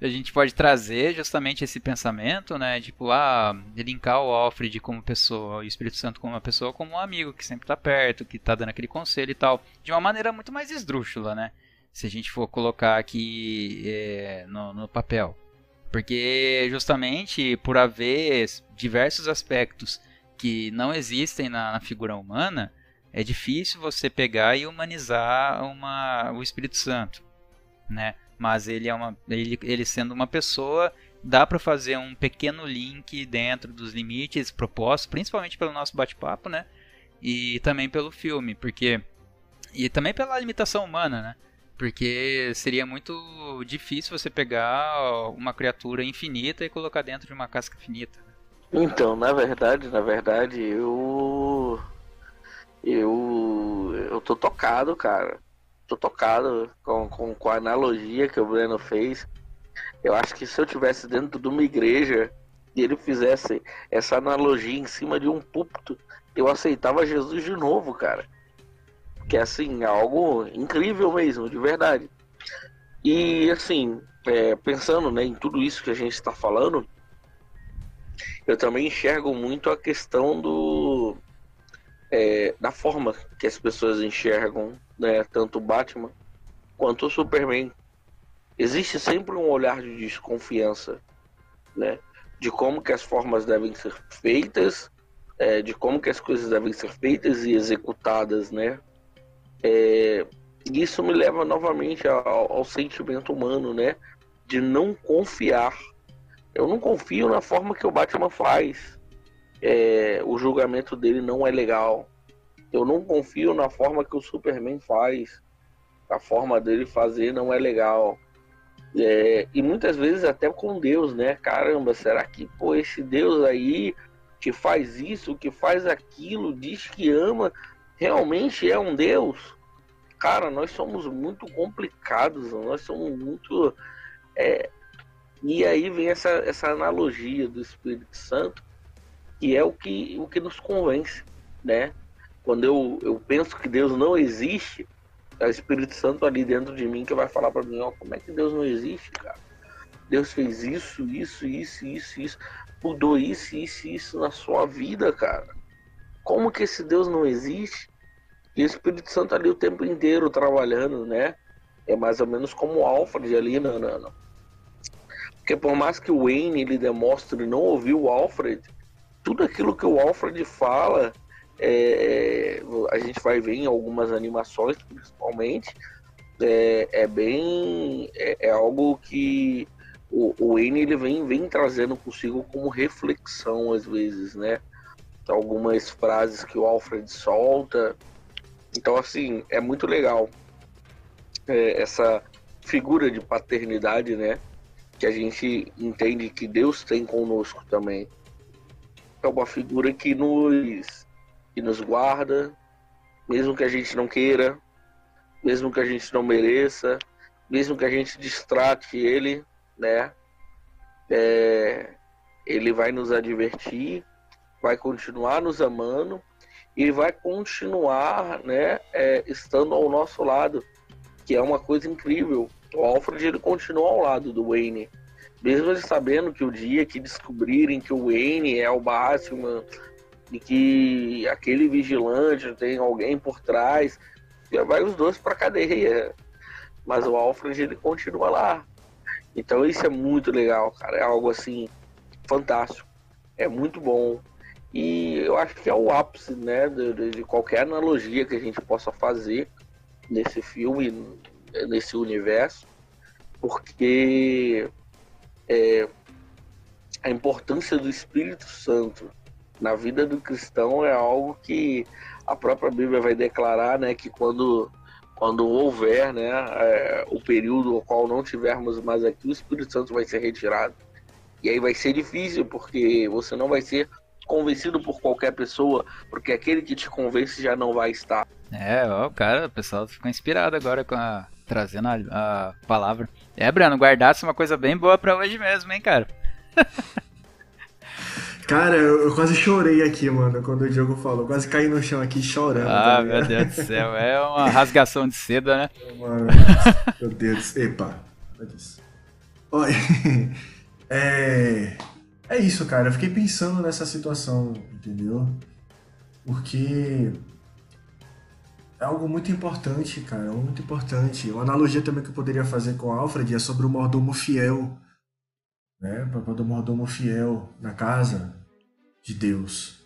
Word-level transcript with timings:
a 0.00 0.08
gente 0.08 0.32
pode 0.32 0.54
trazer 0.54 1.14
justamente 1.14 1.64
esse 1.64 1.80
pensamento, 1.80 2.56
né? 2.56 2.80
Tipo, 2.80 3.10
ah, 3.10 3.56
linkar 3.76 4.22
o 4.22 4.32
Alfred 4.32 4.78
como 4.78 5.02
pessoa, 5.02 5.58
o 5.58 5.62
Espírito 5.64 5.96
Santo 5.96 6.20
como 6.20 6.34
uma 6.34 6.40
pessoa, 6.40 6.72
como 6.72 6.92
um 6.92 6.98
amigo 6.98 7.32
que 7.32 7.44
sempre 7.44 7.64
está 7.64 7.76
perto, 7.76 8.24
que 8.24 8.36
está 8.36 8.54
dando 8.54 8.68
aquele 8.68 8.86
conselho 8.86 9.32
e 9.32 9.34
tal, 9.34 9.62
de 9.82 9.90
uma 9.90 10.00
maneira 10.00 10.32
muito 10.32 10.52
mais 10.52 10.70
esdrúxula, 10.70 11.34
né? 11.34 11.50
Se 11.92 12.06
a 12.06 12.10
gente 12.10 12.30
for 12.30 12.46
colocar 12.46 12.96
aqui 12.96 13.82
é, 13.86 14.46
no, 14.48 14.72
no 14.72 14.88
papel. 14.88 15.36
Porque 15.90 16.68
justamente 16.70 17.56
por 17.56 17.76
haver 17.76 18.46
diversos 18.76 19.26
aspectos 19.26 20.00
que 20.36 20.70
não 20.70 20.94
existem 20.94 21.48
na, 21.48 21.72
na 21.72 21.80
figura 21.80 22.14
humana, 22.14 22.72
é 23.12 23.24
difícil 23.24 23.80
você 23.80 24.08
pegar 24.08 24.56
e 24.56 24.64
humanizar 24.64 25.64
uma, 25.64 26.30
o 26.30 26.40
Espírito 26.40 26.76
Santo, 26.76 27.24
né? 27.90 28.14
Mas 28.38 28.68
ele 28.68 28.88
é 28.88 28.94
uma, 28.94 29.16
ele, 29.28 29.58
ele 29.62 29.84
sendo 29.84 30.14
uma 30.14 30.26
pessoa, 30.26 30.92
dá 31.22 31.46
para 31.46 31.58
fazer 31.58 31.98
um 31.98 32.14
pequeno 32.14 32.64
link 32.64 33.26
dentro 33.26 33.72
dos 33.72 33.92
limites 33.92 34.50
propostos, 34.50 35.06
principalmente 35.06 35.58
pelo 35.58 35.72
nosso 35.72 35.96
bate-papo, 35.96 36.48
né? 36.48 36.64
E 37.20 37.58
também 37.60 37.88
pelo 37.88 38.12
filme, 38.12 38.54
porque 38.54 39.02
e 39.74 39.88
também 39.88 40.14
pela 40.14 40.38
limitação 40.38 40.84
humana, 40.84 41.20
né? 41.20 41.34
Porque 41.76 42.52
seria 42.54 42.84
muito 42.84 43.12
difícil 43.64 44.16
você 44.16 44.28
pegar 44.28 45.28
uma 45.30 45.54
criatura 45.54 46.02
infinita 46.02 46.64
e 46.64 46.68
colocar 46.68 47.02
dentro 47.02 47.26
de 47.26 47.32
uma 47.32 47.46
casca 47.46 47.76
finita. 47.78 48.18
Então, 48.72 49.14
na 49.16 49.32
verdade, 49.32 49.88
na 49.88 50.00
verdade, 50.00 50.60
eu. 50.60 51.80
Eu. 52.82 53.94
Eu 54.10 54.20
tô 54.20 54.34
tocado, 54.34 54.94
cara. 54.96 55.38
Tô 55.88 55.96
tocado 55.96 56.70
com, 56.84 57.08
com, 57.08 57.34
com 57.34 57.48
a 57.48 57.56
analogia 57.56 58.28
que 58.28 58.38
o 58.38 58.46
Breno 58.46 58.78
fez. 58.78 59.26
Eu 60.04 60.14
acho 60.14 60.34
que 60.36 60.46
se 60.46 60.60
eu 60.60 60.66
tivesse 60.66 61.08
dentro 61.08 61.40
de 61.40 61.48
uma 61.48 61.62
igreja 61.62 62.32
e 62.76 62.82
ele 62.82 62.96
fizesse 62.96 63.60
essa 63.90 64.18
analogia 64.18 64.78
em 64.78 64.86
cima 64.86 65.18
de 65.18 65.28
um 65.28 65.40
púlpito, 65.40 65.98
eu 66.36 66.46
aceitava 66.46 67.04
Jesus 67.04 67.42
de 67.42 67.56
novo, 67.56 67.92
cara 67.92 68.24
que 69.28 69.36
é 69.36 69.42
assim, 69.42 69.84
algo 69.84 70.46
incrível 70.48 71.12
mesmo, 71.12 71.50
de 71.50 71.58
verdade. 71.58 72.08
E 73.04 73.50
assim, 73.50 74.00
é, 74.26 74.56
pensando 74.56 75.10
né, 75.12 75.22
em 75.22 75.34
tudo 75.34 75.62
isso 75.62 75.84
que 75.84 75.90
a 75.90 75.94
gente 75.94 76.14
está 76.14 76.32
falando, 76.32 76.88
eu 78.46 78.56
também 78.56 78.86
enxergo 78.86 79.34
muito 79.34 79.70
a 79.70 79.76
questão 79.76 80.40
do 80.40 81.16
é, 82.10 82.54
da 82.58 82.72
forma 82.72 83.14
que 83.38 83.46
as 83.46 83.58
pessoas 83.58 84.00
enxergam 84.00 84.78
né, 84.98 85.24
tanto 85.24 85.60
Batman 85.60 86.10
quanto 86.76 87.06
o 87.06 87.10
Superman. 87.10 87.72
Existe 88.58 88.98
sempre 88.98 89.36
um 89.36 89.48
olhar 89.48 89.80
de 89.80 89.96
desconfiança, 89.96 91.00
né, 91.76 91.98
de 92.40 92.50
como 92.50 92.82
que 92.82 92.92
as 92.92 93.02
formas 93.02 93.44
devem 93.44 93.74
ser 93.74 93.94
feitas, 94.10 94.90
é, 95.38 95.62
de 95.62 95.72
como 95.72 96.00
que 96.00 96.10
as 96.10 96.18
coisas 96.18 96.50
devem 96.50 96.72
ser 96.72 96.90
feitas 96.90 97.44
e 97.44 97.52
executadas, 97.52 98.50
né, 98.50 98.80
é, 99.62 100.26
isso 100.72 101.02
me 101.02 101.12
leva 101.12 101.44
novamente 101.44 102.06
ao, 102.06 102.52
ao, 102.52 102.64
sentimento 102.64 103.32
humano, 103.32 103.74
né? 103.74 103.96
De 104.46 104.60
não 104.60 104.94
confiar. 104.94 105.76
Eu 106.54 106.66
não 106.66 106.78
confio 106.78 107.28
na 107.28 107.40
forma 107.40 107.74
que 107.74 107.86
o 107.86 107.90
Batman 107.90 108.30
faz. 108.30 108.98
É, 109.60 110.20
o 110.24 110.38
julgamento 110.38 110.94
dele 110.94 111.20
não 111.20 111.46
é 111.46 111.50
legal. 111.50 112.08
Eu 112.72 112.84
não 112.84 113.02
confio 113.02 113.54
na 113.54 113.70
forma 113.70 114.04
que 114.04 114.16
o 114.16 114.20
Superman 114.20 114.80
faz. 114.80 115.42
A 116.08 116.18
forma 116.18 116.60
dele 116.60 116.86
fazer 116.86 117.32
não 117.32 117.52
é 117.52 117.58
legal. 117.58 118.18
É, 118.96 119.46
e 119.52 119.62
muitas 119.62 119.96
vezes 119.96 120.24
até 120.24 120.50
com 120.50 120.80
Deus, 120.80 121.14
né? 121.14 121.34
Caramba, 121.36 121.92
será 121.94 122.24
que 122.24 122.46
pô, 122.58 122.74
esse 122.74 123.02
Deus 123.02 123.44
aí 123.44 123.94
que 124.40 124.52
faz 124.52 125.00
isso, 125.00 125.36
que 125.36 125.50
faz 125.50 125.84
aquilo, 125.84 126.54
diz 126.54 126.86
que 126.86 127.10
ama, 127.10 127.52
realmente 127.96 128.70
é 128.70 128.78
um 128.78 128.94
Deus, 128.94 129.58
cara, 130.18 130.50
nós 130.50 130.70
somos 130.70 131.06
muito 131.06 131.50
complicados, 131.52 132.52
nós 132.52 132.80
somos 132.80 133.16
muito. 133.16 133.74
É... 134.36 134.68
E 135.42 135.64
aí 135.64 135.88
vem 135.88 136.08
essa, 136.08 136.30
essa 136.30 136.70
analogia 136.70 137.48
do 137.48 137.60
Espírito 137.60 138.16
Santo, 138.16 138.62
que 139.38 139.56
é 139.56 139.62
o 139.62 139.72
que, 139.72 140.16
o 140.18 140.26
que 140.26 140.40
nos 140.40 140.58
convence, 140.58 141.22
né? 141.64 141.92
Quando 142.48 142.64
eu, 142.64 142.98
eu 143.02 143.20
penso 143.20 143.54
que 143.58 143.68
Deus 143.68 143.94
não 143.94 144.16
existe, 144.16 144.88
é 145.38 145.46
o 145.46 145.50
Espírito 145.50 145.92
Santo 145.94 146.24
ali 146.24 146.46
dentro 146.46 146.74
de 146.74 146.88
mim 146.88 147.04
que 147.04 147.12
vai 147.12 147.28
falar 147.28 147.50
para 147.50 147.62
mim, 147.62 147.78
ó, 147.80 147.90
como 147.90 148.14
é 148.14 148.18
que 148.18 148.32
Deus 148.32 148.54
não 148.54 148.64
existe, 148.64 149.10
cara? 149.10 149.38
Deus 150.08 150.32
fez 150.32 150.62
isso, 150.62 151.06
isso, 151.10 151.46
isso, 151.46 151.84
isso, 151.84 152.18
isso, 152.18 152.38
mudou 152.82 153.18
isso, 153.18 153.54
isso, 153.54 153.86
isso 153.86 154.18
na 154.18 154.30
sua 154.30 154.64
vida, 154.64 155.12
cara. 155.12 155.46
Como 156.24 156.50
que 156.50 156.62
esse 156.62 156.82
Deus 156.82 157.06
não 157.06 157.26
existe? 157.26 157.90
E 158.56 158.62
o 158.62 158.66
Espírito 158.66 159.12
Santo 159.12 159.34
ali 159.34 159.50
o 159.50 159.54
tempo 159.54 159.84
inteiro 159.84 160.30
trabalhando, 160.30 161.04
né? 161.04 161.34
É 161.86 161.94
mais 161.94 162.18
ou 162.18 162.26
menos 162.26 162.54
como 162.54 162.78
o 162.78 162.86
Alfred 162.86 163.36
ali, 163.36 163.60
não, 163.60 163.78
não, 163.78 163.98
não. 164.00 164.12
Porque 165.36 165.54
por 165.54 165.76
mais 165.76 166.00
que 166.00 166.10
o 166.10 166.22
Wayne 166.22 166.62
ele 166.62 166.78
demonstre 166.78 167.44
não 167.46 167.60
ouvir 167.60 167.92
o 167.92 168.08
Alfred, 168.08 168.62
tudo 169.22 169.44
aquilo 169.44 169.76
que 169.76 169.84
o 169.84 170.00
Alfred 170.00 170.42
fala, 170.46 171.12
é, 171.58 172.62
a 172.90 172.98
gente 172.98 173.20
vai 173.20 173.40
ver 173.40 173.54
em 173.54 173.66
algumas 173.66 174.12
animações, 174.12 174.76
principalmente, 174.82 175.74
é, 176.40 176.88
é 176.92 177.06
bem. 177.06 178.10
É, 178.14 178.48
é, 178.48 178.50
algo 178.50 178.98
que 178.98 179.66
o, 180.10 180.34
o 180.38 180.58
ele 180.58 180.96
vem, 180.96 181.26
vem 181.26 181.48
trazendo 181.48 181.96
consigo 181.96 182.44
como 182.44 182.68
reflexão, 182.68 183.72
às 183.72 183.84
vezes, 183.84 184.34
né? 184.34 184.60
algumas 185.32 185.90
frases 185.90 186.44
que 186.44 186.58
o 186.58 186.66
Alfred 186.66 187.10
solta. 187.10 187.96
Então, 188.76 188.96
assim, 188.96 189.44
é 189.50 189.60
muito 189.60 189.86
legal 189.86 190.28
é, 191.46 191.82
essa 191.82 192.22
figura 192.62 193.10
de 193.10 193.20
paternidade, 193.20 194.16
né? 194.16 194.38
Que 194.98 195.06
a 195.06 195.10
gente 195.10 195.72
entende 195.78 196.28
que 196.28 196.46
Deus 196.46 196.82
tem 196.82 197.04
conosco 197.04 197.64
também. 197.68 198.08
É 199.22 199.28
uma 199.28 199.46
figura 199.46 199.92
que 199.92 200.14
nos, 200.14 201.06
que 201.58 201.62
nos 201.62 201.80
guarda, 201.80 202.52
mesmo 203.28 203.56
que 203.56 203.64
a 203.64 203.68
gente 203.68 203.96
não 203.96 204.06
queira, 204.06 204.56
mesmo 205.42 205.72
que 205.72 205.80
a 205.80 205.84
gente 205.84 206.14
não 206.14 206.22
mereça, 206.22 207.00
mesmo 207.50 207.76
que 207.76 207.84
a 207.84 207.90
gente 207.90 208.16
distrate 208.16 208.96
ele, 208.96 209.44
né? 209.76 210.12
É, 211.10 211.94
ele 212.46 212.72
vai 212.72 212.92
nos 212.92 213.10
advertir, 213.10 214.04
vai 214.62 214.76
continuar 214.76 215.42
nos 215.42 215.60
amando 215.60 216.22
e 216.76 216.92
vai 216.92 217.10
continuar, 217.10 218.38
né, 218.44 218.78
é, 218.92 219.24
estando 219.26 219.74
ao 219.74 219.90
nosso 219.90 220.22
lado, 220.22 220.62
que 221.26 221.34
é 221.34 221.42
uma 221.42 221.58
coisa 221.58 221.88
incrível. 221.88 222.48
O 222.72 222.84
Alfred 222.84 223.26
ele 223.26 223.40
continua 223.40 223.88
ao 223.88 224.02
lado 224.02 224.32
do 224.32 224.50
Wayne, 224.50 224.88
mesmo 225.42 225.74
sabendo 225.74 226.32
que 226.32 226.44
o 226.44 226.52
dia 226.52 226.86
que 226.86 227.00
descobrirem 227.00 227.80
que 227.80 227.92
o 227.92 228.04
Wayne 228.04 228.60
é 228.60 228.70
o 228.70 228.78
Batman 228.78 229.64
e 230.30 230.38
que 230.38 231.28
aquele 231.28 231.68
vigilante 231.68 232.54
tem 232.54 232.78
alguém 232.78 233.18
por 233.18 233.40
trás, 233.40 233.98
vai 234.66 234.82
os 234.82 234.94
dois 234.94 235.16
para 235.18 235.34
cadeia. 235.34 236.14
Mas 236.84 237.06
o 237.06 237.16
Alfred 237.16 237.62
ele 237.62 237.76
continua 237.76 238.30
lá. 238.30 238.66
Então 239.36 239.64
isso 239.64 239.84
é 239.84 239.88
muito 239.88 240.30
legal, 240.30 240.72
cara. 240.72 240.96
É 240.96 241.02
algo 241.02 241.30
assim 241.30 241.68
fantástico. 242.26 242.88
É 243.36 243.46
muito 243.46 243.80
bom. 243.80 244.20
E 244.72 245.18
eu 245.18 245.36
acho 245.36 245.54
que 245.54 245.70
é 245.70 245.74
o 245.74 245.90
ápice, 245.90 246.34
né, 246.34 246.68
de, 246.68 247.10
de 247.10 247.24
qualquer 247.24 247.60
analogia 247.62 248.24
que 248.24 248.36
a 248.36 248.40
gente 248.40 248.60
possa 248.60 248.92
fazer 248.92 249.48
nesse 250.10 250.42
filme, 250.42 251.18
nesse 251.68 251.96
universo, 251.96 252.66
porque 253.40 254.68
é, 255.48 255.88
a 257.02 257.10
importância 257.10 257.78
do 257.78 257.88
Espírito 257.88 258.44
Santo 258.44 259.10
na 259.60 259.74
vida 259.74 260.06
do 260.06 260.18
cristão 260.18 260.84
é 260.84 260.92
algo 260.92 261.36
que 261.42 261.86
a 262.26 262.36
própria 262.36 262.70
Bíblia 262.70 263.00
vai 263.00 263.14
declarar, 263.14 263.78
né, 263.78 263.94
que 263.94 264.10
quando 264.10 264.70
quando 265.14 265.48
houver, 265.48 266.12
né, 266.12 266.30
é, 266.30 267.04
o 267.10 267.20
período 267.20 267.74
ao 267.74 267.82
qual 267.82 268.06
não 268.06 268.22
tivermos 268.22 268.80
mais 268.80 269.04
aqui, 269.04 269.26
o 269.26 269.32
Espírito 269.32 269.72
Santo 269.72 269.92
vai 269.92 270.04
ser 270.04 270.20
retirado. 270.20 270.74
E 271.42 271.48
aí 271.50 271.58
vai 271.58 271.74
ser 271.74 271.92
difícil, 271.92 272.44
porque 272.44 273.08
você 273.08 273.34
não 273.34 273.48
vai 273.48 273.60
ser 273.60 273.88
convencido 274.28 274.80
por 274.80 275.00
qualquer 275.00 275.32
pessoa, 275.32 275.84
porque 276.08 276.30
aquele 276.30 276.62
que 276.62 276.76
te 276.76 276.88
convence 276.88 277.42
já 277.42 277.56
não 277.56 277.72
vai 277.72 277.90
estar. 277.90 278.28
É, 278.52 278.86
ó, 278.88 279.08
o 279.08 279.10
cara, 279.10 279.46
o 279.46 279.50
pessoal 279.50 279.88
ficou 279.88 280.08
inspirado 280.08 280.54
agora 280.54 280.84
com 280.84 280.94
a 280.94 281.26
trazendo 281.48 281.88
a, 281.88 281.94
a 282.10 282.54
palavra. 282.66 283.08
É, 283.36 283.50
Breno, 283.50 283.76
guardasse 283.76 284.22
uma 284.22 284.34
coisa 284.34 284.56
bem 284.56 284.76
boa 284.76 284.98
para 284.98 285.16
hoje 285.16 285.38
mesmo, 285.38 285.72
hein, 285.72 285.80
cara. 285.80 286.06
Cara, 288.48 288.76
eu, 288.76 289.14
quase 289.14 289.34
chorei 289.34 289.82
aqui, 289.82 290.08
mano, 290.08 290.42
quando 290.42 290.62
o 290.62 290.70
Diogo 290.70 290.96
falou. 290.96 291.26
Quase 291.26 291.46
caí 291.46 291.68
no 291.68 291.82
chão 291.82 292.00
aqui 292.00 292.22
chorando. 292.22 292.66
Ah, 292.66 292.96
tá 292.96 293.02
meu 293.02 293.22
Deus 293.26 293.46
do 293.48 293.52
céu. 293.52 293.92
É 293.94 294.18
uma 294.22 294.48
rasgação 294.48 295.06
de 295.06 295.14
seda, 295.14 295.54
né? 295.54 295.70
Mano, 295.98 296.28
meu 296.98 297.10
Deus. 297.10 297.54
Epa. 297.54 297.94
Olha. 299.52 299.74
É. 300.90 301.76
É 302.26 302.38
isso, 302.38 302.64
cara. 302.64 302.88
Eu 302.88 302.92
fiquei 302.92 303.10
pensando 303.10 303.60
nessa 303.60 303.84
situação, 303.84 304.54
entendeu? 304.72 305.28
Porque 306.24 307.12
é 308.80 308.84
algo 308.86 309.06
muito 309.06 309.30
importante, 309.30 310.00
cara. 310.00 310.32
Muito 310.32 310.62
importante. 310.62 311.30
Uma 311.30 311.42
analogia 311.42 311.82
também 311.82 312.02
que 312.02 312.08
eu 312.08 312.14
poderia 312.14 312.46
fazer 312.46 312.78
com 312.78 312.86
o 312.86 312.92
Alfred 312.92 313.34
é 313.34 313.38
sobre 313.38 313.66
o 313.66 313.68
mordomo 313.68 314.14
fiel. 314.14 314.78
Né? 315.78 316.04
O 316.04 316.10
papel 316.10 316.34
do 316.36 316.44
mordomo 316.46 316.86
fiel 316.86 317.52
na 317.60 317.74
casa 317.74 318.37
de 319.02 319.14
Deus. 319.14 319.78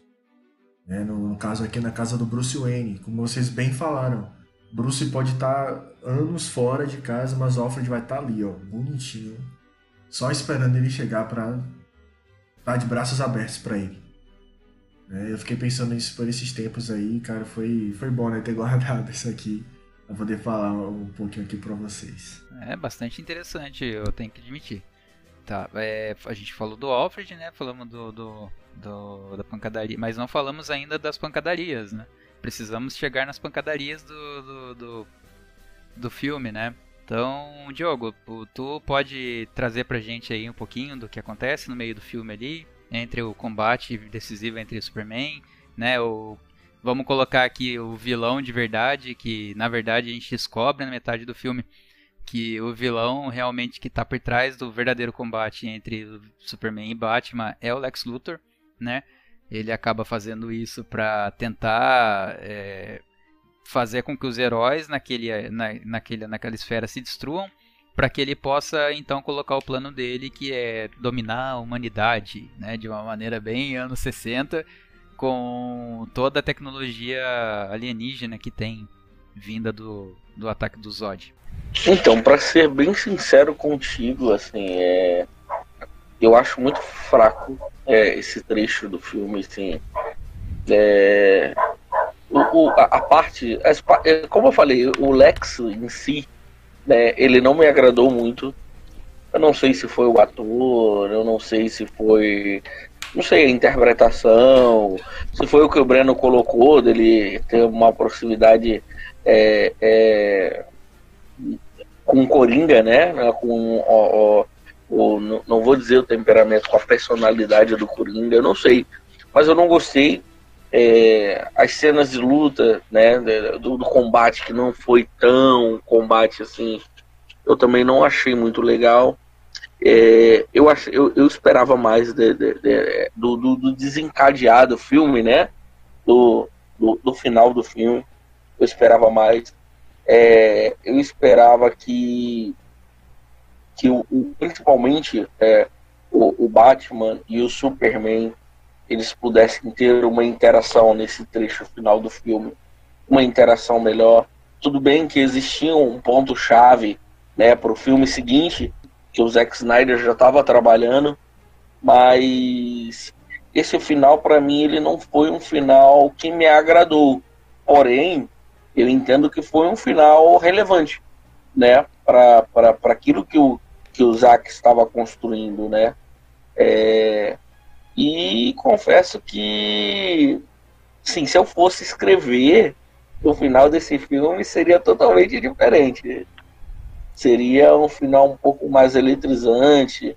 Né? 0.87 1.05
No, 1.05 1.29
no, 1.29 1.37
caso 1.37 1.65
aqui, 1.65 1.81
na 1.81 1.91
casa 1.91 2.19
do 2.19 2.27
Bruce 2.27 2.57
Wayne. 2.57 2.99
Como 2.99 3.27
vocês 3.27 3.49
bem 3.49 3.73
falaram. 3.73 4.33
Bruce 4.73 5.05
pode 5.07 5.33
estar 5.33 5.85
anos 6.03 6.49
fora 6.49 6.87
de 6.87 6.99
casa, 6.99 7.37
mas 7.37 7.59
Alfred 7.59 7.89
vai 7.89 8.01
estar 8.01 8.19
ali, 8.19 8.43
ó, 8.43 8.53
bonitinho. 8.53 9.37
Só 10.09 10.31
esperando 10.31 10.77
ele 10.77 10.89
chegar 10.89 11.29
para 11.29 11.57
estar 12.59 12.73
tá 12.73 12.77
de 12.77 12.87
braços 12.87 13.21
abertos 13.21 13.59
para 13.59 13.77
ele. 13.77 14.03
É, 15.11 15.31
eu 15.31 15.37
fiquei 15.37 15.57
pensando 15.57 15.93
nisso 15.95 16.17
por 16.17 16.27
esses 16.27 16.53
tempos 16.53 16.91
aí, 16.91 17.21
cara, 17.21 17.45
foi, 17.45 17.95
foi 17.99 18.11
bom 18.11 18.31
né, 18.31 18.41
ter 18.41 18.55
guardado 18.55 19.11
isso 19.11 19.29
aqui 19.29 19.63
pra 20.07 20.17
poder 20.17 20.39
falar 20.39 20.73
um 20.73 21.07
pouquinho 21.09 21.45
aqui 21.45 21.57
pra 21.57 21.75
vocês. 21.75 22.43
É 22.63 22.75
bastante 22.75 23.21
interessante, 23.21 23.85
eu 23.85 24.11
tenho 24.11 24.31
que 24.31 24.41
admitir. 24.41 24.83
Tá, 25.45 25.69
é, 25.75 26.15
a 26.25 26.33
gente 26.33 26.55
falou 26.55 26.77
do 26.77 26.89
Alfred, 26.89 27.35
né? 27.35 27.51
Falamos 27.53 27.89
do, 27.89 28.13
do, 28.13 28.53
do, 28.77 29.37
da 29.37 29.45
pancadaria, 29.45 29.99
mas 29.99 30.17
não 30.17 30.29
falamos 30.29 30.71
ainda 30.71 30.99
das 30.99 31.19
pancadarias, 31.19 31.93
né? 31.93 32.07
Precisamos 32.41 32.97
chegar 32.97 33.27
nas 33.27 33.39
pancadarias 33.39 34.03
do, 34.03 34.43
do, 34.43 34.75
do, 34.75 35.07
do 35.97 36.11
filme, 36.11 36.53
né? 36.53 36.75
Então, 37.05 37.69
Diogo, 37.73 38.15
tu 38.55 38.81
pode 38.87 39.49
trazer 39.55 39.85
pra 39.85 40.01
gente 40.01 40.33
aí 40.33 40.49
um 40.49 40.53
pouquinho 40.53 40.97
do 40.97 41.09
que 41.09 41.19
acontece 41.19 41.69
no 41.69 41.77
meio 41.77 41.95
do 41.95 42.01
filme 42.01 42.33
ali, 42.33 42.67
entre 42.91 43.23
o 43.23 43.35
combate 43.35 43.99
decisivo 43.99 44.59
entre 44.59 44.79
o 44.79 44.83
Superman, 44.83 45.43
né? 45.77 46.01
O, 46.01 46.39
vamos 46.83 47.05
colocar 47.05 47.45
aqui 47.45 47.79
o 47.79 47.97
vilão 47.97 48.41
de 48.41 48.53
verdade, 48.53 49.15
que 49.15 49.55
na 49.57 49.69
verdade 49.69 50.11
a 50.11 50.13
gente 50.13 50.31
descobre 50.31 50.85
na 50.85 50.91
metade 50.91 51.25
do 51.25 51.35
filme 51.35 51.65
que 52.25 52.61
o 52.61 52.75
vilão 52.75 53.29
realmente 53.29 53.81
que 53.81 53.89
está 53.89 54.05
por 54.05 54.19
trás 54.19 54.57
do 54.57 54.71
verdadeiro 54.71 55.13
combate 55.13 55.67
entre 55.67 56.21
Superman 56.39 56.91
e 56.91 56.95
Batman 56.95 57.57
é 57.61 57.75
o 57.75 57.79
Lex 57.79 58.05
Luthor, 58.05 58.39
né? 58.81 59.03
Ele 59.51 59.71
acaba 59.71 60.05
fazendo 60.05 60.51
isso 60.51 60.83
para 60.83 61.31
tentar 61.33 62.37
é, 62.39 63.03
fazer 63.67 64.03
com 64.03 64.17
que 64.17 64.27
os 64.27 64.39
heróis 64.39 64.89
naquele, 64.89 65.51
na, 65.51 65.75
naquele, 65.85 66.27
naquela 66.27 66.55
esfera 66.55 66.87
se 66.87 67.01
destruam 67.01 67.51
para 67.95 68.09
que 68.09 68.21
ele 68.21 68.35
possa 68.35 68.93
então 68.93 69.21
colocar 69.21 69.57
o 69.57 69.63
plano 69.63 69.93
dele 69.93 70.31
que 70.31 70.53
é 70.53 70.89
dominar 70.99 71.51
a 71.51 71.59
humanidade, 71.59 72.51
né, 72.59 72.77
de 72.77 72.89
uma 72.89 73.03
maneira 73.03 73.39
bem 73.39 73.77
anos 73.77 74.01
60, 74.01 74.65
com 75.17 76.09
toda 76.15 76.41
a 76.41 76.43
tecnologia 76.43 77.23
alienígena 77.71 78.39
que 78.39 78.51
tem 78.51 78.89
vinda 79.35 79.73
do, 79.73 80.15
do 80.37 80.49
ataque 80.49 80.79
do 80.79 80.91
Zod. 80.91 81.35
Então, 81.87 82.21
para 82.21 82.39
ser 82.39 82.69
bem 82.69 82.95
sincero 82.95 83.55
contigo, 83.55 84.33
assim, 84.33 84.67
é... 84.71 85.27
eu 86.21 86.35
acho 86.35 86.61
muito 86.61 86.81
fraco 86.81 87.59
é, 87.87 88.19
esse 88.19 88.43
trecho 88.43 88.89
do 88.89 88.99
filme, 88.99 89.41
assim, 89.41 89.81
é... 90.69 91.55
o, 92.31 92.39
o, 92.39 92.71
a, 92.71 92.85
a, 92.85 93.01
parte, 93.01 93.59
as, 93.65 93.83
é, 94.05 94.27
como 94.29 94.49
eu 94.49 94.53
falei, 94.53 94.87
o 94.99 95.11
Lex 95.11 95.59
em 95.61 95.89
si, 95.89 96.29
né, 96.87 97.15
ele 97.17 97.41
não 97.41 97.55
me 97.55 97.67
agradou 97.67 98.11
muito. 98.11 98.55
Eu 99.33 99.41
não 99.41 99.55
sei 99.55 99.73
se 99.73 99.89
foi 99.89 100.07
o 100.07 100.21
ator, 100.21 101.11
eu 101.11 101.25
não 101.25 101.41
sei 101.41 101.69
se 101.69 101.87
foi. 101.87 102.63
Não 103.15 103.23
sei, 103.23 103.47
a 103.47 103.51
interpretação, 103.51 104.97
se 105.35 105.47
foi 105.47 105.63
o 105.63 105.69
que 105.69 105.79
o 105.79 105.85
Breno 105.85 106.15
colocou, 106.15 106.81
dele 106.81 107.41
ter 107.49 107.63
uma 107.63 107.93
proximidade 107.93 108.83
é, 109.25 109.73
é, 109.81 110.65
com 112.05 112.27
Coringa, 112.27 112.83
né? 112.83 113.13
Com 113.33 113.79
o, 113.79 114.45
o, 114.91 115.17
o, 115.17 115.21
não 115.47 115.63
vou 115.63 115.77
dizer 115.77 115.99
o 115.99 116.03
temperamento, 116.03 116.69
com 116.69 116.77
a 116.77 116.81
personalidade 116.81 117.77
do 117.77 117.87
Coringa, 117.87 118.37
eu 118.37 118.43
não 118.43 118.55
sei. 118.55 118.87
Mas 119.33 119.49
eu 119.49 119.55
não 119.55 119.69
gostei. 119.69 120.23
É, 120.75 121.49
as 121.55 121.73
cenas 121.73 122.11
de 122.11 122.19
luta, 122.19 122.81
né, 122.91 123.19
do, 123.59 123.77
do, 123.77 123.85
combate 123.85 124.43
que 124.43 124.55
não 124.55 124.73
foi 124.73 125.07
tão 125.21 125.79
combate 125.85 126.43
assim, 126.43 126.81
eu 127.45 127.55
também 127.57 127.85
não 127.85 128.03
achei 128.03 128.35
muito 128.35 128.63
legal. 128.63 129.19
É, 129.85 130.47
eu, 130.55 130.71
ach, 130.71 130.89
eu, 130.89 131.13
eu 131.15 131.27
esperava 131.27 131.77
mais 131.77 132.15
de, 132.15 132.33
de, 132.33 132.55
de, 132.55 133.11
do, 133.15 133.37
do, 133.37 133.73
desencadeado 133.73 134.79
filme, 134.79 135.23
né, 135.23 135.51
do, 136.07 136.49
do, 136.79 136.99
do, 137.05 137.13
final 137.13 137.53
do 137.53 137.63
filme. 137.63 138.03
Eu 138.63 138.65
esperava 138.65 139.11
mais. 139.11 139.53
É, 140.07 140.77
eu 140.85 141.01
esperava 141.01 141.69
que, 141.69 142.55
que 143.75 143.91
o, 143.91 144.07
o 144.09 144.33
principalmente 144.39 145.27
é, 145.41 145.67
o, 146.13 146.45
o 146.45 146.49
Batman 146.49 147.19
e 147.29 147.41
o 147.41 147.49
Superman 147.49 148.33
eles 148.89 149.13
pudessem 149.13 149.69
ter 149.73 150.05
uma 150.05 150.25
interação 150.25 150.95
nesse 150.95 151.27
trecho 151.27 151.67
final 151.75 151.99
do 151.99 152.09
filme, 152.09 152.53
uma 153.09 153.25
interação 153.25 153.81
melhor. 153.81 154.29
Tudo 154.61 154.79
bem 154.79 155.09
que 155.09 155.19
existia 155.19 155.75
um 155.75 156.01
ponto 156.01 156.37
chave, 156.37 157.01
né, 157.37 157.57
para 157.57 157.73
o 157.73 157.77
filme 157.77 158.07
seguinte, 158.07 158.73
que 159.13 159.21
o 159.21 159.29
Zack 159.29 159.57
Snyder 159.57 159.99
já 159.99 160.13
estava 160.13 160.45
trabalhando, 160.45 161.19
mas 161.83 163.13
esse 163.53 163.81
final 163.81 164.19
para 164.19 164.41
mim 164.41 164.63
ele 164.63 164.79
não 164.79 165.01
foi 165.01 165.33
um 165.33 165.41
final 165.41 166.13
que 166.17 166.31
me 166.31 166.47
agradou. 166.47 167.21
Porém, 167.67 168.29
eu 168.75 168.89
entendo 168.89 169.31
que 169.31 169.43
foi 169.43 169.67
um 169.69 169.77
final 169.77 170.37
relevante, 170.39 171.03
né? 171.55 171.85
para 172.05 172.47
aquilo 172.85 173.25
que 173.25 173.39
o, 173.39 173.61
que 173.93 174.03
o 174.03 174.13
Zack 174.15 174.51
estava 174.51 174.85
construindo, 174.87 175.69
né? 175.69 175.95
É, 176.57 177.39
e 177.97 178.55
confesso 178.57 179.21
que, 179.21 180.41
sim, 181.03 181.27
se 181.27 181.37
eu 181.37 181.45
fosse 181.45 181.83
escrever 181.83 182.75
o 183.23 183.35
final 183.35 183.71
desse 183.71 183.99
filme 183.99 184.45
seria 184.45 184.81
totalmente 184.81 185.41
diferente. 185.41 186.27
Seria 187.15 187.77
um 187.77 187.89
final 187.89 188.33
um 188.33 188.37
pouco 188.37 188.69
mais 188.69 188.97
eletrizante, 188.97 190.17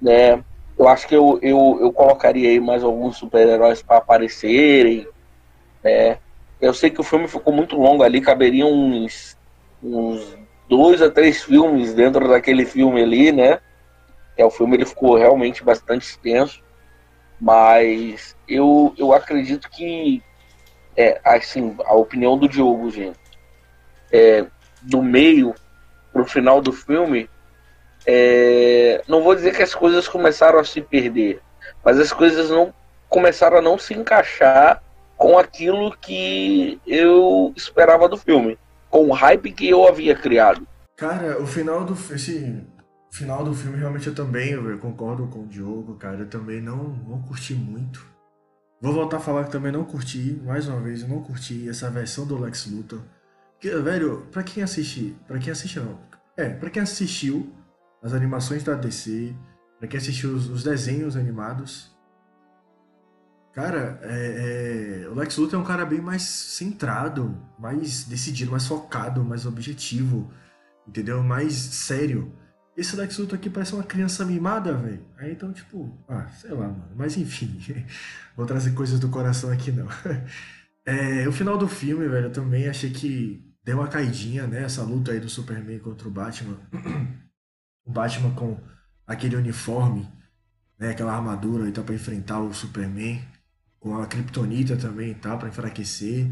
né? 0.00 0.42
Eu 0.78 0.88
acho 0.88 1.06
que 1.08 1.14
eu, 1.14 1.38
eu, 1.42 1.78
eu 1.80 1.92
colocaria 1.92 2.48
aí 2.48 2.60
mais 2.60 2.82
alguns 2.82 3.16
super-heróis 3.16 3.82
para 3.82 3.98
aparecerem, 3.98 5.06
né? 5.82 6.18
Eu 6.60 6.74
sei 6.74 6.90
que 6.90 7.00
o 7.00 7.04
filme 7.04 7.28
ficou 7.28 7.52
muito 7.52 7.76
longo 7.76 8.02
ali, 8.02 8.20
caberiam 8.20 8.72
uns, 8.72 9.36
uns 9.82 10.36
dois 10.68 11.00
a 11.00 11.10
três 11.10 11.42
filmes 11.42 11.94
dentro 11.94 12.28
daquele 12.28 12.64
filme 12.64 13.02
ali, 13.02 13.32
né? 13.32 13.60
É, 14.36 14.44
o 14.44 14.50
filme 14.50 14.76
ele 14.76 14.84
ficou 14.84 15.16
realmente 15.16 15.64
bastante 15.64 16.02
extenso, 16.02 16.62
mas 17.40 18.36
eu, 18.48 18.94
eu 18.98 19.12
acredito 19.12 19.68
que, 19.70 20.22
é, 20.96 21.20
assim, 21.24 21.76
a 21.84 21.94
opinião 21.94 22.36
do 22.36 22.48
Diogo, 22.48 22.90
gente, 22.90 23.18
é, 24.12 24.46
do 24.82 25.02
meio 25.02 25.54
pro 26.12 26.24
final 26.24 26.60
do 26.60 26.72
filme, 26.72 27.28
é, 28.06 29.02
não 29.08 29.22
vou 29.22 29.34
dizer 29.34 29.54
que 29.54 29.62
as 29.62 29.74
coisas 29.74 30.08
começaram 30.08 30.58
a 30.58 30.64
se 30.64 30.80
perder, 30.80 31.40
mas 31.84 31.98
as 31.98 32.12
coisas 32.12 32.50
não 32.50 32.72
começaram 33.08 33.58
a 33.58 33.62
não 33.62 33.78
se 33.78 33.94
encaixar 33.94 34.82
com 35.18 35.36
aquilo 35.36 35.94
que 35.96 36.80
eu 36.86 37.52
esperava 37.56 38.08
do 38.08 38.16
filme 38.16 38.56
com 38.88 39.08
o 39.08 39.12
hype 39.12 39.52
que 39.52 39.68
eu 39.68 39.86
havia 39.86 40.14
criado. 40.14 40.66
Cara, 40.96 41.42
o 41.42 41.46
final 41.46 41.84
do 41.84 41.92
esse 42.14 42.64
final 43.10 43.44
do 43.44 43.54
filme 43.54 43.76
realmente 43.76 44.06
eu 44.06 44.14
também 44.14 44.50
eu 44.52 44.78
concordo 44.78 45.26
com 45.26 45.40
o 45.40 45.46
Diogo, 45.46 45.96
cara. 45.96 46.20
Eu 46.20 46.28
também 46.28 46.62
não, 46.62 46.76
não 46.76 47.20
curti 47.20 47.54
muito. 47.54 48.06
Vou 48.80 48.92
voltar 48.92 49.16
a 49.16 49.20
falar 49.20 49.44
que 49.44 49.50
também 49.50 49.72
não 49.72 49.84
curti, 49.84 50.40
mais 50.44 50.68
uma 50.68 50.80
vez, 50.80 51.02
eu 51.02 51.08
não 51.08 51.20
curti 51.20 51.68
essa 51.68 51.90
versão 51.90 52.24
do 52.24 52.38
Lex 52.38 52.66
Luthor. 52.66 53.00
Que, 53.58 53.70
velho, 53.70 54.28
pra 54.30 54.44
quem 54.44 54.62
assiste. 54.62 55.16
Pra 55.26 55.38
quem 55.38 55.50
assiste 55.52 55.80
não. 55.80 55.98
É, 56.36 56.48
pra 56.48 56.70
quem 56.70 56.80
assistiu 56.80 57.52
as 58.00 58.14
animações 58.14 58.62
da 58.62 58.74
DC, 58.74 59.34
pra 59.80 59.88
quem 59.88 59.98
assistiu 59.98 60.30
os, 60.30 60.48
os 60.48 60.62
desenhos 60.62 61.16
animados, 61.16 61.92
Cara, 63.52 63.98
é, 64.02 65.02
é, 65.04 65.08
o 65.08 65.14
Lex 65.14 65.36
Luthor 65.36 65.58
é 65.58 65.62
um 65.62 65.66
cara 65.66 65.84
bem 65.84 66.00
mais 66.00 66.22
centrado, 66.22 67.36
mais 67.58 68.04
decidido, 68.04 68.52
mais 68.52 68.66
focado, 68.66 69.24
mais 69.24 69.46
objetivo, 69.46 70.32
entendeu? 70.86 71.22
Mais 71.22 71.54
sério. 71.54 72.32
Esse 72.76 72.94
Lex 72.94 73.18
Luthor 73.18 73.36
aqui 73.36 73.50
parece 73.50 73.74
uma 73.74 73.82
criança 73.82 74.24
mimada, 74.24 74.74
velho. 74.74 75.04
Aí 75.16 75.32
então, 75.32 75.52
tipo, 75.52 75.98
ah, 76.08 76.28
sei 76.40 76.52
lá, 76.52 76.68
mano. 76.68 76.92
Mas 76.94 77.16
enfim, 77.16 77.58
vou 78.36 78.46
trazer 78.46 78.72
coisas 78.72 79.00
do 79.00 79.08
coração 79.08 79.50
aqui 79.50 79.72
não. 79.72 79.88
É, 80.90 81.28
o 81.28 81.32
final 81.32 81.58
do 81.58 81.68
filme, 81.68 82.08
velho, 82.08 82.28
eu 82.28 82.32
também 82.32 82.66
achei 82.66 82.88
que 82.88 83.44
deu 83.62 83.76
uma 83.76 83.88
caidinha, 83.88 84.46
né? 84.46 84.62
Essa 84.62 84.82
luta 84.82 85.12
aí 85.12 85.20
do 85.20 85.28
Superman 85.28 85.78
contra 85.80 86.08
o 86.08 86.10
Batman. 86.10 86.56
O 87.84 87.90
Batman 87.90 88.30
com 88.34 88.58
aquele 89.06 89.36
uniforme, 89.36 90.08
né? 90.78 90.90
Aquela 90.90 91.14
armadura 91.14 91.68
então 91.68 91.84
para 91.84 91.94
enfrentar 91.94 92.40
o 92.40 92.54
Superman 92.54 93.22
com 93.80 93.96
a 93.96 94.06
Kryptonita 94.06 94.76
também 94.76 95.14
tá 95.14 95.36
para 95.36 95.48
enfraquecer. 95.48 96.30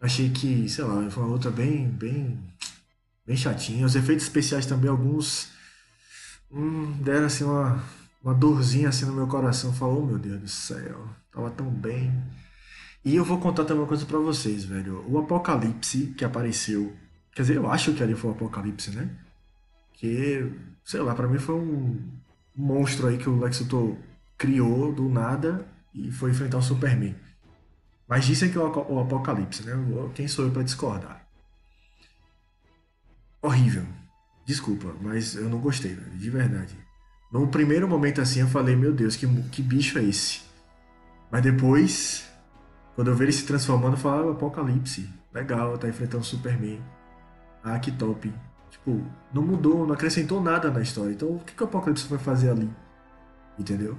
Achei 0.00 0.30
que, 0.30 0.68
sei 0.68 0.84
lá, 0.84 1.08
foi 1.10 1.22
uma 1.22 1.32
luta 1.32 1.50
bem, 1.50 1.88
bem, 1.88 2.38
bem 3.26 3.36
chatinha. 3.36 3.86
Os 3.86 3.94
efeitos 3.94 4.24
especiais 4.24 4.66
também, 4.66 4.90
alguns 4.90 5.50
hum, 6.50 6.92
deram 7.00 7.26
assim 7.26 7.44
uma, 7.44 7.82
uma 8.22 8.34
dorzinha 8.34 8.88
assim 8.88 9.04
no 9.04 9.12
meu 9.12 9.26
coração. 9.26 9.72
Falou, 9.72 10.02
oh, 10.02 10.06
meu 10.06 10.18
Deus 10.18 10.40
do 10.40 10.48
céu, 10.48 11.08
tava 11.32 11.50
tão 11.50 11.70
bem. 11.70 12.12
E 13.04 13.16
eu 13.16 13.24
vou 13.24 13.38
contar 13.38 13.64
também 13.64 13.82
uma 13.82 13.88
coisa 13.88 14.06
para 14.06 14.18
vocês, 14.18 14.64
velho. 14.64 15.04
O 15.08 15.18
Apocalipse 15.18 16.14
que 16.16 16.24
apareceu, 16.24 16.92
quer 17.34 17.42
dizer, 17.42 17.56
eu 17.56 17.70
acho 17.70 17.92
que 17.92 18.02
ali 18.02 18.14
foi 18.14 18.30
o 18.30 18.34
Apocalipse, 18.34 18.90
né? 18.90 19.08
Que, 19.94 20.52
sei 20.84 21.00
lá, 21.00 21.14
para 21.14 21.28
mim 21.28 21.38
foi 21.38 21.54
um 21.54 22.00
monstro 22.54 23.06
aí 23.06 23.18
que 23.18 23.28
o 23.28 23.38
Lex 23.38 23.60
Luthor 23.60 23.96
criou 24.36 24.92
do 24.92 25.08
nada 25.08 25.66
e 25.94 26.10
foi 26.10 26.30
enfrentar 26.30 26.58
o 26.58 26.62
Superman. 26.62 27.14
Mas 28.08 28.24
disse 28.24 28.48
que 28.48 28.58
é 28.58 28.60
o 28.60 29.00
Apocalipse, 29.00 29.64
né? 29.64 29.72
Quem 30.14 30.28
sou 30.28 30.44
eu 30.44 30.50
para 30.50 30.62
discordar? 30.62 31.26
Horrível. 33.40 33.86
Desculpa, 34.44 34.94
mas 35.00 35.34
eu 35.34 35.48
não 35.48 35.58
gostei, 35.58 35.94
de 35.94 36.30
verdade. 36.30 36.76
No 37.32 37.46
primeiro 37.48 37.88
momento 37.88 38.20
assim 38.20 38.40
eu 38.40 38.48
falei, 38.48 38.76
meu 38.76 38.92
Deus, 38.92 39.16
que, 39.16 39.26
que 39.44 39.62
bicho 39.62 39.98
é 39.98 40.04
esse? 40.04 40.42
Mas 41.30 41.42
depois, 41.42 42.30
quando 42.94 43.08
eu 43.08 43.16
vi 43.16 43.24
ele 43.24 43.32
se 43.32 43.46
transformando, 43.46 43.94
eu 43.94 43.98
falava, 43.98 44.28
ah, 44.28 44.32
Apocalipse. 44.32 45.08
Legal, 45.32 45.78
tá 45.78 45.88
enfrentando 45.88 46.22
o 46.22 46.26
Superman. 46.26 46.82
Ah, 47.64 47.78
que 47.78 47.90
top. 47.90 48.32
Tipo, 48.70 49.02
não 49.32 49.42
mudou, 49.42 49.86
não 49.86 49.94
acrescentou 49.94 50.42
nada 50.42 50.70
na 50.70 50.82
história. 50.82 51.12
Então 51.12 51.36
o 51.36 51.38
que, 51.38 51.54
que 51.54 51.62
o 51.62 51.66
Apocalipse 51.66 52.06
vai 52.08 52.18
fazer 52.18 52.50
ali? 52.50 52.70
Entendeu? 53.58 53.96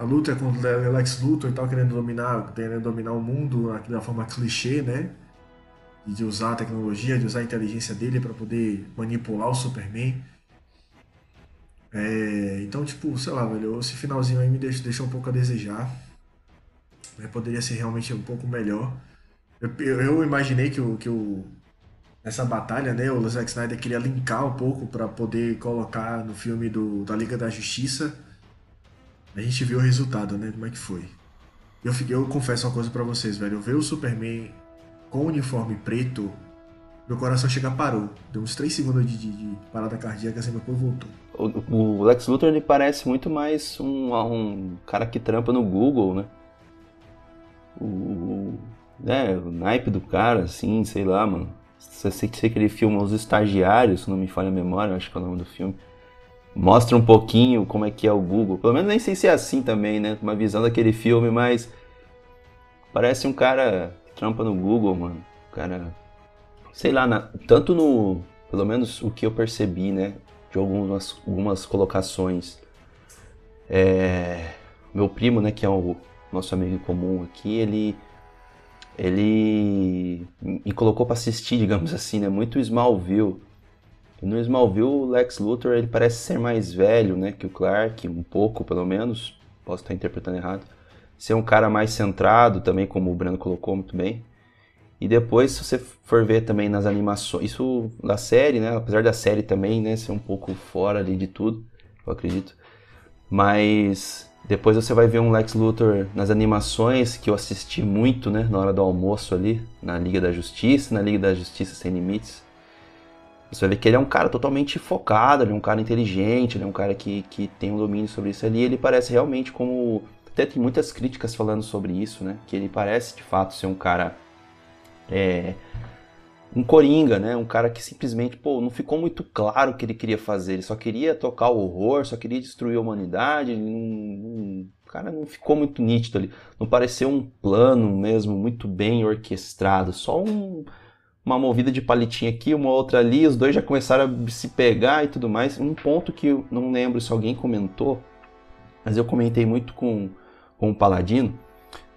A 0.00 0.02
luta 0.02 0.34
com 0.34 0.46
o 0.46 0.92
Lex 0.92 1.20
Luthor 1.20 1.50
e 1.50 1.52
tal, 1.52 1.68
querendo 1.68 1.94
dominar, 1.94 2.54
querendo 2.54 2.80
dominar 2.80 3.12
o 3.12 3.20
mundo 3.20 3.70
da 3.86 4.00
forma 4.00 4.24
clichê, 4.24 4.80
né? 4.80 5.10
De 6.06 6.24
usar 6.24 6.52
a 6.52 6.56
tecnologia, 6.56 7.18
de 7.18 7.26
usar 7.26 7.40
a 7.40 7.42
inteligência 7.42 7.94
dele 7.94 8.18
para 8.18 8.32
poder 8.32 8.90
manipular 8.96 9.50
o 9.50 9.54
Superman. 9.54 10.14
É, 11.92 12.62
então, 12.62 12.82
tipo, 12.82 13.16
sei 13.18 13.30
lá, 13.30 13.44
velho, 13.44 13.78
esse 13.78 13.92
finalzinho 13.92 14.40
aí 14.40 14.48
me 14.48 14.56
deixa, 14.56 14.82
deixa 14.82 15.02
um 15.02 15.08
pouco 15.10 15.28
a 15.28 15.32
desejar. 15.32 15.94
Né? 17.18 17.28
Poderia 17.30 17.60
ser 17.60 17.74
realmente 17.74 18.14
um 18.14 18.22
pouco 18.22 18.48
melhor. 18.48 18.90
Eu, 19.60 19.70
eu 19.78 20.24
imaginei 20.24 20.70
que 20.70 20.80
o, 20.80 20.96
que 20.96 21.10
o 21.10 21.44
nessa 22.24 22.42
batalha, 22.42 22.94
né, 22.94 23.12
o 23.12 23.28
Zack 23.28 23.50
Snyder 23.50 23.78
queria 23.78 23.98
linkar 23.98 24.46
um 24.46 24.56
pouco 24.56 24.86
para 24.86 25.06
poder 25.06 25.58
colocar 25.58 26.24
no 26.24 26.32
filme 26.32 26.70
do, 26.70 27.04
da 27.04 27.14
Liga 27.14 27.36
da 27.36 27.50
Justiça 27.50 28.29
a 29.36 29.40
gente 29.40 29.64
viu 29.64 29.78
o 29.78 29.80
resultado, 29.80 30.36
né? 30.36 30.50
Como 30.50 30.66
é 30.66 30.70
que 30.70 30.78
foi. 30.78 31.04
Eu, 31.84 31.92
fiquei, 31.92 32.14
eu 32.14 32.26
confesso 32.26 32.66
uma 32.66 32.74
coisa 32.74 32.90
para 32.90 33.02
vocês, 33.02 33.38
velho. 33.38 33.54
Eu 33.54 33.60
ver 33.60 33.74
o 33.74 33.82
Superman 33.82 34.50
com 35.08 35.18
o 35.18 35.26
uniforme 35.26 35.76
preto, 35.76 36.30
meu 37.08 37.16
coração 37.16 37.48
chega 37.48 37.70
parou. 37.70 38.08
Deu 38.32 38.42
uns 38.42 38.54
3 38.54 38.72
segundos 38.72 39.06
de, 39.06 39.16
de, 39.16 39.32
de 39.32 39.56
parada 39.72 39.96
cardíaca, 39.96 40.40
assim, 40.40 40.52
corpo 40.52 40.72
voltou. 40.74 41.10
O, 41.34 41.74
o, 41.74 42.04
Lex 42.04 42.26
Luthor, 42.26 42.48
ele 42.48 42.60
parece 42.60 43.08
muito 43.08 43.30
mais 43.30 43.80
um, 43.80 44.12
um 44.14 44.76
cara 44.86 45.06
que 45.06 45.18
trampa 45.18 45.52
no 45.52 45.62
Google, 45.62 46.14
né? 46.14 46.24
O, 47.80 48.54
é, 49.06 49.34
o 49.36 49.50
naipe 49.50 49.90
do 49.90 50.00
cara, 50.00 50.42
assim, 50.42 50.84
sei 50.84 51.04
lá, 51.04 51.26
mano. 51.26 51.48
Sei, 51.78 52.10
sei 52.10 52.28
que 52.28 52.58
ele 52.58 52.68
filma 52.68 53.02
os 53.02 53.12
estagiários, 53.12 54.02
se 54.02 54.10
não 54.10 54.16
me 54.16 54.28
falha 54.28 54.48
a 54.48 54.52
memória, 54.52 54.94
acho 54.94 55.10
que 55.10 55.16
é 55.16 55.20
o 55.20 55.24
nome 55.24 55.38
do 55.38 55.46
filme 55.46 55.74
mostra 56.54 56.96
um 56.96 57.04
pouquinho 57.04 57.64
como 57.64 57.84
é 57.84 57.90
que 57.90 58.06
é 58.06 58.12
o 58.12 58.20
Google. 58.20 58.58
Pelo 58.58 58.72
menos 58.72 58.88
nem 58.88 58.98
sei 58.98 59.14
se 59.14 59.26
é 59.26 59.30
assim 59.30 59.62
também, 59.62 60.00
né? 60.00 60.18
Uma 60.20 60.34
visão 60.34 60.62
daquele 60.62 60.92
filme, 60.92 61.30
mas 61.30 61.72
parece 62.92 63.26
um 63.26 63.32
cara 63.32 63.96
que 64.06 64.12
trampa 64.14 64.44
no 64.44 64.54
Google, 64.54 64.94
mano. 64.94 65.24
O 65.50 65.54
cara, 65.54 65.94
sei 66.72 66.92
lá, 66.92 67.06
na... 67.06 67.28
tanto 67.46 67.74
no, 67.74 68.22
pelo 68.50 68.64
menos 68.64 69.02
o 69.02 69.10
que 69.10 69.24
eu 69.24 69.30
percebi, 69.30 69.92
né, 69.92 70.14
de 70.50 70.58
algumas, 70.58 71.16
algumas 71.26 71.64
colocações. 71.64 72.58
É... 73.68 74.54
meu 74.92 75.08
primo, 75.08 75.40
né, 75.40 75.52
que 75.52 75.64
é 75.64 75.68
o 75.68 75.96
nosso 76.32 76.54
amigo 76.54 76.74
em 76.74 76.78
comum 76.78 77.22
aqui, 77.22 77.56
ele 77.56 77.96
ele 78.98 80.26
me 80.42 80.72
colocou 80.72 81.06
para 81.06 81.14
assistir, 81.14 81.56
digamos 81.56 81.94
assim, 81.94 82.20
né, 82.20 82.28
muito 82.28 82.58
Smallville. 82.58 83.40
No 84.22 84.38
Smallville, 84.38 84.86
o 84.86 85.06
Lex 85.06 85.38
Luthor 85.38 85.72
ele 85.72 85.86
parece 85.86 86.16
ser 86.18 86.38
mais 86.38 86.72
velho, 86.72 87.16
né, 87.16 87.32
que 87.32 87.46
o 87.46 87.50
Clark, 87.50 88.06
um 88.06 88.22
pouco 88.22 88.64
pelo 88.64 88.84
menos. 88.84 89.38
Posso 89.64 89.82
estar 89.82 89.94
interpretando 89.94 90.36
errado. 90.36 90.62
Ser 91.16 91.34
um 91.34 91.42
cara 91.42 91.70
mais 91.70 91.90
centrado 91.90 92.60
também, 92.60 92.86
como 92.86 93.10
o 93.10 93.14
Breno 93.14 93.38
colocou 93.38 93.74
muito 93.76 93.96
bem. 93.96 94.24
E 95.00 95.08
depois, 95.08 95.52
se 95.52 95.64
você 95.64 95.78
for 95.78 96.24
ver 96.24 96.42
também 96.42 96.68
nas 96.68 96.84
animações, 96.84 97.46
isso 97.46 97.90
da 98.02 98.18
série, 98.18 98.60
né, 98.60 98.76
apesar 98.76 99.02
da 99.02 99.12
série 99.12 99.42
também, 99.42 99.80
né, 99.80 99.96
ser 99.96 100.12
um 100.12 100.18
pouco 100.18 100.52
fora 100.54 100.98
ali 100.98 101.16
de 101.16 101.26
tudo, 101.26 101.64
eu 102.06 102.12
acredito. 102.12 102.54
Mas 103.30 104.30
depois 104.46 104.76
você 104.76 104.92
vai 104.92 105.06
ver 105.06 105.20
um 105.20 105.30
Lex 105.30 105.54
Luthor 105.54 106.06
nas 106.14 106.28
animações 106.28 107.16
que 107.16 107.30
eu 107.30 107.34
assisti 107.34 107.82
muito, 107.82 108.30
né, 108.30 108.46
na 108.50 108.58
hora 108.58 108.72
do 108.72 108.82
almoço 108.82 109.34
ali, 109.34 109.62
na 109.82 109.98
Liga 109.98 110.20
da 110.20 110.32
Justiça, 110.32 110.94
na 110.94 111.00
Liga 111.00 111.18
da 111.18 111.34
Justiça 111.34 111.74
Sem 111.74 111.92
Limites. 111.92 112.42
Você 113.50 113.66
vê 113.66 113.76
que 113.76 113.88
ele 113.88 113.96
é 113.96 113.98
um 113.98 114.04
cara 114.04 114.28
totalmente 114.28 114.78
focado, 114.78 115.42
ele 115.42 115.52
é 115.52 115.54
um 115.54 115.60
cara 115.60 115.80
inteligente, 115.80 116.56
ele 116.56 116.64
é 116.64 116.66
um 116.66 116.72
cara 116.72 116.94
que, 116.94 117.22
que 117.22 117.48
tem 117.58 117.72
um 117.72 117.76
domínio 117.76 118.08
sobre 118.08 118.30
isso 118.30 118.46
ali. 118.46 118.62
Ele 118.62 118.78
parece 118.78 119.12
realmente 119.12 119.50
como. 119.52 120.04
Até 120.32 120.46
tem 120.46 120.62
muitas 120.62 120.92
críticas 120.92 121.34
falando 121.34 121.62
sobre 121.62 121.92
isso, 121.92 122.22
né? 122.22 122.38
Que 122.46 122.54
ele 122.54 122.68
parece 122.68 123.16
de 123.16 123.22
fato 123.22 123.54
ser 123.54 123.66
um 123.66 123.74
cara. 123.74 124.16
É, 125.10 125.54
um 126.54 126.62
coringa, 126.62 127.18
né? 127.18 127.36
Um 127.36 127.44
cara 127.44 127.70
que 127.70 127.82
simplesmente, 127.82 128.36
pô, 128.36 128.60
não 128.60 128.70
ficou 128.70 128.98
muito 128.98 129.24
claro 129.24 129.72
o 129.72 129.76
que 129.76 129.84
ele 129.84 129.94
queria 129.94 130.18
fazer. 130.18 130.54
Ele 130.54 130.62
só 130.62 130.76
queria 130.76 131.14
tocar 131.14 131.50
o 131.50 131.58
horror, 131.58 132.04
só 132.04 132.16
queria 132.16 132.40
destruir 132.40 132.76
a 132.76 132.80
humanidade. 132.80 133.56
Não, 133.56 133.70
não, 133.70 134.60
o 134.84 134.90
cara 134.90 135.10
não 135.10 135.26
ficou 135.26 135.56
muito 135.56 135.82
nítido 135.82 136.18
ali. 136.18 136.30
Não 136.58 136.66
pareceu 136.66 137.08
um 137.08 137.22
plano 137.42 137.96
mesmo 137.96 138.36
muito 138.36 138.66
bem 138.66 139.04
orquestrado. 139.04 139.92
Só 139.92 140.22
um, 140.22 140.64
uma 141.24 141.38
movida 141.38 141.70
de 141.70 141.82
palitinha 141.82 142.30
aqui, 142.30 142.54
uma 142.54 142.70
outra 142.70 142.98
ali. 142.98 143.26
Os 143.26 143.36
dois 143.36 143.54
já 143.54 143.62
começaram 143.62 144.04
a 144.04 144.30
se 144.30 144.48
pegar 144.48 145.04
e 145.04 145.08
tudo 145.08 145.28
mais. 145.28 145.58
Um 145.60 145.74
ponto 145.74 146.12
que 146.12 146.28
eu 146.28 146.44
não 146.50 146.72
lembro 146.72 147.00
se 147.00 147.12
alguém 147.12 147.34
comentou, 147.34 148.02
mas 148.84 148.96
eu 148.96 149.04
comentei 149.04 149.44
muito 149.46 149.74
com, 149.74 150.10
com 150.58 150.70
o 150.70 150.74
Paladino 150.74 151.38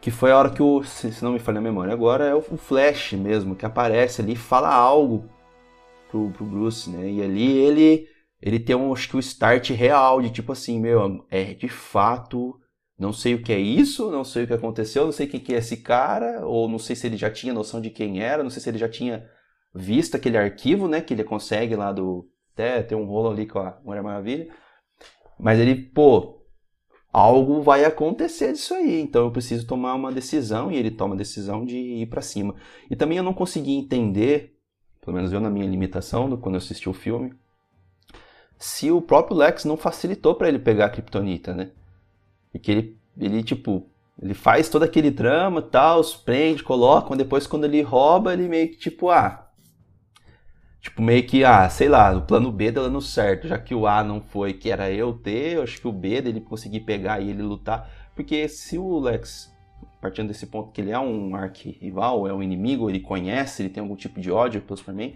que 0.03 0.11
foi 0.11 0.33
a 0.33 0.37
hora 0.37 0.49
que 0.49 0.61
o, 0.61 0.83
se 0.83 1.23
não 1.23 1.31
me 1.31 1.39
falha 1.39 1.59
a 1.59 1.61
memória 1.61 1.93
agora, 1.93 2.25
é 2.25 2.35
o 2.35 2.41
Flash 2.41 3.13
mesmo, 3.13 3.55
que 3.55 3.65
aparece 3.65 4.21
ali 4.21 4.33
e 4.33 4.35
fala 4.35 4.67
algo 4.67 5.29
pro, 6.11 6.29
pro 6.31 6.43
Bruce, 6.43 6.89
né? 6.89 7.09
E 7.09 7.21
ali 7.21 7.57
ele 7.57 8.09
ele 8.41 8.59
tem 8.59 8.75
um, 8.75 8.91
acho 8.91 9.07
que 9.07 9.15
o 9.15 9.19
start 9.21 9.69
real 9.69 10.21
de 10.21 10.29
tipo 10.29 10.51
assim, 10.51 10.77
meu, 10.77 11.25
é 11.31 11.53
de 11.53 11.69
fato, 11.69 12.59
não 12.97 13.11
sei 13.11 13.35
o 13.35 13.41
que 13.41 13.51
é 13.51 13.59
isso, 13.59 14.11
não 14.11 14.23
sei 14.23 14.43
o 14.43 14.47
que 14.47 14.53
aconteceu, 14.53 15.05
não 15.05 15.11
sei 15.11 15.27
quem 15.27 15.39
que 15.39 15.53
é 15.53 15.57
esse 15.57 15.77
cara, 15.77 16.45
ou 16.45 16.69
não 16.69 16.79
sei 16.79 16.95
se 16.95 17.07
ele 17.07 17.17
já 17.17 17.29
tinha 17.29 17.53
noção 17.53 17.81
de 17.81 17.89
quem 17.89 18.21
era, 18.21 18.43
não 18.43 18.49
sei 18.49 18.61
se 18.61 18.69
ele 18.69 18.77
já 18.77 18.89
tinha 18.89 19.27
visto 19.73 20.15
aquele 20.15 20.37
arquivo, 20.37 20.87
né, 20.87 21.01
que 21.01 21.13
ele 21.13 21.23
consegue 21.23 21.75
lá 21.75 21.91
do 21.91 22.29
até 22.53 22.83
tem 22.83 22.97
um 22.97 23.05
rolo 23.05 23.31
ali 23.31 23.47
com 23.47 23.59
a 23.59 23.79
Mulher 23.83 24.03
Maravilha. 24.03 24.47
Mas 25.39 25.59
ele, 25.59 25.75
pô, 25.75 26.45
algo 27.11 27.61
vai 27.61 27.83
acontecer 27.83 28.53
disso 28.53 28.73
aí, 28.73 29.01
então 29.01 29.25
eu 29.25 29.31
preciso 29.31 29.67
tomar 29.67 29.95
uma 29.95 30.11
decisão 30.11 30.71
e 30.71 30.77
ele 30.77 30.91
toma 30.91 31.15
a 31.15 31.17
decisão 31.17 31.65
de 31.65 31.75
ir 31.75 32.05
para 32.07 32.21
cima. 32.21 32.55
E 32.89 32.95
também 32.95 33.17
eu 33.17 33.23
não 33.23 33.33
consegui 33.33 33.73
entender, 33.73 34.55
pelo 35.01 35.15
menos 35.15 35.33
eu 35.33 35.39
na 35.39 35.49
minha 35.49 35.65
limitação, 35.65 36.37
quando 36.37 36.55
eu 36.55 36.59
assisti 36.59 36.87
o 36.87 36.93
filme, 36.93 37.33
se 38.57 38.91
o 38.91 39.01
próprio 39.01 39.35
Lex 39.35 39.65
não 39.65 39.75
facilitou 39.75 40.35
para 40.35 40.47
ele 40.47 40.59
pegar 40.59 40.85
a 40.85 40.89
Kryptonita, 40.89 41.53
né? 41.53 41.71
E 42.53 42.59
que 42.59 42.71
ele, 42.71 42.97
ele 43.17 43.43
tipo, 43.43 43.89
ele 44.21 44.34
faz 44.34 44.69
todo 44.69 44.84
aquele 44.84 45.11
trama, 45.11 45.61
tal, 45.61 45.99
os 45.99 46.15
prende, 46.15 46.63
coloca, 46.63 47.15
depois 47.15 47.47
quando 47.47 47.65
ele 47.65 47.81
rouba, 47.81 48.34
ele 48.34 48.47
meio 48.47 48.69
que 48.69 48.77
tipo, 48.77 49.09
ah, 49.09 49.43
Tipo, 50.84 51.01
meio 51.01 51.25
que, 51.25 51.45
ah, 51.45 51.69
sei 51.69 51.88
lá, 51.88 52.11
o 52.11 52.23
plano 52.23 52.51
B 52.51 52.69
dando 52.69 52.99
certo, 52.99 53.47
já 53.47 53.57
que 53.57 53.73
o 53.73 53.88
A 53.88 54.03
não 54.03 54.19
foi, 54.19 54.51
que 54.51 54.69
era 54.69 54.91
eu 54.91 55.13
ter, 55.13 55.53
eu 55.53 55.63
acho 55.63 55.80
que 55.80 55.88
o 55.88 55.93
B 55.93 56.21
dele 56.21 56.41
conseguir 56.41 56.81
pegar 56.81 57.21
e 57.21 57.30
ele 57.30 57.41
lutar. 57.41 57.89
Porque 58.13 58.49
se 58.49 58.77
o 58.77 58.99
Lex, 58.99 59.49
partindo 60.01 60.27
desse 60.27 60.45
ponto 60.45 60.73
que 60.73 60.81
ele 60.81 60.91
é 60.91 60.99
um 60.99 61.38
arqui-rival, 61.38 62.27
é 62.27 62.34
um 62.34 62.43
inimigo, 62.43 62.89
ele 62.89 62.99
conhece, 62.99 63.61
ele 63.61 63.69
tem 63.69 63.80
algum 63.80 63.95
tipo 63.95 64.19
de 64.19 64.30
ódio 64.30 64.59
pelo 64.59 64.75
Superman, 64.75 65.15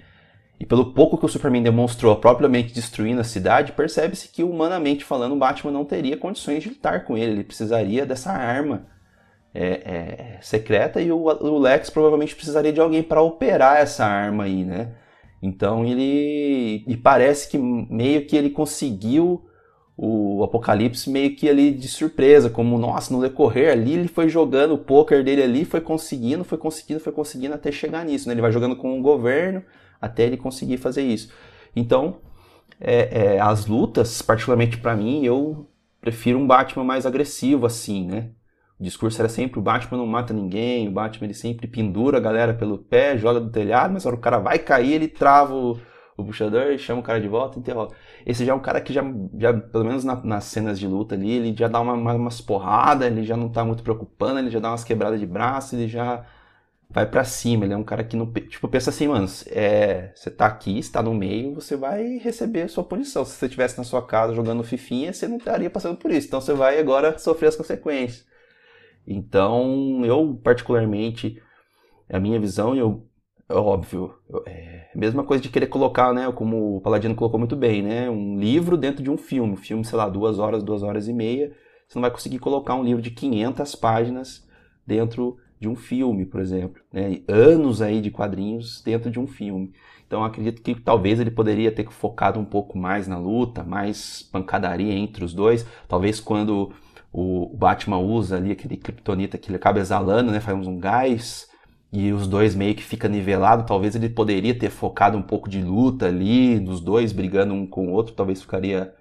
e 0.59 0.65
pelo 0.65 0.91
pouco 0.93 1.17
que 1.17 1.25
o 1.25 1.29
Superman 1.29 1.61
demonstrou 1.61 2.15
propriamente 2.15 2.73
destruindo 2.73 3.21
a 3.21 3.23
cidade, 3.23 3.73
percebe-se 3.73 4.29
que, 4.29 4.43
humanamente 4.43 5.05
falando, 5.05 5.34
o 5.34 5.38
Batman 5.38 5.71
não 5.71 5.85
teria 5.85 6.17
condições 6.17 6.63
de 6.63 6.69
lutar 6.69 7.05
com 7.05 7.15
ele, 7.15 7.34
ele 7.34 7.43
precisaria 7.43 8.05
dessa 8.05 8.31
arma 8.31 8.88
é, 9.53 9.67
é, 9.67 10.38
secreta 10.41 10.99
e 10.99 11.11
o, 11.11 11.17
o 11.17 11.59
Lex 11.59 11.89
provavelmente 11.89 12.35
precisaria 12.35 12.73
de 12.73 12.79
alguém 12.79 13.03
para 13.03 13.21
operar 13.21 13.77
essa 13.77 14.05
arma 14.05 14.45
aí, 14.45 14.63
né? 14.63 14.95
Então 15.41 15.85
ele. 15.85 16.84
E 16.88 16.97
parece 16.97 17.49
que 17.49 17.57
meio 17.57 18.25
que 18.25 18.35
ele 18.35 18.49
conseguiu 18.49 19.43
o 19.95 20.43
Apocalipse 20.43 21.09
meio 21.09 21.35
que 21.35 21.49
ali 21.49 21.71
de 21.71 21.88
surpresa, 21.88 22.51
como, 22.51 22.77
nossa, 22.77 23.11
no 23.11 23.19
decorrer 23.19 23.71
ali 23.71 23.93
ele 23.93 24.07
foi 24.07 24.29
jogando 24.29 24.75
o 24.75 24.77
poker 24.77 25.23
dele 25.23 25.41
ali, 25.41 25.65
foi 25.65 25.81
conseguindo, 25.81 26.43
foi 26.43 26.57
conseguindo, 26.57 26.99
foi 26.99 27.11
conseguindo 27.11 27.55
até 27.55 27.71
chegar 27.71 28.05
nisso, 28.05 28.27
né? 28.27 28.34
Ele 28.34 28.41
vai 28.41 28.51
jogando 28.51 28.75
com 28.75 28.99
o 28.99 29.01
governo 29.01 29.63
até 30.02 30.24
ele 30.24 30.38
conseguir 30.38 30.78
fazer 30.78 31.03
isso. 31.03 31.32
Então, 31.76 32.18
é, 32.80 33.36
é, 33.36 33.40
as 33.40 33.65
lutas, 33.65 34.22
particularmente 34.22 34.78
para 34.78 34.95
mim, 34.95 35.24
eu 35.24 35.68
prefiro 35.99 36.40
um 36.40 36.48
Batman 36.48 36.84
mais 36.84 37.06
agressivo, 37.06 37.65
assim, 37.65 38.06
né? 38.06 38.30
O 38.80 38.84
discurso 38.84 39.19
era 39.19 39.28
sempre 39.28 39.60
o 39.60 39.61
Batman 39.61 39.98
não 39.98 40.06
mata 40.06 40.34
ninguém, 40.34 40.88
o 40.88 40.91
Batman 40.91 41.26
ele 41.26 41.34
sempre 41.34 41.68
pendura 41.68 42.18
a 42.18 42.22
galera 42.22 42.53
pelo 42.53 42.78
pé, 42.78 43.18
joga 43.18 43.40
do 43.40 43.49
telhado, 43.49 43.91
mas 43.91 44.06
hora 44.06 44.15
o 44.15 44.19
cara 44.19 44.38
vai 44.38 44.60
cair, 44.60 44.94
ele 44.94 45.07
trava 45.07 45.56
o, 45.56 45.80
o 46.15 46.24
puxador, 46.24 46.78
chama 46.78 46.99
o 46.99 47.03
cara 47.03 47.19
de 47.19 47.28
volta 47.28 47.57
e 47.57 47.60
interroga. 47.60 47.95
Esse 48.24 48.45
já 48.45 48.52
é 48.52 48.56
um 48.56 48.60
cara 48.60 48.80
que 48.80 48.94
já, 48.94 49.03
já 49.40 49.52
pelo 49.52 49.84
menos 49.84 50.03
na, 50.03 50.15
nas 50.24 50.44
cenas 50.44 50.78
de 50.80 50.88
luta 50.88 51.15
ali, 51.15 51.32
ele 51.32 51.56
já 51.57 51.68
dá 51.68 51.80
uma, 51.80 51.94
uma, 51.94 52.14
umas 52.14 52.40
porradas, 52.40 53.07
ele 53.07 53.24
já 53.24 53.36
não 53.36 53.49
tá 53.49 53.65
muito 53.65 53.82
preocupando, 53.82 54.38
ele 54.38 54.52
já 54.52 54.60
dá 54.60 54.69
umas 54.69 54.84
quebradas 54.84 55.19
de 55.19 55.26
braço, 55.26 55.76
ele 55.76 55.88
já 55.88 56.24
vai 56.89 57.05
para 57.05 57.23
cima. 57.23 57.65
Ele 57.65 57.73
é 57.73 57.77
um 57.77 57.84
cara 57.84 58.03
que 58.03 58.15
não. 58.15 58.31
Tipo, 58.31 58.68
pensa 58.68 58.89
assim, 58.89 59.07
mano, 59.07 59.27
é, 59.47 60.11
você 60.15 60.30
tá 60.31 60.45
aqui, 60.45 60.77
está 60.77 61.01
no 61.01 61.14
meio, 61.14 61.53
você 61.53 61.76
vai 61.76 62.18
receber 62.18 62.64
a 62.64 62.68
sua 62.68 62.84
punição. 62.84 63.26
Se 63.26 63.34
você 63.34 63.45
estivesse 63.45 63.77
na 63.77 63.84
sua 63.84 64.05
casa 64.05 64.34
jogando 64.34 64.64
fifinha, 64.64 65.14
você 65.14 65.27
não 65.27 65.38
estaria 65.38 65.69
passando 65.69 65.97
por 65.97 66.11
isso. 66.11 66.27
Então 66.27 66.41
você 66.41 66.53
vai 66.53 66.80
agora 66.80 67.18
sofrer 67.18 67.47
as 67.47 67.55
consequências. 67.55 68.26
Então, 69.05 70.03
eu 70.03 70.39
particularmente, 70.43 71.41
a 72.09 72.19
minha 72.19 72.39
visão, 72.39 72.76
eu, 72.76 73.07
é 73.47 73.53
óbvio, 73.53 74.14
é 74.45 74.89
mesma 74.93 75.23
coisa 75.23 75.41
de 75.41 75.47
querer 75.47 75.68
colocar, 75.68 76.14
né, 76.14 76.30
como 76.34 76.77
o 76.77 76.81
Paladino 76.81 77.15
colocou 77.15 77.39
muito 77.39 77.55
bem, 77.55 77.81
né, 77.81 78.09
um 78.09 78.38
livro 78.38 78.76
dentro 78.76 79.01
de 79.01 79.09
um 79.09 79.18
filme, 79.18 79.53
um 79.53 79.57
filme, 79.57 79.85
sei 79.85 79.97
lá, 79.97 80.09
duas 80.09 80.39
horas, 80.39 80.61
duas 80.61 80.84
horas 80.84 81.07
e 81.07 81.14
meia, 81.14 81.55
você 81.88 81.97
não 81.97 82.01
vai 82.01 82.11
conseguir 82.11 82.39
colocar 82.39 82.76
um 82.76 82.84
livro 82.84 83.01
de 83.01 83.11
500 83.11 83.76
páginas 83.76 84.45
dentro 84.85 85.38
de 85.59 85.67
um 85.67 85.75
filme, 85.75 86.25
por 86.25 86.39
exemplo, 86.39 86.81
né, 86.91 87.21
anos 87.27 87.81
aí 87.81 88.01
de 88.01 88.11
quadrinhos 88.11 88.81
dentro 88.84 89.09
de 89.09 89.19
um 89.19 89.27
filme. 89.27 89.73
Então 90.05 90.23
acredito 90.23 90.61
que 90.61 90.75
talvez 90.75 91.19
ele 91.19 91.31
poderia 91.31 91.71
ter 91.71 91.89
focado 91.91 92.39
um 92.39 92.45
pouco 92.45 92.77
mais 92.77 93.07
na 93.07 93.17
luta, 93.17 93.63
mais 93.63 94.21
pancadaria 94.31 94.93
entre 94.93 95.25
os 95.25 95.34
dois. 95.34 95.65
Talvez 95.88 96.19
quando 96.19 96.71
o 97.11 97.53
Batman 97.55 97.97
usa 97.97 98.38
ali 98.38 98.51
aquele 98.51 98.77
kryptonita 98.77 99.38
que 99.38 99.49
ele 99.49 99.57
acaba 99.57 99.79
exalando, 99.79 100.31
né? 100.31 100.39
Faz 100.39 100.65
um 100.67 100.79
gás 100.79 101.49
e 101.91 102.11
os 102.11 102.27
dois 102.27 102.55
meio 102.55 102.75
que 102.75 102.84
fica 102.84 103.09
nivelado. 103.09 103.65
Talvez 103.65 103.95
ele 103.95 104.07
poderia 104.07 104.57
ter 104.57 104.69
focado 104.69 105.17
um 105.17 105.21
pouco 105.21 105.49
de 105.49 105.61
luta 105.61 106.07
ali, 106.07 106.59
dos 106.59 106.79
dois 106.79 107.11
brigando 107.11 107.53
um 107.53 107.65
com 107.67 107.88
o 107.88 107.91
outro, 107.91 108.13
talvez 108.13 108.41
ficaria. 108.41 108.93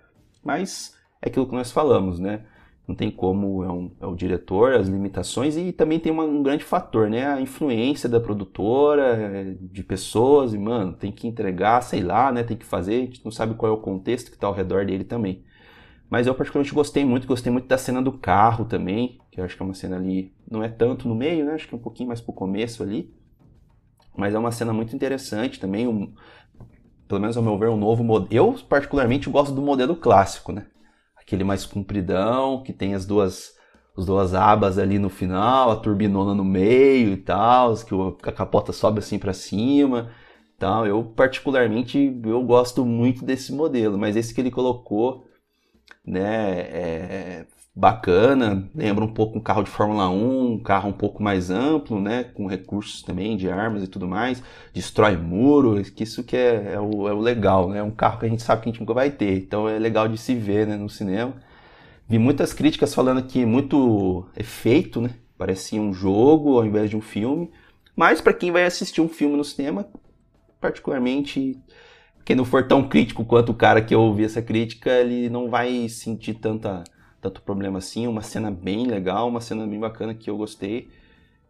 Mas 0.42 0.96
é 1.22 1.28
aquilo 1.28 1.46
que 1.46 1.54
nós 1.54 1.70
falamos, 1.70 2.18
né? 2.18 2.40
Não 2.86 2.94
tem 2.94 3.10
como, 3.10 3.64
é, 3.64 3.72
um, 3.72 3.90
é 4.00 4.06
o 4.06 4.14
diretor, 4.14 4.74
as 4.74 4.86
limitações 4.86 5.56
e 5.56 5.72
também 5.72 5.98
tem 5.98 6.12
uma, 6.12 6.22
um 6.22 6.40
grande 6.40 6.62
fator, 6.62 7.10
né? 7.10 7.26
A 7.26 7.40
influência 7.40 8.08
da 8.08 8.20
produtora, 8.20 9.56
de 9.60 9.82
pessoas, 9.82 10.54
e 10.54 10.58
mano, 10.58 10.92
tem 10.92 11.10
que 11.10 11.26
entregar, 11.26 11.82
sei 11.82 12.00
lá, 12.00 12.30
né? 12.30 12.44
Tem 12.44 12.56
que 12.56 12.64
fazer, 12.64 12.94
a 12.94 13.00
gente 13.06 13.24
não 13.24 13.32
sabe 13.32 13.54
qual 13.54 13.72
é 13.72 13.74
o 13.74 13.80
contexto 13.80 14.30
que 14.30 14.36
está 14.36 14.46
ao 14.46 14.54
redor 14.54 14.86
dele 14.86 15.02
também. 15.02 15.44
Mas 16.08 16.28
eu 16.28 16.34
particularmente 16.34 16.72
gostei 16.72 17.04
muito, 17.04 17.26
gostei 17.26 17.52
muito 17.52 17.66
da 17.66 17.76
cena 17.76 18.00
do 18.00 18.12
carro 18.12 18.64
também, 18.64 19.18
que 19.32 19.40
eu 19.40 19.44
acho 19.44 19.56
que 19.56 19.62
é 19.62 19.64
uma 19.64 19.74
cena 19.74 19.96
ali, 19.96 20.32
não 20.48 20.62
é 20.62 20.68
tanto 20.68 21.08
no 21.08 21.14
meio, 21.14 21.44
né? 21.44 21.54
Acho 21.54 21.66
que 21.66 21.74
é 21.74 21.78
um 21.78 21.82
pouquinho 21.82 22.08
mais 22.08 22.20
pro 22.20 22.32
começo 22.32 22.84
ali. 22.84 23.12
Mas 24.16 24.32
é 24.32 24.38
uma 24.38 24.52
cena 24.52 24.72
muito 24.72 24.94
interessante 24.94 25.58
também, 25.58 25.88
um, 25.88 26.14
pelo 27.08 27.20
menos 27.20 27.36
ao 27.36 27.42
meu 27.42 27.58
ver, 27.58 27.68
um 27.68 27.76
novo 27.76 28.04
modelo. 28.04 28.28
Eu 28.30 28.54
particularmente 28.68 29.28
gosto 29.28 29.52
do 29.52 29.60
modelo 29.60 29.96
clássico, 29.96 30.52
né? 30.52 30.66
Aquele 31.26 31.44
mais 31.44 31.66
compridão, 31.66 32.62
que 32.62 32.72
tem 32.72 32.94
as 32.94 33.04
duas 33.04 33.54
as 33.96 34.04
duas 34.04 34.34
abas 34.34 34.78
ali 34.78 34.98
no 34.98 35.08
final, 35.08 35.70
a 35.70 35.76
turbinona 35.76 36.34
no 36.34 36.44
meio 36.44 37.14
e 37.14 37.16
tal, 37.16 37.74
que 37.76 37.94
a 38.28 38.32
capota 38.32 38.70
sobe 38.70 38.98
assim 38.98 39.18
para 39.18 39.32
cima. 39.32 40.10
Então, 40.54 40.86
eu 40.86 41.02
particularmente 41.02 42.20
eu 42.24 42.42
gosto 42.44 42.84
muito 42.84 43.24
desse 43.24 43.52
modelo, 43.52 43.96
mas 43.96 44.14
esse 44.14 44.34
que 44.34 44.40
ele 44.40 44.50
colocou 44.50 45.26
né? 46.06 46.60
É 46.60 47.46
bacana, 47.76 48.66
lembra 48.74 49.04
um 49.04 49.12
pouco 49.12 49.36
um 49.36 49.40
carro 49.40 49.62
de 49.62 49.68
Fórmula 49.68 50.08
1, 50.08 50.52
um 50.52 50.58
carro 50.58 50.88
um 50.88 50.94
pouco 50.94 51.22
mais 51.22 51.50
amplo, 51.50 52.00
né? 52.00 52.24
Com 52.24 52.46
recursos 52.46 53.02
também 53.02 53.36
de 53.36 53.50
armas 53.50 53.82
e 53.82 53.86
tudo 53.86 54.08
mais, 54.08 54.42
destrói 54.72 55.14
muro, 55.18 55.82
que 55.84 56.02
isso 56.02 56.24
que 56.24 56.34
é, 56.34 56.72
é, 56.72 56.80
o, 56.80 57.06
é 57.06 57.12
o 57.12 57.20
legal, 57.20 57.68
né? 57.68 57.82
Um 57.82 57.90
carro 57.90 58.18
que 58.18 58.24
a 58.24 58.28
gente 58.30 58.42
sabe 58.42 58.62
que 58.62 58.70
a 58.70 58.72
gente 58.72 58.80
nunca 58.80 58.94
vai 58.94 59.10
ter, 59.10 59.36
então 59.36 59.68
é 59.68 59.78
legal 59.78 60.08
de 60.08 60.16
se 60.16 60.34
ver, 60.34 60.66
né? 60.66 60.76
No 60.76 60.88
cinema. 60.88 61.34
Vi 62.08 62.18
muitas 62.18 62.54
críticas 62.54 62.94
falando 62.94 63.22
que 63.22 63.44
muito 63.44 64.26
efeito, 64.36 65.02
né? 65.02 65.10
Parecia 65.36 65.80
um 65.80 65.92
jogo 65.92 66.56
ao 66.58 66.64
invés 66.64 66.88
de 66.88 66.96
um 66.96 67.00
filme. 67.02 67.50
Mas 67.94 68.20
para 68.22 68.32
quem 68.32 68.50
vai 68.50 68.64
assistir 68.64 69.02
um 69.02 69.08
filme 69.08 69.36
no 69.36 69.44
cinema, 69.44 69.86
particularmente 70.60 71.58
quem 72.24 72.36
não 72.36 72.44
for 72.44 72.66
tão 72.66 72.88
crítico 72.88 73.24
quanto 73.24 73.52
o 73.52 73.54
cara 73.54 73.82
que 73.82 73.94
ouvi 73.94 74.24
essa 74.24 74.42
crítica, 74.42 74.90
ele 74.90 75.28
não 75.28 75.50
vai 75.50 75.88
sentir 75.88 76.34
tanta, 76.34 76.82
tanto 77.20 77.42
problema 77.42 77.78
assim. 77.78 78.06
Uma 78.06 78.22
cena 78.22 78.50
bem 78.50 78.86
legal, 78.86 79.28
uma 79.28 79.40
cena 79.40 79.66
bem 79.66 79.80
bacana 79.80 80.14
que 80.14 80.28
eu 80.28 80.36
gostei. 80.36 80.88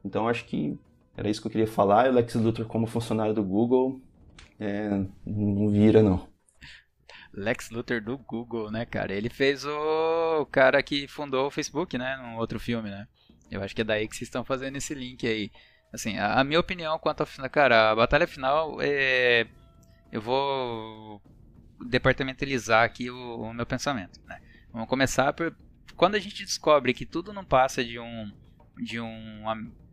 Então 0.05 0.29
acho 0.29 0.45
que 0.45 0.79
era 1.17 1.29
isso 1.29 1.41
que 1.41 1.47
eu 1.47 1.53
queria 1.53 1.67
falar. 1.67 2.11
O 2.11 2.15
Lex 2.15 2.35
Luthor 2.35 2.67
como 2.67 2.87
funcionário 2.87 3.35
do 3.35 3.43
Google 3.43 4.01
é, 4.59 5.05
não 5.25 5.69
vira 5.71 6.03
não. 6.03 6.29
Lex 7.33 7.71
Luthor 7.71 8.01
do 8.01 8.17
Google, 8.17 8.71
né, 8.71 8.87
cara? 8.87 9.13
Ele 9.13 9.29
fez 9.29 9.65
o 9.67 10.47
cara 10.47 10.83
que 10.83 11.07
fundou 11.07 11.47
o 11.47 11.51
Facebook, 11.51 11.99
né? 11.99 12.17
Num 12.17 12.37
outro 12.39 12.59
filme, 12.59 12.89
né? 12.89 13.07
Eu 13.51 13.63
acho 13.63 13.75
que 13.75 13.83
é 13.83 13.85
daí 13.85 14.09
que 14.09 14.17
vocês 14.17 14.29
estão 14.29 14.45
fazendo 14.45 14.77
esse 14.77 14.95
link 14.95 15.27
aí. 15.27 15.51
Assim, 15.93 16.19
a, 16.19 16.41
a 16.41 16.45
minha 16.45 16.59
opinião 16.59 16.99
quanto 16.99 17.21
ao 17.21 17.27
final, 17.27 17.51
cara, 17.51 17.91
a 17.91 17.95
batalha 17.97 18.27
final 18.27 18.79
é 18.81 19.47
eu 20.11 20.21
vou 20.21 21.21
departamentalizar 21.89 22.85
aqui 22.85 23.11
o, 23.11 23.41
o 23.41 23.53
meu 23.53 23.67
pensamento, 23.67 24.21
né? 24.27 24.41
Vamos 24.77 24.91
começar 24.91 25.33
por 25.33 25.57
quando 25.97 26.17
a 26.17 26.19
gente 26.19 26.45
descobre 26.45 26.93
que 26.93 27.07
tudo 27.07 27.33
não 27.33 27.47
passa 27.47 27.83
de 27.83 27.99
um 27.99 28.31
de 28.77 29.01
um 29.01 29.43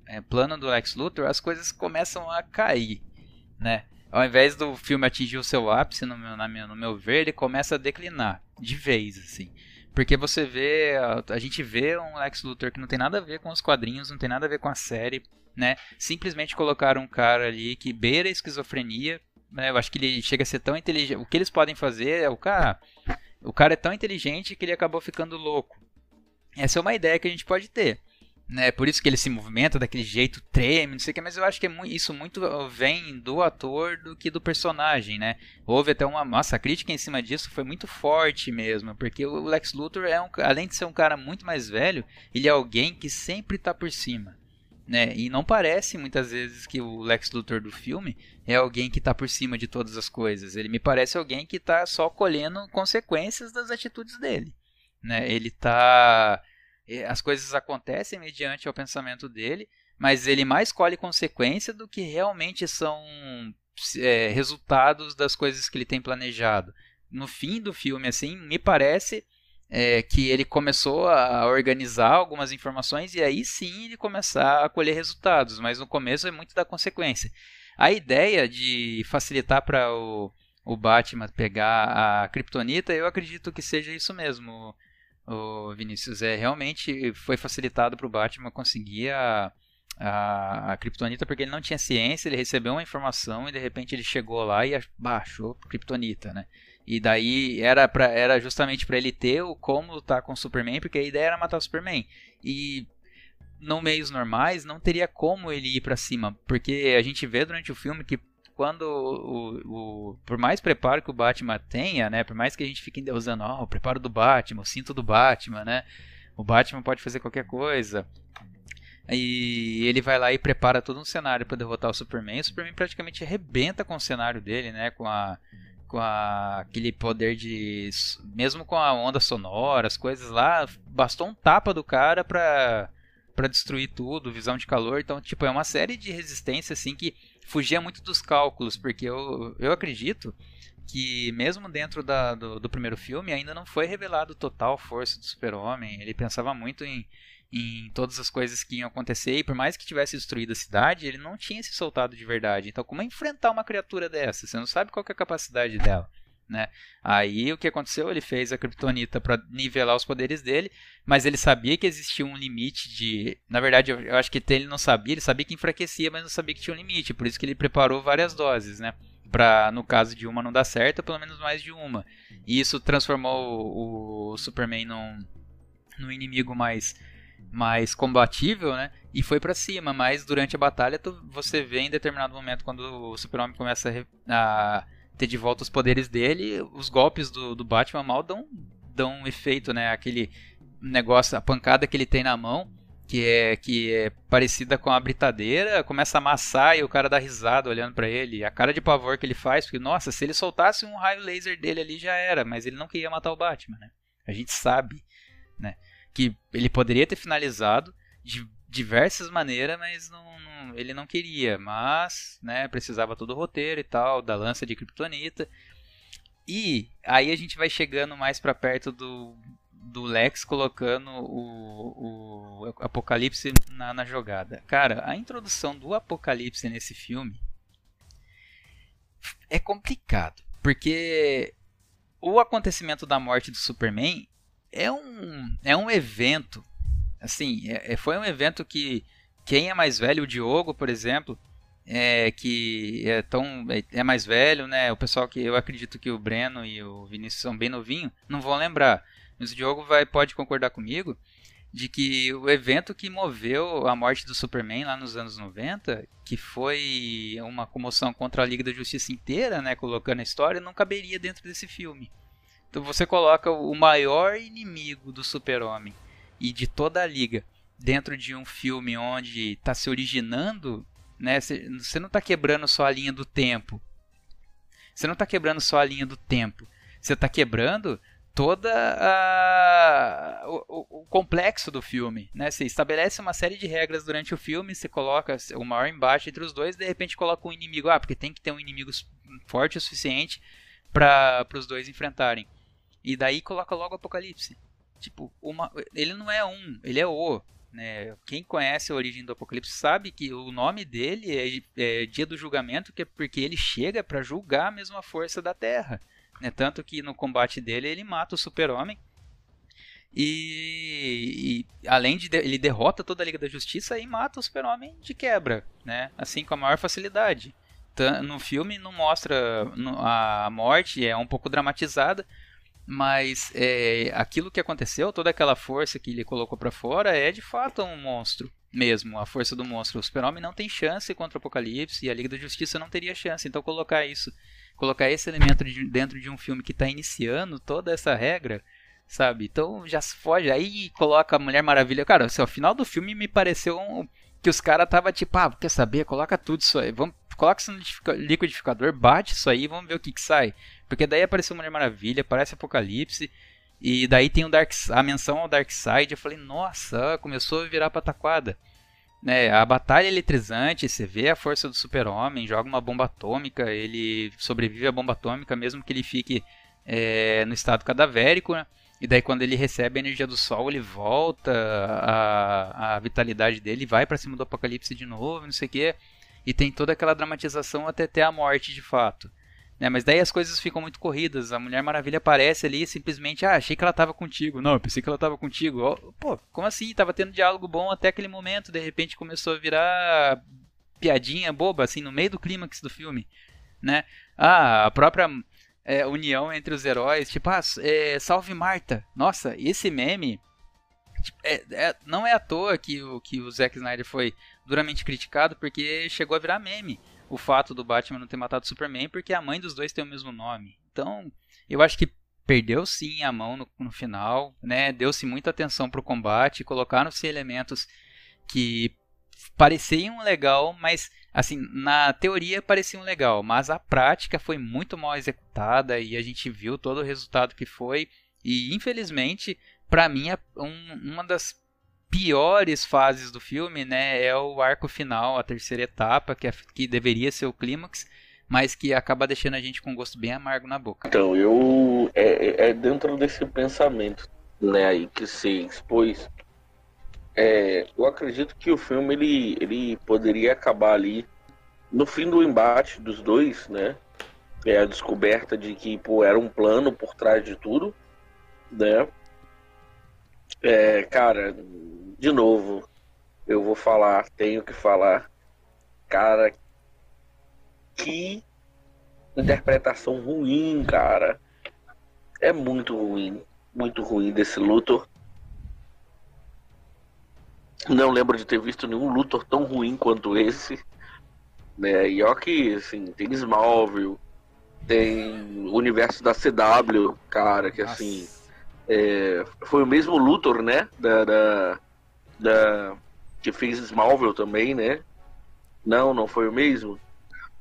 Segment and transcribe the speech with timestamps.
[0.06, 3.02] é, plano do Lex Luthor, as coisas começam a cair,
[3.58, 3.86] né?
[4.12, 7.32] Ao invés do filme atingir o seu ápice, no meu, meu, no meu ver, ele
[7.32, 9.54] começa a declinar de vez, assim.
[9.96, 13.22] Porque você vê, a, a, gente vê um Lex Luthor que não tem nada a
[13.22, 15.24] ver com os quadrinhos, não tem nada a ver com a série,
[15.56, 15.78] né?
[15.98, 19.70] Simplesmente colocaram um cara ali que beira a esquizofrenia, né?
[19.70, 21.16] Eu acho que ele chega a ser tão inteligente.
[21.16, 22.78] O que eles podem fazer é o cara,
[23.44, 25.82] o cara é tão inteligente que ele acabou ficando louco.
[26.56, 28.00] Essa é uma ideia que a gente pode ter
[28.48, 28.72] né?
[28.72, 31.44] Por isso que ele se movimenta daquele jeito, treme, não sei o que, mas eu
[31.44, 35.38] acho que é isso muito vem do ator do que do personagem, né?
[35.66, 39.74] Houve até uma nossa crítica em cima disso foi muito forte mesmo, porque o Lex
[39.74, 43.10] Luthor é um, além de ser um cara muito mais velho, ele é alguém que
[43.10, 44.38] sempre está por cima.
[44.86, 45.16] Né?
[45.16, 49.14] E não parece muitas vezes que o Lex Luthor do filme é alguém que está
[49.14, 50.56] por cima de todas as coisas.
[50.56, 54.54] Ele me parece alguém que está só colhendo consequências das atitudes dele.
[55.02, 55.32] Né?
[55.32, 56.42] Ele está
[57.08, 62.68] as coisas acontecem mediante o pensamento dele, mas ele mais colhe consequência do que realmente
[62.68, 63.02] são
[63.98, 66.74] é, resultados das coisas que ele tem planejado.
[67.10, 69.26] No fim do filme, assim, me parece
[69.70, 74.94] é, que ele começou a organizar algumas informações e aí sim ele começar a colher
[74.94, 77.32] resultados, mas no começo é muito da consequência.
[77.78, 80.32] A ideia de facilitar para o,
[80.64, 84.76] o Batman pegar a Kryptonita, eu acredito que seja isso mesmo
[85.26, 86.22] o Vinícius.
[86.22, 89.52] É, realmente foi facilitado para o Batman conseguir a,
[89.98, 93.96] a, a Kryptonita porque ele não tinha ciência, ele recebeu uma informação e de repente
[93.96, 96.46] ele chegou lá e baixou Kryptonita, né?
[96.86, 100.82] E daí era, pra, era justamente para ele ter o como lutar com o Superman,
[100.82, 102.06] porque a ideia era matar o Superman.
[102.44, 102.86] E
[103.60, 107.72] no meios normais não teria como ele ir para cima, porque a gente vê durante
[107.72, 108.20] o filme que
[108.56, 112.68] quando o, o, por mais preparo que o Batman tenha, né, por mais que a
[112.68, 115.84] gente fique usando oh, o preparo do Batman, o cinto do Batman, né,
[116.36, 118.06] o Batman pode fazer qualquer coisa.
[119.10, 122.40] E ele vai lá e prepara todo um cenário para derrotar o Superman.
[122.40, 125.38] O Superman praticamente arrebenta com o cenário dele, né, com a
[125.94, 127.88] com a, aquele poder de
[128.34, 132.90] mesmo com a onda sonora, as coisas lá, bastou um tapa do cara para
[133.36, 135.00] para destruir tudo, visão de calor.
[135.00, 137.16] Então, tipo, é uma série de resistência assim que
[137.46, 140.34] fugia muito dos cálculos, porque eu, eu acredito
[140.88, 145.26] que mesmo dentro da, do, do, primeiro filme ainda não foi revelado total força do
[145.26, 146.02] super-homem.
[146.02, 147.08] Ele pensava muito em,
[147.54, 151.06] em todas as coisas que iam acontecer e por mais que tivesse destruído a cidade,
[151.06, 152.70] ele não tinha se soltado de verdade.
[152.70, 154.48] Então como é enfrentar uma criatura dessa?
[154.48, 156.10] Você não sabe qual é a capacidade dela.
[156.50, 156.68] Né?
[157.04, 158.10] Aí o que aconteceu?
[158.10, 160.72] Ele fez a Kryptonita para nivelar os poderes dele,
[161.06, 163.38] mas ele sabia que existia um limite de.
[163.50, 166.54] Na verdade, eu, acho que ele não sabia, ele sabia que enfraquecia, mas não sabia
[166.54, 168.94] que tinha um limite, por isso que ele preparou várias doses, né?
[169.32, 172.06] Para, no caso de uma não dar certo, pelo menos mais de uma.
[172.46, 175.26] E isso transformou o, o Superman num,
[175.98, 176.94] num inimigo mais
[177.54, 178.92] mais combatível, né?
[179.14, 182.80] E foi para cima, mas durante a batalha tu, você vê em determinado momento quando
[182.80, 187.64] o Super-Homem começa a, a ter de volta os poderes dele, os golpes do, do
[187.64, 188.48] Batman mal dão,
[188.96, 189.92] dão um efeito, né?
[189.92, 190.32] Aquele
[190.82, 192.72] negócio, a pancada que ele tem na mão,
[193.08, 197.20] que é, que é parecida com a britadeira, começa a amassar e o cara dá
[197.20, 198.44] risada olhando para ele.
[198.44, 201.60] A cara de pavor que ele faz, porque, nossa, se ele soltasse um raio laser
[201.60, 203.92] dele ali já era, mas ele não queria matar o Batman, né?
[204.28, 205.04] A gente sabe,
[205.60, 205.76] né?
[206.14, 211.58] Que ele poderia ter finalizado de diversas maneiras, mas não, não, ele não queria.
[211.58, 215.48] Mas, né, precisava todo o roteiro e tal, da lança de Kryptonita.
[216.48, 219.38] E aí a gente vai chegando mais para perto do,
[219.72, 224.64] do Lex colocando o, o Apocalipse na, na jogada.
[224.68, 227.40] Cara, a introdução do Apocalipse nesse filme
[229.50, 230.42] é complicado.
[230.62, 231.54] Porque
[232.20, 234.28] o acontecimento da morte do Superman
[234.74, 236.64] é um, é um evento
[237.24, 239.06] assim, é, é, foi um evento que
[239.46, 241.40] quem é mais velho, o Diogo, por exemplo,
[241.86, 244.92] é, que é tão é, é mais velho, né?
[244.92, 248.42] O pessoal que eu acredito que o Breno e o Vinícius são bem novinhos, não
[248.42, 249.04] vão lembrar.
[249.40, 251.18] Mas o Diogo vai pode concordar comigo
[251.74, 256.38] de que o evento que moveu a morte do Superman lá nos anos 90, que
[256.38, 261.18] foi uma comoção contra a Liga da Justiça inteira, né, colocando a história, não caberia
[261.18, 262.12] dentro desse filme.
[262.82, 265.94] Você coloca o maior inimigo do Super-Homem
[266.40, 267.46] e de toda a liga
[267.78, 270.86] dentro de um filme onde está se originando,
[271.20, 271.40] né?
[271.40, 273.82] Você não está quebrando só a linha do tempo.
[274.94, 276.68] Você não está quebrando só a linha do tempo.
[277.02, 278.00] Você está quebrando
[278.34, 282.50] toda a, o, o, complexo do filme, né?
[282.50, 286.44] Você estabelece uma série de regras durante o filme, você coloca o maior embate entre
[286.44, 288.90] os dois, de repente coloca um inimigo, ah, porque tem que ter um inimigo
[289.46, 290.42] forte o suficiente
[290.92, 292.48] para os dois enfrentarem.
[293.04, 294.58] E daí coloca logo Apocalipse.
[295.00, 297.42] Tipo, uma, ele não é um, ele é o.
[297.72, 298.16] Né?
[298.26, 302.38] Quem conhece a origem do Apocalipse sabe que o nome dele é, é Dia do
[302.38, 306.00] Julgamento, que é porque ele chega para julgar a mesma força da Terra.
[306.40, 306.52] Né?
[306.52, 308.98] Tanto que no combate dele ele mata o Super-Homem.
[310.16, 314.44] E, e, além de, de ele derrota toda a Liga da Justiça e mata o
[314.44, 316.12] Super-Homem de quebra, né?
[316.16, 317.54] Assim com a maior facilidade.
[318.24, 319.68] No filme não mostra
[320.00, 322.26] a morte, é um pouco dramatizada,
[322.86, 327.42] mas é, aquilo que aconteceu, toda aquela força que ele colocou para fora, é de
[327.42, 330.00] fato um monstro mesmo, a força do monstro.
[330.00, 333.14] O Super-Homem não tem chance contra o Apocalipse e a Liga da Justiça não teria
[333.14, 333.48] chance.
[333.48, 334.32] Então colocar isso,
[334.76, 338.64] colocar esse elemento de, dentro de um filme que está iniciando toda essa regra,
[339.08, 339.46] sabe?
[339.46, 340.52] Então já se foge.
[340.52, 342.04] Aí coloca a Mulher Maravilha.
[342.04, 344.08] Cara, assim, ao final do filme me pareceu um,
[344.42, 346.04] que os caras tava tipo, ah, quer saber?
[346.04, 346.92] Coloca tudo isso aí.
[346.92, 350.54] Vamos, coloca isso no liquidificador, bate isso aí, vamos ver o que que sai.
[350.94, 353.32] Porque daí apareceu Mulher Maravilha, aparece Apocalipse,
[353.82, 356.12] e daí tem o Dark, a menção ao Darkseid.
[356.12, 358.56] Eu falei, nossa, começou a virar pataquada.
[359.24, 363.72] né a batalha é eletrizante, você vê a força do super-homem, joga uma bomba atômica,
[363.72, 366.44] ele sobrevive à bomba atômica mesmo que ele fique
[366.86, 368.68] é, no estado cadavérico, né?
[369.02, 373.88] E daí quando ele recebe a energia do sol, ele volta a, a vitalidade dele,
[373.88, 375.96] vai para cima do apocalipse de novo, não sei o que.
[376.46, 379.32] E tem toda aquela dramatização até ter a morte de fato.
[379.84, 379.90] Né?
[379.90, 381.52] Mas daí as coisas ficam muito corridas.
[381.52, 384.62] A Mulher Maravilha aparece ali e simplesmente, ah, achei que ela tava contigo.
[384.62, 386.14] Não, eu pensei que ela tava contigo.
[386.18, 386.94] Pô, como assim?
[386.94, 390.42] Tava tendo diálogo bom até aquele momento, de repente começou a virar
[391.02, 393.28] piadinha boba, assim, no meio do clímax do filme.
[393.82, 394.06] Né?
[394.38, 395.30] Ah, a própria
[395.84, 399.04] é, união entre os heróis, tipo, ah, é, salve Marta.
[399.14, 400.40] Nossa, esse meme.
[401.22, 404.34] Tipo, é, é, não é à toa que o, que o Zack Snyder foi
[404.66, 406.98] duramente criticado, porque chegou a virar meme
[407.34, 410.04] o fato do Batman não ter matado o Superman, porque a mãe dos dois tem
[410.04, 410.78] o mesmo nome.
[410.92, 411.32] Então,
[411.68, 412.14] eu acho que
[412.46, 414.92] perdeu sim a mão no, no final, né?
[414.92, 417.88] Deu-se muita atenção pro combate, colocaram-se elementos
[418.48, 418.96] que
[419.58, 426.00] pareciam legal, mas assim, na teoria pareciam legal, mas a prática foi muito mal executada
[426.00, 428.08] e a gente viu todo o resultado que foi.
[428.46, 429.58] E infelizmente,
[429.90, 431.56] para mim, é um, uma das
[432.14, 436.88] piores fases do filme, né, é o arco final, a terceira etapa, que, é, que
[436.88, 438.06] deveria ser o clímax,
[438.48, 441.08] mas que acaba deixando a gente com um gosto bem amargo na boca.
[441.08, 444.30] Então, eu é, é dentro desse pensamento,
[444.62, 446.30] né, aí que se expôs.
[447.36, 451.28] É, eu acredito que o filme ele, ele poderia acabar ali
[451.92, 453.96] no fim do embate dos dois, né?
[454.64, 457.94] É a descoberta de que pô, era um plano por trás de tudo,
[458.72, 459.08] né?
[460.62, 461.56] É, cara,
[462.24, 462.88] de novo,
[463.46, 465.30] eu vou falar, tenho que falar.
[466.08, 466.54] Cara,
[467.98, 468.42] que
[469.36, 471.38] interpretação ruim, cara.
[472.40, 473.44] É muito ruim,
[473.76, 475.06] muito ruim desse Luthor.
[477.90, 480.80] Não lembro de ter visto nenhum Luthor tão ruim quanto esse.
[481.78, 482.10] Né?
[482.10, 484.18] E ó que, assim, tem Smallville,
[484.88, 488.26] tem o universo da CW, cara, que assim.
[488.88, 490.88] É, foi o mesmo Luthor, né?
[490.98, 491.80] Da, da,
[492.40, 492.96] da
[493.42, 495.02] que fez Smallville também, né?
[495.86, 496.98] Não, não foi o mesmo.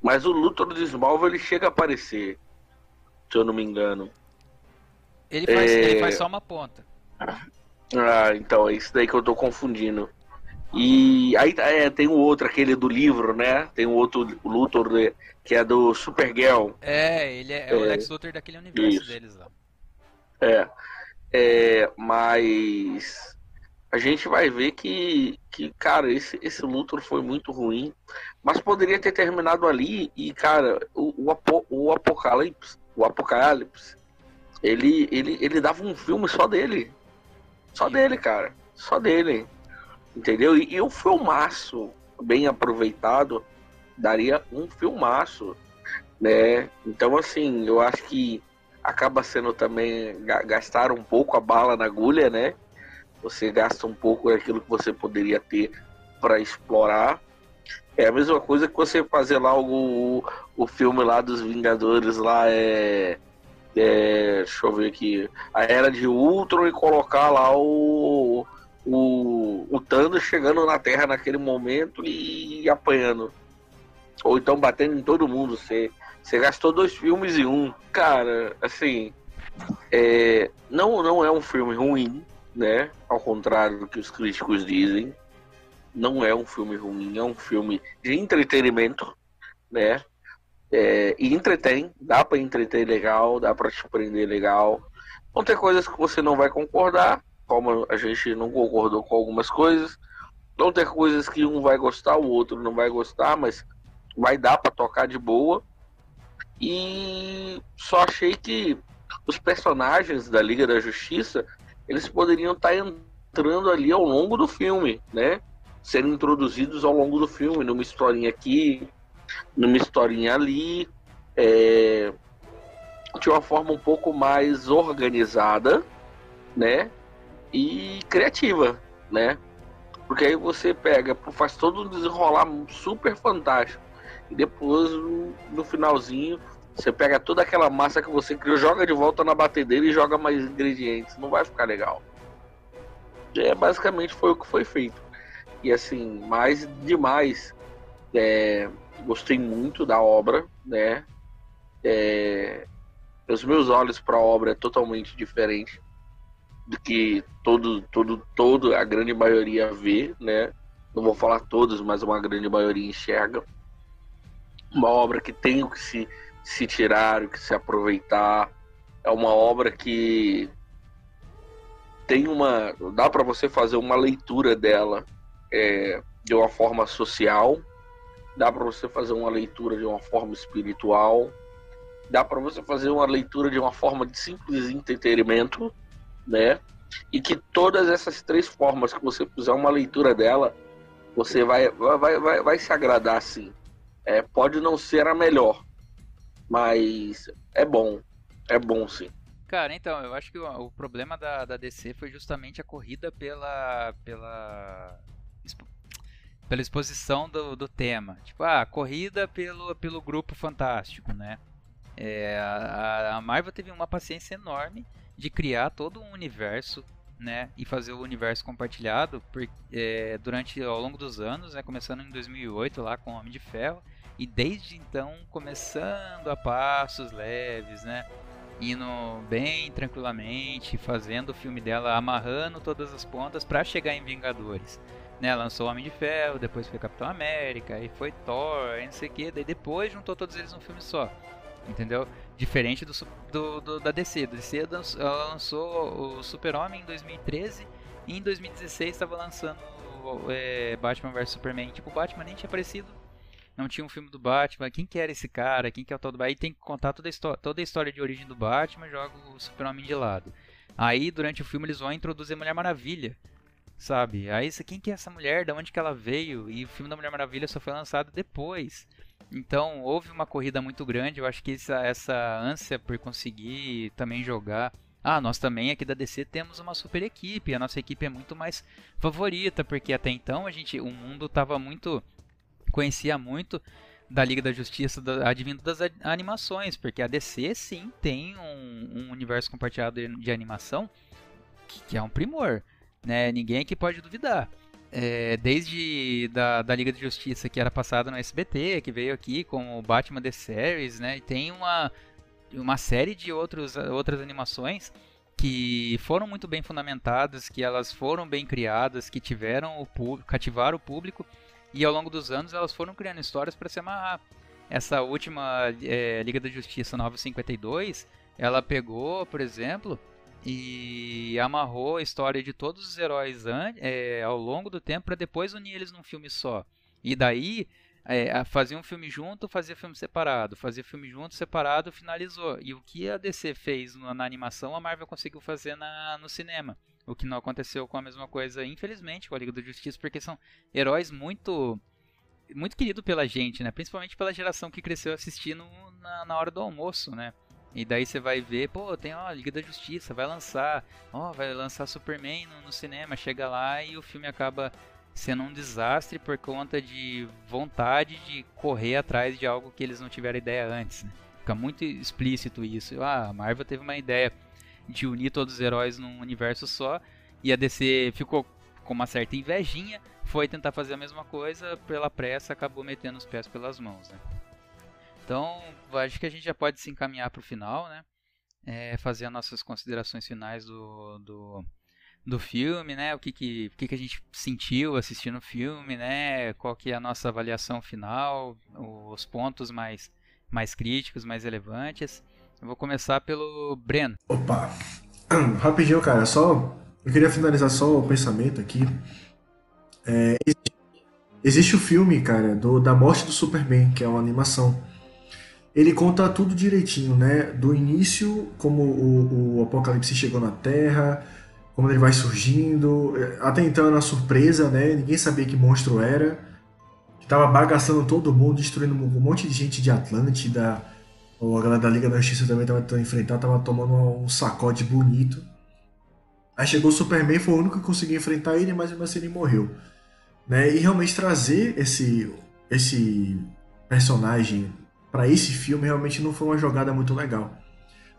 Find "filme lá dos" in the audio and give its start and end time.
60.66-61.40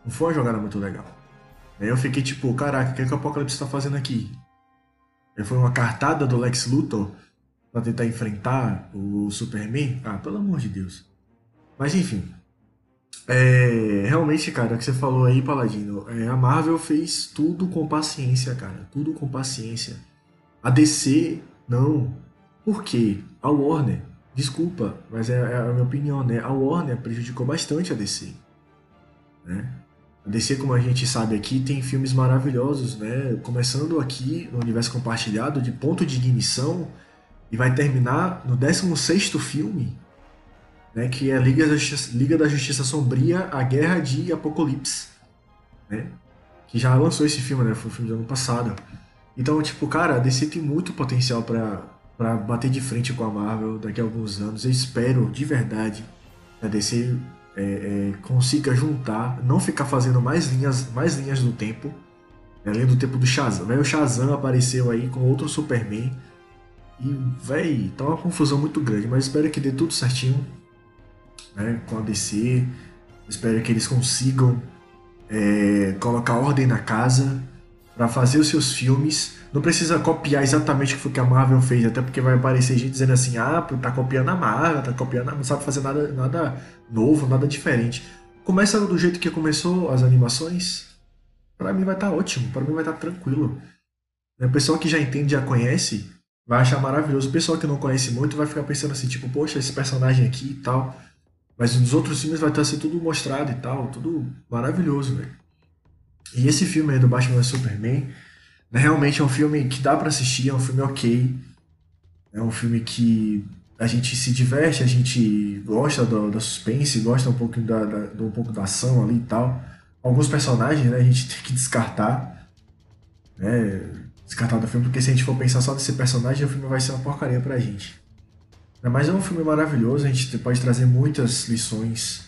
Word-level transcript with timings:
Não 0.04 0.12
foi 0.12 0.28
uma 0.28 0.34
jogada 0.34 0.58
muito 0.58 0.78
legal. 0.78 1.06
Aí 1.80 1.88
eu 1.88 1.96
fiquei 1.96 2.22
tipo, 2.22 2.52
caraca, 2.54 2.90
o 2.90 2.94
que, 2.94 3.02
é 3.02 3.06
que 3.06 3.12
o 3.12 3.16
Apocalipse 3.16 3.58
tá 3.58 3.66
fazendo 3.66 3.96
aqui? 3.96 4.30
Aí 5.36 5.44
foi 5.44 5.56
uma 5.56 5.72
cartada 5.72 6.26
do 6.26 6.36
Lex 6.36 6.66
Luthor 6.66 7.10
pra 7.72 7.80
tentar 7.80 8.04
enfrentar 8.04 8.90
o 8.92 9.30
Superman? 9.30 10.02
Ah, 10.04 10.18
pelo 10.18 10.36
amor 10.36 10.60
de 10.60 10.68
Deus. 10.68 11.06
Mas 11.78 11.94
enfim. 11.94 12.33
É, 13.26 14.04
realmente, 14.06 14.52
cara, 14.52 14.74
o 14.74 14.78
que 14.78 14.84
você 14.84 14.92
falou 14.92 15.24
aí, 15.24 15.40
Paladino, 15.40 16.06
é, 16.08 16.28
a 16.28 16.36
Marvel 16.36 16.78
fez 16.78 17.26
tudo 17.26 17.68
com 17.68 17.86
paciência, 17.86 18.54
cara. 18.54 18.86
Tudo 18.92 19.14
com 19.14 19.26
paciência. 19.26 19.96
A 20.62 20.70
DC, 20.70 21.40
não. 21.68 22.14
Por 22.64 22.82
quê? 22.82 23.18
A 23.42 23.50
Warner, 23.50 24.02
desculpa, 24.34 24.96
mas 25.10 25.28
é, 25.30 25.34
é 25.38 25.56
a 25.56 25.72
minha 25.72 25.84
opinião, 25.84 26.24
né? 26.24 26.38
A 26.40 26.48
Warner 26.48 26.96
prejudicou 26.98 27.46
bastante 27.46 27.92
a 27.92 27.96
DC. 27.96 28.32
Né? 29.44 29.70
A 30.24 30.30
DC, 30.30 30.56
como 30.56 30.72
a 30.72 30.80
gente 30.80 31.06
sabe 31.06 31.34
aqui, 31.34 31.60
tem 31.60 31.82
filmes 31.82 32.12
maravilhosos, 32.12 32.96
né? 32.98 33.38
Começando 33.42 34.00
aqui 34.00 34.48
no 34.52 34.60
universo 34.60 34.92
compartilhado, 34.92 35.60
de 35.60 35.72
ponto 35.72 36.04
de 36.04 36.16
ignição, 36.16 36.88
e 37.52 37.56
vai 37.56 37.74
terminar 37.74 38.42
no 38.46 38.56
16 38.56 39.30
filme, 39.38 39.98
né? 40.94 41.08
Que 41.08 41.30
é 41.30 41.38
Liga 41.38 41.66
da, 41.66 41.76
Justiça, 41.76 42.16
Liga 42.16 42.38
da 42.38 42.48
Justiça 42.48 42.84
Sombria, 42.84 43.48
A 43.50 43.62
Guerra 43.62 43.98
de 43.98 44.32
Apocalipse, 44.32 45.08
né? 45.90 46.06
Que 46.68 46.78
já 46.78 46.94
lançou 46.94 47.26
esse 47.26 47.40
filme, 47.40 47.64
né? 47.64 47.74
Foi 47.74 47.90
o 47.90 47.94
filme 47.94 48.10
do 48.10 48.16
ano 48.16 48.24
passado. 48.24 48.74
Então, 49.36 49.60
tipo, 49.62 49.86
cara, 49.86 50.16
a 50.16 50.18
DC 50.18 50.46
tem 50.46 50.62
muito 50.62 50.92
potencial 50.92 51.42
para 51.42 52.36
bater 52.36 52.70
de 52.70 52.80
frente 52.80 53.12
com 53.12 53.24
a 53.24 53.30
Marvel 53.30 53.78
daqui 53.78 54.00
a 54.00 54.04
alguns 54.04 54.40
anos. 54.40 54.64
Eu 54.64 54.70
espero, 54.70 55.28
de 55.30 55.44
verdade, 55.44 56.04
a 56.62 56.68
DC 56.68 57.16
é, 57.56 57.62
é, 57.62 58.12
consiga 58.22 58.74
juntar, 58.74 59.42
não 59.42 59.58
ficar 59.58 59.84
fazendo 59.84 60.20
mais 60.20 60.52
linhas, 60.52 60.90
mais 60.92 61.16
linhas 61.16 61.40
do 61.40 61.52
tempo. 61.52 61.88
Né, 62.64 62.72
além 62.72 62.86
do 62.86 62.96
tempo 62.96 63.18
do 63.18 63.26
Shazam. 63.26 63.66
O 63.66 63.84
Shazam 63.84 64.32
apareceu 64.32 64.90
aí 64.90 65.08
com 65.08 65.20
outro 65.20 65.48
Superman. 65.48 66.12
E, 67.00 67.16
véi, 67.42 67.92
tá 67.96 68.04
uma 68.04 68.16
confusão 68.16 68.56
muito 68.56 68.80
grande, 68.80 69.08
mas 69.08 69.24
espero 69.24 69.50
que 69.50 69.60
dê 69.60 69.72
tudo 69.72 69.92
certinho 69.92 70.46
né, 71.54 71.80
com 71.86 71.98
a 71.98 72.00
DC. 72.00 72.64
Espero 73.28 73.60
que 73.62 73.72
eles 73.72 73.86
consigam 73.86 74.62
é, 75.28 75.96
colocar 76.00 76.34
ordem 76.34 76.66
na 76.66 76.78
casa 76.78 77.42
para 77.96 78.08
fazer 78.08 78.38
os 78.38 78.48
seus 78.48 78.72
filmes 78.72 79.34
não 79.54 79.62
precisa 79.62 80.00
copiar 80.00 80.42
exatamente 80.42 80.94
o 80.94 80.96
que 80.96 81.02
foi 81.04 81.12
que 81.12 81.20
a 81.20 81.24
Marvel 81.24 81.62
fez, 81.62 81.86
até 81.86 82.02
porque 82.02 82.20
vai 82.20 82.34
aparecer 82.34 82.76
gente 82.76 82.90
dizendo 82.90 83.12
assim, 83.12 83.38
ah, 83.38 83.62
tá 83.80 83.92
copiando 83.92 84.28
a 84.30 84.34
Marvel, 84.34 84.82
tá 84.82 84.92
copiando, 84.92 85.30
não 85.30 85.44
sabe 85.44 85.62
fazer 85.62 85.80
nada, 85.80 86.08
nada 86.08 86.56
novo, 86.90 87.28
nada 87.28 87.46
diferente. 87.46 88.04
Começa 88.42 88.80
do 88.80 88.98
jeito 88.98 89.20
que 89.20 89.30
começou 89.30 89.92
as 89.92 90.02
animações, 90.02 90.88
para 91.56 91.72
mim 91.72 91.84
vai 91.84 91.94
estar 91.94 92.10
tá 92.10 92.16
ótimo, 92.16 92.50
para 92.50 92.62
mim 92.62 92.72
vai 92.72 92.82
estar 92.82 92.94
tá 92.94 92.98
tranquilo. 92.98 93.62
O 94.40 94.48
pessoal 94.50 94.76
que 94.76 94.88
já 94.88 94.98
entende, 94.98 95.30
já 95.30 95.40
conhece, 95.40 96.10
vai 96.44 96.60
achar 96.60 96.80
maravilhoso. 96.80 97.28
O 97.28 97.32
pessoal 97.32 97.56
que 97.56 97.66
não 97.68 97.76
conhece 97.76 98.10
muito 98.10 98.36
vai 98.36 98.48
ficar 98.48 98.64
pensando 98.64 98.90
assim, 98.90 99.06
tipo, 99.06 99.28
poxa, 99.28 99.60
esse 99.60 99.72
personagem 99.72 100.26
aqui 100.26 100.50
e 100.50 100.54
tal. 100.54 101.00
Mas 101.56 101.78
nos 101.78 101.94
outros 101.94 102.20
filmes 102.20 102.40
vai 102.40 102.48
estar 102.48 102.62
assim, 102.62 102.78
tudo 102.78 103.00
mostrado 103.00 103.52
e 103.52 103.54
tal, 103.56 103.88
tudo 103.88 104.26
maravilhoso, 104.50 105.14
velho. 105.14 105.30
E 106.34 106.48
esse 106.48 106.64
filme 106.66 106.94
aí 106.94 106.98
do 106.98 107.06
Batman 107.06 107.36
vs 107.36 107.46
Superman, 107.46 108.08
Realmente 108.74 109.20
é 109.20 109.24
um 109.24 109.28
filme 109.28 109.64
que 109.68 109.80
dá 109.80 109.96
para 109.96 110.08
assistir, 110.08 110.48
é 110.48 110.54
um 110.54 110.58
filme 110.58 110.82
ok. 110.82 111.32
É 112.32 112.42
um 112.42 112.50
filme 112.50 112.80
que 112.80 113.46
a 113.78 113.86
gente 113.86 114.16
se 114.16 114.32
diverte, 114.32 114.82
a 114.82 114.86
gente 114.86 115.62
gosta 115.64 116.04
do, 116.04 116.28
da 116.28 116.40
suspense, 116.40 116.98
gosta 116.98 117.30
um 117.30 117.34
pouco 117.34 117.60
da, 117.60 117.84
da, 117.84 118.24
um 118.24 118.32
pouco 118.32 118.52
da 118.52 118.64
ação 118.64 119.04
ali 119.04 119.18
e 119.18 119.20
tal. 119.20 119.62
Alguns 120.02 120.26
personagens, 120.26 120.90
né, 120.90 120.96
a 120.96 121.02
gente 121.02 121.28
tem 121.30 121.38
que 121.44 121.52
descartar. 121.52 122.50
Né, 123.38 123.92
descartar 124.26 124.58
do 124.58 124.66
filme, 124.66 124.86
porque 124.86 125.00
se 125.00 125.10
a 125.10 125.12
gente 125.12 125.24
for 125.24 125.36
pensar 125.36 125.60
só 125.60 125.72
nesse 125.74 125.92
personagem, 125.92 126.44
o 126.44 126.48
filme 126.48 126.66
vai 126.66 126.80
ser 126.80 126.92
uma 126.92 127.00
porcaria 127.04 127.40
pra 127.40 127.58
gente. 127.60 127.94
Mas 128.90 129.08
é 129.08 129.12
um 129.12 129.22
filme 129.22 129.42
maravilhoso, 129.42 130.06
a 130.06 130.10
gente 130.10 130.36
pode 130.38 130.60
trazer 130.60 130.86
muitas 130.86 131.48
lições 131.48 132.24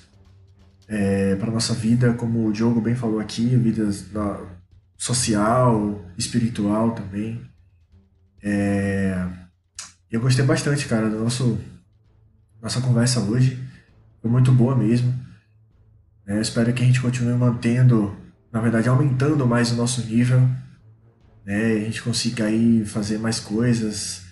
é, 0.88 1.36
para 1.36 1.50
nossa 1.50 1.74
vida, 1.74 2.14
como 2.14 2.46
o 2.46 2.52
Diogo 2.52 2.80
bem 2.80 2.94
falou 2.94 3.20
aqui, 3.20 3.44
vidas 3.56 4.02
da, 4.02 4.40
social, 4.96 6.04
espiritual 6.16 6.92
também. 6.92 7.40
É... 8.42 9.26
Eu 10.10 10.20
gostei 10.20 10.44
bastante, 10.44 10.86
cara, 10.86 11.10
da 11.10 11.18
nossa 11.18 12.80
conversa 12.80 13.20
hoje. 13.20 13.62
Foi 14.22 14.30
muito 14.30 14.52
boa 14.52 14.74
mesmo. 14.74 15.14
É, 16.26 16.40
espero 16.40 16.72
que 16.72 16.82
a 16.82 16.86
gente 16.86 17.00
continue 17.00 17.34
mantendo, 17.34 18.16
na 18.52 18.60
verdade, 18.60 18.88
aumentando 18.88 19.46
mais 19.46 19.70
o 19.70 19.76
nosso 19.76 20.00
nível. 20.02 20.40
Né? 21.44 21.72
A 21.72 21.80
gente 21.80 22.02
consiga 22.02 22.46
aí 22.46 22.84
fazer 22.84 23.18
mais 23.18 23.38
coisas, 23.38 24.22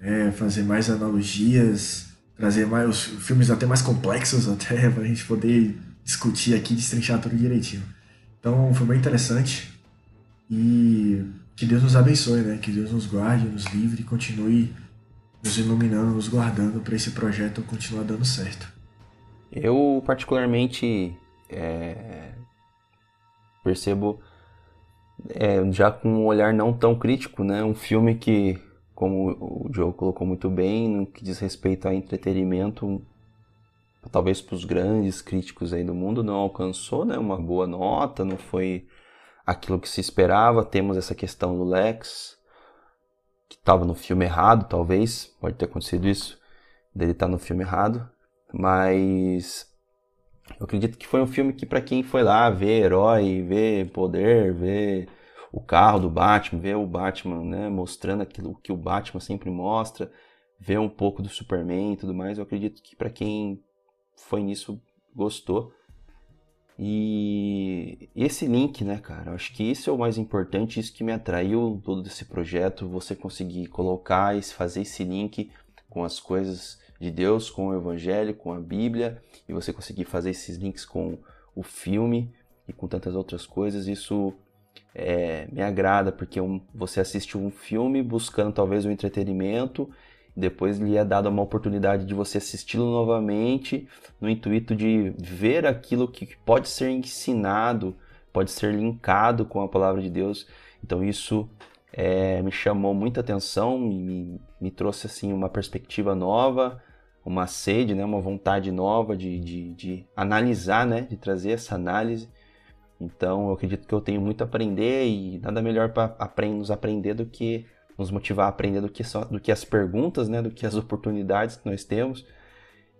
né? 0.00 0.32
fazer 0.32 0.62
mais 0.62 0.88
analogias, 0.90 2.06
trazer 2.36 2.66
mais 2.66 2.88
os 2.88 3.02
filmes 3.24 3.50
até 3.50 3.66
mais 3.66 3.82
complexos 3.82 4.48
até 4.48 4.88
para 4.90 5.02
a 5.02 5.06
gente 5.06 5.24
poder 5.24 5.76
discutir 6.04 6.54
aqui, 6.54 6.74
destrinchar 6.74 7.20
tudo 7.20 7.36
direitinho. 7.36 7.82
Então 8.40 8.72
foi 8.72 8.86
bem 8.86 8.98
interessante. 8.98 9.72
E 10.50 11.22
que 11.54 11.66
Deus 11.66 11.82
nos 11.82 11.96
abençoe, 11.96 12.40
né? 12.40 12.56
Que 12.56 12.70
Deus 12.70 12.92
nos 12.92 13.06
guarde, 13.06 13.46
nos 13.46 13.64
livre 13.66 14.00
e 14.00 14.04
continue 14.04 14.72
nos 15.42 15.58
iluminando, 15.58 16.14
nos 16.14 16.28
guardando 16.28 16.80
para 16.80 16.94
esse 16.94 17.10
projeto 17.10 17.62
continuar 17.62 18.04
dando 18.04 18.24
certo. 18.24 18.72
Eu, 19.52 20.02
particularmente, 20.06 21.14
é, 21.48 22.32
percebo, 23.64 24.20
é, 25.30 25.60
já 25.72 25.90
com 25.90 26.08
um 26.08 26.26
olhar 26.26 26.52
não 26.52 26.72
tão 26.72 26.94
crítico, 26.98 27.44
né? 27.44 27.62
Um 27.62 27.74
filme 27.74 28.14
que, 28.14 28.58
como 28.98 29.30
o 29.38 29.70
Joe 29.72 29.92
colocou 29.92 30.26
muito 30.26 30.50
bem, 30.50 30.88
no 30.88 31.06
que 31.06 31.22
diz 31.22 31.38
respeito 31.38 31.86
a 31.86 31.94
entretenimento, 31.94 33.00
talvez 34.10 34.42
para 34.42 34.56
os 34.56 34.64
grandes 34.64 35.22
críticos 35.22 35.72
aí 35.72 35.84
do 35.84 35.94
mundo, 35.94 36.24
não 36.24 36.34
alcançou 36.34 37.04
né, 37.04 37.16
uma 37.16 37.40
boa 37.40 37.64
nota, 37.64 38.24
não 38.24 38.36
foi 38.36 38.88
aquilo 39.46 39.78
que 39.78 39.88
se 39.88 40.00
esperava. 40.00 40.64
Temos 40.64 40.96
essa 40.96 41.14
questão 41.14 41.56
do 41.56 41.62
Lex, 41.62 42.36
que 43.48 43.54
estava 43.54 43.84
no 43.84 43.94
filme 43.94 44.24
errado, 44.24 44.68
talvez, 44.68 45.26
pode 45.40 45.54
ter 45.54 45.66
acontecido 45.66 46.08
isso, 46.08 46.36
dele 46.92 47.12
estar 47.12 47.26
tá 47.26 47.30
no 47.30 47.38
filme 47.38 47.62
errado, 47.62 48.10
mas 48.52 49.72
eu 50.58 50.64
acredito 50.64 50.98
que 50.98 51.06
foi 51.06 51.22
um 51.22 51.26
filme 51.28 51.52
que 51.52 51.64
para 51.64 51.80
quem 51.80 52.02
foi 52.02 52.24
lá 52.24 52.50
ver 52.50 52.82
herói, 52.86 53.42
ver 53.42 53.92
poder, 53.92 54.52
ver 54.54 55.08
o 55.52 55.60
carro 55.60 56.00
do 56.00 56.10
Batman, 56.10 56.60
ver 56.60 56.76
o 56.76 56.86
Batman, 56.86 57.42
né, 57.42 57.68
mostrando 57.68 58.22
aquilo 58.22 58.58
que 58.62 58.72
o 58.72 58.76
Batman 58.76 59.20
sempre 59.20 59.50
mostra, 59.50 60.10
ver 60.58 60.78
um 60.78 60.88
pouco 60.88 61.22
do 61.22 61.28
Superman 61.28 61.92
e 61.92 61.96
tudo 61.96 62.14
mais, 62.14 62.38
eu 62.38 62.44
acredito 62.44 62.82
que 62.82 62.96
para 62.96 63.10
quem 63.10 63.62
foi 64.16 64.42
nisso 64.42 64.80
gostou. 65.14 65.72
E 66.78 68.08
esse 68.14 68.46
link, 68.46 68.84
né, 68.84 68.98
cara? 68.98 69.32
Acho 69.32 69.52
que 69.52 69.64
isso 69.64 69.90
é 69.90 69.92
o 69.92 69.98
mais 69.98 70.16
importante, 70.16 70.78
isso 70.78 70.92
que 70.92 71.02
me 71.02 71.12
atraiu 71.12 71.80
todo 71.84 72.06
esse 72.06 72.24
projeto, 72.24 72.88
você 72.88 73.16
conseguir 73.16 73.66
colocar 73.66 74.36
e 74.36 74.42
fazer 74.42 74.82
esse 74.82 75.02
link 75.02 75.50
com 75.90 76.04
as 76.04 76.20
coisas 76.20 76.78
de 77.00 77.10
Deus, 77.10 77.50
com 77.50 77.68
o 77.68 77.74
Evangelho, 77.74 78.34
com 78.34 78.52
a 78.52 78.60
Bíblia, 78.60 79.20
e 79.48 79.52
você 79.52 79.72
conseguir 79.72 80.04
fazer 80.04 80.30
esses 80.30 80.56
links 80.56 80.84
com 80.84 81.18
o 81.54 81.62
filme 81.62 82.32
e 82.68 82.72
com 82.72 82.86
tantas 82.86 83.14
outras 83.16 83.44
coisas, 83.44 83.88
isso 83.88 84.34
é, 84.94 85.46
me 85.52 85.62
agrada, 85.62 86.10
porque 86.10 86.40
um, 86.40 86.60
você 86.74 87.00
assiste 87.00 87.36
um 87.36 87.50
filme 87.50 88.02
buscando 88.02 88.52
talvez 88.52 88.84
um 88.84 88.90
entretenimento, 88.90 89.88
depois 90.36 90.78
lhe 90.78 90.96
é 90.96 91.04
dada 91.04 91.28
uma 91.28 91.42
oportunidade 91.42 92.04
de 92.04 92.14
você 92.14 92.38
assisti-lo 92.38 92.84
novamente, 92.84 93.88
no 94.20 94.28
intuito 94.28 94.74
de 94.74 95.12
ver 95.18 95.66
aquilo 95.66 96.06
que 96.06 96.36
pode 96.44 96.68
ser 96.68 96.90
ensinado, 96.90 97.96
pode 98.32 98.50
ser 98.50 98.72
linkado 98.72 99.44
com 99.44 99.60
a 99.60 99.68
palavra 99.68 100.00
de 100.00 100.08
Deus. 100.08 100.46
Então 100.82 101.02
isso 101.02 101.48
é, 101.92 102.40
me 102.42 102.52
chamou 102.52 102.94
muita 102.94 103.20
atenção, 103.20 103.78
me, 103.78 104.40
me 104.60 104.70
trouxe 104.70 105.06
assim 105.06 105.32
uma 105.32 105.48
perspectiva 105.48 106.14
nova, 106.14 106.80
uma 107.24 107.46
sede, 107.46 107.94
né, 107.94 108.04
uma 108.04 108.20
vontade 108.20 108.70
nova 108.70 109.16
de, 109.16 109.38
de, 109.40 109.74
de 109.74 110.06
analisar, 110.16 110.86
né, 110.86 111.02
de 111.02 111.16
trazer 111.16 111.50
essa 111.50 111.74
análise. 111.74 112.28
Então 113.00 113.48
eu 113.48 113.52
acredito 113.52 113.86
que 113.86 113.94
eu 113.94 114.00
tenho 114.00 114.20
muito 114.20 114.42
a 114.42 114.44
aprender 114.44 115.06
e 115.06 115.38
nada 115.38 115.62
melhor 115.62 115.90
para 115.90 116.46
nos 116.48 116.70
aprender 116.70 117.14
do 117.14 117.26
que 117.26 117.66
nos 117.96 118.10
motivar 118.10 118.46
a 118.46 118.48
aprender 118.48 118.80
do 118.80 118.88
que, 118.88 119.02
só, 119.02 119.24
do 119.24 119.40
que 119.40 119.50
as 119.50 119.64
perguntas, 119.64 120.28
né, 120.28 120.40
do 120.40 120.50
que 120.50 120.64
as 120.64 120.76
oportunidades 120.76 121.56
que 121.56 121.68
nós 121.68 121.84
temos 121.84 122.24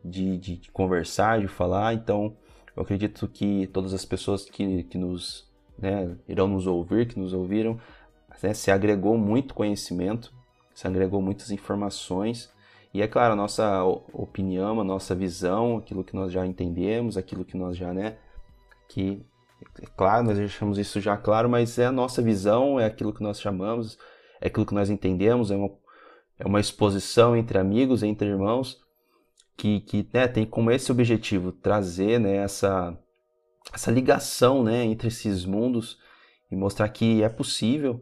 de, 0.05 0.37
de, 0.37 0.57
de 0.57 0.71
conversar, 0.73 1.41
de 1.41 1.49
falar. 1.49 1.95
Então 1.95 2.37
eu 2.77 2.83
acredito 2.83 3.27
que 3.29 3.67
todas 3.69 3.95
as 3.95 4.05
pessoas 4.05 4.45
que, 4.45 4.85
que 4.85 4.99
nos 4.99 5.49
né, 5.79 6.17
irão 6.29 6.49
nos 6.49 6.67
ouvir, 6.67 7.07
que 7.07 7.19
nos 7.19 7.33
ouviram, 7.33 7.79
né, 8.43 8.55
se 8.55 8.71
agregou 8.71 9.17
muito 9.17 9.55
conhecimento, 9.55 10.33
se 10.75 10.87
agregou 10.87 11.23
muitas 11.23 11.51
informações 11.51 12.53
e 12.93 13.03
é 13.03 13.07
claro, 13.07 13.35
a 13.35 13.37
nossa 13.37 13.85
opinião, 14.13 14.81
a 14.81 14.85
nossa 14.85 15.15
visão, 15.15 15.77
aquilo 15.77 16.03
que 16.03 16.17
nós 16.17 16.33
já 16.33 16.47
entendemos, 16.47 17.17
aquilo 17.17 17.45
que 17.45 17.57
nós 17.57 17.77
já, 17.77 17.93
né, 17.93 18.17
que 18.89 19.25
é 19.81 19.87
claro, 19.97 20.25
nós 20.25 20.39
deixamos 20.39 20.79
isso 20.79 21.01
já 21.01 21.17
claro, 21.17 21.49
mas 21.49 21.79
é 21.79 21.87
a 21.87 21.93
nossa 21.93 22.23
visão, 22.23 22.79
é 22.79 22.87
aquilo 22.87 23.13
que 23.13 23.23
nós 23.23 23.41
chamamos, 23.41 23.99
é 24.41 24.49
aquilo 24.49 24.67
que 24.67 24.75
nós 24.75 24.91
entendemos, 24.91 25.51
é 25.51 25.57
uma, 25.57 25.71
é 26.39 26.47
uma 26.47 26.61
exposição 26.61 27.37
entre 27.37 27.59
amigos, 27.59 28.03
entre 28.03 28.29
irmãos, 28.29 28.81
que, 29.57 29.81
que 29.81 30.09
né, 30.13 30.29
tem 30.29 30.47
como 30.47 30.71
esse 30.71 30.91
objetivo 30.93 31.53
trazer 31.53 32.21
né, 32.21 32.37
essa, 32.37 32.97
essa 33.73 33.91
ligação 33.91 34.63
né, 34.63 34.85
entre 34.85 35.09
esses 35.09 35.45
mundos 35.45 35.99
e 36.51 36.57
mostrar 36.57 36.89
que 36.89 37.23
é 37.23 37.29
possível 37.29 38.01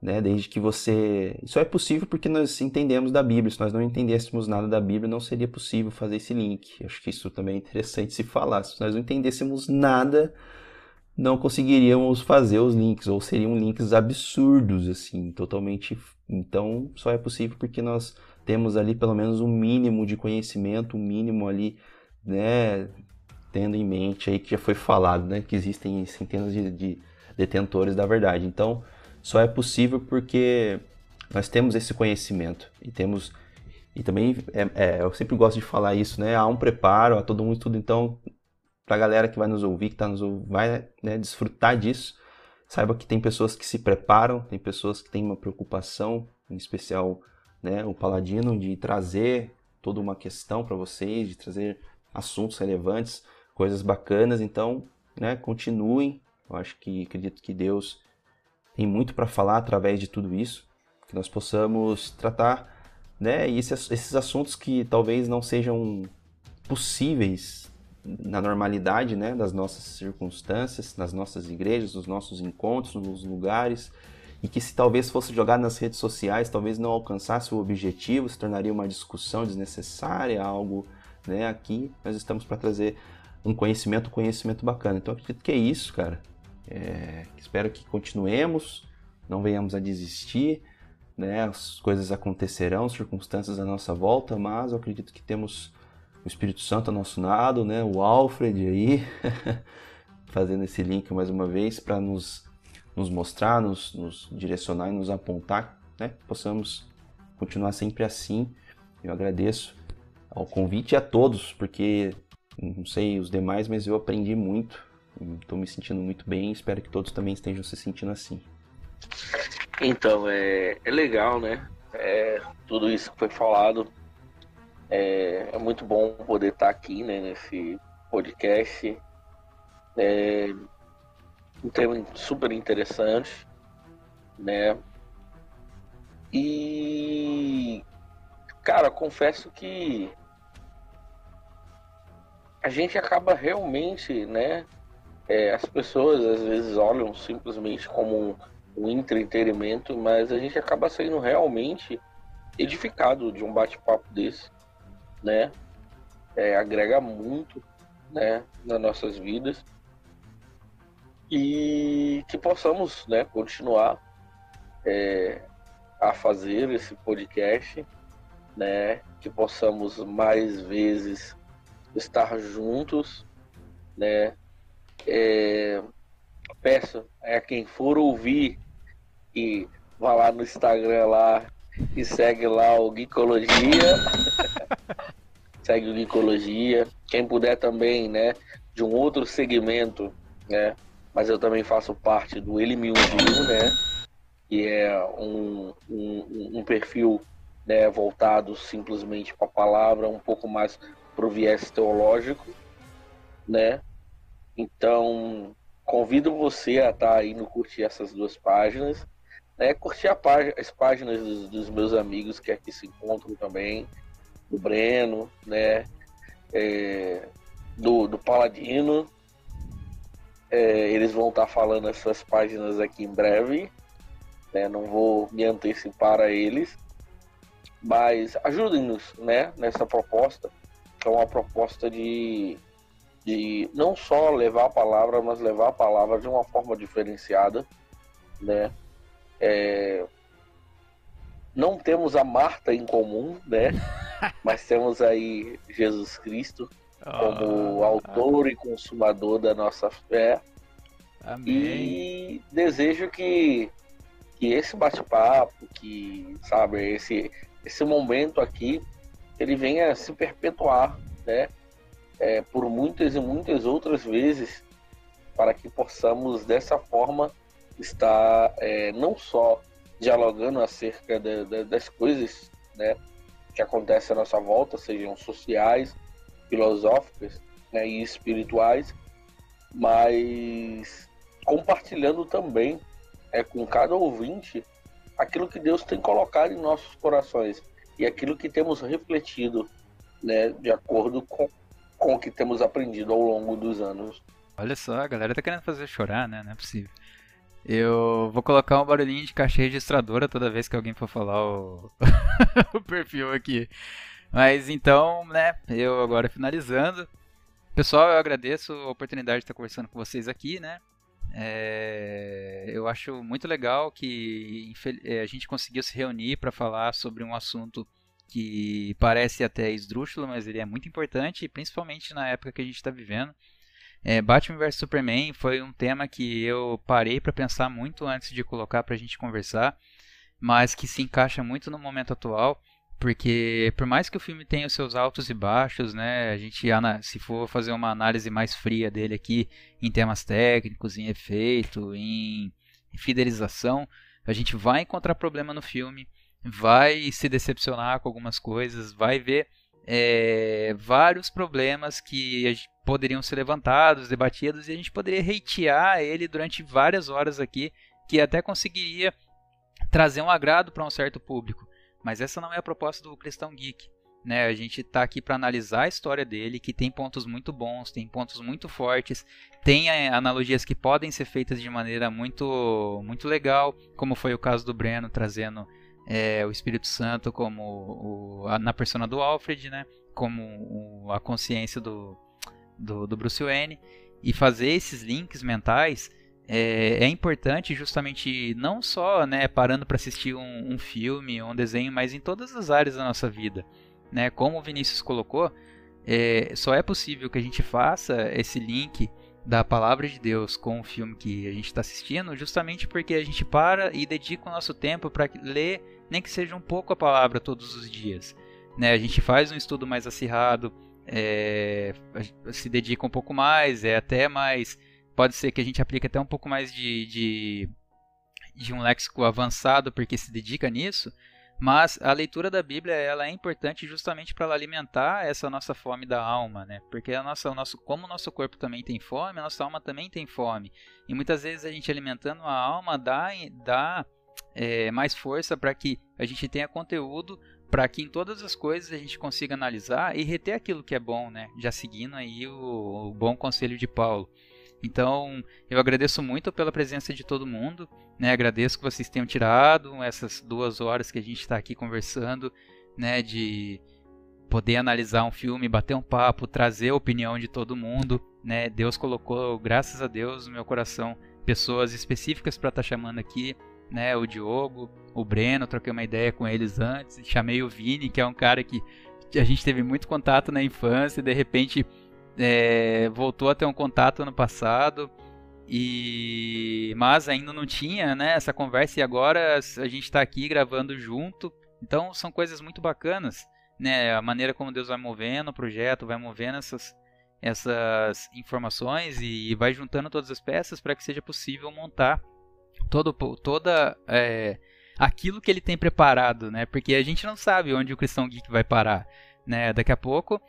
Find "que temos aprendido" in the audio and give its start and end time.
292.18-293.12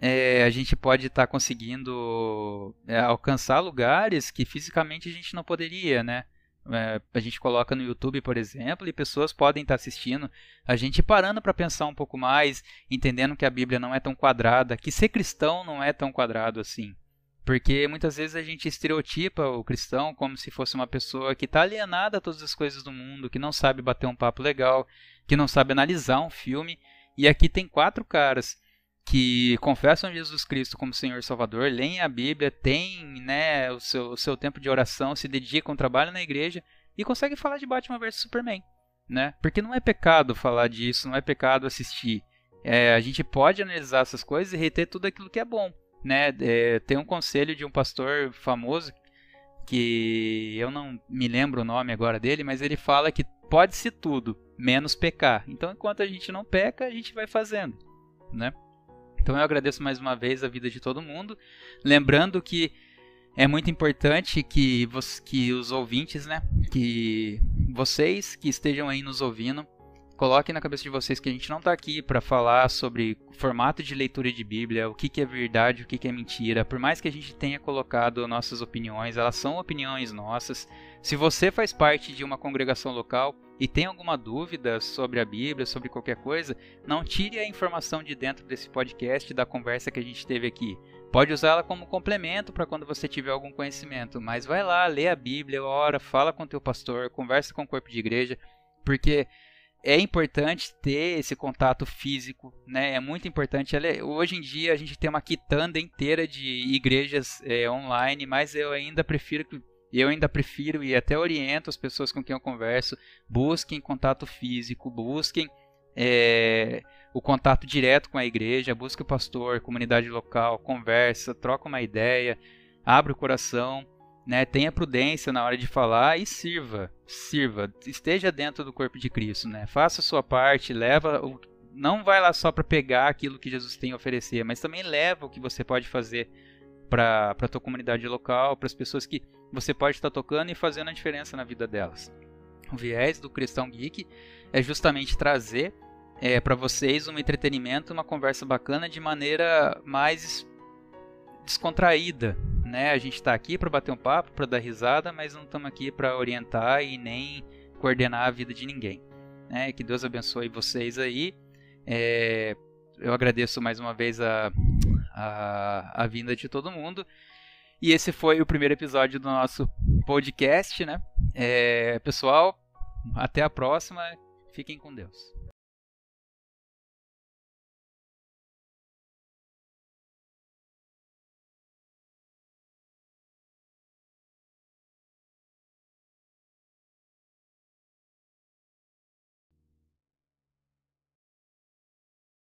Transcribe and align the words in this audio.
é, 0.00 0.44
a 0.44 0.50
gente 0.50 0.76
pode 0.76 1.08
estar 1.08 1.26
tá 1.26 1.26
conseguindo 1.26 2.74
é, 2.86 3.00
alcançar 3.00 3.58
lugares 3.58 4.30
que 4.30 4.44
fisicamente 4.44 5.08
a 5.08 5.12
gente 5.12 5.34
não 5.34 5.42
poderia, 5.42 6.02
né? 6.02 6.24
É, 6.70 7.00
a 7.14 7.20
gente 7.20 7.40
coloca 7.40 7.74
no 7.74 7.82
YouTube, 7.82 8.20
por 8.20 8.36
exemplo, 8.36 8.86
e 8.86 8.92
pessoas 8.92 9.32
podem 9.32 9.62
estar 9.62 9.72
tá 9.72 9.76
assistindo, 9.76 10.30
a 10.66 10.76
gente 10.76 11.02
parando 11.02 11.42
para 11.42 11.54
pensar 11.54 11.86
um 11.86 11.94
pouco 11.94 12.16
mais, 12.16 12.62
entendendo 12.90 13.36
que 13.36 13.46
a 13.46 13.50
Bíblia 13.50 13.80
não 13.80 13.94
é 13.94 13.98
tão 13.98 14.14
quadrada, 14.14 14.76
que 14.76 14.92
ser 14.92 15.08
cristão 15.08 15.64
não 15.64 15.82
é 15.82 15.92
tão 15.92 16.12
quadrado 16.12 16.60
assim. 16.60 16.94
Porque 17.48 17.88
muitas 17.88 18.18
vezes 18.18 18.36
a 18.36 18.42
gente 18.42 18.68
estereotipa 18.68 19.42
o 19.46 19.64
cristão 19.64 20.14
como 20.14 20.36
se 20.36 20.50
fosse 20.50 20.74
uma 20.74 20.86
pessoa 20.86 21.34
que 21.34 21.46
está 21.46 21.62
alienada 21.62 22.18
a 22.18 22.20
todas 22.20 22.42
as 22.42 22.54
coisas 22.54 22.82
do 22.82 22.92
mundo, 22.92 23.30
que 23.30 23.38
não 23.38 23.52
sabe 23.52 23.80
bater 23.80 24.06
um 24.06 24.14
papo 24.14 24.42
legal, 24.42 24.86
que 25.26 25.34
não 25.34 25.48
sabe 25.48 25.72
analisar 25.72 26.20
um 26.20 26.28
filme. 26.28 26.78
E 27.16 27.26
aqui 27.26 27.48
tem 27.48 27.66
quatro 27.66 28.04
caras 28.04 28.60
que 29.02 29.56
confessam 29.62 30.12
Jesus 30.12 30.44
Cristo 30.44 30.76
como 30.76 30.92
Senhor 30.92 31.18
e 31.18 31.22
Salvador, 31.22 31.72
leem 31.72 32.02
a 32.02 32.06
Bíblia, 32.06 32.50
têm 32.50 33.18
né, 33.22 33.72
o, 33.72 33.80
seu, 33.80 34.10
o 34.10 34.16
seu 34.18 34.36
tempo 34.36 34.60
de 34.60 34.68
oração, 34.68 35.16
se 35.16 35.26
dedicam, 35.26 35.74
trabalham 35.74 36.12
na 36.12 36.20
igreja 36.20 36.62
e 36.98 37.02
conseguem 37.02 37.34
falar 37.34 37.56
de 37.56 37.64
Batman 37.64 37.98
vs 37.98 38.16
Superman. 38.16 38.62
Né? 39.08 39.32
Porque 39.40 39.62
não 39.62 39.74
é 39.74 39.80
pecado 39.80 40.34
falar 40.34 40.68
disso, 40.68 41.08
não 41.08 41.16
é 41.16 41.22
pecado 41.22 41.66
assistir. 41.66 42.22
É, 42.62 42.94
a 42.94 43.00
gente 43.00 43.24
pode 43.24 43.62
analisar 43.62 44.00
essas 44.00 44.22
coisas 44.22 44.52
e 44.52 44.58
reter 44.58 44.86
tudo 44.86 45.06
aquilo 45.06 45.30
que 45.30 45.40
é 45.40 45.46
bom. 45.46 45.72
Né? 46.04 46.34
É, 46.40 46.78
tem 46.80 46.96
um 46.96 47.04
conselho 47.04 47.54
de 47.54 47.64
um 47.64 47.70
pastor 47.70 48.32
famoso 48.32 48.92
que 49.66 50.56
eu 50.58 50.70
não 50.70 50.98
me 51.08 51.28
lembro 51.28 51.60
o 51.60 51.64
nome 51.64 51.92
agora 51.92 52.18
dele, 52.18 52.42
mas 52.42 52.62
ele 52.62 52.76
fala 52.76 53.12
que 53.12 53.24
pode-se 53.50 53.90
tudo, 53.90 54.38
menos 54.56 54.94
pecar. 54.94 55.44
Então, 55.46 55.70
enquanto 55.72 56.02
a 56.02 56.06
gente 56.06 56.32
não 56.32 56.44
peca, 56.44 56.86
a 56.86 56.90
gente 56.90 57.12
vai 57.12 57.26
fazendo, 57.26 57.76
né? 58.32 58.52
Então, 59.20 59.36
eu 59.36 59.42
agradeço 59.42 59.82
mais 59.82 59.98
uma 59.98 60.16
vez 60.16 60.42
a 60.42 60.48
vida 60.48 60.70
de 60.70 60.80
todo 60.80 61.02
mundo, 61.02 61.36
lembrando 61.84 62.40
que 62.40 62.72
é 63.36 63.46
muito 63.46 63.70
importante 63.70 64.42
que, 64.42 64.88
que 65.24 65.52
os 65.52 65.70
ouvintes, 65.70 66.26
né, 66.26 66.42
que 66.72 67.40
vocês 67.74 68.34
que 68.34 68.48
estejam 68.48 68.88
aí 68.88 69.02
nos 69.02 69.20
ouvindo, 69.20 69.66
coloquem 70.18 70.52
na 70.52 70.60
cabeça 70.60 70.82
de 70.82 70.90
vocês 70.90 71.20
que 71.20 71.28
a 71.28 71.32
gente 71.32 71.48
não 71.48 71.58
está 71.58 71.72
aqui 71.72 72.02
para 72.02 72.20
falar 72.20 72.68
sobre 72.68 73.16
formato 73.34 73.84
de 73.84 73.94
leitura 73.94 74.32
de 74.32 74.42
Bíblia, 74.42 74.90
o 74.90 74.94
que, 74.94 75.08
que 75.08 75.20
é 75.20 75.24
verdade, 75.24 75.84
o 75.84 75.86
que, 75.86 75.96
que 75.96 76.08
é 76.08 76.12
mentira. 76.12 76.64
Por 76.64 76.76
mais 76.76 77.00
que 77.00 77.06
a 77.06 77.12
gente 77.12 77.36
tenha 77.36 77.60
colocado 77.60 78.26
nossas 78.26 78.60
opiniões, 78.60 79.16
elas 79.16 79.36
são 79.36 79.58
opiniões 79.58 80.10
nossas. 80.10 80.68
Se 81.00 81.14
você 81.14 81.52
faz 81.52 81.72
parte 81.72 82.12
de 82.12 82.24
uma 82.24 82.36
congregação 82.36 82.90
local 82.90 83.32
e 83.60 83.68
tem 83.68 83.84
alguma 83.84 84.18
dúvida 84.18 84.80
sobre 84.80 85.20
a 85.20 85.24
Bíblia, 85.24 85.64
sobre 85.64 85.88
qualquer 85.88 86.16
coisa, 86.16 86.56
não 86.84 87.04
tire 87.04 87.38
a 87.38 87.46
informação 87.46 88.02
de 88.02 88.16
dentro 88.16 88.44
desse 88.44 88.68
podcast 88.68 89.32
da 89.32 89.46
conversa 89.46 89.92
que 89.92 90.00
a 90.00 90.04
gente 90.04 90.26
teve 90.26 90.48
aqui. 90.48 90.76
Pode 91.12 91.32
usá-la 91.32 91.62
como 91.62 91.86
complemento 91.86 92.52
para 92.52 92.66
quando 92.66 92.84
você 92.84 93.06
tiver 93.06 93.30
algum 93.30 93.52
conhecimento, 93.52 94.20
mas 94.20 94.44
vai 94.44 94.64
lá, 94.64 94.84
lê 94.88 95.06
a 95.06 95.14
Bíblia, 95.14 95.62
ora, 95.62 96.00
fala 96.00 96.32
com 96.32 96.44
teu 96.44 96.60
pastor, 96.60 97.08
conversa 97.08 97.54
com 97.54 97.62
o 97.62 97.68
corpo 97.68 97.88
de 97.88 98.00
igreja, 98.00 98.36
porque 98.84 99.28
é 99.88 99.98
importante 99.98 100.74
ter 100.82 101.18
esse 101.18 101.34
contato 101.34 101.86
físico, 101.86 102.52
né? 102.66 102.92
É 102.92 103.00
muito 103.00 103.26
importante. 103.26 103.74
Hoje 104.02 104.36
em 104.36 104.40
dia 104.42 104.74
a 104.74 104.76
gente 104.76 104.98
tem 104.98 105.08
uma 105.08 105.22
quitanda 105.22 105.80
inteira 105.80 106.28
de 106.28 106.46
igrejas 106.74 107.40
é, 107.42 107.70
online, 107.70 108.26
mas 108.26 108.54
eu 108.54 108.70
ainda 108.70 109.02
prefiro 109.02 109.46
que 109.46 109.62
eu 109.90 110.08
ainda 110.08 110.28
prefiro 110.28 110.84
e 110.84 110.94
até 110.94 111.16
oriento 111.16 111.70
as 111.70 111.76
pessoas 111.78 112.12
com 112.12 112.22
quem 112.22 112.34
eu 112.34 112.40
converso, 112.40 112.98
busquem 113.26 113.80
contato 113.80 114.26
físico, 114.26 114.90
busquem 114.90 115.48
é, 115.96 116.82
o 117.14 117.22
contato 117.22 117.66
direto 117.66 118.10
com 118.10 118.18
a 118.18 118.26
igreja, 118.26 118.74
busque 118.74 119.00
o 119.00 119.06
pastor, 119.06 119.62
comunidade 119.62 120.10
local, 120.10 120.58
conversa, 120.58 121.34
troca 121.34 121.66
uma 121.66 121.80
ideia, 121.80 122.38
abre 122.84 123.12
o 123.12 123.16
coração 123.16 123.86
né, 124.28 124.44
tenha 124.44 124.70
prudência 124.70 125.32
na 125.32 125.42
hora 125.42 125.56
de 125.56 125.66
falar 125.66 126.18
e 126.18 126.26
sirva, 126.26 126.92
sirva, 127.06 127.72
esteja 127.86 128.30
dentro 128.30 128.62
do 128.62 128.74
corpo 128.74 128.98
de 128.98 129.08
Cristo, 129.08 129.48
né? 129.48 129.66
Faça 129.66 130.02
a 130.02 130.04
sua 130.04 130.22
parte, 130.22 130.74
leva 130.74 131.24
o 131.24 131.40
não 131.72 132.02
vai 132.02 132.20
lá 132.20 132.32
só 132.32 132.50
para 132.50 132.64
pegar 132.64 133.06
aquilo 133.06 133.38
que 133.38 133.48
Jesus 133.48 133.76
tem 133.76 133.92
a 133.92 133.96
oferecer, 133.96 134.44
mas 134.44 134.60
também 134.60 134.82
leva 134.82 135.24
o 135.24 135.30
que 135.30 135.38
você 135.38 135.62
pode 135.62 135.86
fazer 135.88 136.28
para 136.90 137.30
a 137.40 137.48
tua 137.48 137.60
comunidade 137.60 138.06
local, 138.08 138.56
para 138.56 138.66
as 138.66 138.74
pessoas 138.74 139.06
que 139.06 139.22
você 139.52 139.72
pode 139.72 139.96
estar 139.96 140.10
tocando 140.10 140.50
e 140.50 140.56
fazendo 140.56 140.90
a 140.90 140.92
diferença 140.92 141.36
na 141.36 141.44
vida 141.44 141.66
delas. 141.66 142.12
O 142.72 142.76
viés 142.76 143.20
do 143.20 143.30
Cristão 143.30 143.70
Geek 143.70 144.06
é 144.52 144.60
justamente 144.60 145.16
trazer 145.16 145.72
é, 146.20 146.40
para 146.40 146.56
vocês 146.56 147.06
um 147.06 147.16
entretenimento, 147.16 147.92
uma 147.92 148.04
conversa 148.04 148.44
bacana 148.44 148.88
de 148.88 148.98
maneira 148.98 149.80
mais 149.84 150.44
descontraída, 151.44 152.36
né? 152.68 152.90
A 152.90 152.98
gente 152.98 153.14
está 153.14 153.34
aqui 153.34 153.58
para 153.58 153.70
bater 153.70 153.90
um 153.90 153.96
papo, 153.96 154.32
para 154.32 154.46
dar 154.46 154.58
risada, 154.58 155.12
mas 155.12 155.34
não 155.34 155.42
estamos 155.42 155.66
aqui 155.66 155.90
para 155.90 156.16
orientar 156.16 156.82
e 156.82 156.96
nem 156.96 157.44
coordenar 157.80 158.26
a 158.26 158.30
vida 158.30 158.52
de 158.52 158.66
ninguém. 158.66 159.02
Né? 159.48 159.72
Que 159.72 159.82
Deus 159.82 160.04
abençoe 160.04 160.48
vocês 160.48 160.98
aí. 160.98 161.34
É, 161.86 162.56
eu 162.98 163.12
agradeço 163.12 163.62
mais 163.62 163.80
uma 163.80 163.94
vez 163.94 164.20
a, 164.20 164.52
a, 165.14 166.04
a 166.04 166.06
vinda 166.06 166.36
de 166.36 166.48
todo 166.48 166.70
mundo. 166.70 167.06
E 167.80 167.92
esse 167.92 168.12
foi 168.12 168.40
o 168.40 168.46
primeiro 168.46 168.74
episódio 168.74 169.20
do 169.20 169.28
nosso 169.28 169.68
podcast, 170.04 170.84
né? 170.84 171.00
É, 171.32 171.98
pessoal, 172.00 172.58
até 173.14 173.42
a 173.42 173.48
próxima. 173.48 174.02
Fiquem 174.52 174.76
com 174.76 174.92
Deus. 174.92 175.37